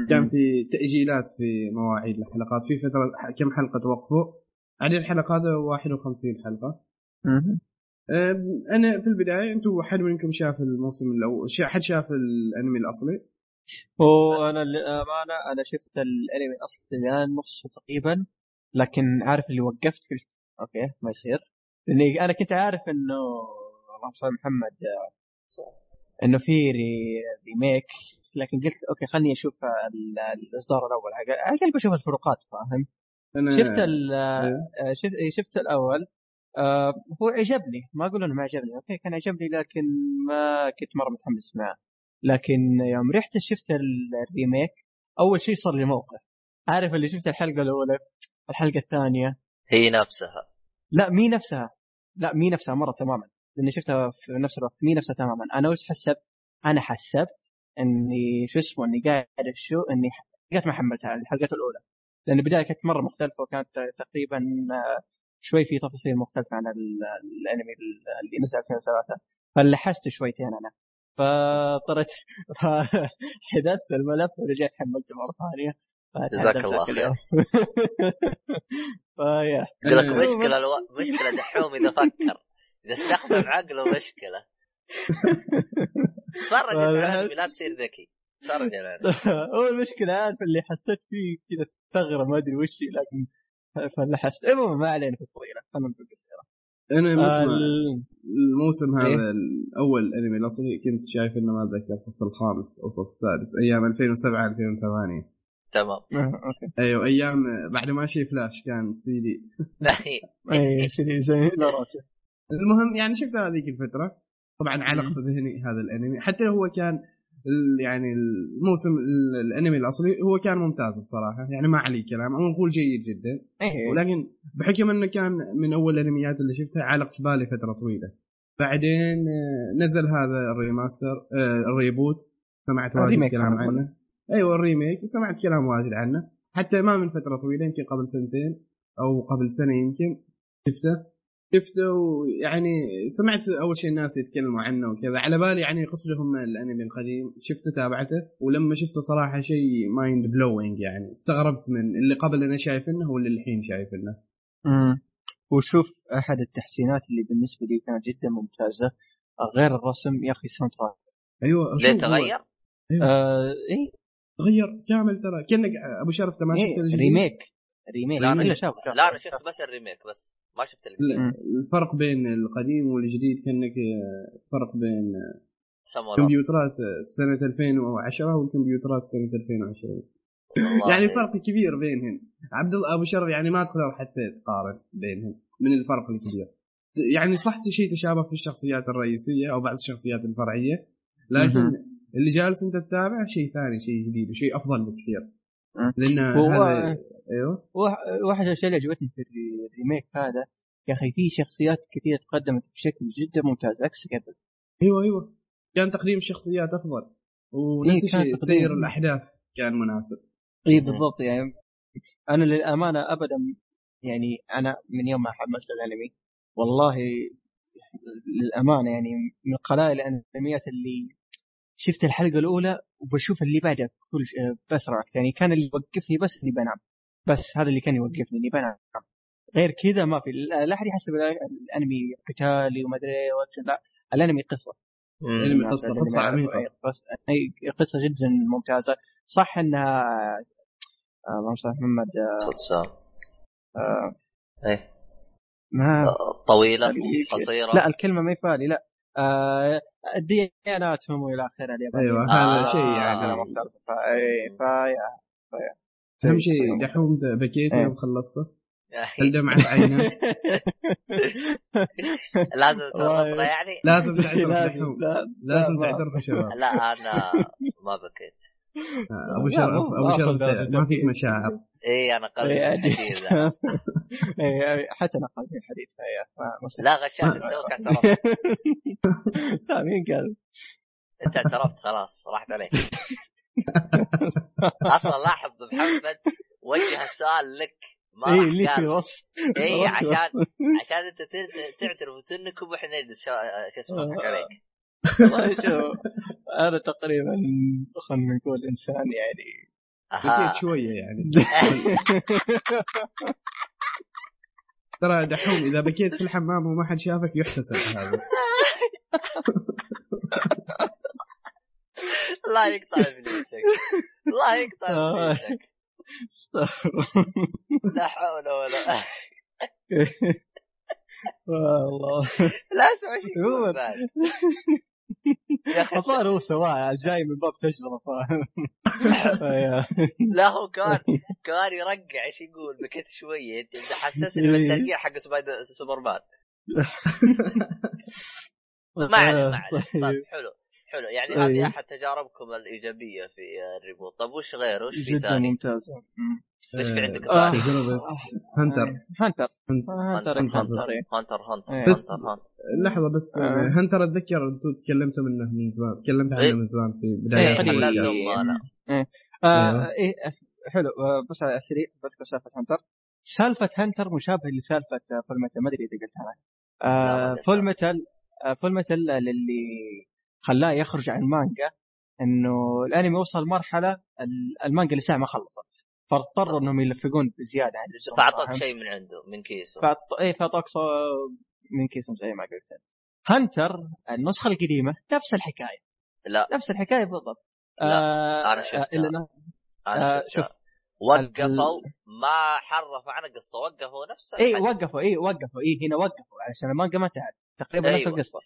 [0.09, 4.33] كان في تأجيلات في مواعيد الحلقات في فترة كم حلقة توقفوا؟
[4.81, 6.81] عدد الحلقات 51 حلقة.
[8.75, 13.21] أنا في البداية أنتم حد منكم شاف الموسم الأول حد شاف الأنمي الأصلي؟
[13.99, 18.27] وأنا للامانه أنا شفت الأنمي الاصلي الان نصه تقريبا
[18.75, 20.27] لكن عارف اللي وقفت قلت
[20.61, 21.39] أوكي ما يصير.
[21.87, 23.15] لاني أنا كنت عارف إنه
[23.97, 24.77] اللهم صل محمد
[26.23, 27.23] إنه في re...
[27.47, 27.87] remake
[28.35, 31.13] لكن قلت أوكي خلني أشوف ال- الإصدار الأول.
[31.15, 31.25] على
[31.55, 32.87] الأقل بشوف الفروقات فاهم؟
[33.37, 34.13] أنا شفت ال.
[34.15, 36.07] آه، شفت إيه، شفت الأول.
[36.59, 39.83] آه هو عجبني ما أقول إنه ما عجبني أوكي كان عجبني لكن
[40.29, 41.77] ما كنت مرة متحمس معه.
[42.23, 44.71] لكن يوم رحت شفت ال- ال remake
[45.21, 46.19] أول شيء صار لي موقف.
[46.69, 47.99] عارف اللي شفت الحلقة الأولى؟
[48.51, 49.37] الحلقة الثانية.
[49.69, 50.49] هي نفسها.
[50.91, 51.71] لا مي نفسها.
[52.17, 53.29] لا مي نفسها مرة تماما.
[53.57, 54.75] لأني شفتها في نفس الوقت.
[54.83, 55.45] مي نفسها تماما.
[55.55, 56.23] أنا وش حسبت؟
[56.67, 57.29] أنا حسبت
[57.79, 60.09] إني شو اسمه إني قاعد اشو إني
[60.53, 61.79] قاعد ما حملتها الحلقات الأولى.
[62.27, 64.41] لأن البدايه كانت مرة مختلفة وكانت تقريبا
[65.41, 67.05] شوي في تفاصيل مختلفة عن ال-
[67.43, 67.73] الأنمي
[68.23, 69.21] اللي نزل 2003
[69.55, 70.71] فلحست شويتين أنا.
[71.19, 72.07] فاضطريت
[73.51, 75.73] حذفت الملف ورجعت حملته مرة ثانية.
[76.33, 77.15] جزاك الله اليوم.
[79.17, 79.67] فيا.
[79.85, 80.69] يقول لك مشكلة ألو...
[81.01, 82.37] مشكلة دحوم إذا فكر.
[82.87, 84.45] إذا استخدم عقله مشكلة.
[86.53, 88.11] على الانمي لا تصير ذكي.
[88.43, 89.15] تفرج على الانمي
[89.55, 93.27] هو المشكلة عارف اللي حسيت فيه كذا ثغرة ما أدري وش لكن
[93.97, 96.28] فلحست المهم ما علينا في الطويله خلينا قصيره
[96.93, 97.13] أنا
[97.45, 102.89] ال- الموسم هذا إيه؟ الأول الانمي الاصلي كنت شايف إنه ما أتذكر الصف الخامس أو
[102.89, 105.29] الصف السادس أيام 2007 2008
[105.73, 105.89] تمام.
[106.13, 106.73] آه، أوكي.
[106.79, 107.37] أيوه أيام
[107.73, 109.43] بعد ما شي فلاش كان سي دي.
[110.53, 112.01] اي سيدي زي لا راجع
[112.53, 114.17] المهم يعني شفت هذيك الفترة.
[114.61, 116.21] طبعا علق في ذهني هذا الانمي.
[116.21, 117.01] حتى لو هو كان
[117.81, 121.47] يعني الموسم ال- الانمي الاصلي هو كان ممتاز بصراحة.
[121.51, 122.33] يعني ما عليه كلام.
[122.35, 123.45] أو نقول جيد جدا.
[123.63, 128.13] اي ولكن بحكم إنه كان من أول الأنميات اللي شفتها علق في بالي فترة طويلة.
[128.59, 132.17] بعدين آه، نزل هذا ال remaster آه، ال reboot.
[132.67, 133.53] سمعت واجد كلام.
[133.59, 133.89] عنه.
[134.35, 135.01] أيوه ال remake.
[135.07, 136.29] سمعت كلام واجد عنه.
[136.53, 138.61] حتى ما من فترة طويلة يمكن قبل سنتين
[139.01, 140.17] أو قبل سنة يمكن
[140.69, 141.18] شفته.
[141.55, 142.71] شفته ويعني
[143.09, 145.19] سمعت أول شيء الناس يتكلموا عنه وكذا.
[145.19, 147.35] على بالي يعني قصدهم الأنمي القديم.
[147.41, 148.29] شفته تابعته.
[148.41, 151.13] ولما شفته صراحة شيء mind blowing يعني.
[151.13, 154.17] استغربت من اللي قبل أنا شايف إنه واللي الحين شايف إنه.
[154.67, 155.01] امم
[155.51, 158.91] وشوف أحد التحسينات اللي بالنسبة لي كانت جدا ممتازة.
[159.57, 160.25] غير الرسم.
[160.25, 160.95] يا أخي ال soundtrack
[161.43, 162.39] أيوه ليه تغير؟
[163.03, 163.93] آه اي
[164.39, 165.45] تغير كامل ترى.
[165.49, 167.39] كأنك أبو شرف شفت إيه؟ remake.
[167.95, 168.21] remake.
[168.21, 168.55] لا أنا
[169.19, 170.29] شفت بس ال remake بس.
[170.59, 170.87] ما شفت
[171.61, 175.13] الفرق بين القديم والجديد كأنك آه، فرق بين
[175.85, 180.03] ساموراي كمبيوترات سنة 2010 والكمبيوترات سنة 2020
[180.57, 180.91] والله.
[180.91, 182.21] يعني فرق كبير بينهم
[182.53, 186.49] عبد الله أبو شرف يعني ما تقدر حتى تقارن بينهم من الفرق الكبير
[187.15, 190.87] يعني صح شيء تشابه في الشخصيات الرئيسية أو بعض الشخصيات الفرعية
[191.31, 191.59] لكن.
[192.15, 195.29] اللي جالس أنت تتابع شيء ثاني شيء جديد وشيء أفضل بكثير.
[195.97, 196.99] لأن هو هذا
[197.31, 197.69] إيوه.
[198.29, 200.45] واحد الأشياء اللي عجبتني في الري- الريميك هذا
[200.89, 204.35] يا أخي في شخصيات كثير تقدمت بشكل جدا ممتاز عكس قبل.
[204.83, 205.35] أيوه أيوه.
[205.75, 207.11] كان تقديم الشخصيات أفضل.
[207.53, 208.37] ونفس إيه، الشيء تقديم.
[208.61, 209.23] سير الأحداث
[209.57, 210.19] كان مناسب.
[210.67, 210.87] اي مم.
[210.87, 211.55] بالضبط يعني
[212.31, 213.37] أنا للأمانة ابدا
[214.03, 216.13] يعني أنا من يوم ما حملت الأنمي
[216.57, 216.97] والله
[218.27, 219.11] للأمانة يعني
[219.45, 221.09] من قلائل الأنميات اللي
[221.77, 224.19] شفت الحلقة الأولى وبشوف اللي بعدها كل
[224.93, 226.77] وقت يعني كان اللي يوقفني بس إني بنام.
[227.29, 228.77] بس هذا اللي كان يوقفني إني بنام.
[229.57, 230.31] غير كذا ما في
[230.67, 233.83] لا أحد يحسب الأنمي قتالي وما أدري لا.
[234.15, 234.73] الأنمي قصة.
[235.23, 236.71] انمي الناس قصة قصة عميقة.
[237.79, 237.99] قصة.
[238.09, 238.97] جدا ممتازة.
[239.27, 240.03] صح انها
[241.29, 242.07] آه، اللهم صل على محمد
[242.39, 242.87] صوت
[243.77, 244.15] آه،
[244.67, 244.91] إيه.
[245.73, 246.05] ما
[246.47, 246.93] طويلة
[247.33, 247.73] قصيرة.
[247.75, 248.85] لا الكلمة ما يفالي لا.
[249.19, 249.81] آه
[250.17, 252.61] الدياناتهم وإلى آخره اليابانيه أيوه آه.
[252.61, 253.37] هذا شيء يعني.
[253.37, 254.85] مختلفه فا إيه، فا
[256.25, 257.83] أهم شيء دحوم بكيت إيه.
[257.83, 258.47] يوم خلصته
[259.19, 259.97] هل دمعت عينه
[262.57, 264.97] لازم تربطنا يعني؟ لازم تعترف لازم دحوم.
[265.01, 266.53] لا لازم تعترف يا شباب.
[266.53, 267.33] لا أنا
[267.85, 268.35] ما بكيت.
[269.39, 271.05] أبو لا، شرف أبو ما شرف ما فيك.
[271.05, 271.59] مشاعر.
[271.87, 272.71] اي أنا قلبي إيه،.
[272.79, 272.93] حديد
[274.41, 276.85] إيه، حتى في الحديث فهي ما- مستحيل.
[276.85, 278.27] لا غشاش انت توك اعترفت.
[279.69, 280.37] لا مين قال؟
[281.27, 282.71] أنت اعترفت خلاص راحت عليك.
[284.97, 286.19] أصلا لاحظ محمد
[286.63, 287.77] وجه السؤال لك
[288.13, 289.25] ما اي اللي في وصف؟
[289.59, 289.87] اي.
[289.87, 290.31] عشان
[290.81, 291.23] عشان أنت
[291.81, 293.31] تعترف وتنكب وإحنا نجلس شو
[293.81, 294.47] اسمه نضحك عليك.
[295.33, 295.97] والله شوف
[296.59, 297.37] أنا تقريبا
[298.09, 299.69] خلينا نقول إنسان يعني.
[300.25, 301.31] بكيت شوية يعني.
[305.01, 308.21] ترى دحوم إذا بكيت في الحمام وما حد شافك يحتسب هذا.
[312.49, 313.63] الله يقطع فلوسك
[314.27, 315.37] الله يقطع آه.
[316.33, 316.91] استغفر
[317.95, 318.79] لا حول ولا
[321.49, 322.31] والله.
[322.73, 323.95] لا اسمع بعد.
[325.67, 328.45] يا أخي الظاهر هو سواها جاي من باب تجربه فاهم
[330.35, 330.99] لا هو كان
[331.45, 333.61] كان يرقع إيش يقول؟ بكيت شوية.
[333.61, 334.51] أنت حسسني إيه.
[334.53, 336.21] بالترقيع حق سبايدر سوبرمان.
[338.97, 339.83] ما عليه ما عليه.
[339.93, 340.03] طيب.
[340.03, 340.53] طيب حلو.
[340.93, 341.47] حلو يعني إيه.
[341.47, 343.43] هذه أحد تجاربكم الإيجابية في
[343.81, 346.41] ال reboot طيب وش غيره؟ وش في جدا ثاني؟ ممتازه مم.
[346.79, 347.51] إيش في عندك آه.
[347.51, 348.01] ثاني تجربه
[348.59, 348.89] Hunter
[349.21, 349.49] Hunter.
[349.71, 349.93] Hunter.
[350.19, 350.91] Hunter Hunter Hunter.
[350.91, 351.03] إيه.
[351.13, 351.73] Hunter Hunter.
[351.73, 351.85] إيه.
[351.85, 352.43] بس- Hunter Hunter.
[352.85, 353.81] لحظة بس آه.
[353.81, 356.53] Hunter أتذكر أنتم تكلمتوا منه من زمان تكلمت عنه إيه.
[356.53, 358.59] من زمان في إيه، أنا.
[359.45, 359.93] آه
[360.73, 360.89] حلو.
[360.89, 362.77] آه بس على السريع بذكر سالفة Hunter.
[363.25, 366.35] سالفة Hunter مشابهة لسالفة Fullmetal ما أدري إذا قلتها.
[366.83, 367.37] آه.
[367.47, 368.05] Fullmetal
[368.45, 370.07] آه Fullmetal للي
[370.41, 371.71] خلاه يخرج عن المانجا
[372.21, 378.17] إنه الأنمي وصل مرحلة ال- المانجا لسه ما خلصت فاضطروا إنهم يلفقون بزيادة عن اللزوم
[378.17, 379.97] فأعطوك؟ شيء من عنده من كيسه فأعط...
[380.21, 380.81] إيه فأعطوك صو...
[381.71, 382.81] من كيسهم زي ما قلت
[383.27, 383.77] هنتر
[384.11, 385.79] النسخة القديمة نفس الحكاية
[386.27, 387.45] لا نفس الحكاية بالضبط
[387.81, 388.81] لا، آه أنا شفتها.
[388.81, 389.09] آه إلا
[389.89, 390.25] أنا آه،.
[390.29, 390.45] شوف.
[391.01, 394.55] وقفوا ما حرفوا عن القصة وقفوا نفس اي.
[394.55, 397.35] وقفوا اي وقفوا اي هنا وقفوا عشان المانجا ما انتهت
[397.69, 398.15] تقريبا نفس أيوة.
[398.15, 398.39] القصة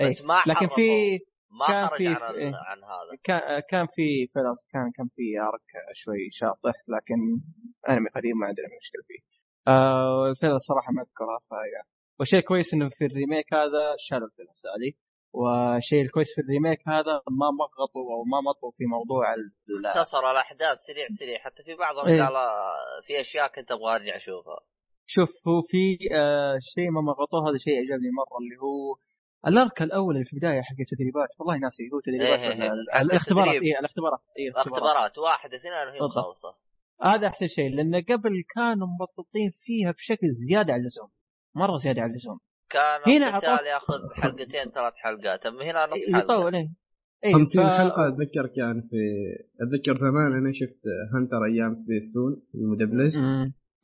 [0.00, 0.06] إيه.
[0.06, 1.18] بس ما لكن في
[1.50, 2.52] ما كان خرج في- عن إيه.
[2.54, 7.40] عن هذا كان كان في fillers كان كان في arc شوي شاطح لكن
[7.88, 9.20] انمي قديم ما عندنا مشكلة فيه.
[9.72, 11.82] آه ال filler صراحة ما اذكرها فيا
[12.18, 14.92] والشيء كويس إنه في ال remake هذا شالوا ال fillers هذه
[15.32, 20.30] والشيء الكويس في ال remake هذا ما مغطوا أو ما مطوا في موضوع ال- اختصروا
[20.30, 22.22] الاحداث سريع سريع حتى في بعضهم إيه.
[22.22, 22.34] قال
[23.06, 24.58] في أشياء كنت أبغى أرجع أشوفها
[25.06, 28.96] شوف هو في آه شيء ما مغطوه هذا شيء عجبني مرة اللي هو
[29.46, 33.00] الأرك الأول اللي في البداية حق التدريبات والله ناسي هو تدريبات إيه إيه إيه.
[33.02, 33.62] الاختبارات التدريب.
[33.62, 35.98] اي الاختبارات اي الاختبارات اختبارات واحد اثنين وهي.
[36.00, 36.54] مخلصة
[37.02, 41.08] هذا أحسن شيء لأن قبل كانوا مبططين فيها بشكل زيادة عن اللزوم
[41.54, 42.38] مرة زيادة عن اللزوم
[42.70, 46.68] كان هنا القتال ياخذ حلقتين ثلاث حلقات أما هنا نص يطول حلقة إيه
[47.24, 48.96] إيه 50 ف- حلقة اتذكر كان في
[49.60, 50.80] أتذكر زمان أنا شفت
[51.14, 53.14] Hunter أيام سبيس تون المدبلج.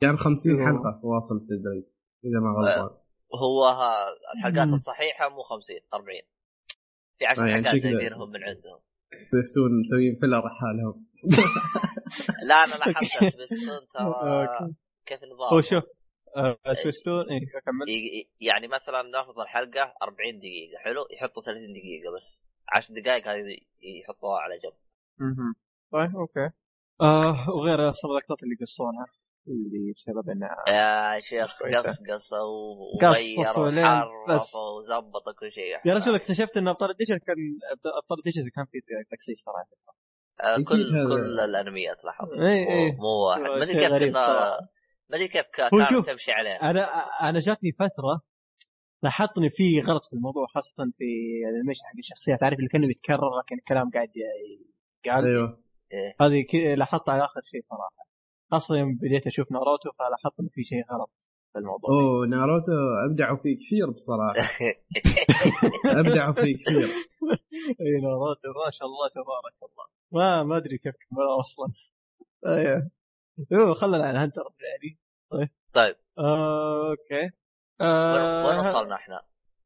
[0.01, 0.67] كان 50 أيوه.
[0.67, 1.83] حلقة واصل التدريب
[2.25, 2.97] إذا ما غلطان
[3.35, 4.05] هو ها
[4.35, 4.67] الحلقات.
[4.67, 6.21] الصحيحة مو 50 40
[7.19, 8.79] في 10 آه، يعني حلقات جايبينهم من عندهم.
[9.31, 11.05] سبيس تون مسويين filler حالهم
[12.49, 13.49] لا أنا لاحظت بس
[13.93, 14.73] ترى.
[15.05, 15.83] كيف هو نظام شوف
[16.37, 21.73] آه، سبيس تون إيه أكمل؟ ي- يعني مثلا ناخذ الحلقة 40 دقيقة حلو؟ يحطوا 30
[21.73, 22.41] دقيقة بس.
[22.69, 24.73] 10 دقائق هذه يحطوها على جنب.
[25.19, 25.53] مهم.
[25.91, 26.49] طيب okay.
[27.01, 29.05] آه وغير أصلا اللقطات اللي قصونها
[29.47, 31.79] اللي بسبب انها يا شيخ كويسة.
[31.79, 34.55] قص قص قصصوا وغير لين وحرف بس.
[34.55, 37.35] وزبط كل شيء يا رجل اكتشفت إن أبطال ال digital كان
[38.03, 38.79] أبطال ال digital كان في
[39.11, 39.67] تكسيس صراحة
[40.41, 42.95] آه، كل كل الأنميات لاحظ إيه، إيه.
[42.95, 44.15] مو- واحد هو ما أدري كيف.
[45.09, 46.83] ما أدري كيف كانت تمشي عليه أنا
[47.29, 48.21] أنا جاتني فترة
[49.03, 51.03] لاحظت ان في غلط في الموضوع خاصة في
[51.49, 55.63] ال animation حق الشخصيات تعرف اللي كانه يتكرر لكن الكلام قاعد ي- قال أيوه
[55.93, 56.15] إيه.
[56.21, 58.12] هذه لاحظت على آخر شيء صراحة
[58.53, 61.09] خاصه يوم بديت أشوف ناروتو فلاحظت إنه في شيء غلط
[61.53, 61.89] في الموضوع.
[61.89, 62.71] أوه ناروتو
[63.09, 64.49] أبدعوا فيه كثير بصراحة.
[65.99, 66.87] أبدعوا فيه كثير.
[67.81, 69.85] إي ناروتو ما شاء الله تبارك الله.
[70.11, 71.73] ما ما أدري كيف كملوا أصلا.
[72.47, 74.99] أيوه خلنا عن هنتر يعني
[75.73, 75.95] طيب.
[76.17, 77.21] آه، okay.
[77.21, 77.31] وين
[77.81, 79.21] آه، وين وصلنا إحنا؟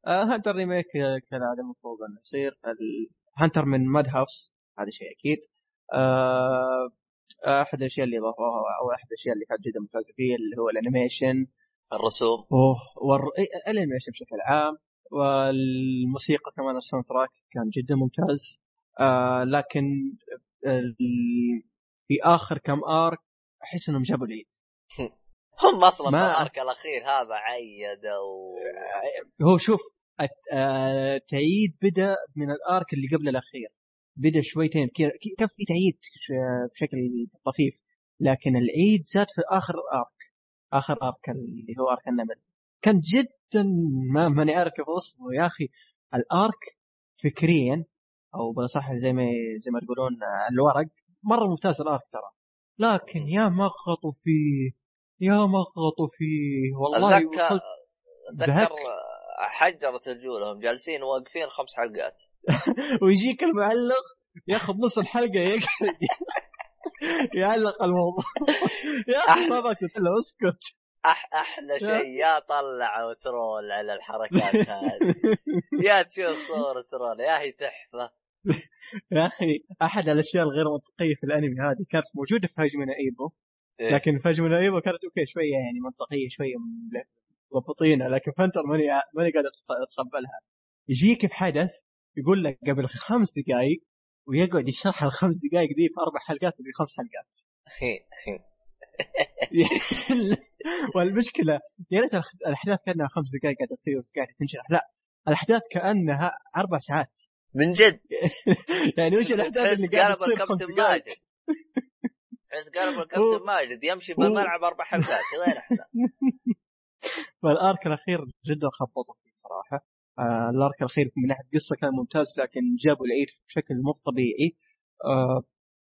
[0.08, 0.92] آه، هانتر remake
[1.32, 2.58] كالعاده المفروض إنه يصير.
[3.38, 5.38] هانتر من مادهاوس هذا شيء أكيد.
[5.94, 6.90] آه،
[7.48, 10.77] أحد الأشياء اللي ضافوها أو أحد الأشياء اللي كانت جدا ممتازة فيه اللي هو ال
[10.77, 11.48] animation.
[11.94, 12.46] الرسوم.
[12.52, 13.24] أوه والر...
[13.38, 14.78] إيه، ال animation بشكل عام.
[15.12, 18.58] والموسيقى كمان ال soundtrack كان جدا ممتاز.
[19.00, 19.84] آه لكن
[20.68, 20.96] ال...
[22.08, 23.20] في آخر كم آرك
[23.64, 24.48] أحس إنهم جابوا العيد.
[25.64, 28.56] هم أصلا ما- الارك الأخير هذا عيدوا.
[29.42, 29.80] هو شوف
[30.22, 31.22] الت- آه،
[31.82, 33.70] بدأ من الآرك اللي قبل الأخير.
[34.18, 35.12] بدأ شويتين كذا
[35.56, 35.98] في تعيد
[36.74, 36.98] بشكل
[37.46, 37.80] طفيف
[38.20, 40.18] لكن العيد زاد في آخر ارك
[40.74, 42.36] آخر ارك اللي هو ارك النمل.
[42.82, 43.64] كان جدا
[44.14, 45.70] ما ماني عارف كيف اوصفه يا أخي
[46.14, 46.78] الارك
[47.24, 47.86] فكريا
[48.36, 49.24] أو بالأصح زي ما
[49.58, 50.88] زي ما تقولون آه، الورق
[51.24, 52.32] مرة ممتاز الارك ترى.
[52.80, 54.72] لكن يا مغطوا فيه
[55.22, 57.60] يا مغطوا فيه والله اتذكر
[58.46, 58.72] زهقت.
[59.40, 62.18] حجرة رجولهم جالسين واقفين خمس حلقات.
[63.04, 64.04] ويجيك المعلق
[64.48, 65.98] ياخذ نص الحلقة يقعد
[67.42, 68.24] يعلق الموضوع.
[69.14, 70.78] يا أخي ما بكت الا اسكت.
[71.06, 72.08] أح أحلى شيء.
[72.20, 75.16] يا طلعوا troll على الحركات هذه.
[75.84, 78.12] يا تشوف صورة troll يا هي تحفة.
[79.12, 81.86] يا أخي أحد الأشياء الغير منطقية في الأنمي هذه.
[81.90, 83.30] كانت موجودة في هاجمي نو ايبو
[83.80, 83.96] إيه.
[83.96, 86.56] لكن في هاجمي نو ايبو كانت okay شوية يعني منطقية شوية
[87.54, 88.84] مضبطينها لكن هانتر ماني
[89.14, 90.40] ماني أتق- أتقبلها.
[90.90, 91.70] يجيك بحدث
[92.18, 93.84] يقول لك قبل خمس دقائق
[94.28, 97.28] ويقعد يشرح الخمس دقائق دي في أربع حلقات وفي خمس حلقات.
[100.96, 101.60] والمشكلة
[101.92, 102.14] يا ريت
[102.48, 104.72] الأحداث كأنها خمس دقائق قاعدة تصير قاعدة تنشرح.
[104.72, 104.90] لا
[105.28, 107.14] الأحداث كأنها أربع ساعات.
[107.54, 108.00] من جد؟
[108.98, 111.18] يعني وش الأحداث اللي قاعدة قلب تصير خمس الكابتن دقائق ماجد.
[112.50, 115.86] تحس قلب الكابتن ماجد يمشي بالملعب أربع حلقات وين أحنا؟
[117.44, 119.86] فالارك الأخير جدا خبطوا فيه صراحة.
[120.20, 124.56] آه الارك الاخير من ناحيه قصة كان ممتاز لكن جابوا العيد بشكل مو طبيعي.
[125.06, 125.44] آه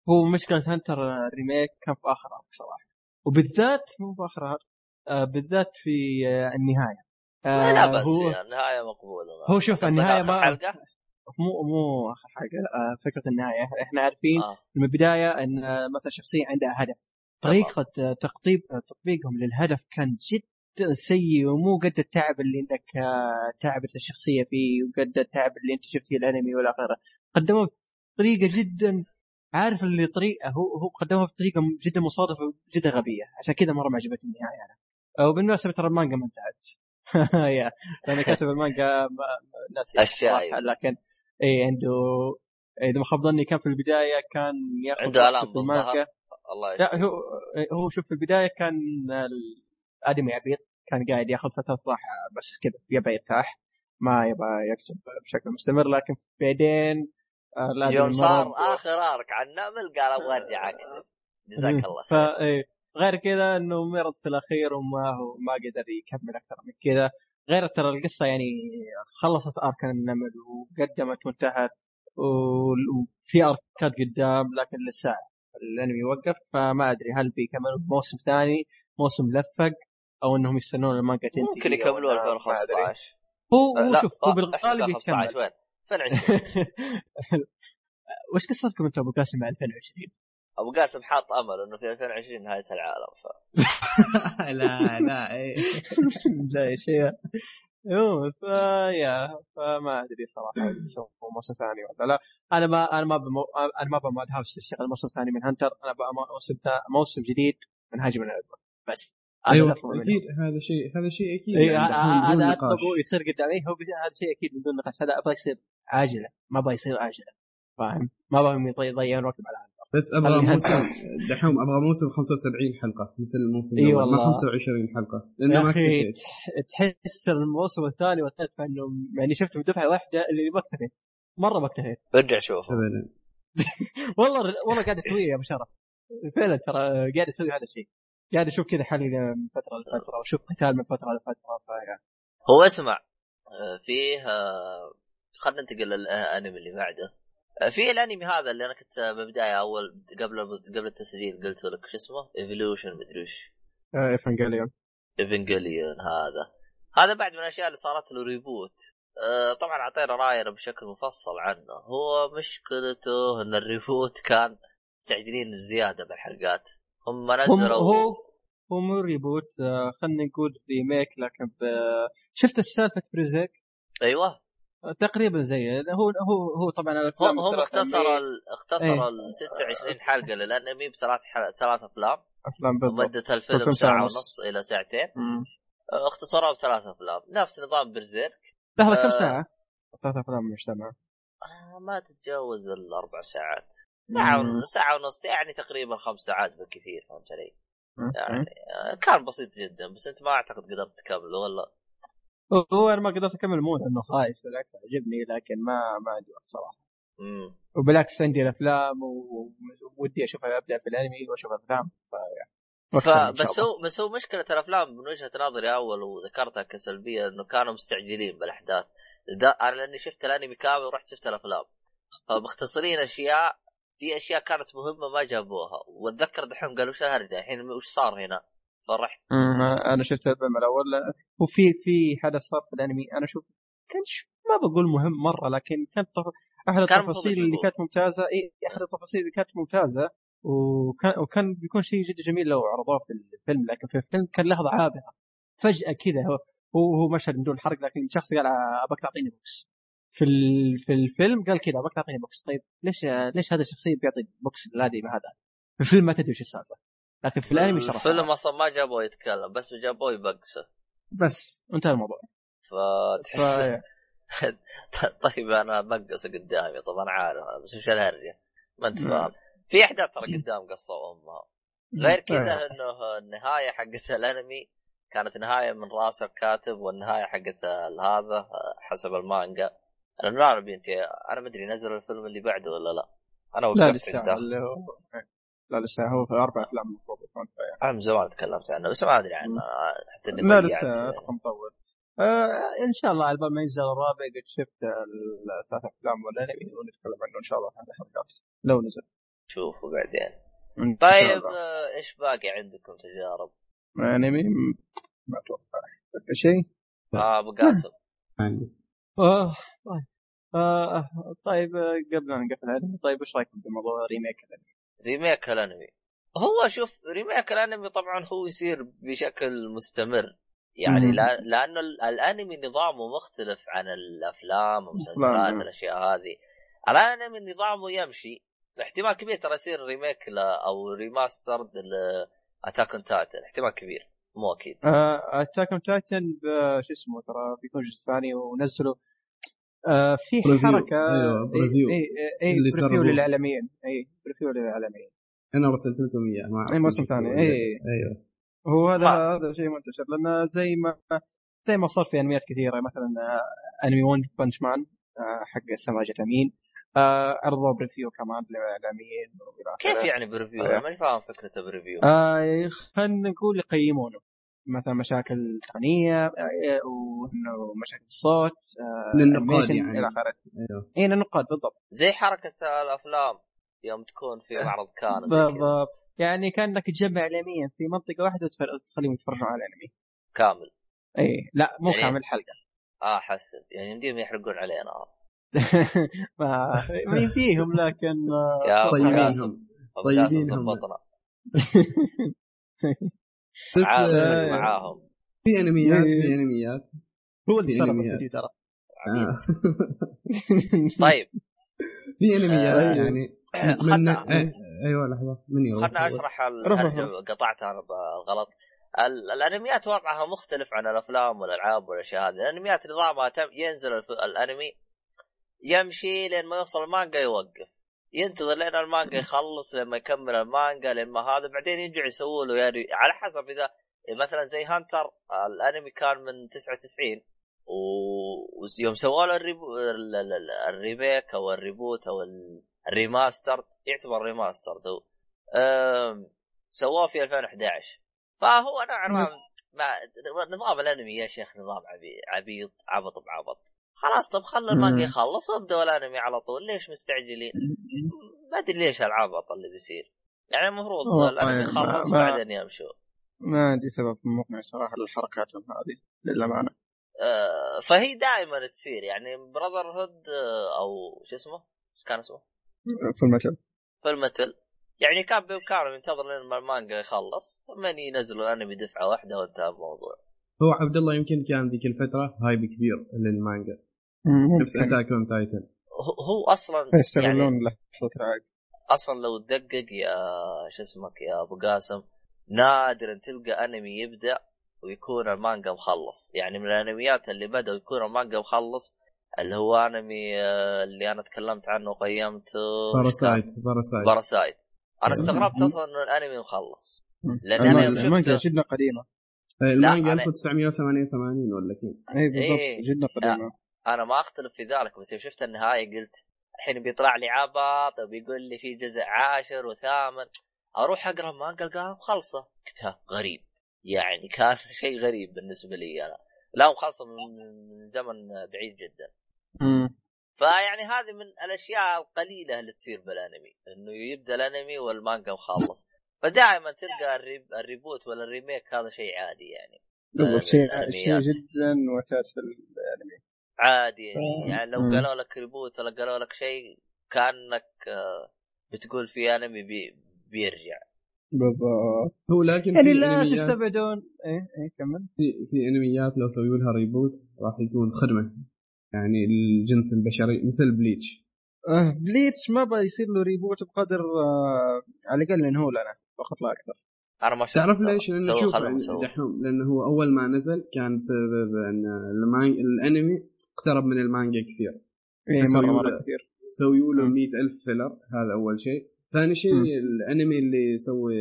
[0.10, 0.98] هو مشكلة هانتر
[1.38, 2.86] remake كان في آخر arc صراحة.
[3.26, 4.60] وبالذات مو في آخر arc
[5.10, 7.04] آه بالذات في آه النهاية.
[7.46, 9.32] آه لا بس هو فيها النهاية مقبولة.
[9.50, 10.74] هو شوف النهاية ما حلقة؟
[11.40, 13.64] مو مو آخر حاجة آه فكرة النهاية.
[13.84, 14.58] إحنا عارفين آه.
[14.76, 16.96] من البداية إن آه، مثلا شخصية عندها هدف.
[17.42, 20.48] طريقة آه، تطبيق آه، تطبيقهم للهدف كان جدا
[20.94, 26.08] سيء ومو قد التعب اللي انك آه، تعبت الشخصية فيه وقد التعب اللي انت شفت
[26.08, 26.98] فيه الانمي والى آخره.
[27.36, 27.70] قدموه
[28.16, 29.06] بطريقة جدا
[29.54, 33.24] عارف اللي طريقة هو هو قدموها بطريقة جدا مصادفة جدا غبية.
[33.40, 35.30] عشان كذا مرة ما عجبتني النهاية أنا.
[35.30, 36.68] وبالمناسبه ترى المانجا ما انتهت.
[37.58, 37.72] يا
[38.08, 39.08] لأن كاتب المانجا
[40.04, 40.52] الشايب.
[40.52, 40.96] صراحة، لكن
[41.44, 41.92] اي عنده
[42.82, 44.54] إذا ما خاب ظني كان في البداية كان
[44.86, 45.60] ياخذ عنده آلام في.
[45.60, 46.08] المانجا.
[46.52, 47.12] الله لا هو
[47.74, 48.80] هو شوف في البداية كان
[50.04, 50.58] الادمي عبيط
[50.88, 52.08] كان قاعد ياخذ فترة راحه
[52.38, 53.60] بس كذا يبغى يرتاح
[54.00, 57.12] ما يبغى يكتب بشكل مستمر لكن بعدين
[57.58, 58.52] آه، يوم صار.
[58.74, 61.04] آخر آرك على النمل قال أبغى أرجع اكتب
[61.48, 62.64] جزاك الله خير إيه.
[62.98, 67.12] غير كذا إنه مرض في الأخير وما هو ما قدر يكمل أكثر من كذا
[67.50, 68.46] غير ترى القصة يعني
[69.22, 71.70] خلصت آرك النمل وقدمت وانتهت
[72.18, 75.16] وفي آركات قدام لكن لسه
[75.64, 78.68] الأنمي وقف فما أدري هل بيكملوا موسم ثاني
[79.00, 79.74] موسم لفق
[80.24, 82.12] أو انهم يستنون المانجا تنتهي ممكن أدري.
[82.12, 85.50] 2015 هو هو شوف هو آه، بالغالب 2015 يكمل وين؟
[85.92, 86.40] 2020
[88.36, 90.08] وش قصتكم أنتم ابو قاسم مع 2020
[90.60, 93.28] ابو قاسم حاط امل انه في 2020 نهايه العالم ف...
[94.60, 95.56] لا لا إيه.
[96.54, 97.14] لا يا
[97.86, 102.20] يوم فيا فما ادري صراحة يسوون موسم ثاني ولا لا
[102.54, 103.44] أنا ما أنا ما بمو...
[103.82, 105.96] أنا ما بماد هاوس تشتغل موسم ثاني من هانتر أنا
[106.34, 106.56] موسم.
[106.90, 107.58] موسم جديد
[107.94, 108.60] من هاجم الأدوار.
[108.88, 109.14] بس
[109.48, 109.72] أيوه.
[109.72, 112.54] أكيد هذا شيء هذا شيء أكيد دحين هذا.
[112.54, 113.74] اطلبه يصير قدامي هو
[114.06, 115.56] هذا شيء أكيد بدون نقاش هذا أبغى يصير
[115.88, 117.26] عاجلة ما أبغى يصير عاجلة
[117.78, 120.90] فاهم ما أبغى يضي- يضيعون وقت على بس أبغى موسم.
[121.30, 124.26] دحوم أبغى موسم 75 حلقة مثل الموسم إي الأول ما والله.
[124.26, 126.18] 25 حلقة لأنه يا ما اكتفيت
[126.70, 128.84] تحس الموسم الثاني والثالث انه
[129.20, 130.92] يعني شفت من دفعة واحدة اللي ما اكتفيت
[131.38, 133.10] مرة ما اكتفيت ارجع شوفه ابدا
[134.18, 135.68] والله والله قاعد أسويه يا أبو شرف
[136.36, 137.88] فعلا ترى قاعد أسوي هذا الشيء
[138.34, 142.00] قاعد أشوف كذا حلقه من فترة لفترة واشوف قتال من فترة لفترة فيا.
[142.50, 143.00] هو اسمع
[143.48, 144.94] آه، فيه آه،
[145.40, 147.14] خلينا ننتقل للانمي اللي بعده.
[147.62, 151.98] آه، في الانمي هذا اللي أنا كنت بالبدايه أول قبل قبل التسجيل قلت لك شو
[151.98, 153.54] اسمه؟ ايفولوشن مدري وش.
[153.96, 154.72] آه، ايفانجيليون
[155.20, 156.52] ايفنجليون هذا.
[156.98, 158.72] هذا بعد من الأشياء اللي صارت له reboot
[159.62, 161.74] طبعا أعطينا راينا بشكل مفصل عنه.
[161.74, 164.58] هو مشكلته إن ال reboot كان
[165.00, 166.64] مستعجلين زيادة بالحلقات.
[167.08, 168.16] هم هم نزلوا هو
[168.72, 171.64] هو مو reboot آه، خلينا نقول remake لكن ب...
[172.34, 173.52] شفت السالفة بريزك
[174.04, 174.40] أيوه
[175.00, 178.42] تقريبا زي هو هو هو طبعا هم هم الثلاثة اختصر اللي- ال...
[178.54, 179.08] اختصر إيه.
[179.10, 181.54] ال 26 حلقة للانمي بثلاث حل...
[181.60, 182.18] ثلاث أفلام
[182.48, 184.40] أفلام بالضبط مدة الفيلم ساعة ونص.
[184.40, 185.44] إلى ساعتين مم.
[186.08, 188.40] اختصروها بثلاث أفلام نفس نظام برزيرك
[188.80, 189.20] لحظه كم آه.
[189.20, 189.46] ساعة؟
[190.04, 190.92] ثلاث أفلام مجتمعه
[191.44, 193.66] آه، ما تتجاوز الأربع ساعات
[194.08, 194.44] ساعة.
[194.66, 197.54] ساعة ونص يعني تقريبا خمس ساعات بالكثير فهمت علي؟
[198.16, 198.46] يعني
[198.92, 201.72] آه، كان بسيط جدا بس أنت ما أعتقد قدرت تكمله ولا
[202.74, 206.44] هو أنا ما قدرت أكمل مو لأنه خايس بالعكس عجبني لكن ما ما عندي وقت
[206.46, 206.78] صراحة
[207.76, 209.52] وبالعكس عندي الأفلام و-
[209.98, 212.16] وودي اشوفها أبدأ في الأنمي وأشوف الافلام ف
[213.42, 213.60] بس.
[213.60, 218.86] هو بس هو مشكلة الأفلام من وجهة نظري أول وذكرتها كسلبية إنه كانوا مستعجلين بالأحداث
[219.40, 219.50] دا...
[219.50, 221.64] أنا لأني شفت الأنمي كامل ورحت شفت الأفلام
[222.30, 223.56] فمختصرين أشياء
[224.00, 225.80] في أشياء كانت مهمة ما جابوها.
[225.88, 228.42] وأتذكر دحين قالوا وش الهرجة الحين وش صار هنا؟
[228.88, 229.20] فرحت.
[229.94, 230.84] أنا شفت الفيلم الأول.
[231.40, 233.06] وفي في حدث صار في الأنمي.
[233.14, 233.46] أنا أشوف
[233.90, 234.02] كان
[234.50, 236.24] ما بقول مهم مرة لكن كانت طف...
[236.70, 237.58] أحد التفاصيل اللي.
[237.64, 238.24] كانت ممتازة.
[238.24, 240.10] إي أحد التفاصيل اللي كانت ممتازة.
[240.44, 243.66] وكان وكان بيكون شيء جدا جميل لو عرضوه في الفيلم.
[243.72, 245.14] لكن في الفيلم كان لحظة عابرة.
[245.58, 246.38] فجأة كذا هو
[246.76, 248.46] هو هو مشهد بدون حرق لكن شخص قال
[248.84, 249.73] ابغاك تعطيني بوكس.
[250.14, 250.26] في.
[250.78, 255.00] في الفيلم قال كذا ابغاك تعطيني بوكس طيب ليش ليش هذا الشخصية بيعطي بوكس لادي
[255.00, 255.34] هذا؟
[255.78, 256.76] في الفيلم ما تدري وش السالفه
[257.24, 260.66] لكن في الأنمي شرح الفيلم أصلا ما جابوه يتكلم بس جابوه يبقسه.
[261.12, 262.20] بس انتهى الموضوع.
[262.62, 263.82] فتحس ف...
[265.24, 268.40] طيب أنا بقص قدامي طب أنا عارف بس وش الهرجة؟
[268.80, 269.00] ما أنت.
[269.00, 269.32] فاهم.
[269.70, 271.44] في أحداث ترى قدام قصوا أمها.
[272.10, 272.20] غير.
[272.20, 274.70] كذا إنه النهاية حقت الأنمي
[275.12, 277.66] كانت نهاية من رأس الكاتب والنهاية حقت
[278.00, 278.48] هذا
[278.80, 279.70] حسب المانجا.
[280.24, 280.88] أنا ما أعرف انت
[281.32, 283.08] أنا ما أدري نزل الفيلم اللي بعده ولا لا.
[283.56, 284.76] أنا لا وقفت لسه عنده اللي هو
[285.70, 287.78] لا لسه هو في أربع أفلام المفروض يكون فيها.
[287.84, 289.62] أنا من زمان تكلمت عنه بس ما أدري عنه.
[290.20, 290.62] حتى إني لا.
[290.62, 291.70] لسه رقم مطول
[292.20, 292.48] آه
[292.88, 297.38] إن شاء الله على بال ما ينزل الرابع قد شفت الثلاث أفلام والأنمي ونتكلم عنه
[297.40, 298.34] إن شاء الله في الحلقات
[298.64, 299.02] لو نزل.
[299.48, 300.32] شوفوا بعدين.
[300.98, 301.44] طيب.
[301.46, 303.52] آه، إيش باقي عندكم تجارب؟
[304.00, 304.76] أنمي؟ م-
[305.28, 305.80] ما أتوقع.
[306.34, 306.64] شيء؟
[307.14, 307.90] آه أبو قاسم.
[308.40, 308.72] عندي
[309.20, 310.06] آه طيب.
[310.56, 311.10] آه
[311.46, 311.70] طيب
[312.14, 314.74] قبل أن نقفل الأنمي طيب إيش رايكم بموضوع ريميك الأنمي؟
[315.06, 315.88] ريميك الأنمي.
[316.38, 320.36] هو شوف remake الأنمي طبعا هو يصير بشكل مستمر.
[320.76, 321.12] يعني.
[321.12, 325.54] لا لأنه ال- الأنمي نظامه مختلف عن الأفلام والمسلسلات.
[325.62, 326.36] الاشياء هذه.
[326.90, 328.44] الأنمي نظامه يمشي.
[328.82, 334.08] احتمال كبير ترى يصير remake ل أو remastered لاتاك اون تايتن احتمال كبير.
[334.36, 334.78] مو أكيد.
[334.84, 336.38] أتاك أون تايتن
[336.82, 338.96] شو اسمه ترى بيكون جزء ثاني ونزلوا.
[339.88, 340.42] آه في.
[340.44, 341.90] حركة أيوة، preview.
[341.90, 342.08] إي
[342.44, 343.04] إي اللي preview.
[343.04, 343.70] للإعلاميين.
[343.86, 345.10] إي preview للإعلاميين.
[345.56, 347.80] أنا رسلت لكم إياه ما إي موسم ثاني إي.
[347.94, 348.24] أيوه.
[348.68, 351.20] هو هذا هذا شيء منتشر لأن زي ما
[351.68, 354.86] زي ما صار في أنميات كثيرة مثلا آه، أنمي ون بانش مان
[355.20, 356.54] آه، حق السماجة الامين
[356.98, 359.32] آه، عرضوا preview كمان للإعلاميين
[359.80, 360.04] كيف.
[360.06, 360.74] يعني preview؟ أيوة.
[360.76, 362.00] أنا ماني فاهم فكرته preview.
[362.04, 364.20] آه خلينا نقول يقيمونه.
[364.68, 366.32] مثلا مشاكل تقنية آه،
[366.86, 370.00] وإنه مشاكل الصوت آه للنقاد يعني.
[370.00, 370.34] إلى آخره.
[370.70, 370.92] أيوه.
[370.98, 371.82] اي للنقاد بالضبط.
[371.92, 373.36] زي حركة الأفلام
[373.84, 375.20] يوم تكون في معرض كان.
[375.30, 375.90] بالضبط.
[376.18, 379.92] يعني كأنك تجمع اعلاميا في منطقة واحدة وتخليهم يتفرجون على الأنمي.
[380.36, 380.72] كامل.
[381.20, 382.54] اي لا مو يعني- كامل حلقة.
[383.04, 383.58] آه حسن.
[383.72, 384.92] يعني يمديهم يحرقون علينا.
[386.40, 388.16] ما ما يمديهم لكن
[388.68, 389.68] آه، طيبينهم.
[390.06, 390.66] طيبينهم.
[393.78, 395.02] بس آه، معاهم.
[395.44, 396.22] في أنميات إيه.
[396.22, 396.90] في أنميات.
[397.50, 397.74] هو اللي.
[397.84, 398.48] الفيديو ترى.
[399.08, 399.42] آه.
[401.02, 401.28] طيب.
[402.20, 403.36] في أنميات يعني.
[403.82, 404.52] خلنا- إيه،
[404.88, 405.38] أيوه لحظة.
[405.48, 406.42] من يروح؟ خلنا أشرح
[407.28, 408.48] قطعتها أنا بالغلط
[409.00, 412.36] ال- الأنميات وضعها مختلف عن الأفلام والألعاب والأشياء هذه.
[412.36, 414.72] الأنميات نظامها تم ينزل الف- الأنمي
[415.64, 417.70] يمشي لين ما يوصل المانجا يوقف.
[418.14, 423.14] ينتظر لين المانجا يخلص لما يكمل المانجا لما هذا بعدين يرجع يسووا له يعني على
[423.14, 423.70] حسب إذا
[424.20, 425.12] مثلا زي Hunter
[425.48, 427.22] الأنمي كان من 99
[427.66, 429.78] و- ويوم سووا له ال rebo...
[429.78, 435.04] ال- ال- ال- ال remake أو ال reboot أو ال- ال remaster يعتبر remaster هو
[435.56, 436.28] أم،
[436.72, 438.00] سووه في 2011
[438.42, 439.08] فهو نوعا
[439.74, 439.94] ما
[440.50, 442.22] نظام الأنمي يا شيخ نظام عبي...
[442.28, 443.58] عبيط عبط بعبط.
[444.04, 445.04] خلاص طب خلوا المانجا.
[445.04, 446.66] يخلص وابدوا الانمي على طول.
[446.68, 447.52] ليش مستعجلين؟
[448.52, 450.12] ما أدري ليش العبط اللي بيصير.
[450.50, 452.94] يعني المفروض الأنمي ما- يخلص وبعدين يمشوا.
[453.40, 456.70] ما عندي سبب مقنع صراحة لحركاتهم هذه للأمانة.
[457.22, 459.04] آه، فهي دائما تصير.
[459.04, 460.24] يعني Brotherhood
[460.80, 461.54] أو شو اسمه؟
[461.96, 462.42] إيش كان اسمه؟
[463.16, 463.58] في المثل
[464.04, 464.54] فيلم مثل
[465.00, 470.16] يعني كان بامكانهم ينتظر لين ما المانجا يخلص ثم ينزلوا الأنمي دفعة واحدة وانتهى الموضوع.
[470.62, 473.78] هو عبد الله يمكن كان ذيك الفترة hype كبير للمانجا.
[474.62, 475.68] نفس Attack on Titan.
[476.02, 478.42] هو- هو أصلا يعني يستغلون لحظه رعاق
[478.90, 480.16] أصلا لو تدقق يا
[480.70, 482.02] شو اسمك يا أبو قاسم
[482.50, 484.38] نادرا تلقى أنمي يبدأ
[484.84, 486.32] ويكون المانجا مخلص.
[486.36, 488.94] يعني من الأنميات اللي بدأوا يكون المانجا مخلص
[489.40, 492.60] اللي هو أنمي آه، اللي أنا تكلمت عنه وقيمته.
[492.94, 494.56] Parasyte Parasyte Parasyte
[495.04, 495.62] أنا استغربت.
[495.62, 497.04] أصلا إنه الأنمي مخلص.
[497.62, 499.04] أنا يوم المانجا جدا قديمة.
[499.62, 502.60] المانجا أنا- 1988 ولا كيف؟ اي بالضبط.
[502.60, 502.82] إيه.
[502.82, 503.52] جدا قديمة.
[503.88, 506.16] أنا ما أختلف في ذلك بس يوم شفت النهايه قلت
[506.56, 510.26] الحين بيطلع لي عبط وبيقول لي في جزء عاشر وثامن.
[510.78, 512.40] أروح أقرأ مانجا القاها مخلصة.
[512.40, 513.44] قلت غريب.
[513.84, 516.18] يعني كان شيء غريب بالنسبة لي أنا.
[516.54, 517.38] لا مخلصة من
[517.70, 519.08] من زمن بعيد جدا.
[519.62, 519.96] مم.
[520.38, 525.72] فيعني هذه من الأشياء القليلة اللي تصير بالأنمي إنه يبدأ الأنمي والمانجا مخلص.
[526.22, 529.82] فدائما تلقى ال reb ال reboot ولا ال remake هذا شيء عادي يعني.
[530.14, 531.24] بالضبط شيء الأنميات.
[531.24, 533.33] شيء جدا معتاد في الأنمي.
[533.60, 534.80] عادي يعني, يعني لو.
[534.80, 536.80] قالوا لك reboot ولا قالوا لك شيء
[537.12, 538.30] كأنك آه،
[538.74, 539.96] بتقول في انمي بي
[540.32, 540.80] بيرجع.
[541.32, 542.16] بالضبط.
[542.32, 543.98] هو لكن يعني في لا تستبعدون.
[544.26, 545.08] إيه إيه كمل.
[545.18, 548.32] في, في انميات لو سووا لها reboot راح يكون خدمة.
[548.94, 551.24] يعني الجنس البشري مثل Bleach
[551.70, 555.94] آه Bleach ما بيصير له reboot بقدر آه على الأقل إنه لنا.
[556.18, 556.74] فقط لا أكثر.
[557.24, 559.02] أنا ما تعرف ليش؟ لأنه شوف يعني.
[559.02, 561.86] دحوم لأنه هو أول ما نزل كان بسبب إن
[562.82, 563.24] الأنمي
[563.58, 564.82] اقترب من المانجا كثير.
[565.30, 566.30] يسوي مره له- مرة كثير.
[566.60, 567.14] سووا له مم.
[567.14, 568.88] 100000 filler هذا أول شيء.
[569.14, 569.52] ثاني شيء.
[569.54, 571.14] الأنمي اللي يسوي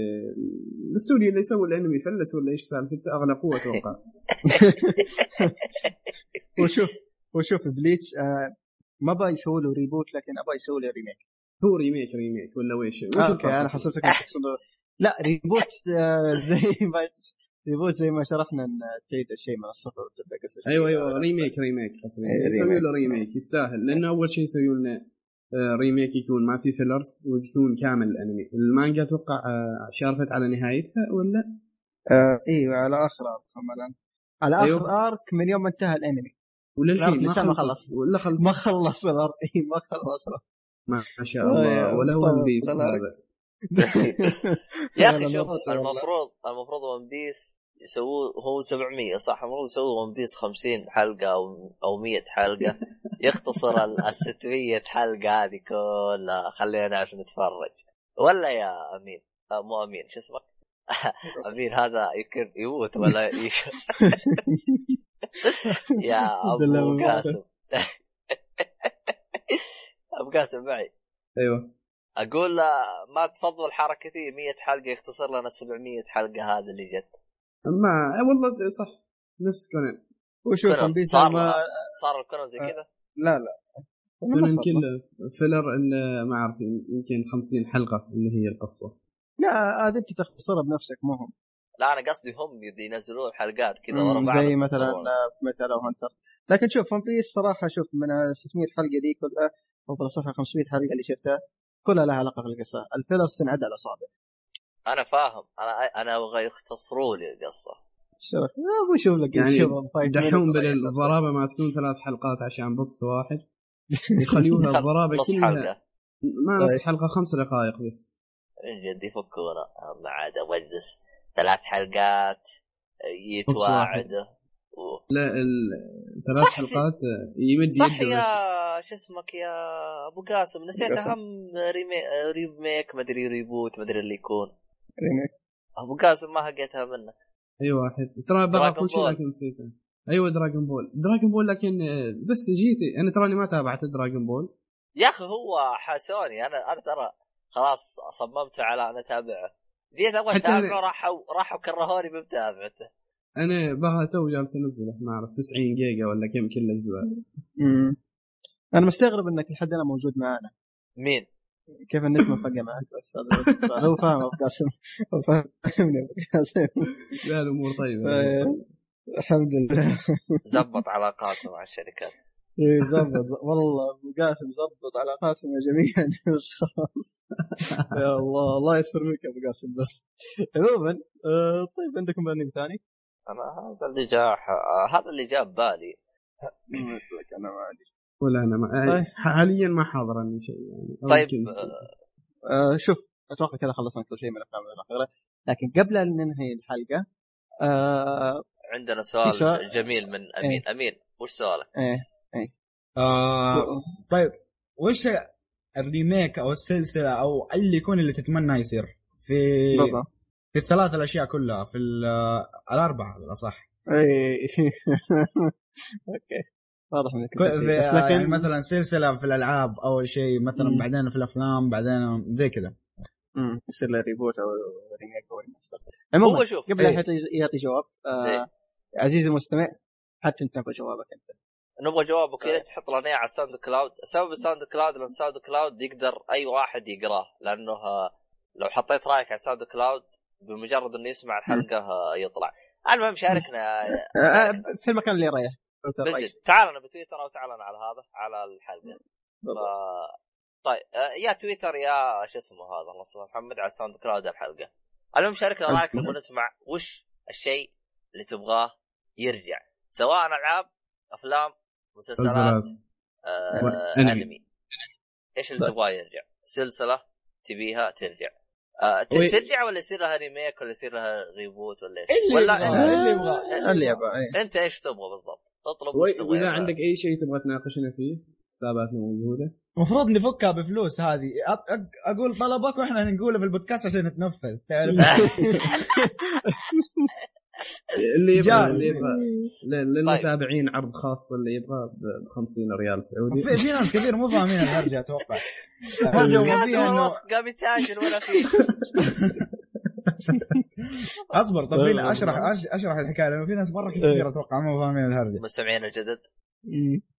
[0.90, 3.96] الاستوديو اللي يسوي الأنمي فلس ولا إيش سالفته اغلقوه أتوقع.
[6.62, 6.90] وشوف
[7.34, 8.56] وشوف Bleach آه
[9.00, 11.18] ما بقى يسوي له reboot لكن أبغى يسوي له remake
[11.64, 14.40] هو remake remake ولا ويش؟ آه okay أنا؟ حسبتك تقصد
[14.98, 17.00] لا reboot آه زي ما
[17.68, 18.78] reboot زي ما شرحنا إن
[19.10, 21.92] تعيد الشيء من الصفر وتبدأ قصة أيوه أيوه remake remake.
[22.04, 22.82] قصدي إيه، يسوي remake.
[22.82, 23.86] له remake يستاهل.
[23.86, 25.06] لأنه أول شيء يسوي لنا
[25.54, 28.48] آه، remake يكون ما في fillers ويكون كامل الأنمي.
[28.54, 31.44] المانجا أتوقع آه، شارفت على نهايتها ولا؟
[32.10, 33.94] آه أيوه على آخر arc مثلا
[34.42, 35.06] على آخر أيوه.
[35.08, 36.34] arc من يوم ما انتهى الأنمي.
[36.76, 37.92] وللحين ما ما خلص.
[37.92, 38.44] ولا خلص.
[38.44, 39.32] ما خلص ال arc.
[39.56, 40.24] إيه، ما خلص.
[40.88, 41.90] ما ما شاء الله.
[41.90, 42.86] آه، ولا طبعاً، One Piece طبعاً.
[42.88, 43.16] هذا.
[45.00, 45.50] يا أخي شوف.
[45.68, 51.72] المفروض المفروض One Piece يسووه هو 700 صح؟ المفروض يسووا One Piece 50 حلقة أو
[51.84, 52.78] أو 100 حلقة.
[53.26, 56.50] يختصر ال ال 600 حلقة هذه كلها.
[56.50, 57.72] خلينا عشان نتفرج.
[58.18, 60.42] ولا يا أمين؟ آه، مو أمين شو اسمك؟
[61.52, 63.64] أمين هذا يمكن يموت ولا يش...
[66.00, 67.42] يا أبو قاسم.
[70.20, 70.92] أبو قاسم معي.
[71.38, 71.81] أيوه.
[72.16, 77.10] أقول آه، ما تفضل حركتي 100 حلقة يختصر لنا 700 حلقة هذا اللي جت.
[77.66, 79.02] ما آه، والله صح
[79.40, 80.02] نفس كونان
[80.46, 81.52] وشوف كونان ون بيس صار ما
[82.02, 82.72] صار الكونان زي آه.
[82.72, 83.62] كذا؟ لا لا.
[84.64, 84.92] كله
[85.38, 88.96] فيلر الا ما أعرف يمكن 50 حلقة اللي هي القصة.
[89.38, 91.32] لا هذا أنت تختصرها بنفسك مو هم.
[91.80, 94.38] لا أنا قصدي هم ينزلون حلقات كذا ورا بعض.
[94.38, 95.04] زي مثلا يختصرون.
[95.38, 96.08] في مثل أو Hunter.
[96.50, 99.50] لكن شوف One Piece صراحة شوف من ال 600 حلقة دي كلها
[99.88, 101.38] أو بصفها 500 حلقة اللي شفتها.
[101.82, 102.86] كلها لها علاقة بالقصة.
[102.96, 104.06] ال fillers تنعد على أصابع.
[104.86, 105.44] أنا فاهم.
[105.60, 107.70] أنا أنا أبغى يختصروا لي القصة.
[109.04, 109.58] شوف لك يعني
[110.08, 110.88] دحوم منك بدل وغير نفسك.
[110.88, 113.40] الضرابة ما تكون ثلاث حلقات عشان بوكس واحد.
[114.22, 115.82] يخليوها الضرابة نص كلها حلقة.
[116.46, 116.86] ما نص طيب.
[116.86, 118.20] حلقة خمس دقائق بس.
[118.64, 119.64] من جد يفكونا.
[120.02, 120.86] ما عاد اودس
[121.36, 122.50] ثلاث حلقات.
[123.30, 124.24] يتواعدوا
[125.10, 125.32] لا
[126.16, 126.98] الثلاث حلقات
[127.36, 129.54] يمد صح يده يا شو اسمك يا
[130.06, 130.64] أبو قاسم.
[130.64, 130.90] نسيت.
[130.90, 134.48] أهم ريميك, ريميك مدري ريبوت مدري اللي يكون.
[135.02, 135.30] ريميك.
[135.78, 137.12] أبو قاسم ما هقيتها منه
[137.62, 139.12] اي واحد ترى دراغون كل شيء بول.
[139.12, 139.70] لكن نسيته.
[140.10, 144.54] أيوه دراجون بول دراجون بول لكن آه، بس جيت أنا تراني ما تابعت دراجون بول
[144.96, 147.12] يا أخي هو حاسوني أنا أنا ترى
[147.50, 149.50] خلاص صممت على أن أتابعه.
[149.98, 152.88] جيت أبغى أتابعه راحوا راحوا كرهوني بمتابعته.
[153.36, 157.04] أنا بها تو جالس انزله ما أعرف 90 جيجا ولا كم كل الاجزاء.
[158.74, 160.50] أنا مستغرب إنك لحد الآن موجود معنا
[160.96, 161.26] مين؟
[161.90, 164.64] كيف النت مفقع معك؟ بس هذا هو فاهم أبو قاسم.
[165.14, 166.66] هو فاهمني أبو قاسم.
[167.32, 168.10] لا الأمور طيبة.
[168.10, 168.56] آه،
[169.18, 169.98] الحمد لله.
[170.46, 172.12] زبط علاقاته مع الشركات.
[172.58, 177.22] إيه، ظبط ظ- والله أبو قاسم ظبط علاقاتنا جميعا بس خلاص.
[178.02, 180.06] يا الله الله يستر منك يا أبو قاسم بس.
[180.56, 180.90] عموما
[181.26, 182.80] آه، طيب عندكم انمي ثاني؟
[183.30, 184.38] أنا هذا اللي جاء
[184.90, 185.94] هذا اللي جاء ببالي.
[186.68, 187.84] مثلك أنا ما عندي
[188.20, 189.04] ولا أنا ما طيب.
[189.16, 190.96] حاليا ما حاضرني شيء يعني.
[191.02, 192.98] طيب آه، آه، شوف
[193.30, 195.08] أتوقع كذا خلصنا كل شيء من الأفلام الأخيرة.
[195.46, 197.06] لكن قبل أن ننهي الحلقة
[197.62, 198.42] آه
[198.72, 199.70] عندنا سؤال سؤال.
[199.74, 200.62] جميل من أمين.
[200.68, 202.48] أمين وش سؤالك؟ إيه
[202.96, 204.30] آه طيب
[204.76, 205.08] وش
[205.76, 208.84] ال remake أو السلسلة أو اللي يكون اللي تتمنى يصير
[209.22, 209.32] في
[209.76, 210.11] بالضبط.
[210.52, 212.04] في الثلاث الأشياء كلها في ال-
[212.72, 214.48] الأربعة بالاصح إيه
[216.08, 216.42] okay.
[216.92, 217.30] واضح إنك
[217.64, 220.78] بس لكن يعني مثلا سلسلة في الألعاب اول شيء مثلا مم.
[220.78, 222.74] بعدين في الأفلام بعدين زي كذا.
[223.34, 224.46] مم، يصير له reboot أو
[225.00, 225.78] remake أو remaster
[226.14, 226.82] عموما هو شوف قبل.
[226.82, 228.46] لا يعطي يعطي جواب آه إيه.
[228.98, 229.66] عزيزي المستمع
[230.20, 231.36] حتى أنت نبغى جوابك أنت.
[231.86, 233.90] نبغى جوابك يا ريت تحط لنا على ال SoundCloud.
[234.04, 238.10] سبب ال SoundCloud لأن ال SoundCloud يقدر أي واحد يقراه لأنه آه،
[238.56, 240.02] لو حطيت رأيك على ال SoundCloud
[240.42, 242.52] بمجرد إنه يسمع الحلقة آه، يطلع.
[242.90, 243.82] المهم شاركنا.
[243.82, 245.52] آه في المكان اللي رايح
[245.98, 248.98] بالجد تعال أنا بتويتر أو تعال أنا على هذا على الحلقة.
[249.42, 249.48] ف...
[250.64, 254.70] طيب آه، يا تويتر يا شو اسمه هذا الله محمد على ال SoundCloud الحلقة.
[255.16, 257.72] المهم شاركنا رايك نبغى نسمع وش الشيء
[258.14, 258.72] اللي تبغاه
[259.18, 259.58] يرجع.
[259.90, 260.64] سواء ألعاب
[261.12, 261.52] أفلام
[261.96, 262.64] مسلسلات
[263.24, 263.94] آه.
[263.98, 264.44] أنمي.
[265.38, 265.72] إيش اللي طيب.
[265.72, 267.02] تبغاه يرجع؟ سلسلة
[267.44, 268.30] تبيها ترجع.
[268.82, 272.56] آه ترجع ولا يصير لها remake ولا يصير لها reboot ولا إيش؟ اللي ولا
[272.94, 273.70] اللي يبغاه.
[273.72, 275.42] اللي يبغى إيه إنت إيش تبغى بالضبط؟
[276.18, 276.48] تبغى وإذا.
[276.48, 278.16] عندك أي شيء تبغى تناقشنا فيه
[278.52, 284.06] حساباتنا موجودة المفروض نفكها بفلوس هذه أ- أ- أقول طلبك وإحنا نقوله في البودكاست عشان
[284.06, 284.94] نتنفذ تعرف
[288.16, 288.66] اللي يبغى.
[288.70, 289.00] اللي يبغى.
[289.66, 291.90] ل- للمتابعين عرض خاص اللي يبغى
[292.24, 293.42] ب 50 ريال سعودي.
[293.42, 295.36] في, في ناس كثير مو فاهمين الهرجة أتوقع.
[297.30, 298.44] قام يتاجر ولا فيه
[301.30, 301.76] أصبر طب
[302.10, 305.38] اشرح أش- أشرح الحكاية لأنه في ناس مرة كثير أتوقع مو فاهمين الهرجة.
[305.42, 306.18] مستمعين الجدد.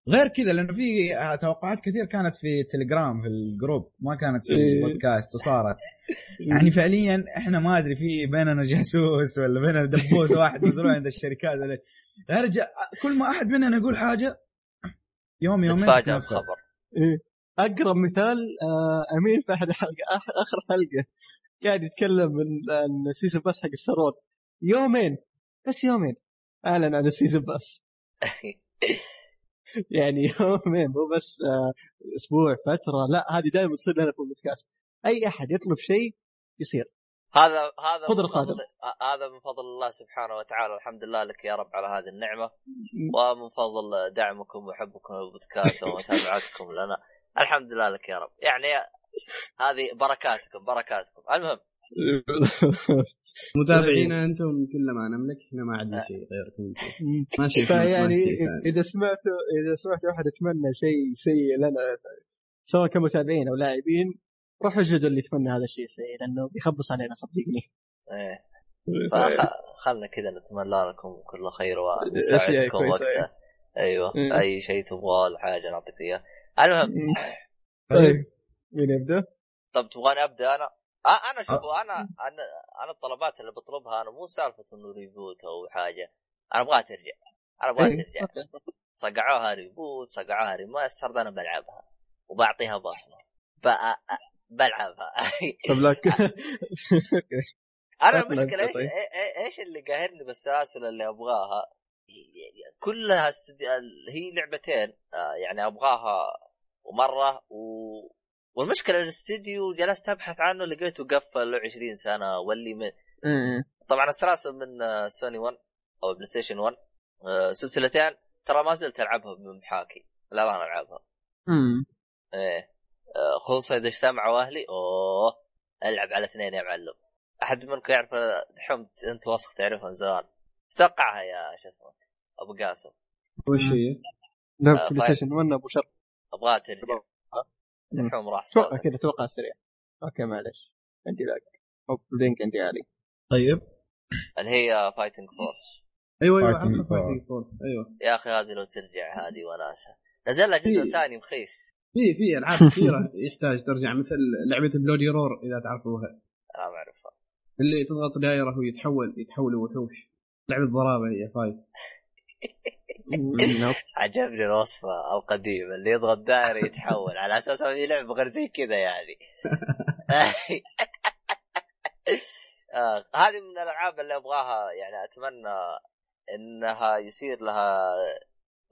[0.09, 1.09] غير كذا لأنه في
[1.41, 3.93] توقعات كثير كانت في تليجرام في الجروب.
[4.01, 4.85] ما كانت في إيه.
[4.85, 5.77] البودكاست وصارت.
[6.41, 11.59] يعني فعليا إحنا ما أدري في بيننا جاسوس ولا بيننا دبوس واحد مزروع عند الشركات.
[11.61, 11.79] ولا
[12.31, 12.67] يا رجال
[13.03, 14.41] كل ما أحد مننا يقول حاجة
[15.41, 16.17] يوم يومين تتنفذ.
[16.17, 16.57] بخبر.
[16.97, 17.19] إيه.
[17.59, 21.09] أقرب مثال آه أمين في أحد الحلقة آخر حلقة
[21.65, 22.33] قاعد يتكلم
[22.71, 24.17] عن ال season pass حق Star Wars.
[24.63, 25.17] يومين
[25.69, 26.15] بس يومين.
[26.67, 27.83] أعلن عن السيزون باس.
[29.99, 31.73] يعني يومين مو بس آه
[32.17, 34.71] أسبوع فترة لا هذه دائما تصير لنا في البودكاست.
[35.07, 36.15] أي أحد يطلب شيء
[36.61, 36.85] يصير.
[37.35, 38.29] هذا هذا خذ من.
[38.29, 38.61] فضل
[39.03, 42.51] هذا من فضل الله سبحانه وتعالى الحمد لله لك يا رب على هذه النعمة.
[43.15, 46.97] ومن فضل دعمكم وحبكم للبودكاست ومتابعتكم لنا.
[47.39, 48.31] الحمد لله لك يا رب.
[48.39, 48.67] يعني
[49.61, 51.23] هذه بركاتكم بركاتكم.
[51.33, 51.59] المهم
[53.61, 56.87] متابعينا أنتم كل ما نملك إحنا ما عندنا شيء غيركم أنتم.
[57.43, 58.21] ما شيء فيعني
[58.67, 61.83] إذا سمعتوا إذا سمعتوا احد يتمنى شيء سيء لنا
[62.65, 64.19] سواء كمتابعين أو لاعبين
[64.65, 67.63] روحوا اجلدوا اللي يتمنى هذا الشيء السيء لأنه بيخبص علينا صدقني.
[68.13, 68.53] إيه.
[69.13, 73.37] فخلنا كذا نتمنى لكم كل خير ونساعدكم وقتها.
[73.77, 74.13] أيوه.
[74.17, 74.41] إيه.
[74.41, 76.23] أي شيء تبغاه ولا حاجة نعطيك إياه.
[76.61, 77.15] المهم.
[77.91, 78.25] طيب.
[78.73, 79.25] مين يبدأ؟
[79.75, 80.69] طب تبغاني أبدأ أنا؟
[81.07, 82.43] آه أنا شوف أنا أنا
[82.83, 86.13] أنا الطلبات اللي بطلبها أنا مو سالفة إنه reboot أو حاجة
[86.55, 87.13] أنا أبغاها ترجع
[87.63, 88.05] أنا أبغاها إيه.
[88.05, 88.27] ترجع
[88.95, 91.83] صقعوها reboot صقعوها remaster أنا بلعبها
[92.29, 93.19] وبعطيها بصمة.
[94.51, 95.13] بلعبها
[95.69, 96.07] طب لك
[98.03, 98.89] أنا المشكلة إيش طيب.
[98.91, 101.71] إيه- إيش اللي قاهرني بالسلاسل اللي أبغاها
[102.79, 103.31] كلها.
[104.15, 106.39] هي لعبتين آه، يعني أبغاها
[106.85, 107.63] ومرة و...
[108.55, 112.91] والمشكلة الاستديو جلست أبحث عنه لقيته قفل له 20 سنة واللي من.
[113.89, 115.57] طبعا السلاسل من آه، سوني 1
[116.05, 116.77] أو PlayStation 1
[117.27, 118.11] آه، سلسلتين
[118.47, 120.99] ترى ما زلت العبها بمحاكي لا الآن العبها
[121.49, 121.85] أمم.
[122.35, 122.69] إيه
[123.17, 125.33] آه، خصوصا إذا اجتمعوا أهلي أوه
[125.85, 126.95] ألعب على اثنين يا معلم
[127.43, 128.11] أحد منكم يعرف
[128.59, 130.25] حمد أنت واثق تعرفها من زمان
[130.77, 131.93] توقعها يا شو اسمه
[132.41, 132.91] أبو قاسم
[133.49, 134.01] وش هي؟
[134.61, 135.15] لا بلاي.
[135.15, 135.89] ستيشن 1 أبو شر
[136.35, 137.12] أبغاها ترجع.
[138.01, 138.77] الحوم راح أتوقع.
[138.77, 139.53] كذا أتوقع سريع.
[140.03, 140.73] أوكي معلش
[141.07, 141.41] عندي لاج
[141.91, 142.81] أو اللينك عندي عالي.
[143.31, 143.61] طيب.
[144.39, 145.83] اللي هي فايتنج فورس
[146.23, 146.89] أيوه أيوه Fighting عارفه Force.
[146.89, 147.97] فايتنج فورس أيوه.
[148.03, 149.91] يا أخي هذه لو ترجع هذه وناسة.
[150.29, 151.51] نزل لها جزء ثاني مخيس.
[151.93, 154.17] في في ألعاب كثيرة يحتاج ترجع مثل
[154.51, 156.09] لعبة Bloody Roar إذا تعرفوها.
[156.57, 157.13] أنا ما أعرفها.
[157.61, 160.09] اللي تضغط دائرة ويتحول يتحولوا وحوش.
[160.49, 161.57] لعبة ضرابة هي fight.
[163.97, 169.19] عجبني الوصفة القديمه اللي يضغط دائرة يتحول على أساس في لعبة غير زي كذا يعني.
[172.75, 175.79] آه، هذه من الألعاب اللي أبغاها يعني أتمنى
[176.35, 177.95] إنها يصير لها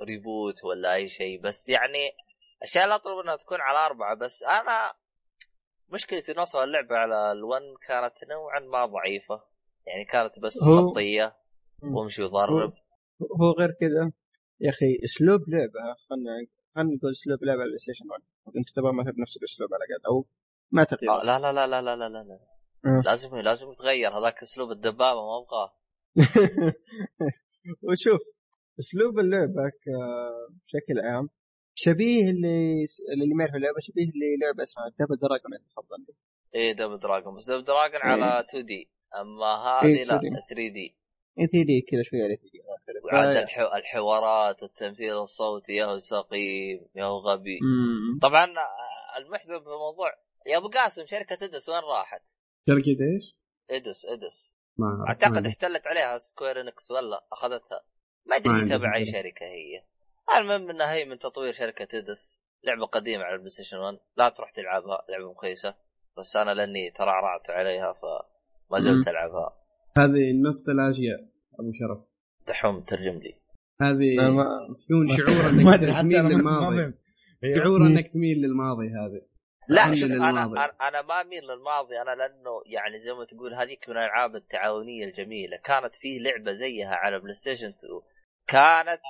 [0.02, 2.12] reboot ولا أي شيء بس يعني
[2.58, 4.92] الاشياء اللي أطلب إنها تكون على أربعة بس أنا
[5.88, 9.42] مشكلتي نوصل اللعبة على الون كانت نوعا ما ضعيفة
[9.86, 11.36] يعني كانت بس خطيه.
[11.82, 12.72] وأمشي وضرب
[13.40, 14.12] هو غير كذا.
[14.60, 18.22] يا أخي أسلوب لعبة خلنا خلنا نقول أسلوب لعبة على ستيشن 1
[18.56, 20.26] أنت تبغى مثلا بنفس الأسلوب على الاقل أو
[20.72, 22.38] ما تغيير آه لا لا لا لا لا لا لا, لا.
[22.84, 23.02] آه.
[23.04, 24.18] لازم لازم يتغير.
[24.18, 25.72] هذاك أسلوب الدبابة ما أبغاه.
[27.88, 28.20] وشوف
[28.80, 29.72] أسلوب اللعبة
[30.66, 31.28] بشكل عام
[31.74, 36.14] شبيه اللي اللي ما يعرف اللعبة شبيه اللي لعبه اسمها Double Dragon تفضل
[36.54, 38.24] إيه Double Dragon بس Double Dragon إيه.
[38.24, 40.20] على 2D اما هذه إيه، لا 2D.
[40.20, 40.96] 3D
[41.38, 42.60] اي 3D كذا شوية على 3 دي
[43.12, 43.66] وعاد الحو...
[43.76, 47.58] الحوارات والتمثيل الصوتي يا هو سقيم يا هو غبي
[48.22, 50.10] طبعا آه، المحزن في الموضوع
[50.46, 52.22] يا أبو قاسم شركة Eidos وين راحت؟
[52.66, 53.36] شركة إيش؟
[53.70, 54.86] Eidos Eidos ما.
[54.86, 55.48] ما أعتقد عندي.
[55.48, 57.80] احتلت عليها Square Enix ولا أخذتها
[58.26, 59.12] ما ما ادري تبع أي.
[59.12, 59.84] شركة هي
[60.38, 64.50] المهم إنها هي من تطوير شركة Eidos لعبة قديمة على ال PlayStation 1 لا تروح
[64.52, 65.74] تلعبها لعبة مخيسة
[66.18, 69.08] بس أنا لأني ترعرعت عليها فما زلت.
[69.08, 69.56] ألعبها
[69.96, 71.30] هذه النوستالجيا
[71.60, 72.09] أبو شرف
[72.48, 73.34] دحوم ترجم لي.
[73.82, 74.16] هذه
[74.86, 76.92] تكون شعور إنك تميل للماضي.
[77.56, 77.86] شعور.
[77.86, 79.22] إنك تميل للماضي هذه.
[79.68, 84.36] لا أنا أنا ما أميل للماضي أنا لأنه يعني زي ما تقول هذيك من الألعاب
[84.36, 85.56] التعاونية الجميلة.
[85.56, 88.00] كانت في لعبة زيها على PlayStation 2
[88.46, 89.00] كانت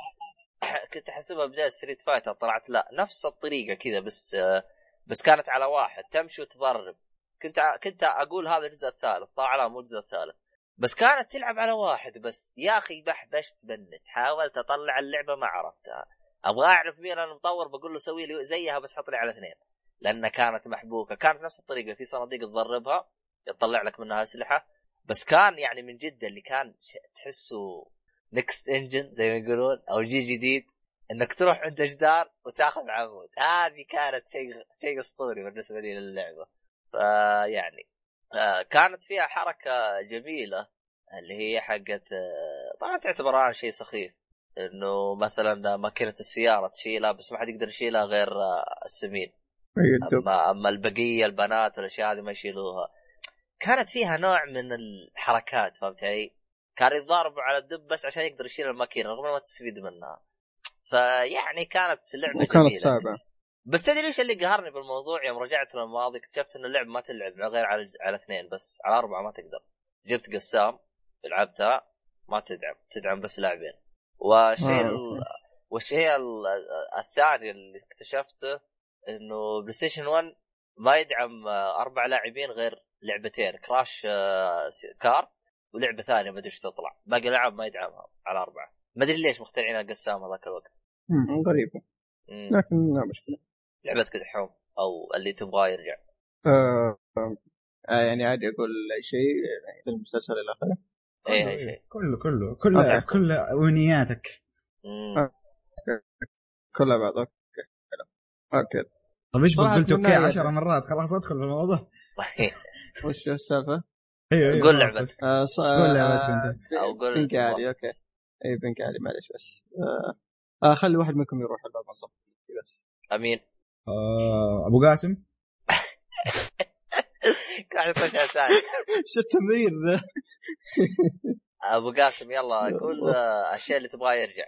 [0.94, 4.65] كنت أحسبها بداية Street Fighter طلعت لا نفس الطريقة كذا بس آه،
[5.07, 6.02] بس كانت على واحد.
[6.12, 6.97] تمشي وتضرب.
[7.42, 10.36] كنت كنت أقول هذا الجزء الثالث طلع لا مو الجزء الثالث.
[10.81, 12.55] بس كانت تلعب على واحد بس.
[12.57, 14.02] يا أخي بحبشت بنت.
[14.07, 16.07] حاولت أطلع اللعبة ما عرفتها.
[16.44, 19.55] أبغى أعرف مين المطور بقول له سوي لي زيها بس حط لي على اثنين.
[20.00, 21.15] لأنها كانت محبوكة.
[21.15, 21.94] كانت نفس الطريقة.
[21.94, 23.09] في صناديق تضربها
[23.49, 24.67] يطلع لك منها أسلحة.
[25.05, 26.75] بس كان يعني من جد اللي كان
[27.15, 27.91] تحسه
[28.33, 30.65] next gen زي ما يقولون أو جيل جديد.
[31.10, 33.28] إنك تروح عند جدار وتاخذ عمود.
[33.39, 36.47] هذه كانت شيء شيء أسطوري بالنسبة لي للعبة.
[36.91, 37.86] فيعني
[38.70, 40.67] كانت فيها حركة جميلة
[41.18, 44.12] اللي هي حقت آه، طبعا تعتبر الان شيء سخيف
[44.59, 49.33] إنه مثلا ماكينه السيارة تشيلها بس ما حد يقدر يشيلها غير آه، السمين.
[50.12, 52.89] أما أما البقية البنات والاشياء هذه ما يشيلوها.
[53.60, 56.34] كانت فيها نوع من الحركات فهمت علي؟
[56.76, 60.23] كان يتضاربوا على الدب بس عشان يقدر يشيل الماكينة رغم ما تستفيد منها.
[60.91, 62.78] فيعني كانت لعبة وكانت جميلة.
[62.78, 63.18] صعبه
[63.64, 67.64] بس تدري إيش اللي قهرني بالموضوع يوم رجعت للماضي اكتشفت ان اللعب ما تلعب غير
[67.64, 69.60] على على اثنين بس على أربعة ما تقدر.
[70.06, 70.78] جبت قسام
[71.24, 71.86] لعبتها
[72.28, 73.72] ما تدعم تدعم بس لاعبين.
[74.18, 75.22] والشيء آه، ال...
[75.70, 76.47] والشيء ال-
[76.98, 78.60] الثاني اللي اكتشفته
[79.08, 80.24] إنه PlayStation 1
[80.76, 85.31] ما يدعم آه، أربع لاعبين غير لعبتين Crash آه، car
[85.74, 86.97] ولعبة ثانية ما أدري إيش تطلع.
[87.06, 88.72] باقي الالعاب ما يدعمها على أربعة.
[88.97, 90.72] ما أدري ليش مخترعين القسام هذاك الوقت.
[91.47, 91.82] غريبة.
[92.28, 93.39] لكن لا مشكلة.
[93.84, 95.97] لعبتك دحوم أو اللي تبغاه يرجع؟
[96.47, 96.99] آه
[97.91, 100.76] آه يعني عادي أقول أي شيء يعني في المسلسل إلى آخره.
[101.28, 103.07] اي كله اي شيء كله كله كله أوكي.
[103.07, 104.42] كل أمنياتك.
[105.17, 105.31] آه.
[106.76, 107.12] كلها بعض.
[107.18, 107.31] أوكي
[108.55, 108.91] أوكي.
[109.33, 110.84] طيب إيش قلت أوكي أتمنى 10 مرات.
[110.84, 111.89] خلاص أدخل في الموضوع.
[113.05, 113.83] وش السالفة؟
[114.33, 114.78] أيوه أيوه قول.
[114.78, 115.23] لعبتك.
[115.23, 115.60] آه ص...
[115.60, 116.73] قول لعبتك آه أنت.
[116.73, 117.86] أو قول- بنك عالي أوكي.
[118.44, 119.65] اي بنك عالي معلش بس.
[119.78, 120.15] آه
[120.68, 122.10] آه خلي واحد منكم يروح الباب صف
[122.62, 122.81] بس.
[123.12, 123.41] أمين.
[123.91, 125.17] آه، أبو قاسم؟
[127.75, 128.55] قاعد يخش على ثاني.
[129.12, 130.01] شو التمرير ذا؟
[131.77, 134.47] أبو قاسم يلا قول آه، الشيء اللي تبغاه يرجع.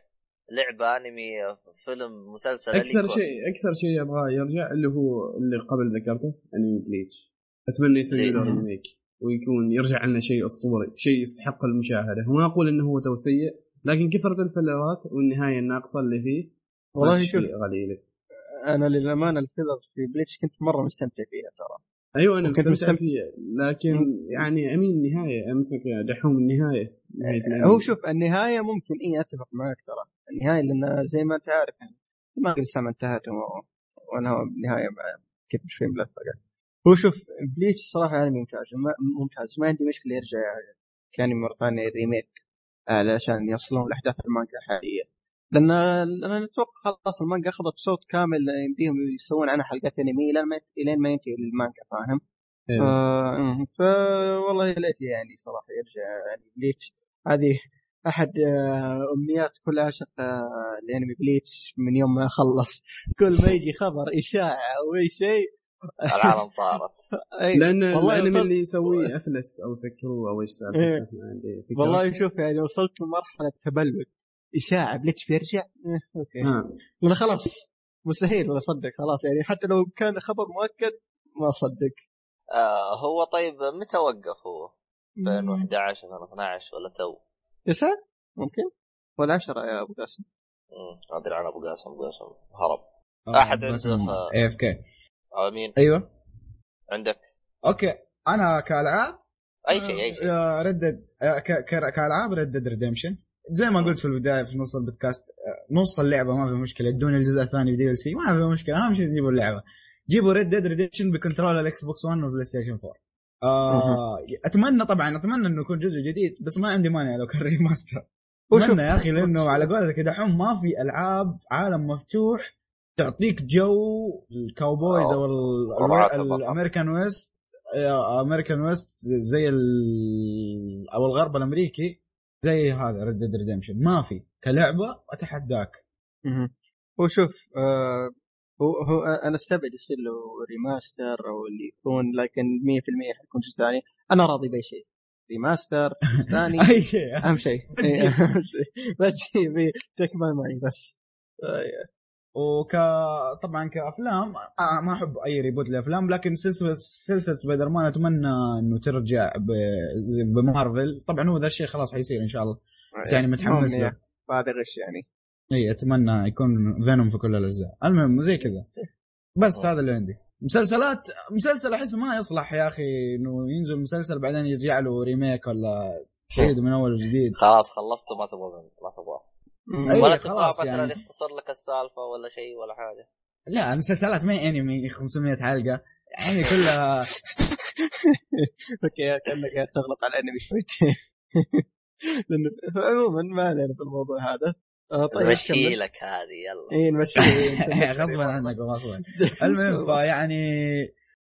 [0.50, 3.08] لعبة أنمي فيلم مسلسل أكثر.
[3.08, 7.32] شيء أكثر شيء ابغاه يرجع اللي هو اللي قبل ذكرته أنمي بليتش.
[7.68, 8.58] أتمنى يسوي له بليتش.
[8.58, 8.82] remake
[9.20, 12.24] ويكون يرجع لنا شيء أسطوري شيء يستحق المشاهدة.
[12.28, 13.54] وما أقول إنه هو تو سيء
[13.84, 16.50] لكن كثرة ال fillers والنهاية الناقصة اللي فيه
[16.94, 17.44] والله شوف
[18.66, 21.76] أنا للأمانة ال fillers في بليتش كنت مرة مستمتع فيها ترى.
[22.16, 22.96] أيوه أنا مستمتع مستمتع.
[22.96, 26.92] فيه لكن يعني أمين النهاية أمسك دحوم النهاية.
[27.18, 27.66] نهاية الأنمي.
[27.74, 30.04] هو شوف النهاية ممكن اي أتفق معك ترى.
[30.30, 31.96] النهاية لأن زي ما أنت عارف يعني
[32.36, 34.88] ما قد سما انتهت وأنا النهايه
[35.48, 36.34] كيف شوي ملفقة.
[36.86, 37.14] هو شوف
[37.56, 38.66] بليتش صراحة انمي ممتاز.
[38.74, 39.54] ما ممتاز.
[39.58, 40.38] ما عندي مشكلة يرجع
[41.12, 42.30] كان مرة ثانية remake
[42.88, 45.02] علشان يوصلون لأحداث المانجا الحقيقيه
[45.52, 50.60] لأن أنا أتوقع خلاص المانجا أخذت صوت كامل يمديهم يسوون عنها حلقات أنمي لين ما
[50.86, 52.20] لين ما ينتهي المانجا فاهم؟
[52.70, 52.78] إيه.
[52.78, 53.78] ف...
[53.78, 53.80] ف
[54.48, 56.92] والله يا ليت يعني صراحة يرجع يعني بليتش
[57.26, 57.58] هذه
[58.06, 62.82] أحد آه، أمنيات كل عاشق آه، لأنمي بليتش من يوم ما خلص
[63.18, 65.62] كل ما يجي خبر إشاعة أو أي شيء
[66.02, 66.92] العالم طارت
[67.60, 70.56] لأن والله الأنمي اللي يسويه أفلس أو سكروه أو إيش إيه.
[70.56, 71.80] سالفته فكرة.
[71.80, 74.06] والله شوف يعني وصلت لمرحلة تبلد
[74.56, 76.40] اشاعه بليتش بيرجع؟ إيه، أوكي.
[76.42, 76.70] ها.
[77.04, 77.44] أنا خلاص
[78.04, 80.92] مستحيل ولا اصدق خلاص يعني حتى لو كان خبر مؤكد
[81.40, 81.94] ما اصدق
[82.52, 84.70] آه هو طيب متى وقف هو؟
[85.18, 87.18] 2011 2012 ولا تو؟
[87.66, 87.90] تسعة
[88.36, 88.62] ممكن.
[89.18, 90.22] ولا عشرة يا أبو قاسم.
[90.70, 92.24] مم، ما أدري عن أبو قاسم ابو قاسم
[92.54, 92.80] هرب.
[93.28, 94.72] آه، أحد عنده AFK
[95.36, 96.10] آه مين؟ أيوه.
[96.92, 97.18] عندك؟
[97.66, 97.94] أوكي.
[98.28, 99.18] أنا كألعاب
[99.68, 100.30] أي شيء أي شيء.
[100.66, 101.06] Red
[101.68, 103.18] كألعاب Red Redemption
[103.50, 107.16] زي ما قلت في البداية في نص البودكاست آه، نص اللعبة ما في مشكلة ادوني
[107.16, 109.62] الجزء الثاني ب DLC ما في مشكلة أهم شيء تجيبوا اللعبة.
[110.10, 112.92] جيبوا Red Dead Redemption ب control ال Xbox 1 وال PlayStation 4
[113.42, 118.06] آه أتمنى طبعا أتمنى إنه يكون جزء جديد بس ما عندي مانع لو كان remaster
[118.66, 122.56] أتمنى يا أخي لأنه على قولتك يا دحوم ما في ألعاب عالم مفتوح
[122.96, 123.74] تعطيك جو
[124.32, 125.72] ال cowboys أو ال-
[126.20, 126.42] البطل.
[126.42, 127.32] ال American West
[128.20, 128.88] American West
[129.22, 129.60] زي ال
[130.94, 132.01] أو الغرب الأمريكي.
[132.44, 134.22] زي هذا Red Dead Redemption ما في.
[134.44, 135.70] كلعبة أتحداك.
[137.00, 138.10] هو شوف آه
[138.62, 140.12] هو هو أنا أستبعد يصير له
[140.50, 143.80] remaster أو اللي يكون لكن 100% حيكون جزء ثاني.
[144.12, 144.86] أنا راضي بأي شيء.
[145.30, 145.92] remaster
[146.32, 146.60] ثاني.
[146.70, 147.16] أي شيء.
[147.16, 147.60] أهم شيء.
[149.00, 149.14] بس
[149.96, 151.00] تكمل معي بس.
[151.44, 151.64] آه،
[152.34, 152.72] أوك
[153.42, 158.28] طبعا كأفلام آه ما أحب أي reboot للأفلام لكن سلسله سلسلة سبايدر مان أتمنى
[158.58, 159.50] إنه ترجع ب...
[160.34, 162.58] بمارفل طبعا هو ذا الشيء خلاص حيصير إن شاء الله.
[163.04, 163.84] بس يعني متحمس له.
[163.84, 163.96] يا-
[164.30, 165.06] هذا غش يعني.
[165.52, 166.48] اي أتمنى يكون
[166.84, 167.76] Venom في كل الأجزاء.
[167.84, 168.66] المهم زي كذا.
[169.36, 170.16] بس هذا اللي عندي.
[170.42, 175.98] مسلسلات مسلسل أحس ما يصلح يا أخي إنه ينزل مسلسل بعدين يرجع له remake ولا
[176.28, 177.34] شيء من أول وجديد.
[177.34, 179.20] خلاص خلصت ما تبغى ما تبغى
[179.68, 180.92] ولا تبغى خلاص مثلا يعني.
[180.92, 183.08] يختصر لك السالفة ولا شيء ولا حاجة.
[183.46, 185.82] لا المسلسلات ما هي انمي 500 حلقة.
[186.18, 186.98] يعني كلها
[188.84, 190.96] أوكي كأنك قاعد تغلط على الأنمي شويتين.
[192.28, 192.50] لأنه
[192.86, 194.54] عموما ما علينا في الموضوع هذا.
[194.92, 195.78] آه، طيب مشي كمل.
[195.78, 196.84] لك هذه يلا.
[196.84, 197.20] اي نمشي.
[198.02, 199.02] غصبا عنك وغصبا
[199.42, 200.44] المهم فيعني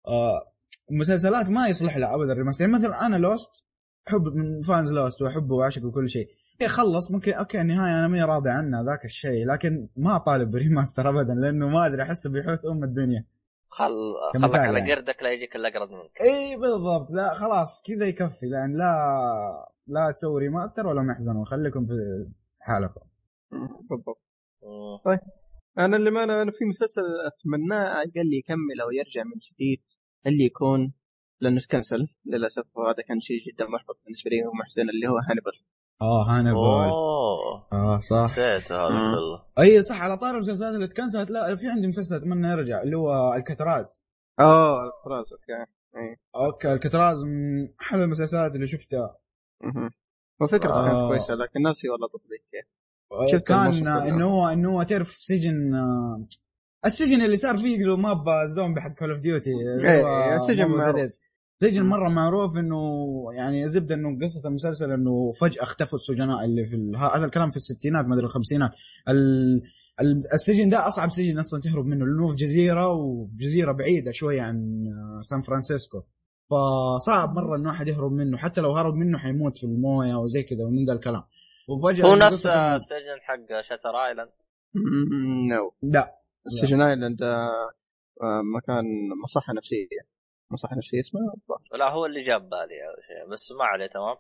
[0.07, 0.53] آه
[0.91, 3.65] مسلسلات ما يصلح لها ابدا ال remaster يعني مثلا أنا Lost
[4.09, 6.27] احب من fans Lost وأحبه وأعشقه وكل شيء.
[6.27, 9.47] إيه خلص ممكن أوكي النهايه أنا ماني راضي عنها ذاك الشيء.
[9.47, 13.25] لكن ما طالب ب remaster ابدا لأنه ما أدري احسه بيحوس أم الدنيا.
[13.69, 14.95] خل خلك على يعني.
[14.95, 16.21] قردك لا يجيك إلا اقرب منك.
[16.21, 17.11] إي بالضبط.
[17.11, 18.47] لا خلاص كذا يكفي.
[18.47, 18.93] لأن لا
[19.87, 21.95] لا تسوي remaster ولا محزنون خليكم في
[22.61, 23.01] حالكم.
[23.91, 24.23] بالضبط.
[24.63, 25.19] مم.
[25.79, 29.83] أنا اللي ما أنا أنا في مسلسل اتمناه قال لي يكمل أو يرجع من جديد
[30.27, 30.93] اللي يكون
[31.41, 35.53] لأنه تكنسل للأسف وهذا كان شيء جدا محبط بالنسبة لي ومحزن اللي هو هانيبال
[36.03, 37.67] آه هانيبال أوه.
[37.73, 38.25] آه صح.
[38.25, 38.89] نسيت هذا.
[38.89, 41.31] كله أي صح على طار المسلسلات اللي تكنسلت.
[41.31, 44.01] لا في عندي مسلسل اتمنى يرجع اللي هو Alcatraz
[44.41, 45.53] آه خلاص أوكي.
[45.97, 46.17] إي.
[46.37, 49.17] أوكي Alcatraz من أحلى المسلسلات اللي شفتها.
[50.41, 51.09] وفكرته كانت آه.
[51.09, 52.41] كويسة لكن ناسي والله تطبيق.
[52.51, 52.67] كيف
[53.33, 53.89] شفت كان.
[53.89, 56.27] إنه هو إنه هو تعرف السجن آه،
[56.87, 59.51] السجن اللي صار فيه له map الزومبي حق Call of Duty
[60.37, 60.65] السجن
[61.61, 61.83] سجن.
[61.83, 62.79] مره معروف إنه
[63.37, 67.57] يعني زبدة إنه قصة المسلسل إنه فجأة اختفوا السجناء اللي في ال- هذا الكلام في
[67.57, 68.71] الستينات ما أدري الخمسينات.
[69.09, 69.63] ال-
[70.01, 74.85] ال- السجن ده أصعب سجن أصلا تهرب منه لأنه في جزيره وجزيرة بعيدة شوية عن
[75.21, 76.03] سان فرانسيسكو.
[76.51, 80.65] فصعب مرة إنه واحد يهرب منه حتى لو هرب منه حيموت في الموية وزي كذا
[80.65, 81.23] ومن ذا الكلام.
[81.69, 84.31] وفجأة هو نفس السجن حق Shutter Island؟
[85.51, 86.15] no لا.
[86.47, 87.49] السجن Island آه،
[88.23, 88.85] آه، مكان
[89.25, 90.18] مصحة نفسية.
[90.51, 91.79] مصحه نفسيه اسمها الظاهر.
[91.79, 94.17] لا هو اللي جاب بالي شيء بس ما عليه تمام؟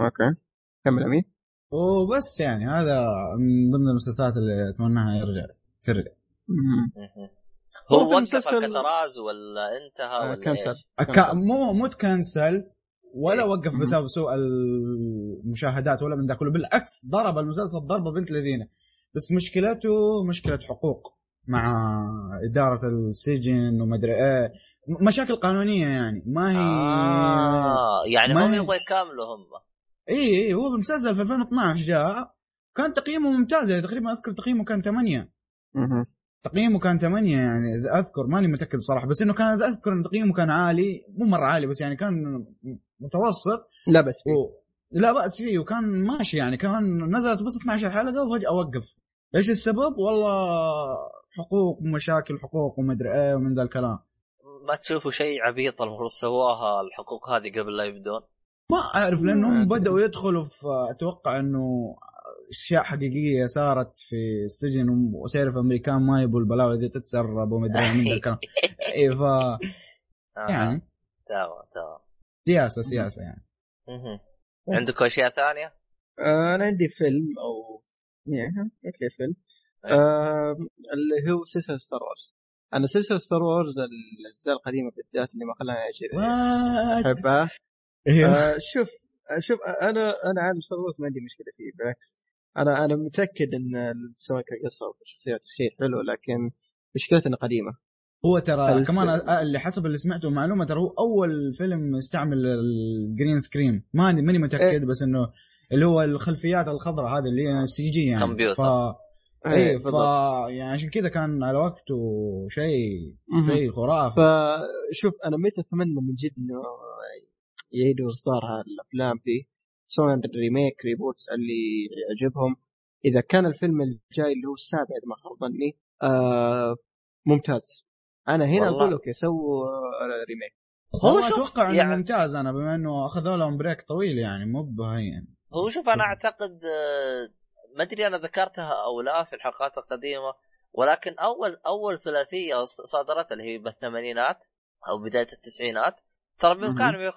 [0.00, 0.40] أوكي.
[0.84, 1.24] كمل أمين.
[1.70, 3.06] وبس يعني هذا
[3.38, 5.46] من ضمن المسلسلات اللي أتمناها يرجع
[5.84, 6.10] ترجع.
[7.92, 10.74] هو وقف Alcatraz ولا انتهى آه، ولا cancel.
[10.98, 12.70] أكا مو مو تكنسل
[13.14, 13.50] ولا إيه.
[13.50, 18.68] وقف بسبب سوء المشاهدات ولا من ذا كله بالعكس ضرب المسلسل ضربة بنت لذينة.
[19.14, 21.14] بس مشكلته مشكلة حقوق
[21.48, 21.74] مع
[22.50, 24.52] إدارة السجن ومدري إيه.
[24.88, 29.46] مشاكل قانونية يعني ما هي آه يعني ما هم يبغوا يكملوا هم.
[30.10, 32.34] إي إي هو بالمسلسل في 2012 جاء
[32.74, 35.28] كان تقييمه ممتاز يعني تقريبا أذكر تقييمه كان 8
[35.74, 36.06] مهم.
[36.44, 40.32] تقييمه كان 8 يعني إذا أذكر ماني متأكد بصراحه بس إنه كان أذكر إن تقييمه
[40.32, 42.44] كان عالي مو مرة عالي بس يعني كان
[43.00, 43.68] متوسط.
[43.86, 44.32] لا بس فيه.
[44.32, 44.62] و...
[44.90, 48.94] لا بأس فيه وكان ماشي يعني كان نزلت بس 12 حلقة وفجأة وقف
[49.34, 50.96] إيش السبب؟ والله
[51.38, 53.98] حقوق ومشاكل حقوق ومدري إيه ومن ذا الكلام.
[54.62, 58.20] ما تشوفوا شيء عبيط المفروض سووها الحقوق هذه قبل لا يبدون
[58.70, 59.68] ما أعرف لأنهم.
[59.68, 61.96] بدأوا يدخلوا في أتوقع إنه
[62.50, 68.38] أشياء حقيقية صارت في السجن وتعرف أمريكان ما يبوا البلاوي دي تتسرب ومدري من الكلام
[68.96, 69.58] إي ف آه.
[70.36, 70.82] يعني
[71.26, 71.98] تمام تمام
[72.48, 73.44] سياسة سياسة يعني.
[74.68, 75.66] عندكم أشياء ثانية؟
[76.18, 77.82] آه، أنا عندي فيلم أو
[78.26, 79.34] يعني okay فيلم
[79.86, 79.92] إيه.
[79.92, 80.56] آه،
[80.92, 82.00] اللي هو سلسله Star
[82.74, 85.80] أنا سلسلة Star Wars الأجزاء القديمة بالذات اللي ما خلاني
[86.14, 87.50] وات أحبها.
[88.08, 88.88] أيوه آه شوف
[89.30, 92.18] آه، شوف آه، أنا أنا عالم Star Wars ما عندي مشكلة فيه بالعكس.
[92.58, 96.50] أنا أنا متأكد إن سواء كقصة أو كشخصيات شيء حلو لكن
[96.94, 97.72] مشكلته انه قديمة.
[98.26, 99.08] هو ترى كمان
[99.42, 104.38] اللي حسب اللي سمعته معلومة ترى هو أول فيلم استعمل ال green screen ماني ماني
[104.38, 105.32] متأكد بس إنه
[105.72, 108.26] اللي هو الخلفيات الخضراء هذه اللي هي CG يعني.
[108.26, 108.62] كمبيوتر.
[108.62, 108.66] ف...
[109.46, 109.84] اي إيه، ف.
[110.48, 111.96] يعني عشان كذا كان على وقته
[112.50, 113.14] شيء.
[113.48, 116.62] شيء خرافي فشوف أنا متى أتمنى من جد إنه
[117.72, 119.48] يعيدوا إصدار هالأفلام دي
[119.88, 122.56] سواء remake reboots اللي يعجبهم
[123.04, 126.76] إذا كان الفيلم الجاي اللي هو السابع إذا ما خاب ظني آه
[127.26, 127.86] ممتاز
[128.28, 128.68] أنا هنا.
[128.68, 130.54] أقول okay سووا آه، remake
[131.04, 135.34] هو أتوقع إنه يعني- ممتاز أنا بما إنه أخذوا لهم break طويل يعني مو بهين
[135.54, 137.41] هو شوف أنا أعتقد آه،
[137.76, 140.34] ما أدري أنا ذكرتها أو لا في الحلقات القديمة
[140.72, 144.38] ولكن أول أول ثلاثية صادرت اللي هي بالثمانينات
[144.88, 145.94] أو بداية التسعينات
[146.40, 147.12] ترى بامكانهم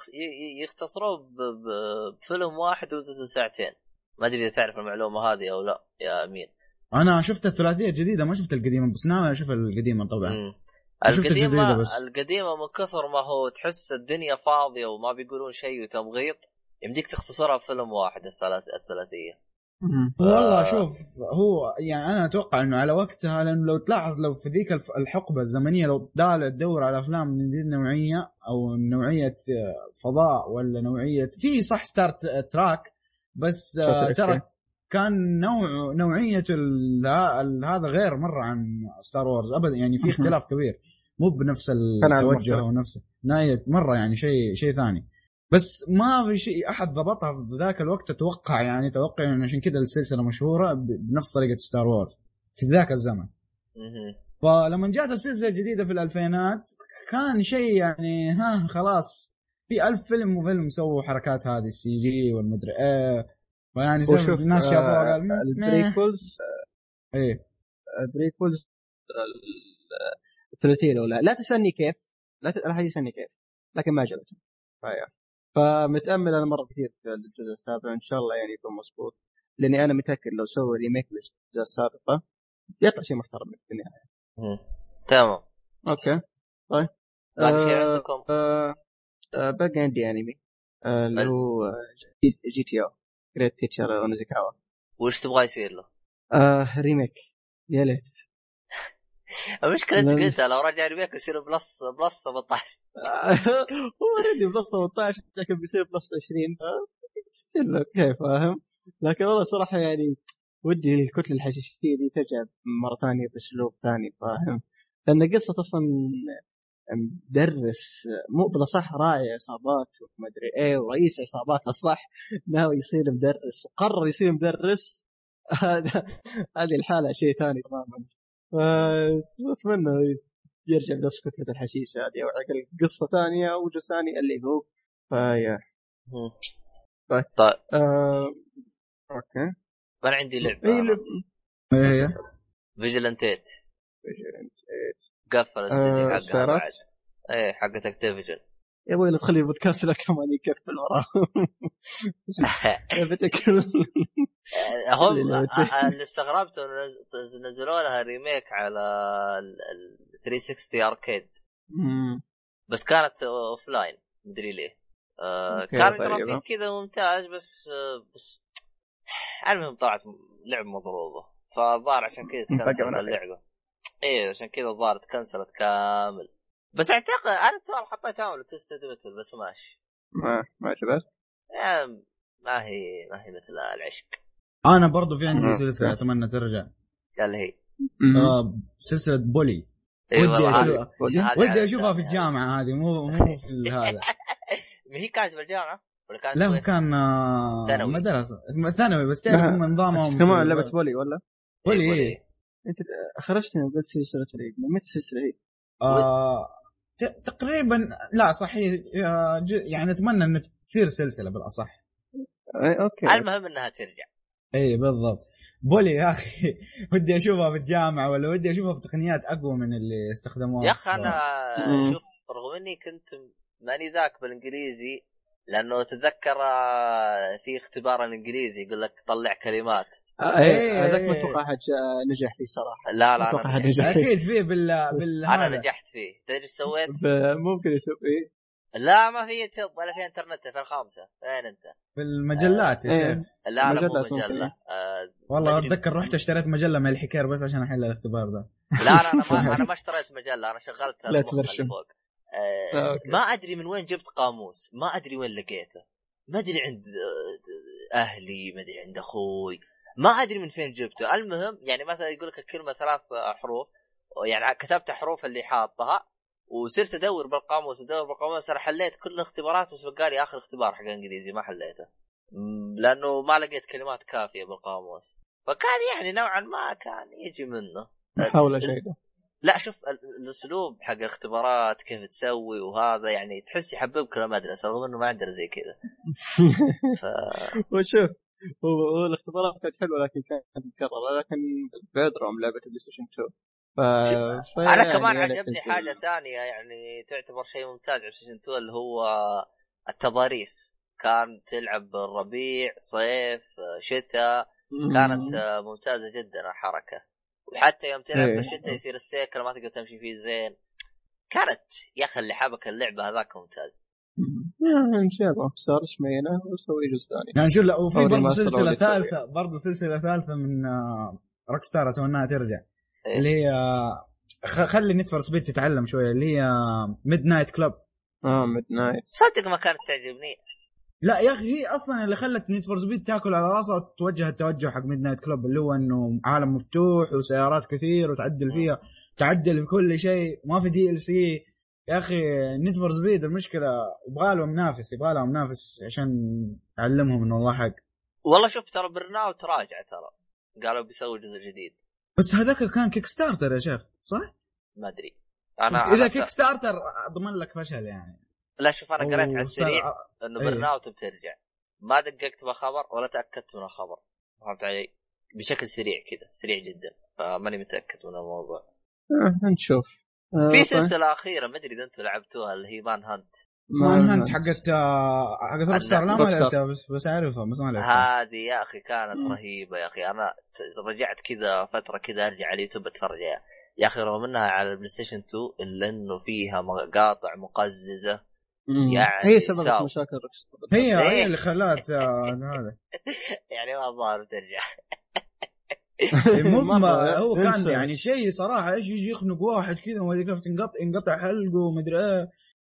[0.64, 3.72] يختصروه بفيلم واحد ومدته ساعتين
[4.20, 6.48] ما أدري إذا تعرف المعلومة هذه أو لا يا أمين.
[6.94, 10.30] أنا شفت الثلاثية الجديدة ما شفت القديمة بس ناوي أشوف القديمة طبعا.
[10.30, 10.54] مم.
[11.06, 11.98] القديمة بس.
[11.98, 16.38] القديمة من كثر ما هو تحس الدنيا فاضية وما بيقولون شيء وتمغيط
[16.84, 19.45] يمديك تختصرها بفيلم واحد الثلاث الثلاثية.
[20.20, 20.64] والله آه.
[20.64, 20.92] شوف
[21.34, 25.88] هو يعني أنا أتوقع إنه على وقتها لأنه لو تلاحظ لو في ذيك الحقبة الزمنية
[25.88, 31.62] لو دال تدور على أفلام من ذي النوعية أو نوعية آه، فضاء ولا نوعية في
[31.62, 32.12] صح Star
[32.52, 32.82] Trek
[33.36, 34.44] بس آه، ترى Trek.
[34.90, 36.44] كان نوع نوعية
[37.66, 38.66] هذا غير مرة عن
[39.02, 40.10] Star Wars ابدا يعني في.
[40.10, 40.80] اختلاف كبير
[41.20, 42.64] مو بنفس التوجه.
[42.64, 45.08] ونفس نهايه مرة يعني شيء شيء ثاني
[45.56, 48.88] بس ما في شيء أحد ضبطها في ذاك الوقت أتوقع يعني.
[48.88, 52.14] أتوقع إنه عشان كذا السلسلة مشهورة بنفس طريقة Star Wars
[52.56, 53.28] في ذاك الزمن.
[54.42, 56.72] فلما جات السلسلة الجديدة في الألفينات
[57.12, 59.32] كان شيء يعني ها خلاص
[59.68, 63.28] في ألف فيلم وفيلم سووا حركات هذه ال CG والمدري إيه.
[63.74, 64.04] فيعني
[64.40, 65.22] الناس شافوها آه قال.
[65.48, 66.38] البريكولز
[67.16, 67.46] إيه.
[68.08, 68.68] البريكولز
[69.10, 71.34] ال- الثلاثيه الاولى لا.
[71.34, 71.96] تسألني كيف.
[72.42, 73.28] لا ت- لا حد يسألني كيف.
[73.76, 74.38] لكن ما عجبتني.
[74.82, 75.15] فيا.
[75.56, 79.16] فمتأمل أنا مرة كثير في الجزء السابع وإن شاء الله يعني يكون مضبوط
[79.58, 82.22] لأني أنا متأكد لو سووا remake للاجزاء السابقة
[82.82, 84.60] يطلع شيء محترم في النهاية.
[85.08, 85.40] تمام.
[85.88, 86.22] okay.
[86.70, 86.88] طيب.
[87.38, 88.76] باقي شيء آه، عندكم؟ آه
[89.36, 90.40] آه باقي عندي انمي
[90.86, 91.74] آه اللي ال- هو آه،
[92.24, 94.52] G, GTO Great Teacher Onizuka
[95.00, 95.86] وش تبغى يصير له؟
[96.34, 97.14] آه remake
[97.70, 98.18] يا ليت.
[99.64, 102.64] المشكلة أنت قلتها لو رجع remake يصير plus plus 18
[104.02, 106.58] هو already plus 18 لكن بيصير plus 20
[107.30, 108.62] still okay فاهم؟
[109.02, 110.16] لكن والله صراحة يعني
[110.64, 112.44] ودي الكتلة الحشيشية دي ترجع
[112.84, 114.62] مرة ثانية باسلوب ثاني فاهم؟
[115.08, 115.82] لأن قصة أصلا
[117.30, 122.10] مدرس مو بالاصح راعي عصابات وما أدري إيه ورئيس عصابات اصح
[122.48, 125.06] ناوي يصير مدرس وقرر يصير مدرس.
[125.64, 126.04] هذا
[126.58, 128.06] هذه الحالة شيء ثاني تماما.
[128.56, 130.18] فأتمنى
[130.68, 134.62] يرجع بنفس كتلة الحشيش هذه أو على قصة ثانية أو جزء ثاني اللي هو
[135.10, 135.60] فيا.
[137.10, 137.24] طيب.
[137.38, 137.54] طيب.
[137.74, 138.36] آه...
[139.12, 139.56] okay.
[140.06, 140.70] أنا عندي لعبة.
[140.70, 140.92] اي أنا.
[140.92, 141.24] ل-
[141.74, 142.08] إيه.
[142.76, 143.42] Vigilante 8 آه،
[145.42, 146.72] قفل الاستديو حقها سيارات؟ بعد.
[147.32, 148.38] إيه حقت Activision
[148.88, 151.28] يا أبوي لا تخلي البودكاست لا كمان يكفل وراه.
[153.12, 153.58] بتكل
[155.00, 158.80] هم اللي لو ت- اللي استغربت إنه نز- نزلوا لها remake على
[159.40, 159.58] ال
[160.24, 161.30] 360 Arcade.
[162.70, 164.78] بس كانت offline مدري ليه.
[165.20, 166.02] آه كان طيب.
[166.02, 168.42] جرافيك كذا ممتاز بس آه بس
[169.50, 170.02] المهم طلعت
[170.46, 171.26] لعبة مضروبة.
[171.56, 173.00] فالظاهر عشان كذا تكنسلت منافع.
[173.00, 173.42] اللعبة.
[174.04, 176.30] إيه عشان كذا الظاهر تكنسلت كامل.
[176.76, 179.80] بس أعتقد أنا ترى حطيتها تستد مثل بس ماشي
[180.14, 181.06] ما ما عجبت
[181.54, 182.04] يعني
[182.42, 184.06] ما هي ما هي مثل العشق
[184.66, 185.54] أنا برضو في عندي مم.
[185.54, 186.68] سلسلة أتمنى ترجع
[187.20, 187.54] اللي هي
[188.18, 189.68] آه سلسلة بولي
[190.14, 190.90] اي ودي هذه
[191.38, 191.64] ودي.
[191.64, 194.00] أشوفها في الجامعة هذه مو مو في هذا
[194.92, 197.94] ما هي كانت بالجامعة ولا كانت لا هو؟ كان آه، ثانوي.
[197.94, 198.42] مدرسة
[198.78, 199.56] ثانوي بس تعرف لا.
[199.56, 201.20] هم نظامهم كمان لعبة بولي ولا
[201.66, 202.26] بولي إيه، إيه.
[202.68, 202.78] أنت
[203.22, 204.26] خرجتني وقلت سلسلة
[204.58, 205.34] متى السلسله هي؟
[205.82, 206.48] آه
[207.26, 211.70] تقريبا لا صحيح آه، ج- يعني أتمنى إنه تصير سلسلة بالأصح.
[212.64, 213.06] اي okay.
[213.16, 214.04] المهم إنها ترجع.
[214.56, 215.28] اي بالضبط.
[215.62, 216.28] Bully يا أخي
[216.94, 221.12] ودي أشوفها في الجامعة ولا ودي أشوفها بتقنيات أقوى من اللي استخدموها؟ يا أخي أنا.
[221.94, 222.02] شوف
[222.32, 223.22] رغم إني كنت
[223.62, 225.02] ماني ذاك بالإنجليزي
[225.48, 229.86] لأنه تتذكر آه، في اختبار الإنجليزي يقول لك طلع كلمات.
[230.22, 231.20] إيه إيه، هذاك ما.
[231.20, 233.66] أتوقع احد جا- نجح فيه صراحة لا لا أتوقع أنا احد.
[233.68, 234.68] نجح فيه أكيد فيه بال
[235.00, 235.50] بال أنا.
[235.58, 236.90] نجحت فيه تدري إيش سويت؟
[237.38, 238.36] ممكن أشوف إيه
[238.82, 241.60] لا ما في يوتيوب ولا في إنترنت في الخامسة وين أنت؟
[241.98, 243.14] بالمجلات يا إيه.
[243.14, 244.18] شيخ لا لا مو.
[244.18, 245.58] مجلة آه والله.
[245.58, 248.46] أتذكر رحت اشتريت مجلة من الحكاير بس عشان أحل الاختبار ده
[248.80, 251.68] لا لا أنا ما أنا ما اشتريت مجلة أنا شغلت لا تبرشم.
[251.68, 251.88] فوق
[252.34, 253.00] آه، آه.
[253.06, 255.82] ما أدري من وين جبت قاموس ما أدري وين لقيته
[256.28, 259.60] ما أدري عند آه، أهلي ما أدري عند أخوي
[259.98, 261.16] ما أدري من فين جبته.
[261.16, 263.02] المهم يعني مثلا يقول لك الكلمة ثلاث
[263.42, 263.68] حروف
[264.28, 266.06] يعني كتبت حروف اللي حاطها
[266.48, 270.82] وصرت أدور بالقاموس أدور بالقاموس أنا حليت كل الاختبارات بس بقى لي آخر اختبار حق
[270.82, 271.86] إنجليزي ما حليته.
[272.78, 275.16] لأنه ما لقيت كلمات كافية بالقاموس.
[275.48, 277.88] فكان يعني نوعا ما كان يجي منه.
[278.34, 278.96] حاول شيء ده.
[279.42, 284.98] لا شوف ال- الأسلوب حق الاختبارات كيف تسوي وهذا يعني تحس يحببك المدرسة رغم إنه
[284.98, 285.76] ما عندنا زي كذا.
[287.02, 287.06] ف...
[287.74, 288.18] وشوف
[288.66, 291.38] هو الاختبارات كانت حلوة لكن كانت مكرره لكن
[291.94, 293.30] بيدرم لعبة بلاي ستيشن 2
[293.76, 293.82] ف...
[294.56, 294.60] ف...
[294.60, 295.62] أنا يعني كمان عجبني.
[295.62, 299.06] حاجة ثانية يعني تعتبر شيء ممتاز على ستيشن 2 اللي هو
[299.90, 303.44] التضاريس كان تلعب بالربيع صيف
[303.80, 304.50] شتاء
[304.94, 305.66] كانت مم.
[305.66, 307.02] ممتازة جدا الحركة
[307.48, 308.36] وحتى يوم تلعب إيه.
[308.36, 310.56] بالشتاء يصير السيكل ما تقدر تمشي فيه زين
[311.30, 311.62] كانت
[311.96, 313.85] يا أخي اللي حبك اللعبة هذاك ممتاز
[314.76, 317.32] يعني نجيبه صار شمينا ونسوي جزء ثاني.
[317.36, 318.74] يعني شوف لا وفي برضه سلسلة.
[318.74, 320.66] ثالثة برضه سلسلة ثالثة من
[321.50, 322.60] Rockstar أتمناها ترجع.
[323.08, 323.18] إيه.
[323.18, 323.52] اللي هي
[324.46, 326.50] خ- خلي Need for Speed تتعلم شوية اللي هي
[327.06, 327.74] Midnight Club
[328.26, 330.36] آه Midnight صدق ما كانت تعجبني.
[331.02, 334.68] لا يا أخي هي أصلا اللي خلت Need for Speed تاكل على راسها وتوجه التوجه
[334.68, 338.80] حق Midnight Club اللي هو إنه عالم مفتوح وسيارات كثير وتعدل فيها
[339.18, 341.46] تعدل في كل شيء ما في DLC
[341.88, 342.16] يا أخي
[342.58, 343.68] Need for Speed المشكلة
[344.10, 346.10] يبغى له منافس يبغى له منافس عشان
[346.78, 347.76] يعلمهم إنه الله حق.
[348.24, 350.10] والله شوف ترى Burnout تراجع ترى.
[350.64, 351.74] قالوا بيسوي جزء جديد.
[352.18, 354.36] بس هذاك كان Kickstarter يا شيخ صح؟
[354.76, 355.16] ما أدري.
[355.62, 356.74] أنا إذا أنا- Kickstarter
[357.12, 358.20] أضمن لك فشل يعني.
[358.60, 360.46] لا شوف أنا قريت على السريع سر- إنه إيه.
[360.50, 361.36] Burnout بترجع.
[361.82, 363.98] ما دققت بخبر ولا تأكدت من الخبر.
[364.42, 364.88] فهمت علي؟
[365.36, 366.92] بشكل سريع كذا سريع جدا.
[367.18, 368.60] فماني متأكد من الموضوع.
[369.12, 370.05] آه نشوف.
[370.32, 370.64] في طيب.
[370.64, 373.26] سلسلة أخيرة ما أدري إذا أنتم لعبتوها اللي هي Manhunt
[373.70, 376.30] Manhunt حقت آه، حقت Rockstar لا ما روك.
[376.30, 380.34] لعبتها بس بس أعرفها بس ما لعبتها هذه يا أخي كانت رهيبة يا أخي أنا
[380.88, 383.42] رجعت كذا فترة كذا أرجع على اليوتيوب أتفرج عليها
[383.78, 385.26] يا أخي رغم إنها على ال PlayStation 2
[385.60, 388.22] إلا إنه فيها مقاطع مقززة
[388.68, 388.94] مم.
[388.94, 389.60] يعني هي سبب.
[389.60, 390.80] مشاكل Rockstar.
[390.80, 391.10] هي إيه.
[391.10, 392.78] هي اللي خلات آه، هذا
[393.50, 394.62] يعني ما الظاهر ترجع
[396.42, 397.70] المهم مرة هو كان.
[397.72, 402.00] يعني شيء صراحة إيش يجي يخنق واحد كذا وما أدري كيف تنقطع ينقطع حلقه ومدري
[402.00, 402.28] إيه.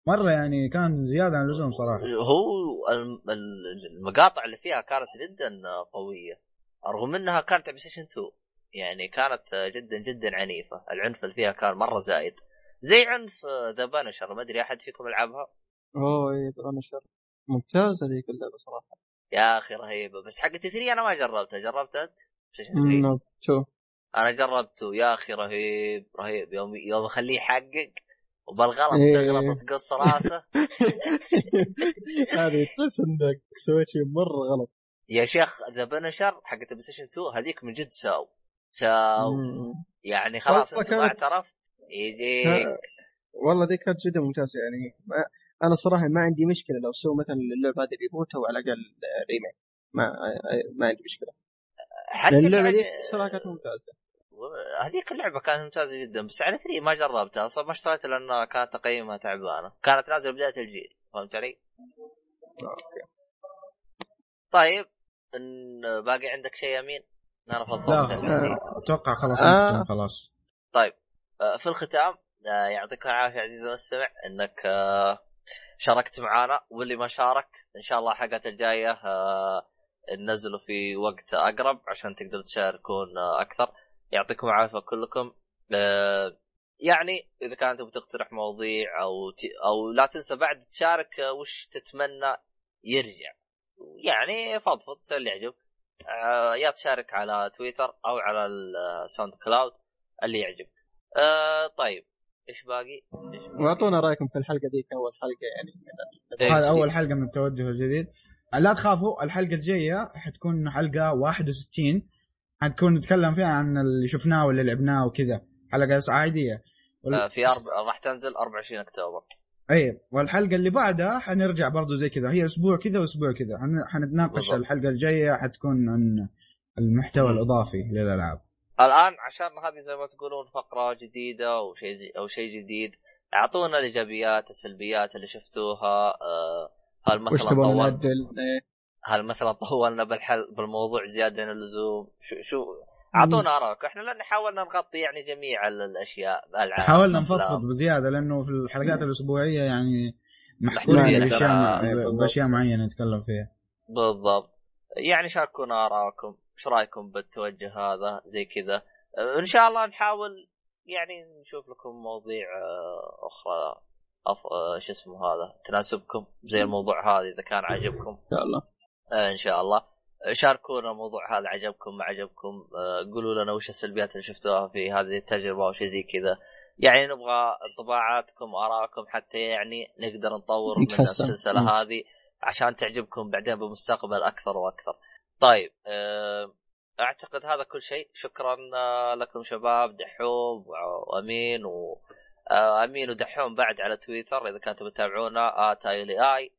[0.08, 2.04] مرة يعني كان زيادة عن اللزوم صراحة.
[2.06, 5.50] هو الم- ال- المقاطع اللي فيها كانت جدا
[5.94, 6.36] قوية
[6.88, 8.28] رغم إنها كانت على PlayStation 2
[8.74, 9.44] يعني كانت
[9.76, 10.84] جدا جدا عنيفة.
[10.92, 12.34] العنف اللي فيها كان مرة زايد.
[12.82, 13.46] زي عنف
[13.78, 15.48] The Punisher ما أدري أحد فيكم لعبها
[15.96, 17.00] أوه اي طبعا Punisher
[17.48, 18.98] ممتازة ذيك اللعبة صراحة.
[19.32, 20.24] يا أخي رهيبة.
[20.24, 21.60] بس حق 3 أنا ما جربتها.
[21.60, 22.12] جربتها؟ انت؟
[22.56, 23.68] PlayStation 3 مم، شوف
[24.18, 26.54] أنا جربته يا أخي رهيب رهيب.
[26.54, 27.92] يوم يوم أخليه يحقق
[28.48, 29.14] وبالغلط إيه.
[29.14, 30.44] تغلط وتقص راسه.
[32.40, 34.70] هذه تحس إنك سويت شيء مرة غلط.
[35.10, 38.30] يا شيخ The Punisher حقت ال PlayStation 2 هذيك من جد Saw.
[38.72, 39.34] Saw.
[40.04, 41.54] يعني خلاص أنت ما اعترفت
[41.90, 42.68] يجيك.
[43.34, 44.96] والله دي كانت جدا ممتازة يعني.
[45.64, 48.82] أنا صراحة ما عندي مشكلة لو سووا مثلا اللعبة هذه reboot أو على الأقل
[49.30, 49.56] remake
[49.94, 50.04] ما
[50.80, 51.45] ما عندي مشكلة.
[52.16, 53.94] حتى اللعبة دي كانت ممتازة
[54.82, 58.74] هذيك اللعبة كانت ممتازة جدا بس على 3 ما جربتها أصلا ما اشتريتها لأن كانت
[58.74, 61.58] تقييمها تعبانة كانت نازلة بداية الجيل فهمت علي؟
[62.64, 63.12] okay
[64.52, 64.86] طيب
[65.36, 67.04] إن باقي عندك شيء يمين؟
[67.52, 68.58] أنا فضلت لا الحديث.
[68.84, 69.84] أتوقع خلاص آه.
[69.84, 70.34] خلاص
[70.74, 70.94] طيب
[71.42, 72.14] آه، في الختام
[72.48, 75.20] آه، يعطيك العافية عزيزي المستمع إنك آه،
[75.78, 79.68] شاركت معنا واللي ما شارك إن شاء الله حلقات الجاية آه،
[80.20, 83.72] ننزله في وقت أقرب عشان تقدروا تشاركون أكثر.
[84.12, 85.34] يعطيكم العافية كلكم.
[85.74, 86.38] آه،
[86.80, 89.40] يعني إذا كان تبغى تقترح مواضيع أو ت...
[89.66, 92.36] أو لا تنسى بعد تشارك آه، وش تتمنى
[92.84, 93.34] يرجع.
[94.04, 95.56] يعني فضفض سوي اللي يعجبك.
[96.24, 99.72] آه، يا تشارك على تويتر أو على ال SoundCloud
[100.24, 100.76] اللي يعجبك.
[101.78, 102.06] طيب
[102.50, 103.02] إيش باقي؟
[103.60, 105.72] وأعطونا رأيكم في الحلقة دي كاول حلقة يعني.
[106.42, 106.58] إيه.
[106.58, 108.08] هذا أول حلقة من التوجه الجديد
[108.54, 112.08] لا تخافوا الحلقة الجاية حتكون حلقة 61
[112.62, 115.42] حتكون نتكلم فيها عن اللي شفناه واللي لعبناه وكذا.
[115.72, 116.64] حلقة عادية.
[117.04, 119.22] وال- آه في أربع راح تنزل 24 أكتوبر.
[119.72, 122.32] اي والحلقة اللي بعدها حنرجع برضو زي كذا.
[122.32, 123.58] هي أسبوع كذا وأسبوع كذا.
[123.58, 124.54] حن- حنتناقش بالضبط.
[124.54, 126.28] الحلقة الجاية حتكون عن
[126.78, 128.42] المحتوى الإضافي للألعاب.
[128.80, 132.92] الآن عشان هذه زي ما تقولون فقرة جديدة أو شيء زي- أو شيء جديد
[133.34, 136.70] أعطونا الإيجابيات السلبيات اللي شفتوها آه،
[137.08, 138.76] هل وش مثلا تبغى طول نعدل؟ إيه.
[139.04, 142.66] هل مثلا طولنا بالحل بالموضوع زيادة عن اللزوم؟ شو شو
[143.16, 147.20] أعطونا ارائكم إحنا لأن حاولنا نغطي يعني جميع ال- الأشياء الألعاب حاولنا.
[147.20, 150.16] نفضفض بزيادة لأنه في الحلقات الأسبوعية يعني
[150.62, 151.20] محدودين
[152.20, 153.52] بأشياء معينة نتكلم فيها.
[153.90, 154.50] بالضبط.
[154.98, 158.82] يعني شاركونا ارائكم إيش رأيكم بالتوجه هذا؟ زي كذا.
[159.40, 160.48] إن شاء الله نحاول
[160.86, 163.82] يعني نشوف لكم مواضيع آه، أخرى.
[164.28, 164.48] أف...
[164.52, 168.10] آه، شو اسمه هذا تناسبكم زي الموضوع هذا إذا كان عجبكم.
[168.10, 168.62] إن شاء الله.
[169.12, 169.82] آه، إن شاء الله.
[170.32, 172.68] شاركونا الموضوع هذا عجبكم ما عجبكم.
[172.76, 176.38] آه، قولوا لنا وش السلبيات اللي شفتوها في هذه التجربة أو شيء زي كذا.
[176.78, 181.02] يعني نبغى انطباعاتكم وارائكم حتى يعني نقدر نطور من.
[181.02, 181.70] السلسلة مم.
[181.70, 182.04] هذه
[182.44, 184.96] عشان تعجبكم بعدين بالمستقبل أكثر وأكثر.
[185.40, 186.52] طيب آه،
[187.00, 188.10] أعتقد هذا كل شيء.
[188.14, 191.98] شكرا آه، لكم شباب دحوم وأمين و
[192.52, 196.52] امين ودحوم بعد على تويتر إذا كنتم تتابعونا اتايلي آي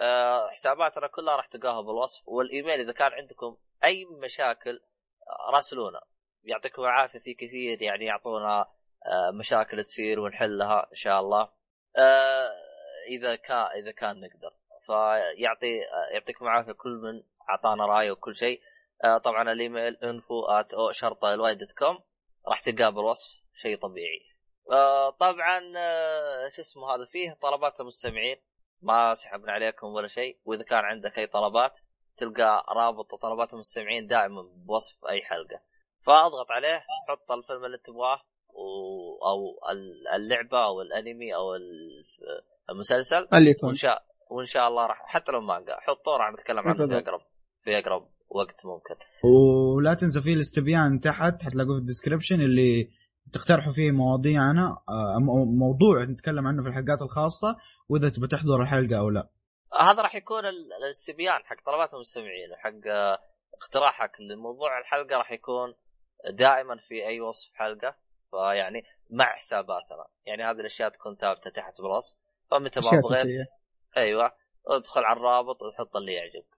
[0.00, 4.80] آه، حساباتنا كلها راح تلقاها بالوصف والإيميل إذا كان عندكم أي مشاكل
[5.28, 6.00] آه، راسلونا.
[6.44, 8.66] يعطيكم العافية في كثير يعني يعطونا
[9.06, 11.48] آه، مشاكل تصير ونحلها إن شاء الله.
[11.96, 12.52] آه،
[13.08, 14.52] إذا كان إذا كان نقدر.
[14.86, 18.60] فيعطي آه، يعطيكم العافية كل من أعطانا رأي وكل شيء.
[19.04, 21.98] آه، طبعا ال email info شرطة الواي dot com
[22.48, 23.30] راح تلقاه بالوصف
[23.62, 24.33] شيء طبيعي.
[24.72, 28.36] آه، طبعا آه، شو اسمه هذا فيه طلبات المستمعين
[28.82, 30.36] ما سحبنا عليكم ولا شيء.
[30.44, 31.72] وإذا كان عندك أي طلبات
[32.18, 35.60] تلقى رابط طلبات المستمعين دائما بوصف أي حلقة.
[36.06, 38.64] فأضغط عليه حط الفيلم اللي تبغاه و...
[39.30, 42.04] أو ال- اللعبة أو الأنمي أو ال-
[42.70, 43.28] المسلسل.
[43.34, 43.68] اللي يكون.
[43.68, 45.76] وإن شاء وإن شاء الله راح حتى لو مانجا.
[45.80, 46.98] حطه راح نتكلم عنه في.
[46.98, 47.20] اقرب
[47.64, 48.94] في أقرب وقت ممكن.
[49.24, 52.88] ولا تنسى في الاستبيان تحت حتلاقوه في الديسكربشن اللي
[53.32, 57.56] تقترحوا فيه مواضيعنا آه، مو- موضوع نتكلم عنه في الحلقات الخاصة
[57.88, 59.28] وإذا تبي تحضر الحلقة أو لا.
[59.80, 63.18] هذا راح يكون ال- الاستبيان حق طلبات المستمعين وحق آه،
[63.62, 65.74] اقتراحك لموضوع الحلقة راح يكون
[66.38, 67.94] دائما في أي وصف حلقة.
[68.30, 70.06] فيعني مع حساباتنا.
[70.26, 72.16] يعني هذه الأشياء تكون ثابتة تحت بالوصف
[72.50, 73.46] فمتى ما بغيت
[73.96, 74.32] أيوه.
[74.68, 76.54] ادخل على الرابط وحط اللي يعجبك.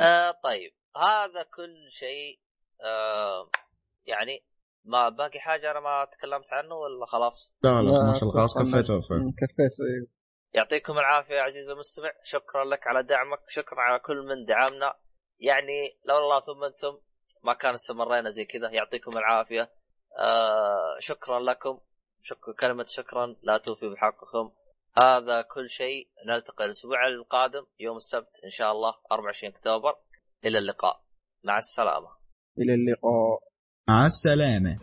[0.00, 0.72] آه طيب.
[0.96, 2.38] هذا كل شيء
[2.84, 3.50] آه
[4.06, 4.42] يعني
[4.84, 8.58] ما باقي حاجة أنا ما تكلمت عنه ولا خلاص؟ لا لا ما شاء الله خلاص
[8.58, 8.86] كفيت
[9.40, 10.24] كفيت إيه.
[10.54, 12.12] يعطيكم العافية يا عزيزي المستمع.
[12.24, 14.94] شكرا لك على دعمك شكرا على كل من دعمنا.
[15.40, 16.98] يعني لولا الله ثم أنتم
[17.42, 18.70] ما كان استمرينا زي كذا.
[18.70, 19.70] يعطيكم العافية.
[20.18, 21.78] آه شكرا لكم.
[22.22, 24.52] شكرا كلمة شكرا لا توفي بحقكم
[24.98, 26.08] هذا كل شيء.
[26.26, 29.96] نلتقي الأسبوع القادم يوم السبت إن شاء الله 24 أكتوبر.
[30.44, 31.00] إلى اللقاء.
[31.44, 32.08] مع السلامة.
[32.58, 33.53] إلى اللقاء.
[33.88, 34.78] مع السلامة.